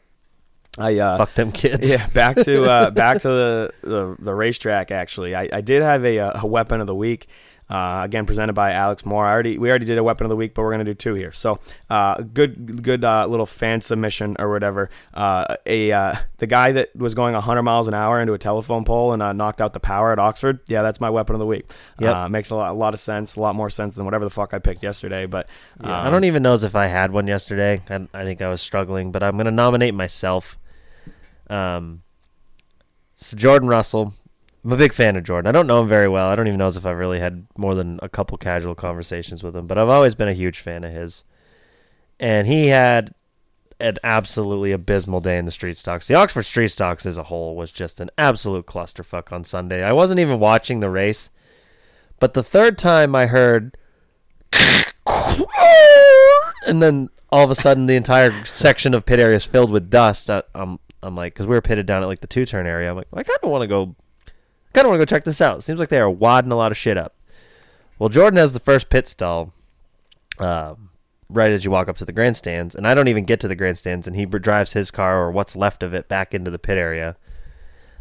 I 0.78 0.98
uh, 0.98 1.19
Fuck 1.19 1.35
them 1.35 1.51
kids. 1.51 1.90
Yeah, 1.90 2.07
back 2.09 2.36
to 2.36 2.65
uh, 2.70 2.90
back 3.02 3.19
to 3.23 3.28
the, 3.28 3.73
the 3.82 4.16
the 4.19 4.35
racetrack. 4.35 4.90
Actually, 4.90 5.35
I, 5.35 5.48
I 5.52 5.61
did 5.62 5.82
have 5.82 6.05
a, 6.05 6.19
uh, 6.19 6.40
a 6.43 6.47
weapon 6.47 6.81
of 6.81 6.86
the 6.86 6.94
week. 6.94 7.27
Uh, 7.71 8.03
again, 8.03 8.27
presented 8.27 8.53
by 8.53 8.73
Alex 8.73 9.07
Moore. 9.07 9.25
I 9.25 9.31
already 9.31 9.57
we 9.57 9.71
already 9.71 9.87
did 9.87 9.97
a 9.97 10.03
weapon 10.03 10.25
of 10.25 10.29
the 10.29 10.37
week, 10.37 10.55
but 10.55 10.63
we're 10.63 10.73
gonna 10.73 10.85
do 10.85 10.95
two 10.95 11.15
here. 11.15 11.31
So, 11.31 11.61
uh, 11.89 12.21
good 12.23 12.83
good 12.83 13.05
uh, 13.05 13.27
little 13.27 13.47
fan 13.47 13.81
submission 13.81 14.37
or 14.41 14.51
whatever. 14.51 14.91
Uh, 15.15 15.57
a 15.67 15.93
uh, 15.93 16.15
the 16.39 16.47
guy 16.49 16.73
that 16.73 16.95
was 16.97 17.15
going 17.15 17.35
100 17.35 17.63
miles 17.63 17.87
an 17.87 17.95
hour 17.95 18.21
into 18.21 18.33
a 18.33 18.39
telephone 18.39 18.85
pole 18.85 19.13
and 19.13 19.23
uh, 19.23 19.33
knocked 19.33 19.61
out 19.61 19.73
the 19.73 19.81
power 19.81 20.11
at 20.11 20.19
Oxford. 20.19 20.61
Yeah, 20.67 20.83
that's 20.83 21.01
my 21.01 21.11
weapon 21.11 21.35
of 21.37 21.39
the 21.39 21.47
week. 21.47 21.67
Yep. 22.01 22.15
Uh, 22.15 22.29
makes 22.29 22.51
a 22.51 22.57
lot, 22.57 22.71
a 22.71 22.75
lot 22.75 22.93
of 22.93 23.01
sense, 23.01 23.37
a 23.37 23.41
lot 23.41 23.55
more 23.55 23.71
sense 23.71 23.95
than 23.95 24.05
whatever 24.05 24.25
the 24.25 24.31
fuck 24.31 24.53
I 24.53 24.59
picked 24.59 24.83
yesterday. 24.83 25.27
But 25.27 25.49
Yeah, 25.83 26.01
I 26.01 26.07
um, 26.07 26.13
don't 26.13 26.25
even 26.25 26.43
know 26.43 26.55
if 26.55 26.75
I 26.75 26.87
had 26.87 27.13
one 27.13 27.27
yesterday. 27.27 27.81
I, 27.89 28.09
I 28.13 28.25
think 28.25 28.43
I 28.43 28.49
was 28.49 28.61
struggling, 28.61 29.13
but 29.13 29.23
I'm 29.23 29.37
going 29.37 29.47
to 29.47 29.53
nominate 29.53 29.95
myself. 29.95 30.59
Um, 31.49 32.03
so 33.15 33.37
Jordan 33.37 33.69
Russell, 33.69 34.15
I'm 34.65 34.73
a 34.73 34.77
big 34.77 34.93
fan 34.93 35.16
of 35.16 35.24
Jordan. 35.24 35.49
I 35.49 35.53
don't 35.53 35.66
know 35.66 35.81
him 35.81 35.89
very 35.89 36.09
well. 36.09 36.28
I 36.28 36.37
don't 36.37 36.47
even 36.47 36.59
know 36.59 36.69
if 36.69 36.85
I've 36.85 36.99
really 36.99 37.20
had 37.20 37.47
more 37.57 37.74
than 37.74 37.99
a 38.03 38.09
couple 38.09 38.37
casual 38.37 38.74
conversations 38.74 39.43
with 39.43 39.57
him, 39.57 39.66
but 39.66 39.78
I've 39.78 39.89
always 39.89 40.15
been 40.15 40.28
a 40.28 40.35
huge 40.35 40.61
fan 40.61 40.85
of 40.85 40.93
his. 40.93 41.24
And 42.19 42.47
he 42.47 42.66
had 42.66 43.15
an 43.81 43.97
absolutely 44.05 44.73
abysmal 44.73 45.20
day 45.20 45.39
in 45.39 45.47
the 45.47 45.51
street 45.51 45.78
stocks. 45.78 46.07
The 46.07 46.15
Oxford 46.15 46.43
street 46.43 46.69
stocks 46.69 47.07
as 47.07 47.16
a 47.16 47.24
whole 47.24 47.57
was 47.57 47.73
just 47.73 48.01
an 48.01 48.11
absolute 48.19 48.66
clusterfuck 48.66 49.32
on 49.32 49.45
Sunday. 49.45 49.82
I 49.82 49.95
wasn't 49.95 50.20
even 50.20 50.39
watching 50.39 50.81
the 50.81 50.91
race, 50.91 51.31
but 52.19 52.35
the 52.35 52.43
third 52.43 52.77
time 52.77 53.15
I 53.15 53.27
heard 53.27 53.78
and 56.66 56.82
then 56.82 57.09
all 57.31 57.45
of 57.45 57.51
a 57.51 57.55
sudden 57.55 57.87
the 57.87 57.95
entire 57.95 58.45
section 58.45 58.93
of 58.93 59.07
pit 59.07 59.19
area 59.19 59.37
is 59.37 59.45
filled 59.45 59.70
with 59.70 59.89
dust. 59.89 60.28
I, 60.28 60.43
I'm 60.55 60.78
I'm 61.03 61.16
like, 61.16 61.32
because 61.32 61.47
we 61.47 61.55
were 61.55 61.62
pitted 61.62 61.87
down 61.87 62.03
at 62.03 62.07
like 62.07 62.20
the 62.20 62.27
two 62.27 62.45
turn 62.45 62.66
area. 62.66 62.91
I'm 62.91 62.97
like, 62.97 63.07
I 63.12 63.23
kind 63.23 63.39
of 63.43 63.51
want 63.51 63.62
to 63.62 63.69
go, 63.69 63.97
kind 64.73 64.87
of 64.87 64.91
want 64.91 65.01
to 65.01 65.07
go 65.07 65.17
check 65.17 65.25
this 65.25 65.41
out. 65.41 65.65
Seems 65.65 65.81
like 65.81 65.89
they 65.89 65.99
are 66.01 66.11
wadding 66.11 66.53
a 66.53 66.57
lot 66.57 66.71
of 66.73 66.79
shit 66.79 66.97
up. 66.97 67.15
Well, 67.99 68.09
Jordan 68.09 68.39
has 68.39 68.53
the 68.53 68.61
first 68.61 68.89
pit 68.91 69.09
stall, 69.09 69.53
um, 70.39 70.91
right 71.29 71.51
as 71.51 71.65
you 71.65 71.71
walk 71.71 71.89
up 71.89 71.97
to 71.99 72.05
the 72.05 72.13
grandstands, 72.13 72.75
and 72.75 72.87
I 72.87 72.95
don't 72.95 73.09
even 73.09 73.25
get 73.25 73.41
to 73.41 73.49
the 73.49 73.55
grandstands, 73.57 74.07
and 74.07 74.17
he 74.17 74.25
drives 74.25 74.73
his 74.73 74.91
car 74.91 75.23
or 75.23 75.31
what's 75.31 75.55
left 75.55 75.83
of 75.83 75.93
it 75.95 76.09
back 76.09 76.35
into 76.35 76.51
the 76.51 76.59
pit 76.59 76.79
area, 76.79 77.17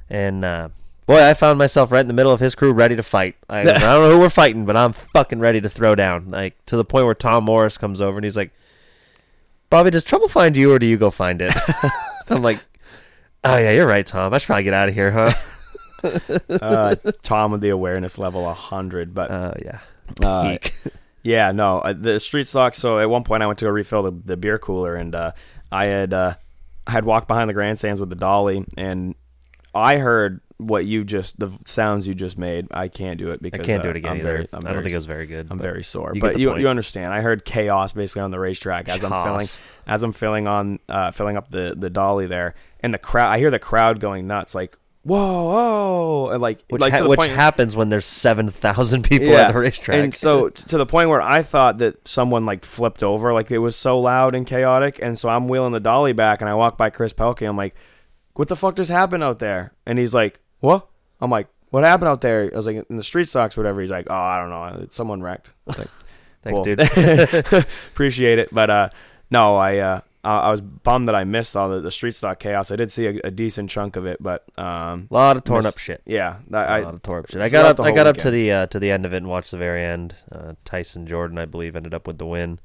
and. 0.10 0.44
uh 0.46 0.70
Boy, 1.06 1.24
I 1.28 1.34
found 1.34 1.58
myself 1.58 1.92
right 1.92 2.02
in 2.02 2.08
the 2.08 2.14
middle 2.14 2.32
of 2.32 2.40
his 2.40 2.54
crew, 2.54 2.72
ready 2.72 2.96
to 2.96 3.02
fight. 3.02 3.36
I, 3.50 3.62
I 3.62 3.64
don't 3.64 3.80
know 3.82 4.12
who 4.14 4.20
we're 4.20 4.30
fighting, 4.30 4.66
but 4.68 4.78
I'm 4.78 4.94
fucking 4.94 5.40
ready 5.40 5.60
to 5.60 5.68
throw 5.68 5.96
down. 5.96 6.30
Like 6.30 6.64
to 6.68 6.78
the 6.78 6.86
point 6.86 7.06
where 7.06 7.16
Tom 7.16 7.46
Morris 7.46 7.80
comes 7.80 8.00
over 8.00 8.20
and 8.20 8.24
he's 8.24 8.38
like, 8.38 8.52
"Bobby, 9.72 9.90
does 9.90 10.04
trouble 10.04 10.28
find 10.28 10.56
you, 10.56 10.72
or 10.72 10.78
do 10.78 10.86
you 10.86 10.98
go 10.98 11.10
find 11.10 11.42
it?" 11.42 11.52
I'm 12.30 12.44
like, 12.44 12.60
"Oh 13.44 13.58
yeah, 13.58 13.72
you're 13.72 13.88
right, 13.88 14.06
Tom. 14.06 14.36
I 14.36 14.38
should 14.38 14.46
probably 14.46 14.66
get 14.66 14.76
out 14.76 14.88
of 14.88 14.94
here, 14.94 15.10
huh?" 15.10 15.34
uh, 16.62 16.96
Tom 17.22 17.52
with 17.52 17.62
the 17.62 17.70
awareness 17.70 18.18
level 18.18 18.44
100, 18.44 19.14
but 19.14 19.32
uh, 19.32 19.54
yeah, 19.62 19.80
uh, 20.24 20.58
yeah, 21.24 21.52
no, 21.52 21.80
uh, 21.80 21.94
the 21.94 22.20
street 22.20 22.48
stock. 22.48 22.76
So 22.76 23.00
at 23.00 23.10
one 23.10 23.24
point, 23.24 23.44
I 23.44 23.48
went 23.48 23.60
to 23.60 23.66
go 23.66 23.72
refill 23.72 24.04
the, 24.04 24.12
the 24.12 24.38
beer 24.38 24.58
cooler, 24.58 24.96
and 24.96 25.14
uh, 25.16 25.32
I 25.72 25.86
had 25.86 26.14
uh, 26.14 26.36
I 26.88 26.92
had 26.92 27.06
walked 27.06 27.28
behind 27.28 27.50
the 27.50 27.54
grandstands 27.54 28.00
with 28.00 28.10
the 28.10 28.16
dolly, 28.16 28.66
and 28.78 29.16
I 29.74 29.98
heard 29.98 30.42
what 30.58 30.86
you 30.86 31.06
just 31.06 31.40
the 31.40 31.50
sounds 31.66 32.08
you 32.08 32.14
just 32.14 32.38
made. 32.38 32.68
I 32.72 32.90
can't 32.90 33.18
do 33.18 33.30
it 33.30 33.42
because 33.42 33.62
I 33.62 33.64
can't 33.64 33.82
do 33.82 33.90
uh, 33.90 33.92
it 33.92 33.98
again 33.98 34.12
I'm 34.12 34.18
either. 34.18 34.32
Very, 34.34 34.48
I'm 34.52 34.60
I 34.60 34.62
don't 34.62 34.74
very 34.74 34.84
think 34.84 34.94
it 34.94 34.98
was 34.98 35.06
very 35.06 35.26
good, 35.26 35.48
I'm 35.50 35.60
very 35.60 35.84
sore, 35.84 36.12
you 36.14 36.22
but 36.22 36.38
you 36.38 36.50
point. 36.50 36.62
you 36.62 36.68
understand. 36.68 37.14
I 37.14 37.22
heard 37.22 37.46
chaos 37.46 37.94
basically 37.94 38.24
on 38.24 38.32
the 38.32 38.40
racetrack 38.40 38.90
as 38.90 39.04
I'm 39.04 39.24
filling 39.24 39.48
as 39.88 40.04
I'm 40.04 40.12
filling 40.12 40.48
on 40.48 40.80
uh, 40.90 41.12
filling 41.12 41.38
up 41.38 41.50
the 41.50 41.76
the 41.78 41.90
dolly 41.90 42.28
there, 42.28 42.56
and 42.82 42.94
the 42.94 42.98
crowd. 42.98 43.34
I 43.34 43.40
hear 43.40 43.52
the 43.52 43.60
crowd 43.60 44.00
going 44.00 44.28
nuts, 44.28 44.54
like 44.54 44.78
whoa, 45.04 45.44
whoa, 45.50 46.30
and 46.30 46.42
like 46.42 46.64
Which, 46.70 46.82
like 46.82 46.94
ha- 46.94 47.08
which 47.08 47.20
point, 47.20 47.32
happens 47.32 47.76
when 47.76 47.90
there's 47.90 48.06
seven 48.06 48.50
thousand 48.50 49.04
people 49.04 49.36
at 49.36 49.54
the 49.54 49.60
racetrack. 49.60 49.98
and 49.98 50.14
so 50.14 50.50
to 50.70 50.78
the 50.78 50.86
point 50.86 51.10
where 51.10 51.22
I 51.22 51.42
thought 51.44 51.80
that 51.80 52.08
someone 52.08 52.46
like 52.46 52.66
flipped 52.66 53.04
over, 53.04 53.34
like 53.34 53.52
it 53.52 53.60
was 53.60 53.76
so 53.76 54.00
loud 54.00 54.36
and 54.36 54.46
chaotic, 54.46 55.00
and 55.02 55.18
so 55.18 55.30
I'm 55.30 55.48
wheeling 55.48 55.74
the 55.74 55.80
dolly 55.80 56.14
back, 56.14 56.42
and 56.42 56.50
I 56.50 56.56
walk 56.56 56.78
by 56.78 56.90
Chris 56.90 57.14
Pelkey. 57.14 57.48
I'm 57.48 57.58
like, 57.58 57.76
"What 58.34 58.48
the 58.48 58.56
fuck 58.56 58.76
just 58.76 58.92
happened 58.92 59.24
out 59.24 59.40
there?" 59.40 59.74
And 59.86 59.98
he's 60.00 60.14
like, 60.14 60.40
"What?" 60.60 60.88
I'm 61.22 61.32
like, 61.32 61.48
"What 61.70 61.84
happened 61.84 62.10
out 62.10 62.22
there?" 62.22 62.50
I 62.54 62.56
was 62.56 62.66
like, 62.66 62.86
"In 62.90 62.96
the 62.96 63.04
street 63.04 63.28
stocks, 63.28 63.58
or 63.58 63.62
whatever." 63.62 63.82
He's 63.82 63.92
like, 63.92 64.08
"Oh, 64.10 64.14
I 64.16 64.38
don't 64.40 64.50
know. 64.50 64.88
Someone 64.90 65.22
wrecked." 65.22 65.50
I 65.50 65.70
was 65.70 65.78
like, 65.80 65.88
Thanks, 66.42 66.62
dude. 66.62 66.80
Appreciate 67.92 68.40
it, 68.40 68.48
but 68.54 68.70
uh, 68.70 68.90
no, 69.30 69.56
I 69.58 69.78
uh, 69.80 70.02
I 70.24 70.40
I 70.40 70.50
was 70.52 70.62
bummed 70.62 71.08
that 71.08 71.16
I 71.16 71.24
missed 71.24 71.56
all 71.56 71.70
the, 71.70 71.80
the 71.80 71.92
street 71.92 72.14
stock 72.16 72.40
chaos. 72.40 72.72
I 72.72 72.76
did 72.76 72.92
see 72.92 73.08
a, 73.08 73.20
a 73.26 73.32
decent 73.32 73.70
chunk 73.70 73.96
of 73.96 74.06
it, 74.06 74.22
but 74.22 74.44
um, 74.58 75.08
a 75.10 75.14
lot 75.14 75.38
of 75.38 75.44
torn 75.44 75.60
missed- 75.64 75.76
up 75.76 75.78
shit. 75.80 76.02
Yeah, 76.06 76.38
a 76.52 76.58
I, 76.58 76.80
lot 76.82 76.94
of 76.94 77.04
torn 77.04 77.20
up 77.24 77.30
shit. 77.30 77.42
I 77.42 77.50
got 77.50 77.66
up. 77.66 77.80
I 77.80 77.84
whole 77.90 77.96
got 77.96 78.08
up 78.08 78.18
to 78.18 78.32
the 78.32 78.52
uh, 78.52 78.66
to 78.68 78.80
the 78.80 78.92
end 78.92 79.06
of 79.06 79.14
it 79.14 79.18
and 79.18 79.28
watched 79.28 79.52
the 79.52 79.58
very 79.58 79.84
end. 79.84 80.16
Uh, 80.32 80.54
Tyson 80.66 81.06
Jordan, 81.08 81.38
I 81.38 81.46
believe, 81.46 81.76
ended 81.76 81.94
up 81.94 82.06
with 82.08 82.18
the 82.18 82.26
win 82.26 82.60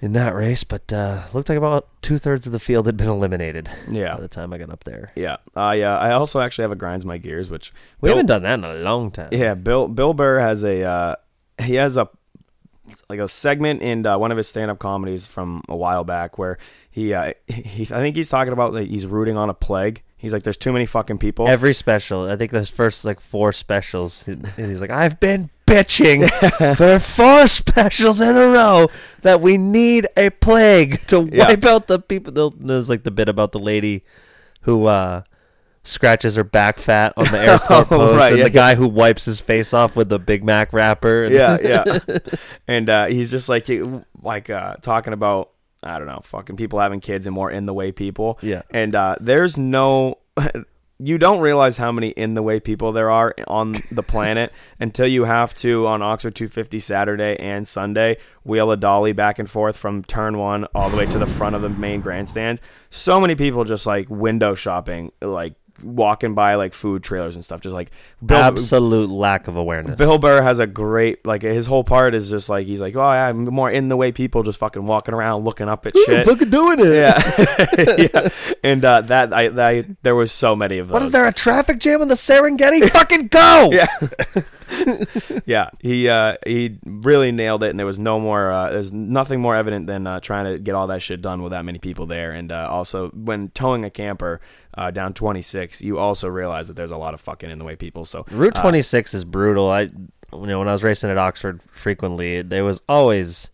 in 0.00 0.12
that 0.14 0.34
race, 0.34 0.64
but 0.64 0.92
uh, 0.92 1.22
looked 1.32 1.48
like 1.48 1.58
about 1.58 1.88
two 2.02 2.18
thirds 2.18 2.44
of 2.46 2.52
the 2.52 2.58
field 2.58 2.86
had 2.86 2.96
been 2.96 3.08
eliminated. 3.08 3.68
Yeah. 3.88 4.16
by 4.16 4.20
the 4.22 4.28
time 4.28 4.52
I 4.52 4.58
got 4.58 4.70
up 4.70 4.84
there. 4.84 5.12
Yeah, 5.14 5.36
I 5.54 5.80
uh, 5.82 5.96
I 5.98 6.10
also 6.12 6.40
actually 6.40 6.62
have 6.62 6.72
a 6.72 6.76
grinds 6.76 7.04
my 7.04 7.18
gears, 7.18 7.50
which 7.50 7.72
We 8.00 8.08
Bill- 8.08 8.16
haven't 8.16 8.26
done 8.26 8.42
that 8.42 8.54
in 8.54 8.64
a 8.64 8.74
long 8.82 9.10
time. 9.10 9.28
Yeah, 9.32 9.54
Bill 9.54 9.88
Bill 9.88 10.12
Burr 10.14 10.38
has 10.40 10.64
a 10.64 10.82
uh, 10.82 11.16
he 11.62 11.74
has 11.76 11.96
a 11.96 12.08
like 13.08 13.18
a 13.20 13.28
segment 13.28 13.82
in 13.82 14.06
uh, 14.06 14.18
one 14.18 14.30
of 14.30 14.36
his 14.36 14.48
stand 14.48 14.70
up 14.70 14.78
comedies 14.78 15.26
from 15.26 15.62
a 15.68 15.76
while 15.76 16.04
back 16.04 16.38
where 16.38 16.58
he 16.90 17.14
uh, 17.14 17.32
he 17.46 17.82
I 17.84 18.00
think 18.00 18.16
he's 18.16 18.28
talking 18.28 18.52
about 18.52 18.72
like 18.74 18.88
he's 18.88 19.06
rooting 19.06 19.36
on 19.36 19.48
a 19.50 19.54
plague. 19.54 20.02
He's 20.16 20.32
like, 20.32 20.44
there's 20.44 20.56
too 20.56 20.72
many 20.72 20.86
fucking 20.86 21.18
people. 21.18 21.48
Every 21.48 21.74
special, 21.74 22.30
I 22.30 22.36
think 22.36 22.52
those 22.52 22.70
first 22.70 23.04
like 23.04 23.18
four 23.20 23.52
specials, 23.52 24.24
he- 24.24 24.36
he's 24.56 24.80
like, 24.80 24.90
I've 24.92 25.18
been 25.18 25.50
bitching 25.66 26.28
for 26.76 27.00
four 27.00 27.48
specials 27.48 28.20
in 28.20 28.36
a 28.36 28.46
row 28.50 28.88
that 29.22 29.40
we 29.40 29.56
need 29.58 30.06
a 30.16 30.30
plague 30.30 31.04
to 31.08 31.28
Yeah. 31.32 31.48
wipe 31.48 31.64
out 31.64 31.88
the 31.88 31.98
people. 31.98 32.50
There's 32.56 32.88
like 32.88 33.02
the 33.02 33.10
bit 33.10 33.28
about 33.28 33.50
the 33.50 33.58
lady 33.58 34.04
who 34.60 34.86
uh, 34.86 35.22
scratches 35.84 36.36
her 36.36 36.44
back 36.44 36.78
fat 36.78 37.12
on 37.16 37.24
the 37.26 37.38
airport 37.46 37.70
Oh, 37.92 37.98
post, 37.98 38.16
right, 38.18 38.28
and 38.32 38.38
yeah, 38.38 38.44
the 38.44 38.50
guy 38.50 38.74
who 38.74 38.86
wipes 38.88 39.24
his 39.24 39.40
face 39.40 39.72
off 39.74 39.96
with 39.96 40.08
the 40.08 40.18
Big 40.18 40.44
Mac 40.44 40.72
wrapper. 40.72 41.24
and- 41.24 41.34
yeah, 41.34 41.58
yeah. 41.62 41.98
and 42.68 42.88
uh, 42.88 43.06
he's 43.06 43.30
just 43.30 43.48
like 43.48 43.66
he- 43.66 43.82
like 44.22 44.48
uh, 44.50 44.74
talking 44.82 45.12
about 45.12 45.50
I 45.84 45.98
don't 45.98 46.06
know, 46.06 46.20
fucking 46.22 46.54
people 46.56 46.78
having 46.78 47.00
kids 47.00 47.26
and 47.26 47.34
more 47.34 47.50
in 47.50 47.66
the 47.66 47.74
way 47.74 47.90
people. 47.90 48.38
Yeah. 48.40 48.62
And 48.70 48.94
uh, 48.94 49.16
there's 49.20 49.58
no. 49.58 50.18
You 50.98 51.18
don't 51.18 51.40
realize 51.40 51.76
how 51.78 51.90
many 51.90 52.10
in 52.10 52.34
the 52.34 52.44
way 52.44 52.60
people 52.60 52.92
there 52.92 53.10
are 53.10 53.34
on 53.48 53.72
the 53.90 54.04
planet 54.04 54.52
until 54.78 55.06
you 55.08 55.24
have 55.24 55.52
to 55.56 55.88
on 55.88 56.00
Oxford 56.00 56.36
250 56.36 56.78
Saturday 56.78 57.34
and 57.40 57.66
Sunday 57.66 58.18
wheel 58.44 58.70
a 58.70 58.76
dolly 58.76 59.10
back 59.12 59.40
and 59.40 59.50
forth 59.50 59.76
from 59.76 60.04
turn 60.04 60.38
one 60.38 60.64
all 60.76 60.90
the 60.90 60.96
way 60.96 61.06
to 61.06 61.18
the 61.18 61.26
front 61.26 61.56
of 61.56 61.62
the 61.62 61.70
main 61.70 62.02
grandstands. 62.02 62.60
So 62.90 63.20
many 63.20 63.34
people 63.34 63.64
just 63.64 63.84
like 63.84 64.08
window 64.10 64.54
shopping, 64.54 65.10
like 65.20 65.54
walking 65.82 66.34
by 66.34 66.54
like 66.56 66.72
food 66.72 67.02
trailers 67.02 67.34
and 67.36 67.44
stuff, 67.44 67.60
just 67.60 67.74
like 67.74 67.90
Bill- 68.24 68.36
Absolute 68.38 69.10
lack 69.10 69.48
of 69.48 69.56
awareness. 69.56 69.96
Bill 69.98 70.18
Burr 70.18 70.42
has 70.42 70.58
a 70.58 70.66
great 70.66 71.26
like 71.26 71.42
his 71.42 71.66
whole 71.66 71.84
part 71.84 72.14
is 72.14 72.30
just 72.30 72.48
like 72.48 72.66
he's 72.66 72.80
like 72.80 72.94
oh 72.96 73.00
yeah 73.12 73.28
I'm 73.28 73.44
more 73.44 73.70
in 73.70 73.88
the 73.88 73.96
way 73.96 74.12
people 74.12 74.42
just 74.42 74.58
fucking 74.58 74.84
walking 74.86 75.14
around 75.14 75.44
looking 75.44 75.68
up 75.68 75.86
at 75.86 75.96
shit 75.96 76.24
fucking 76.26 76.50
doing 76.50 76.80
it. 76.80 76.94
yeah 76.94 78.08
yeah 78.22 78.28
and 78.64 78.84
uh, 78.84 79.00
that 79.02 79.32
I, 79.32 79.46
I 79.78 79.84
there 80.02 80.14
was 80.14 80.32
so 80.32 80.54
many 80.56 80.78
of 80.78 80.88
those 80.88 80.92
What 80.94 81.02
is 81.02 81.12
there 81.12 81.26
a 81.26 81.32
traffic 81.32 81.78
jam 81.78 82.02
in 82.02 82.08
the 82.08 82.14
Serengeti? 82.14 82.88
fucking 82.90 83.28
go! 83.28 83.70
yeah 83.72 83.86
yeah 85.46 85.70
he 85.80 86.08
uh, 86.08 86.36
he 86.46 86.78
really 86.84 87.32
nailed 87.32 87.62
it 87.62 87.70
and 87.70 87.78
there 87.78 87.86
was 87.86 87.98
no 87.98 88.18
more 88.18 88.50
uh, 88.50 88.70
there's 88.70 88.92
nothing 88.92 89.40
more 89.40 89.54
evident 89.54 89.86
than 89.86 90.06
uh, 90.06 90.18
trying 90.20 90.44
to 90.44 90.58
get 90.58 90.74
all 90.74 90.86
that 90.86 91.02
shit 91.02 91.22
done 91.22 91.42
with 91.42 91.52
that 91.52 91.64
many 91.64 91.78
people 91.78 92.06
there 92.06 92.32
and 92.32 92.50
uh, 92.50 92.66
also 92.70 93.10
when 93.10 93.48
towing 93.50 93.84
a 93.84 93.90
camper 93.90 94.40
uh, 94.74 94.90
down 94.90 95.12
26 95.12 95.82
you 95.82 95.98
also 95.98 96.28
realize 96.28 96.68
that 96.68 96.74
there's 96.74 96.90
a 96.90 96.96
lot 96.96 97.14
of 97.14 97.20
fucking 97.20 97.50
in 97.50 97.58
the 97.58 97.64
way 97.64 97.76
people 97.76 98.04
so 98.04 98.24
Route 98.30 98.56
uh, 98.56 98.62
26 98.62 99.14
is 99.14 99.24
brutal. 99.24 99.70
I, 99.70 99.82
you 99.82 99.90
know, 100.32 100.58
when 100.58 100.68
I 100.68 100.72
was 100.72 100.82
racing 100.82 101.10
at 101.10 101.18
Oxford 101.18 101.60
frequently, 101.70 102.42
there 102.42 102.64
was 102.64 102.80
always, 102.88 103.50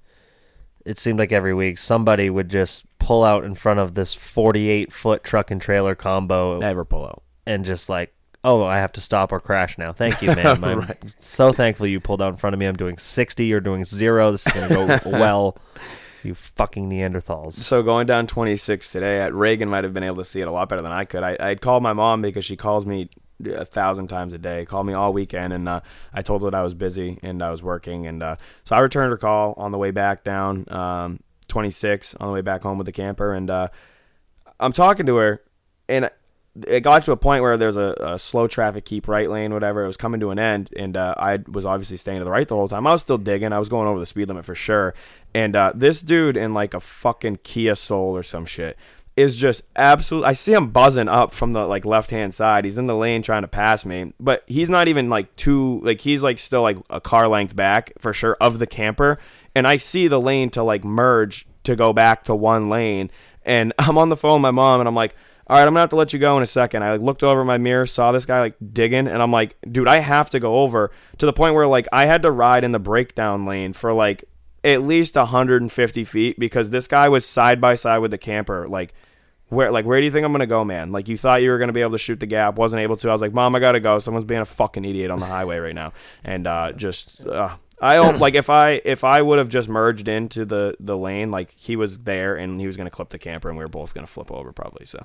it 0.84 0.98
seemed 0.98 1.18
like 1.18 1.32
every 1.32 1.54
week, 1.54 1.78
somebody 1.78 2.30
would 2.30 2.48
just 2.48 2.84
pull 2.98 3.24
out 3.24 3.44
in 3.44 3.54
front 3.54 3.80
of 3.80 3.94
this 3.94 4.14
48 4.14 4.92
foot 4.92 5.24
truck 5.24 5.50
and 5.50 5.60
trailer 5.60 5.94
combo. 5.94 6.58
Never 6.58 6.84
pull 6.84 7.06
out. 7.06 7.22
And 7.46 7.64
just 7.64 7.88
like, 7.88 8.14
oh, 8.48 8.62
I 8.64 8.78
have 8.78 8.92
to 8.92 9.00
stop 9.00 9.30
or 9.32 9.40
crash 9.40 9.76
now. 9.78 9.92
Thank 9.92 10.22
you, 10.22 10.28
man. 10.28 10.46
I'm 10.64 10.78
Right. 10.80 10.98
so 11.18 11.52
thankful 11.52 11.86
you 11.86 12.00
pulled 12.00 12.22
out 12.22 12.30
in 12.32 12.36
front 12.36 12.54
of 12.54 12.60
me. 12.60 12.66
I'm 12.66 12.76
doing 12.76 12.96
60. 12.98 13.44
You're 13.44 13.60
doing 13.60 13.84
zero. 13.84 14.30
This 14.30 14.46
is 14.46 14.52
going 14.52 14.68
to 14.68 15.00
go 15.04 15.10
well. 15.18 15.56
You 16.24 16.34
fucking 16.34 16.88
Neanderthals. 16.90 17.52
So 17.54 17.82
going 17.82 18.06
down 18.06 18.26
26 18.26 18.90
today, 18.90 19.20
at 19.20 19.32
Reagan 19.34 19.68
might 19.68 19.84
have 19.84 19.92
been 19.92 20.02
able 20.02 20.16
to 20.16 20.24
see 20.24 20.40
it 20.40 20.48
a 20.48 20.50
lot 20.50 20.68
better 20.68 20.82
than 20.82 20.92
I 20.92 21.04
could. 21.04 21.22
I, 21.22 21.36
I'd 21.38 21.60
called 21.60 21.82
my 21.82 21.92
mom 21.92 22.22
because 22.22 22.44
she 22.44 22.56
calls 22.56 22.84
me 22.86 23.08
a 23.46 23.64
thousand 23.64 24.08
times 24.08 24.34
a 24.34 24.38
day. 24.38 24.64
Called 24.64 24.86
me 24.86 24.94
all 24.94 25.12
weekend, 25.12 25.52
and 25.52 25.68
uh, 25.68 25.80
I 26.12 26.22
told 26.22 26.42
her 26.42 26.50
that 26.50 26.56
I 26.56 26.62
was 26.64 26.74
busy 26.74 27.20
and 27.22 27.40
I 27.40 27.50
was 27.50 27.62
working, 27.62 28.08
and 28.08 28.20
uh, 28.22 28.36
so 28.64 28.74
I 28.74 28.80
returned 28.80 29.12
her 29.12 29.16
call 29.16 29.54
on 29.56 29.70
the 29.70 29.78
way 29.78 29.92
back 29.92 30.24
down 30.24 30.64
um, 30.72 31.20
26 31.46 32.16
on 32.16 32.26
the 32.26 32.32
way 32.34 32.40
back 32.42 32.62
home 32.64 32.78
with 32.78 32.86
the 32.86 32.92
camper, 32.92 33.32
and 33.32 33.48
uh, 33.48 33.68
I'm 34.58 34.72
talking 34.72 35.06
to 35.06 35.16
her, 35.16 35.40
and 35.88 36.10
it 36.66 36.80
got 36.80 37.04
to 37.04 37.12
a 37.12 37.16
point 37.16 37.42
where 37.42 37.56
there's 37.56 37.76
a, 37.76 37.94
a 38.00 38.18
slow 38.18 38.46
traffic 38.46 38.84
keep 38.84 39.06
right 39.06 39.28
lane, 39.28 39.52
whatever. 39.52 39.84
It 39.84 39.86
was 39.86 39.96
coming 39.96 40.20
to 40.20 40.30
an 40.30 40.38
end, 40.38 40.70
and 40.76 40.96
uh, 40.96 41.14
I 41.16 41.38
was 41.46 41.66
obviously 41.66 41.96
staying 41.96 42.18
to 42.18 42.24
the 42.24 42.30
right 42.30 42.48
the 42.48 42.56
whole 42.56 42.68
time. 42.68 42.86
I 42.86 42.92
was 42.92 43.02
still 43.02 43.18
digging. 43.18 43.52
I 43.52 43.58
was 43.58 43.68
going 43.68 43.86
over 43.86 44.00
the 44.00 44.06
speed 44.06 44.28
limit 44.28 44.44
for 44.44 44.54
sure. 44.54 44.94
And 45.34 45.54
uh, 45.54 45.72
this 45.74 46.00
dude 46.00 46.36
in 46.36 46.54
like 46.54 46.74
a 46.74 46.80
fucking 46.80 47.40
Kia 47.42 47.74
Soul 47.74 48.16
or 48.16 48.22
some 48.22 48.46
shit 48.46 48.76
is 49.18 49.34
just 49.34 49.62
absolute. 49.74 50.24
I 50.24 50.32
see 50.32 50.52
him 50.52 50.70
buzzing 50.70 51.08
up 51.08 51.32
from 51.32 51.52
the 51.52 51.66
like 51.66 51.84
left 51.84 52.10
hand 52.10 52.32
side. 52.34 52.64
He's 52.64 52.78
in 52.78 52.86
the 52.86 52.94
lane 52.94 53.20
trying 53.20 53.42
to 53.42 53.48
pass 53.48 53.84
me, 53.84 54.12
but 54.20 54.44
he's 54.46 54.70
not 54.70 54.86
even 54.86 55.10
like 55.10 55.34
too 55.34 55.80
like 55.82 56.00
he's 56.00 56.22
like 56.22 56.38
still 56.38 56.62
like 56.62 56.78
a 56.88 57.00
car 57.00 57.26
length 57.26 57.56
back 57.56 57.92
for 57.98 58.12
sure 58.12 58.36
of 58.40 58.60
the 58.60 58.66
camper. 58.66 59.18
And 59.54 59.66
I 59.66 59.78
see 59.78 60.06
the 60.06 60.20
lane 60.20 60.50
to 60.50 60.62
like 60.62 60.84
merge 60.84 61.46
to 61.64 61.74
go 61.74 61.92
back 61.92 62.24
to 62.24 62.34
one 62.34 62.68
lane. 62.68 63.10
And 63.44 63.72
I'm 63.78 63.98
on 63.98 64.08
the 64.08 64.16
phone 64.16 64.34
with 64.34 64.42
my 64.42 64.50
mom, 64.50 64.80
and 64.80 64.88
I'm 64.88 64.94
like, 64.94 65.16
all 65.48 65.56
right, 65.56 65.62
I'm 65.62 65.68
gonna 65.68 65.80
have 65.80 65.90
to 65.90 65.96
let 65.96 66.12
you 66.12 66.18
go 66.18 66.36
in 66.36 66.42
a 66.42 66.46
second. 66.46 66.82
I 66.82 66.92
like, 66.92 67.00
looked 67.00 67.22
over 67.22 67.42
my 67.42 67.56
mirror, 67.56 67.86
saw 67.86 68.12
this 68.12 68.26
guy 68.26 68.40
like 68.40 68.56
digging, 68.72 69.06
and 69.06 69.22
I'm 69.22 69.32
like, 69.32 69.56
dude, 69.70 69.88
I 69.88 69.98
have 70.00 70.28
to 70.30 70.40
go 70.40 70.58
over 70.58 70.90
to 71.16 71.26
the 71.26 71.32
point 71.32 71.54
where 71.54 71.66
like 71.66 71.88
I 71.90 72.04
had 72.04 72.22
to 72.22 72.30
ride 72.30 72.64
in 72.64 72.72
the 72.72 72.78
breakdown 72.78 73.46
lane 73.46 73.72
for 73.72 73.94
like 73.94 74.24
at 74.62 74.82
least 74.82 75.16
150 75.16 76.04
feet 76.04 76.38
because 76.38 76.68
this 76.68 76.86
guy 76.86 77.08
was 77.08 77.24
side 77.24 77.60
by 77.60 77.76
side 77.76 77.98
with 77.98 78.10
the 78.10 78.18
camper. 78.18 78.68
Like, 78.68 78.92
where 79.48 79.70
like 79.70 79.86
where 79.86 79.98
do 79.98 80.04
you 80.04 80.12
think 80.12 80.26
I'm 80.26 80.32
gonna 80.32 80.46
go, 80.46 80.64
man? 80.64 80.92
Like 80.92 81.08
you 81.08 81.16
thought 81.16 81.40
you 81.40 81.48
were 81.48 81.58
gonna 81.58 81.72
be 81.72 81.80
able 81.80 81.92
to 81.92 81.98
shoot 81.98 82.20
the 82.20 82.26
gap, 82.26 82.56
wasn't 82.56 82.82
able 82.82 82.96
to. 82.96 83.08
I 83.08 83.12
was 83.12 83.22
like, 83.22 83.32
mom, 83.32 83.54
I 83.54 83.60
gotta 83.60 83.80
go. 83.80 83.98
Someone's 83.98 84.26
being 84.26 84.42
a 84.42 84.44
fucking 84.44 84.84
idiot 84.84 85.10
on 85.10 85.18
the 85.18 85.26
highway 85.26 85.58
right 85.58 85.74
now, 85.74 85.94
and 86.24 86.46
uh, 86.46 86.72
just. 86.72 87.22
Uh, 87.22 87.56
I 87.80 87.94
don't 87.94 88.18
like 88.18 88.34
if 88.34 88.50
I 88.50 88.80
if 88.84 89.04
I 89.04 89.22
would 89.22 89.38
have 89.38 89.48
just 89.48 89.68
merged 89.68 90.08
into 90.08 90.44
the 90.44 90.76
the 90.80 90.96
lane 90.96 91.30
like 91.30 91.52
he 91.56 91.76
was 91.76 91.98
there 91.98 92.36
and 92.36 92.60
he 92.60 92.66
was 92.66 92.76
gonna 92.76 92.90
clip 92.90 93.10
the 93.10 93.18
camper 93.18 93.48
and 93.48 93.56
we 93.56 93.64
were 93.64 93.68
both 93.68 93.94
gonna 93.94 94.06
flip 94.06 94.32
over 94.32 94.52
probably 94.52 94.86
so 94.86 95.04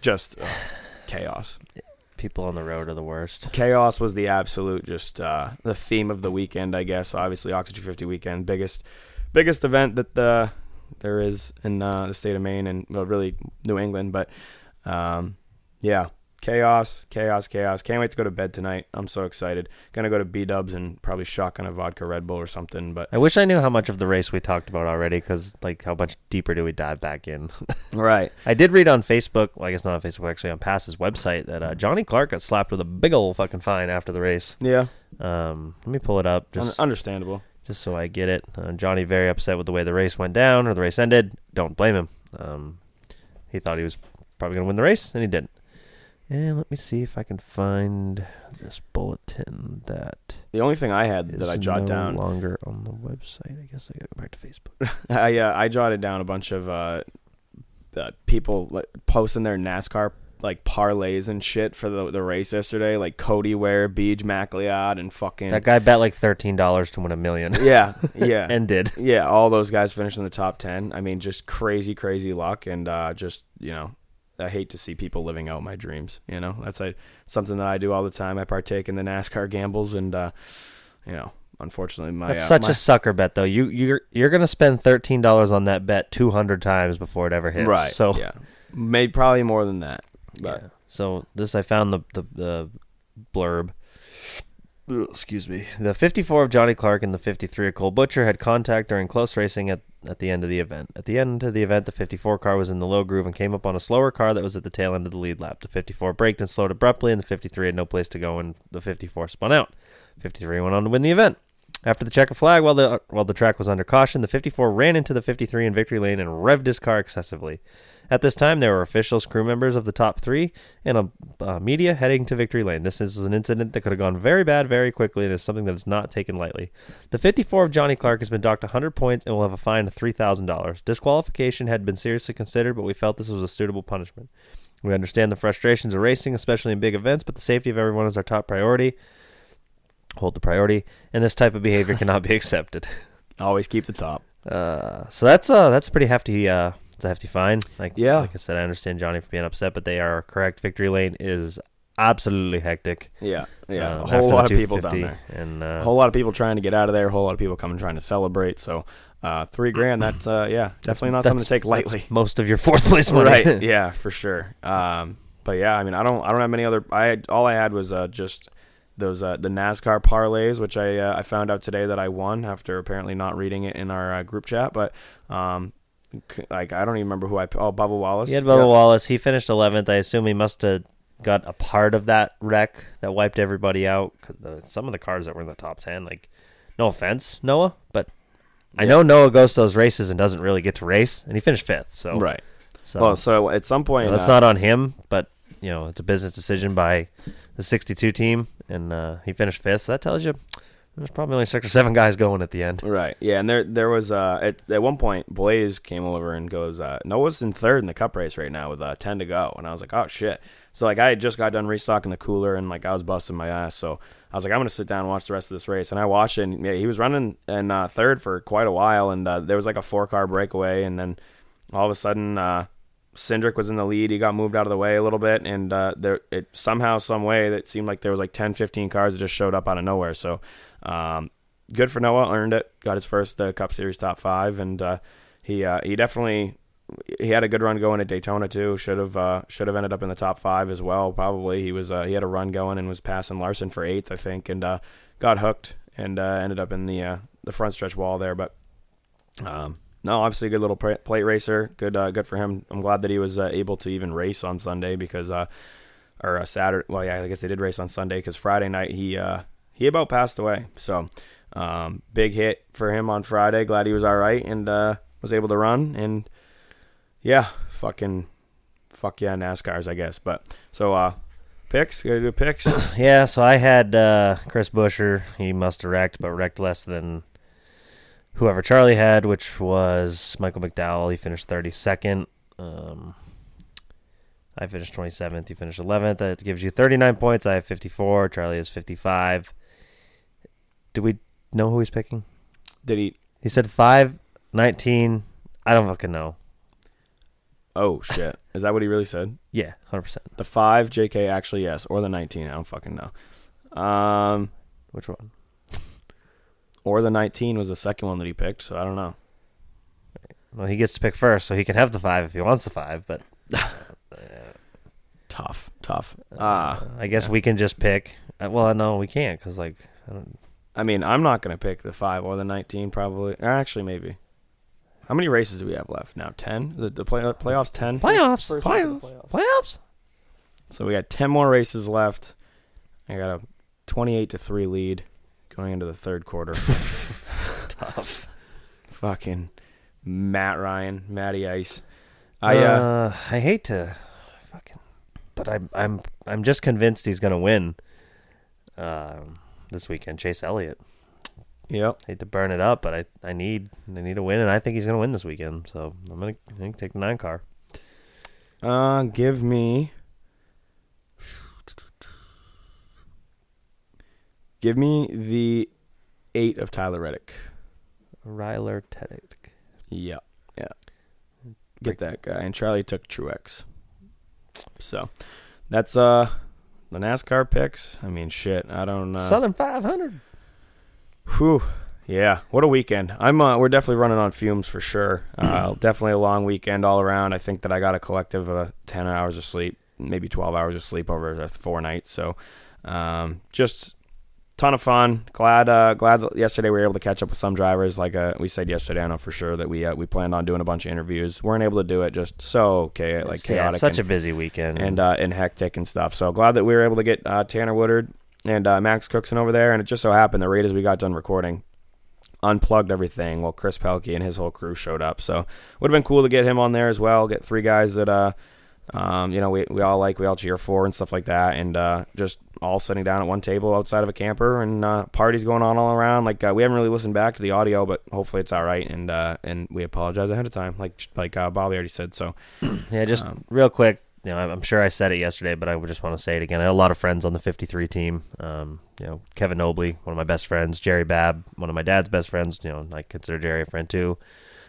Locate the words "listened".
426.88-427.14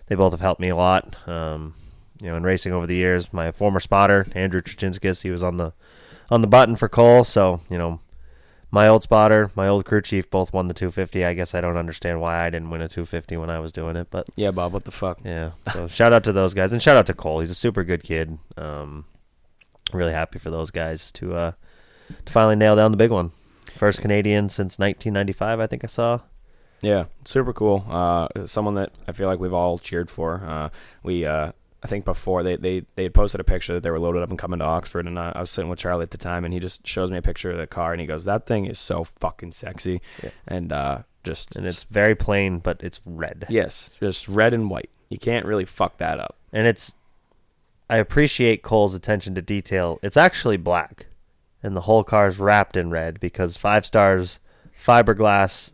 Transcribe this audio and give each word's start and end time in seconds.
They 0.07 0.15
both 0.15 0.33
have 0.33 0.41
helped 0.41 0.61
me 0.61 0.69
a 0.69 0.75
lot. 0.75 1.15
Um, 1.27 1.73
you 2.21 2.29
know, 2.29 2.35
in 2.35 2.43
racing 2.43 2.73
over 2.73 2.87
the 2.87 2.95
years. 2.95 3.31
My 3.33 3.51
former 3.51 3.79
spotter, 3.79 4.27
Andrew 4.33 4.61
Trachinskis, 4.61 5.21
he 5.21 5.31
was 5.31 5.43
on 5.43 5.57
the 5.57 5.73
on 6.29 6.41
the 6.41 6.47
button 6.47 6.75
for 6.75 6.89
Cole. 6.89 7.23
So 7.23 7.61
you 7.69 7.77
know, 7.77 7.99
my 8.71 8.87
old 8.87 9.03
spotter, 9.03 9.51
my 9.55 9.67
old 9.67 9.85
crew 9.85 10.01
chief, 10.01 10.29
both 10.29 10.53
won 10.53 10.67
the 10.67 10.73
250. 10.73 11.25
I 11.25 11.33
guess 11.33 11.55
I 11.55 11.61
don't 11.61 11.77
understand 11.77 12.21
why 12.21 12.45
I 12.45 12.49
didn't 12.49 12.69
win 12.69 12.81
a 12.81 12.87
250 12.87 13.37
when 13.37 13.49
I 13.49 13.59
was 13.59 13.71
doing 13.71 13.95
it, 13.95 14.07
but 14.11 14.27
yeah, 14.35 14.51
Bob, 14.51 14.73
what 14.73 14.85
the 14.85 14.91
fuck? 14.91 15.19
Yeah. 15.23 15.51
So 15.73 15.87
shout 15.89 16.13
out 16.13 16.23
to 16.25 16.33
those 16.33 16.53
guys 16.53 16.71
and 16.71 16.81
shout 16.81 16.97
out 16.97 17.07
to 17.07 17.13
Cole. 17.13 17.39
He's 17.39 17.51
a 17.51 17.55
super 17.55 17.83
good 17.83 18.03
kid. 18.03 18.37
Um, 18.57 19.05
really 19.93 20.13
happy 20.13 20.39
for 20.39 20.51
those 20.51 20.71
guys 20.71 21.11
to 21.13 21.35
uh, 21.35 21.51
to 22.25 22.31
finally 22.31 22.55
nail 22.55 22.75
down 22.75 22.91
the 22.91 22.97
big 22.97 23.11
one. 23.11 23.31
First 23.73 24.01
Canadian 24.01 24.49
since 24.49 24.79
1995, 24.79 25.59
I 25.59 25.67
think 25.67 25.83
I 25.83 25.87
saw. 25.87 26.19
Yeah, 26.81 27.05
super 27.25 27.53
cool. 27.53 27.85
Uh, 27.89 28.27
someone 28.45 28.75
that 28.75 28.93
I 29.07 29.11
feel 29.11 29.27
like 29.27 29.39
we've 29.39 29.53
all 29.53 29.77
cheered 29.77 30.09
for. 30.09 30.41
Uh, 30.45 30.69
we, 31.03 31.25
uh, 31.25 31.51
I 31.81 31.87
think 31.87 32.03
before 32.03 32.43
they, 32.43 32.57
they 32.57 32.83
they 32.95 33.03
had 33.03 33.13
posted 33.13 33.39
a 33.39 33.43
picture 33.43 33.73
that 33.73 33.83
they 33.83 33.91
were 33.91 33.99
loaded 33.99 34.21
up 34.21 34.29
and 34.29 34.37
coming 34.37 34.59
to 34.59 34.65
Oxford, 34.65 35.07
and 35.07 35.17
uh, 35.17 35.31
I 35.33 35.39
was 35.39 35.49
sitting 35.49 35.69
with 35.69 35.79
Charlie 35.79 36.03
at 36.03 36.11
the 36.11 36.17
time, 36.17 36.43
and 36.43 36.53
he 36.53 36.59
just 36.59 36.85
shows 36.85 37.09
me 37.09 37.17
a 37.17 37.21
picture 37.21 37.51
of 37.51 37.57
the 37.57 37.67
car, 37.67 37.93
and 37.93 38.01
he 38.01 38.07
goes, 38.07 38.25
"That 38.25 38.45
thing 38.45 38.65
is 38.65 38.77
so 38.77 39.05
fucking 39.05 39.53
sexy," 39.53 40.01
and 40.47 40.73
uh, 40.73 40.99
just 41.23 41.55
and 41.55 41.65
it's 41.65 41.83
very 41.83 42.15
plain, 42.15 42.59
but 42.59 42.81
it's 42.83 42.99
red. 43.05 43.45
Yes, 43.49 43.97
just 43.99 44.27
red 44.27 44.53
and 44.53 44.69
white. 44.69 44.89
You 45.09 45.17
can't 45.17 45.45
really 45.45 45.65
fuck 45.65 45.97
that 45.97 46.19
up. 46.19 46.35
And 46.51 46.67
it's 46.67 46.95
I 47.89 47.97
appreciate 47.97 48.61
Cole's 48.61 48.93
attention 48.93 49.33
to 49.35 49.41
detail. 49.41 49.99
It's 50.03 50.17
actually 50.17 50.57
black, 50.57 51.07
and 51.63 51.75
the 51.75 51.81
whole 51.81 52.03
car 52.03 52.27
is 52.27 52.39
wrapped 52.39 52.75
in 52.75 52.89
red 52.89 53.19
because 53.19 53.55
Five 53.57 53.85
Stars 53.85 54.39
fiberglass 54.77 55.71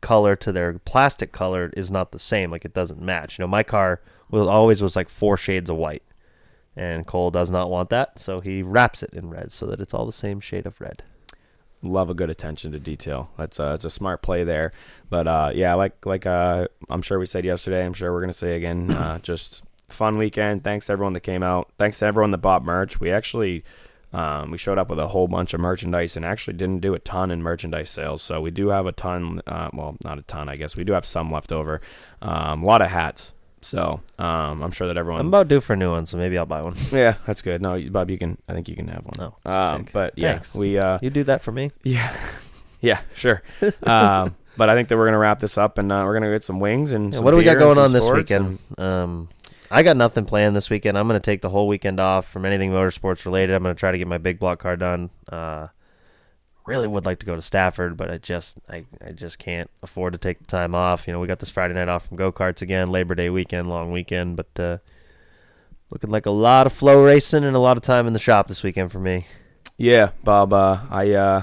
color 0.00 0.36
to 0.36 0.52
their 0.52 0.74
plastic 0.80 1.32
color 1.32 1.72
is 1.76 1.90
not 1.90 2.12
the 2.12 2.18
same. 2.18 2.50
Like 2.50 2.64
it 2.64 2.74
doesn't 2.74 3.00
match. 3.00 3.38
You 3.38 3.42
know, 3.42 3.48
my 3.48 3.62
car 3.62 4.00
will 4.30 4.48
always 4.48 4.82
was 4.82 4.96
like 4.96 5.08
four 5.08 5.36
shades 5.36 5.70
of 5.70 5.76
white, 5.76 6.02
and 6.76 7.06
Cole 7.06 7.30
does 7.30 7.50
not 7.50 7.70
want 7.70 7.90
that, 7.90 8.18
so 8.18 8.38
he 8.38 8.62
wraps 8.62 9.02
it 9.02 9.10
in 9.12 9.30
red 9.30 9.52
so 9.52 9.66
that 9.66 9.80
it's 9.80 9.94
all 9.94 10.06
the 10.06 10.12
same 10.12 10.40
shade 10.40 10.66
of 10.66 10.80
red. 10.80 11.02
Love 11.80 12.10
a 12.10 12.14
good 12.14 12.30
attention 12.30 12.72
to 12.72 12.80
detail. 12.80 13.30
That's 13.36 13.60
uh, 13.60 13.72
it's 13.74 13.84
a 13.84 13.90
smart 13.90 14.20
play 14.20 14.42
there. 14.42 14.72
But 15.08 15.28
uh, 15.28 15.52
yeah, 15.54 15.74
like 15.74 16.04
like 16.04 16.26
uh, 16.26 16.66
I'm 16.90 17.02
sure 17.02 17.18
we 17.18 17.26
said 17.26 17.44
yesterday. 17.44 17.84
I'm 17.84 17.92
sure 17.92 18.12
we're 18.12 18.20
gonna 18.20 18.32
say 18.32 18.56
again. 18.56 18.90
Uh, 18.90 19.18
just 19.22 19.62
fun 19.88 20.18
weekend. 20.18 20.64
Thanks 20.64 20.86
to 20.86 20.92
everyone 20.92 21.12
that 21.12 21.20
came 21.20 21.42
out. 21.42 21.70
Thanks 21.78 22.00
to 22.00 22.06
everyone 22.06 22.32
that 22.32 22.38
bought 22.38 22.64
merch. 22.64 22.98
We 22.98 23.12
actually 23.12 23.62
um, 24.12 24.50
we 24.50 24.58
showed 24.58 24.78
up 24.78 24.88
with 24.88 24.98
a 24.98 25.08
whole 25.08 25.28
bunch 25.28 25.52
of 25.52 25.60
merchandise 25.60 26.16
and 26.16 26.24
actually 26.24 26.54
didn't 26.54 26.80
do 26.80 26.94
a 26.94 26.98
ton 26.98 27.30
in 27.30 27.42
merchandise 27.42 27.90
sales. 27.90 28.22
So 28.22 28.40
we 28.40 28.50
do 28.50 28.68
have 28.68 28.86
a 28.86 28.92
ton. 28.92 29.42
Uh, 29.46 29.70
well, 29.72 29.96
not 30.02 30.18
a 30.18 30.22
ton, 30.22 30.48
I 30.48 30.56
guess. 30.56 30.76
We 30.76 30.84
do 30.84 30.92
have 30.92 31.04
some 31.04 31.30
left 31.30 31.52
over. 31.52 31.80
Um, 32.22 32.62
a 32.62 32.66
lot 32.66 32.82
of 32.82 32.90
hats. 32.90 33.34
So 33.60 34.00
um, 34.18 34.62
I'm 34.62 34.70
sure 34.70 34.86
that 34.88 34.96
everyone. 34.96 35.20
I'm 35.20 35.28
about 35.28 35.48
due 35.48 35.60
for 35.60 35.72
a 35.72 35.76
new 35.76 35.90
one, 35.90 36.06
so 36.06 36.16
maybe 36.16 36.38
I'll 36.38 36.46
buy 36.46 36.62
one. 36.62 36.74
Yeah, 36.92 37.14
that's 37.26 37.42
good. 37.42 37.60
No, 37.60 37.74
you- 37.74 37.90
Bob, 37.90 38.10
you 38.10 38.18
can. 38.18 38.38
I 38.48 38.52
think 38.54 38.68
you 38.68 38.76
can 38.76 38.88
have 38.88 39.04
one. 39.04 39.14
No, 39.44 39.50
um, 39.50 39.84
sick. 39.84 39.92
but 39.92 40.12
yeah, 40.16 40.34
Thanks. 40.34 40.54
we. 40.54 40.78
Uh, 40.78 40.98
You 41.02 41.10
do 41.10 41.24
that 41.24 41.42
for 41.42 41.52
me? 41.52 41.72
Yeah, 41.82 42.12
yeah, 42.80 43.00
sure. 43.14 43.42
um, 43.82 44.34
but 44.56 44.68
I 44.68 44.74
think 44.74 44.88
that 44.88 44.96
we're 44.96 45.06
gonna 45.06 45.18
wrap 45.18 45.38
this 45.40 45.58
up, 45.58 45.78
and 45.78 45.90
uh, 45.90 46.02
we're 46.04 46.14
gonna 46.14 46.30
get 46.32 46.44
some 46.44 46.60
wings 46.60 46.92
and 46.92 47.12
Yeah, 47.12 47.16
some 47.16 47.24
what 47.24 47.32
do 47.32 47.36
we 47.36 47.44
got 47.44 47.58
beer 47.58 47.66
and 47.68 47.74
going 47.74 47.74
some 47.74 47.84
on 47.84 47.92
this 47.92 48.04
sports 48.04 48.30
weekend? 48.30 48.58
and- 48.76 48.86
Um, 48.86 49.28
I 49.70 49.82
got 49.82 49.98
nothing 49.98 50.24
planned 50.24 50.56
this 50.56 50.70
weekend. 50.70 50.96
I'm 50.96 51.06
going 51.08 51.20
to 51.20 51.30
take 51.30 51.42
the 51.42 51.50
whole 51.50 51.68
weekend 51.68 52.00
off 52.00 52.26
from 52.26 52.46
anything 52.46 52.70
motorsports 52.70 53.26
related. 53.26 53.54
I'm 53.54 53.62
going 53.62 53.74
to 53.74 53.78
try 53.78 53.92
to 53.92 53.98
get 53.98 54.06
my 54.08 54.16
big 54.16 54.38
block 54.38 54.60
car 54.60 54.76
done. 54.76 55.10
Uh, 55.30 55.66
really 56.68 56.86
would 56.86 57.06
like 57.06 57.18
to 57.20 57.26
go 57.26 57.34
to 57.34 57.42
Stafford, 57.42 57.96
but 57.96 58.10
I 58.10 58.18
just 58.18 58.58
I, 58.68 58.84
I 59.04 59.12
just 59.12 59.38
can't 59.38 59.70
afford 59.82 60.12
to 60.12 60.18
take 60.18 60.38
the 60.38 60.46
time 60.46 60.74
off. 60.74 61.06
You 61.06 61.12
know, 61.12 61.20
we 61.20 61.26
got 61.26 61.38
this 61.38 61.50
Friday 61.50 61.74
night 61.74 61.88
off 61.88 62.06
from 62.06 62.16
go 62.16 62.30
karts 62.30 62.62
again, 62.62 62.90
Labor 62.90 63.14
Day 63.14 63.30
weekend, 63.30 63.68
long 63.68 63.90
weekend, 63.90 64.36
but 64.36 64.60
uh, 64.60 64.78
looking 65.90 66.10
like 66.10 66.26
a 66.26 66.30
lot 66.30 66.66
of 66.66 66.72
FloRacing 66.72 67.44
and 67.44 67.56
a 67.56 67.60
lot 67.60 67.76
of 67.76 67.82
time 67.82 68.06
in 68.06 68.12
the 68.12 68.18
shop 68.18 68.48
this 68.48 68.62
weekend 68.62 68.92
for 68.92 69.00
me. 69.00 69.26
Yeah, 69.76 70.10
Bob. 70.24 70.52
Uh, 70.52 70.78
I 70.90 71.12
uh, 71.12 71.42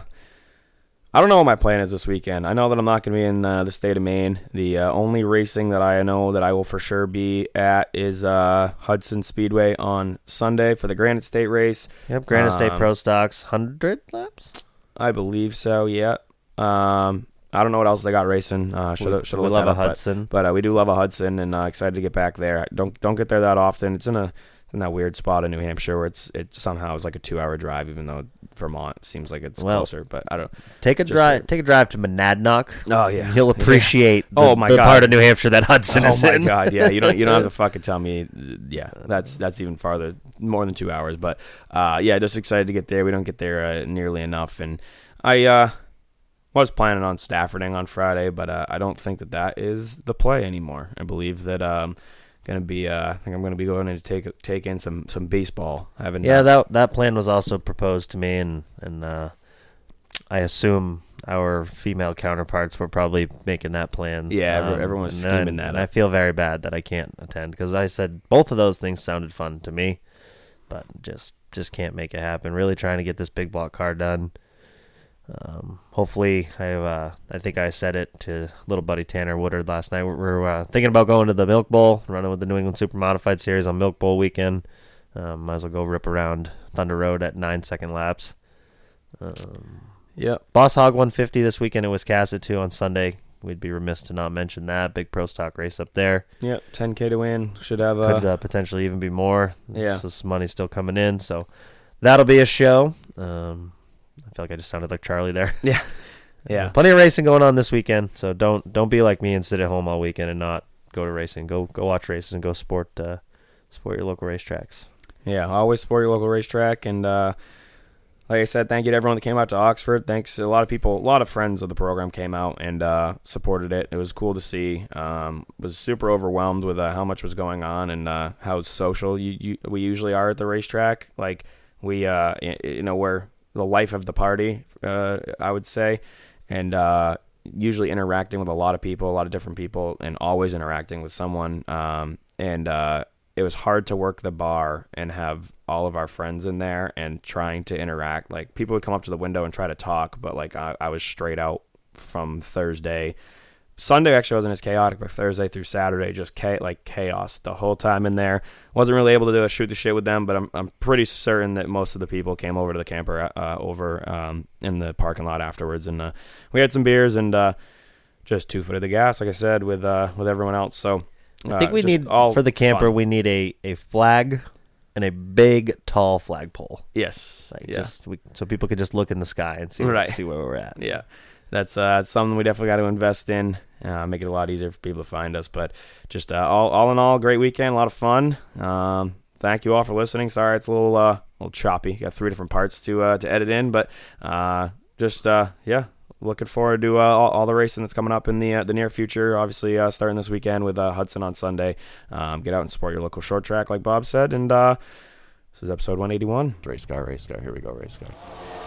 I 1.13 1.21
don't 1.21 1.29
know 1.29 1.37
what 1.37 1.45
my 1.45 1.55
plan 1.55 1.79
is 1.79 1.91
this 1.91 2.05
weekend. 2.05 2.45
I 2.45 2.51
know 2.51 2.67
that 2.67 2.77
I'm 2.77 2.83
not 2.83 3.01
going 3.01 3.13
to 3.13 3.21
be 3.21 3.25
in 3.25 3.45
uh, 3.45 3.63
the 3.63 3.71
state 3.71 3.95
of 3.95 4.03
Maine. 4.03 4.37
The 4.53 4.79
uh, 4.79 4.91
only 4.91 5.23
racing 5.23 5.69
that 5.69 5.81
I 5.81 6.03
know 6.03 6.33
that 6.33 6.43
I 6.43 6.51
will 6.51 6.65
for 6.65 6.77
sure 6.77 7.07
be 7.07 7.47
at 7.55 7.89
is 7.93 8.25
uh, 8.25 8.73
Hudson 8.79 9.23
Speedway 9.23 9.77
on 9.77 10.19
Sunday 10.25 10.75
for 10.75 10.87
the 10.87 10.95
Granite 10.95 11.23
State 11.23 11.47
race. 11.47 11.87
Yep, 12.09 12.25
Granite 12.25 12.51
State 12.51 12.73
Um, 12.73 12.77
Pro 12.77 12.93
Stocks, 12.93 13.43
hundred 13.43 14.01
laps. 14.11 14.64
I 14.97 15.11
believe 15.11 15.55
so. 15.55 15.85
Yeah. 15.85 16.17
Um, 16.57 17.27
I 17.53 17.63
don't 17.63 17.71
know 17.71 17.77
what 17.77 17.87
else 17.87 18.03
they 18.03 18.11
got 18.11 18.27
racing. 18.27 18.73
Uh, 18.73 18.95
should 18.95 19.07
We- 19.07 19.13
have 19.13 19.27
should 19.27 19.39
have 19.39 19.51
love 19.51 19.67
a 19.67 19.71
up, 19.71 19.77
but- 19.77 19.87
Hudson. 19.87 20.27
but, 20.29 20.45
uh, 20.47 20.51
we 20.53 20.61
do 20.61 20.73
love 20.73 20.87
a 20.89 20.95
Hudson, 20.95 21.39
and 21.39 21.55
uh, 21.55 21.63
excited 21.63 21.95
to 21.95 22.01
get 22.01 22.11
back 22.13 22.37
there. 22.37 22.65
Don't 22.73 22.99
don't 22.99 23.15
get 23.15 23.29
there 23.29 23.41
that 23.41 23.57
often. 23.57 23.95
It's 23.95 24.07
in 24.07 24.15
a 24.15 24.33
it's 24.65 24.73
in 24.73 24.79
that 24.79 24.91
weird 24.91 25.15
spot 25.15 25.43
in 25.45 25.51
New 25.51 25.59
Hampshire 25.59 25.97
where 25.97 26.05
it's 26.07 26.31
it 26.35 26.53
somehow 26.53 26.95
is 26.95 27.05
like 27.05 27.15
a 27.15 27.19
two 27.19 27.39
hour 27.39 27.55
drive, 27.57 27.87
even 27.89 28.05
though 28.07 28.25
Vermont 28.55 29.03
seems 29.05 29.31
like 29.31 29.43
it's 29.43 29.61
Well, 29.63 29.77
closer. 29.77 30.03
But 30.03 30.23
I 30.31 30.37
don't 30.37 30.51
Take 30.81 30.99
a 30.99 31.03
drive. 31.03 31.45
Take 31.47 31.59
a 31.59 31.63
drive 31.63 31.89
to 31.89 31.97
Monadnock. 31.97 32.71
Oh 32.89 33.07
yeah, 33.07 33.33
you'll 33.33 33.47
Yeah. 33.57 33.61
appreciate. 33.63 34.25
The, 34.31 34.41
oh 34.41 34.55
my 34.55 34.69
the 34.69 34.77
god, 34.77 34.85
part 34.85 35.03
of 35.03 35.09
New 35.09 35.19
Hampshire 35.19 35.51
that 35.51 35.63
Hudson 35.65 36.03
oh 36.05 36.09
is 36.09 36.23
my 36.23 36.35
in. 36.35 36.45
god, 36.45 36.73
yeah. 36.73 36.89
You 36.89 36.99
don't 36.99 37.17
you 37.17 37.25
don't 37.25 37.35
have 37.35 37.43
to 37.43 37.49
fucking 37.55 37.81
tell 37.83 37.99
me. 37.99 38.27
Yeah, 38.69 38.89
that's 39.05 39.37
that's 39.37 39.61
even 39.61 39.75
farther, 39.75 40.15
more 40.39 40.65
than 40.65 40.73
two 40.73 40.91
hours. 40.91 41.15
But 41.15 41.39
uh, 41.71 41.99
yeah, 42.01 42.17
just 42.19 42.37
excited 42.37 42.67
to 42.67 42.73
get 42.73 42.87
there. 42.87 43.05
We 43.05 43.11
don't 43.11 43.23
get 43.23 43.37
there 43.37 43.65
uh, 43.65 43.85
nearly 43.85 44.21
enough, 44.21 44.59
and 44.59 44.81
I 45.23 45.45
uh, 45.45 45.69
was 46.53 46.71
planning 46.71 47.03
on 47.03 47.17
Staffording 47.17 47.73
on 47.75 47.85
Friday, 47.85 48.29
but 48.29 48.49
uh, 48.49 48.65
I 48.69 48.77
don't 48.77 48.97
think 48.97 49.19
that 49.19 49.31
that 49.31 49.57
is 49.59 49.97
the 49.97 50.13
play 50.13 50.43
anymore. 50.45 50.89
I 50.97 51.03
believe 51.03 51.43
that 51.43 51.61
um, 51.61 51.97
gonna 52.45 52.61
be. 52.61 52.87
Uh, 52.87 53.09
I 53.11 53.13
think 53.13 53.35
I'm 53.35 53.43
gonna 53.43 53.55
be 53.55 53.65
going 53.65 53.87
in 53.87 53.95
to 53.95 54.01
take 54.01 54.41
take 54.41 54.65
in 54.65 54.79
some 54.79 55.07
some 55.09 55.27
baseball. 55.27 55.89
I 55.99 56.03
haven't. 56.03 56.23
Yeah, 56.23 56.41
that 56.43 56.71
that 56.71 56.93
plan 56.93 57.15
was 57.15 57.27
also 57.27 57.57
proposed 57.57 58.11
to 58.11 58.17
me, 58.17 58.37
and 58.37 58.63
and 58.79 59.03
uh, 59.03 59.29
I 60.29 60.39
assume 60.39 61.03
our 61.27 61.65
female 61.65 62.13
counterparts 62.13 62.79
were 62.79 62.87
probably 62.87 63.27
making 63.45 63.73
that 63.73 63.91
plan. 63.91 64.29
Yeah, 64.31 64.77
everyone 64.79 65.05
was 65.05 65.19
scheming 65.19 65.57
that 65.57 65.69
And 65.69 65.77
up. 65.77 65.83
I 65.83 65.85
feel 65.87 66.07
very 66.07 66.31
bad 66.31 66.61
that 66.61 66.73
I 66.73 66.81
can't 66.81 67.13
attend 67.19 67.51
because 67.51 67.73
I 67.73 67.87
said 67.87 68.21
both 68.29 68.51
of 68.51 68.57
those 68.57 68.77
things 68.77 69.03
sounded 69.03 69.33
fun 69.33 69.59
to 69.61 69.71
me, 69.71 69.99
but 70.69 70.85
just 71.01 71.33
just 71.51 71.71
can't 71.71 71.95
make 71.95 72.13
it 72.13 72.19
happen. 72.19 72.53
Really 72.53 72.75
trying 72.75 72.99
to 72.99 73.03
get 73.03 73.17
this 73.17 73.29
big 73.29 73.51
block 73.51 73.71
car 73.71 73.95
done. 73.95 74.31
Um, 75.41 75.79
hopefully, 75.91 76.49
I 76.59 76.71
uh, 76.73 77.11
I 77.31 77.37
think 77.39 77.57
I 77.57 77.69
said 77.71 77.95
it 77.95 78.19
to 78.21 78.49
little 78.67 78.83
buddy 78.83 79.03
Tanner 79.03 79.37
Woodard 79.37 79.67
last 79.67 79.91
night. 79.91 80.03
We're, 80.03 80.15
we're 80.15 80.47
uh, 80.47 80.63
thinking 80.65 80.89
about 80.89 81.07
going 81.07 81.27
to 81.27 81.33
the 81.33 81.47
Milk 81.47 81.69
Bowl, 81.69 82.03
running 82.07 82.29
with 82.29 82.39
the 82.39 82.45
New 82.45 82.57
England 82.57 82.77
Super 82.77 82.97
Modified 82.97 83.41
Series 83.41 83.65
on 83.65 83.77
Milk 83.77 83.97
Bowl 83.97 84.17
weekend. 84.17 84.67
Um, 85.15 85.45
might 85.45 85.55
as 85.55 85.63
well 85.63 85.71
go 85.71 85.83
rip 85.83 86.05
around 86.07 86.51
Thunder 86.73 86.97
Road 86.97 87.23
at 87.23 87.35
nine 87.35 87.63
second 87.63 87.89
laps. 87.93 88.33
Um, 89.19 89.81
Yep. 90.17 90.53
Boss 90.53 90.75
Hog 90.75 90.93
150 90.93 91.41
this 91.41 91.59
weekend 91.59 91.85
at 91.85 91.91
Wiscasset 91.91 92.41
too 92.41 92.57
on 92.57 92.71
Sunday. 92.71 93.17
We'd 93.43 93.59
be 93.59 93.69
remiss 93.69 94.01
to 94.03 94.13
not 94.13 94.31
mention 94.31 94.65
that 94.67 94.93
big 94.93 95.11
pro 95.11 95.25
stock 95.25 95.57
race 95.57 95.79
up 95.79 95.93
there. 95.93 96.25
Yep. 96.39 96.63
10k 96.71 97.09
to 97.09 97.17
win. 97.17 97.57
Should 97.61 97.79
have 97.79 97.99
uh, 97.99 98.13
Could 98.15 98.25
uh, 98.25 98.37
potentially 98.37 98.85
even 98.85 98.99
be 98.99 99.09
more. 99.09 99.53
Yeah. 99.71 99.97
this, 99.97 100.15
some 100.15 100.29
money 100.29 100.47
still 100.47 100.67
coming 100.67 100.97
in, 100.97 101.19
so 101.19 101.47
that'll 102.01 102.25
be 102.25 102.39
a 102.39 102.45
show. 102.45 102.95
Um, 103.17 103.73
I 104.19 104.29
feel 104.35 104.43
like 104.43 104.51
I 104.51 104.55
just 104.55 104.69
sounded 104.69 104.91
like 104.91 105.01
Charlie 105.01 105.31
there. 105.31 105.55
Yeah. 105.63 105.81
Yeah. 106.47 106.69
Plenty 106.69 106.91
of 106.91 106.97
racing 106.97 107.25
going 107.25 107.41
on 107.41 107.55
this 107.55 107.71
weekend, 107.71 108.11
so 108.13 108.31
don't 108.31 108.71
don't 108.71 108.89
be 108.89 109.01
like 109.01 109.19
me 109.19 109.33
and 109.33 109.43
sit 109.43 109.59
at 109.59 109.67
home 109.67 109.87
all 109.87 109.99
weekend 109.99 110.29
and 110.29 110.39
not 110.39 110.63
go 110.93 111.03
to 111.03 111.11
racing. 111.11 111.47
Go 111.47 111.65
go 111.65 111.85
watch 111.85 112.07
races 112.07 112.33
and 112.33 112.43
go 112.43 112.53
sport 112.53 112.91
uh, 112.99 113.17
support 113.71 113.97
your 113.97 114.05
local 114.05 114.27
racetracks. 114.27 114.85
Yeah, 115.25 115.47
always 115.47 115.81
support 115.81 116.03
your 116.03 116.11
local 116.11 116.29
racetrack. 116.29 116.85
And 116.85 117.03
uh, 117.03 117.33
like 118.29 118.41
I 118.41 118.43
said, 118.43 118.69
thank 118.69 118.85
you 118.85 118.91
to 118.91 118.95
everyone 118.95 119.15
that 119.15 119.21
came 119.21 119.37
out 119.37 119.49
to 119.49 119.55
Oxford. 119.55 120.07
Thanks. 120.07 120.39
A 120.39 120.47
lot 120.47 120.63
of 120.63 120.69
people, 120.69 120.97
a 120.97 120.99
lot 120.99 121.21
of 121.21 121.29
friends 121.29 121.61
of 121.61 121.69
the 121.69 121.75
program 121.75 122.11
came 122.11 122.33
out 122.33 122.57
and 122.59 122.81
uh, 122.81 123.15
supported 123.23 123.71
it. 123.71 123.87
It 123.91 123.97
was 123.97 124.13
cool 124.13 124.33
to 124.33 124.41
see. 124.41 124.85
Um, 124.93 125.45
was 125.59 125.77
super 125.77 126.09
overwhelmed 126.09 126.63
with 126.63 126.79
uh, 126.79 126.93
how 126.93 127.05
much 127.05 127.23
was 127.23 127.33
going 127.33 127.63
on 127.63 127.89
and 127.89 128.07
uh, 128.07 128.31
how 128.39 128.61
social 128.61 129.17
you, 129.17 129.37
you, 129.39 129.57
we 129.67 129.81
usually 129.81 130.13
are 130.13 130.29
at 130.29 130.37
the 130.37 130.45
racetrack. 130.45 131.09
Like 131.17 131.43
we, 131.81 132.05
uh, 132.05 132.35
you 132.63 132.83
know, 132.83 132.95
we're 132.95 133.23
the 133.55 133.65
life 133.65 133.93
of 133.93 134.05
the 134.05 134.13
party. 134.13 134.65
Uh, 134.83 135.17
I 135.39 135.51
would 135.51 135.65
say, 135.65 136.01
and 136.49 136.73
uh, 136.73 137.17
usually 137.43 137.89
interacting 137.89 138.39
with 138.39 138.49
a 138.49 138.53
lot 138.53 138.75
of 138.75 138.81
people, 138.81 139.09
a 139.09 139.13
lot 139.13 139.25
of 139.25 139.31
different 139.31 139.57
people, 139.57 139.97
and 139.99 140.17
always 140.21 140.53
interacting 140.53 141.01
with 141.01 141.11
someone. 141.11 141.63
Um, 141.67 142.19
and 142.37 142.67
uh, 142.67 143.05
it 143.35 143.43
was 143.43 143.53
hard 143.53 143.87
to 143.87 143.95
work 143.95 144.21
the 144.21 144.31
bar 144.31 144.87
and 144.93 145.11
have 145.11 145.53
all 145.67 145.87
of 145.87 145.95
our 145.95 146.07
friends 146.07 146.45
in 146.45 146.59
there 146.59 146.93
and 146.95 147.21
trying 147.23 147.63
to 147.65 147.77
interact. 147.77 148.31
Like 148.31 148.55
people 148.55 148.73
would 148.75 148.83
come 148.83 148.93
up 148.93 149.03
to 149.03 149.11
the 149.11 149.17
window 149.17 149.43
and 149.43 149.53
try 149.53 149.67
to 149.67 149.75
talk, 149.75 150.19
but 150.21 150.35
like 150.35 150.55
I, 150.55 150.75
I 150.79 150.89
was 150.89 151.01
straight 151.01 151.39
out 151.39 151.63
from 151.93 152.41
Thursday. 152.41 153.15
Sunday 153.77 154.13
actually 154.13 154.35
wasn't 154.35 154.53
as 154.53 154.61
chaotic, 154.61 154.99
but 154.99 155.11
Thursday 155.11 155.47
through 155.49 155.65
Saturday 155.65 156.13
just 156.13 156.33
cha- 156.35 156.57
like 156.61 156.85
chaos 156.85 157.39
the 157.39 157.55
whole 157.55 157.75
time 157.75 158.05
in 158.05 158.15
there. 158.15 158.41
Wasn't 158.73 158.95
really 158.95 159.11
able 159.13 159.27
to 159.27 159.33
do 159.33 159.43
a 159.43 159.49
shoot 159.49 159.67
the 159.67 159.75
shit 159.75 159.93
with 159.93 160.05
them, 160.05 160.25
but 160.25 160.35
I'm 160.37 160.49
I'm 160.53 160.69
pretty 160.79 161.03
certain 161.05 161.55
that 161.55 161.67
most 161.67 161.95
of 161.95 161.99
the 161.99 162.07
people 162.07 162.35
came 162.37 162.55
over 162.57 162.71
to 162.71 162.79
the 162.79 162.85
camper 162.85 163.29
uh, 163.35 163.57
over 163.59 164.07
um, 164.09 164.47
in 164.61 164.79
the 164.79 164.93
parking 164.93 165.25
lot 165.25 165.41
afterwards, 165.41 165.87
and 165.87 166.01
uh, 166.01 166.11
we 166.53 166.61
had 166.61 166.71
some 166.71 166.83
beers 166.83 167.15
and 167.17 167.35
uh, 167.35 167.53
just 168.23 168.47
two 168.49 168.63
foot 168.63 168.75
of 168.75 168.81
the 168.81 168.87
gas, 168.87 169.19
like 169.19 169.27
I 169.29 169.33
said, 169.33 169.63
with 169.63 169.83
uh, 169.83 170.13
with 170.15 170.27
everyone 170.27 170.55
else. 170.55 170.77
So 170.77 171.03
I 171.43 171.59
think 171.59 171.71
uh, 171.71 171.73
we 171.73 171.81
need 171.81 172.07
all 172.07 172.31
for 172.33 172.41
the 172.41 172.53
camper. 172.53 172.85
fun. 172.85 172.95
We 172.95 173.05
need 173.05 173.27
a, 173.27 173.53
a 173.65 173.75
flag 173.75 174.39
and 174.95 175.03
a 175.03 175.11
big 175.11 175.73
tall 175.85 176.17
flagpole. 176.19 176.79
Yes, 176.93 177.51
like 177.53 177.65
yeah. 177.67 177.75
just 177.75 178.07
we, 178.07 178.19
so 178.33 178.45
people 178.45 178.69
could 178.69 178.77
just 178.77 178.93
look 178.93 179.11
in 179.11 179.19
the 179.19 179.25
sky 179.25 179.57
and 179.59 179.69
see 179.71 179.83
Right. 179.83 180.09
see 180.09 180.23
where 180.23 180.37
we're 180.37 180.55
at. 180.55 180.77
Yeah, 180.81 181.01
that's 181.49 181.77
uh, 181.77 182.03
something 182.03 182.37
we 182.37 182.43
definitely 182.43 182.69
got 182.69 182.77
to 182.77 182.85
invest 182.85 183.29
in. 183.29 183.57
Uh, 183.83 184.07
make 184.07 184.21
it 184.21 184.27
a 184.27 184.31
lot 184.31 184.49
easier 184.49 184.71
for 184.71 184.79
people 184.79 185.03
to 185.03 185.09
find 185.09 185.35
us. 185.35 185.47
But 185.47 185.73
just 186.09 186.31
uh, 186.31 186.47
all 186.47 186.69
all 186.69 186.91
in 186.91 186.99
all, 186.99 187.19
great 187.19 187.37
weekend, 187.37 187.73
a 187.73 187.75
lot 187.75 187.87
of 187.87 187.93
fun. 187.93 188.37
Um, 188.59 189.15
thank 189.39 189.65
you 189.65 189.73
all 189.73 189.83
for 189.83 189.93
listening. 189.93 190.29
Sorry, 190.29 190.55
it's 190.57 190.67
a 190.67 190.71
little 190.71 190.95
uh, 190.95 191.19
little 191.39 191.51
choppy. 191.51 191.93
Got 191.93 192.13
three 192.13 192.29
different 192.29 192.51
parts 192.51 192.81
to 192.85 193.01
uh, 193.01 193.17
to 193.19 193.31
edit 193.31 193.49
in, 193.49 193.71
but 193.71 193.89
uh, 194.21 194.69
just 194.97 195.27
uh, 195.27 195.47
yeah. 195.65 195.85
Looking 196.21 196.47
forward 196.47 196.81
to 196.81 196.97
uh, 196.97 197.03
all, 197.03 197.29
all 197.29 197.45
the 197.45 197.53
racing 197.53 197.83
that's 197.83 197.93
coming 197.93 198.13
up 198.13 198.27
in 198.27 198.39
the 198.39 198.55
uh, 198.55 198.63
the 198.63 198.73
near 198.73 198.89
future. 198.89 199.37
Obviously, 199.37 199.77
uh, 199.77 199.91
starting 199.91 200.15
this 200.15 200.29
weekend 200.29 200.63
with 200.63 200.79
uh, 200.79 200.93
Hudson 200.93 201.21
on 201.21 201.33
Sunday. 201.33 201.75
Um, 202.09 202.41
get 202.41 202.53
out 202.53 202.61
and 202.61 202.71
support 202.71 202.93
your 202.93 203.01
local 203.01 203.21
short 203.21 203.43
track, 203.43 203.69
like 203.69 203.83
Bob 203.83 204.05
said. 204.05 204.31
And 204.31 204.49
uh, 204.51 204.75
this 205.51 205.63
is 205.63 205.69
episode 205.69 205.99
181. 205.99 206.55
Race 206.63 206.85
car, 206.85 207.05
race 207.05 207.27
car. 207.27 207.39
Here 207.41 207.53
we 207.53 207.59
go, 207.59 207.71
race 207.71 207.97
car. 207.97 208.64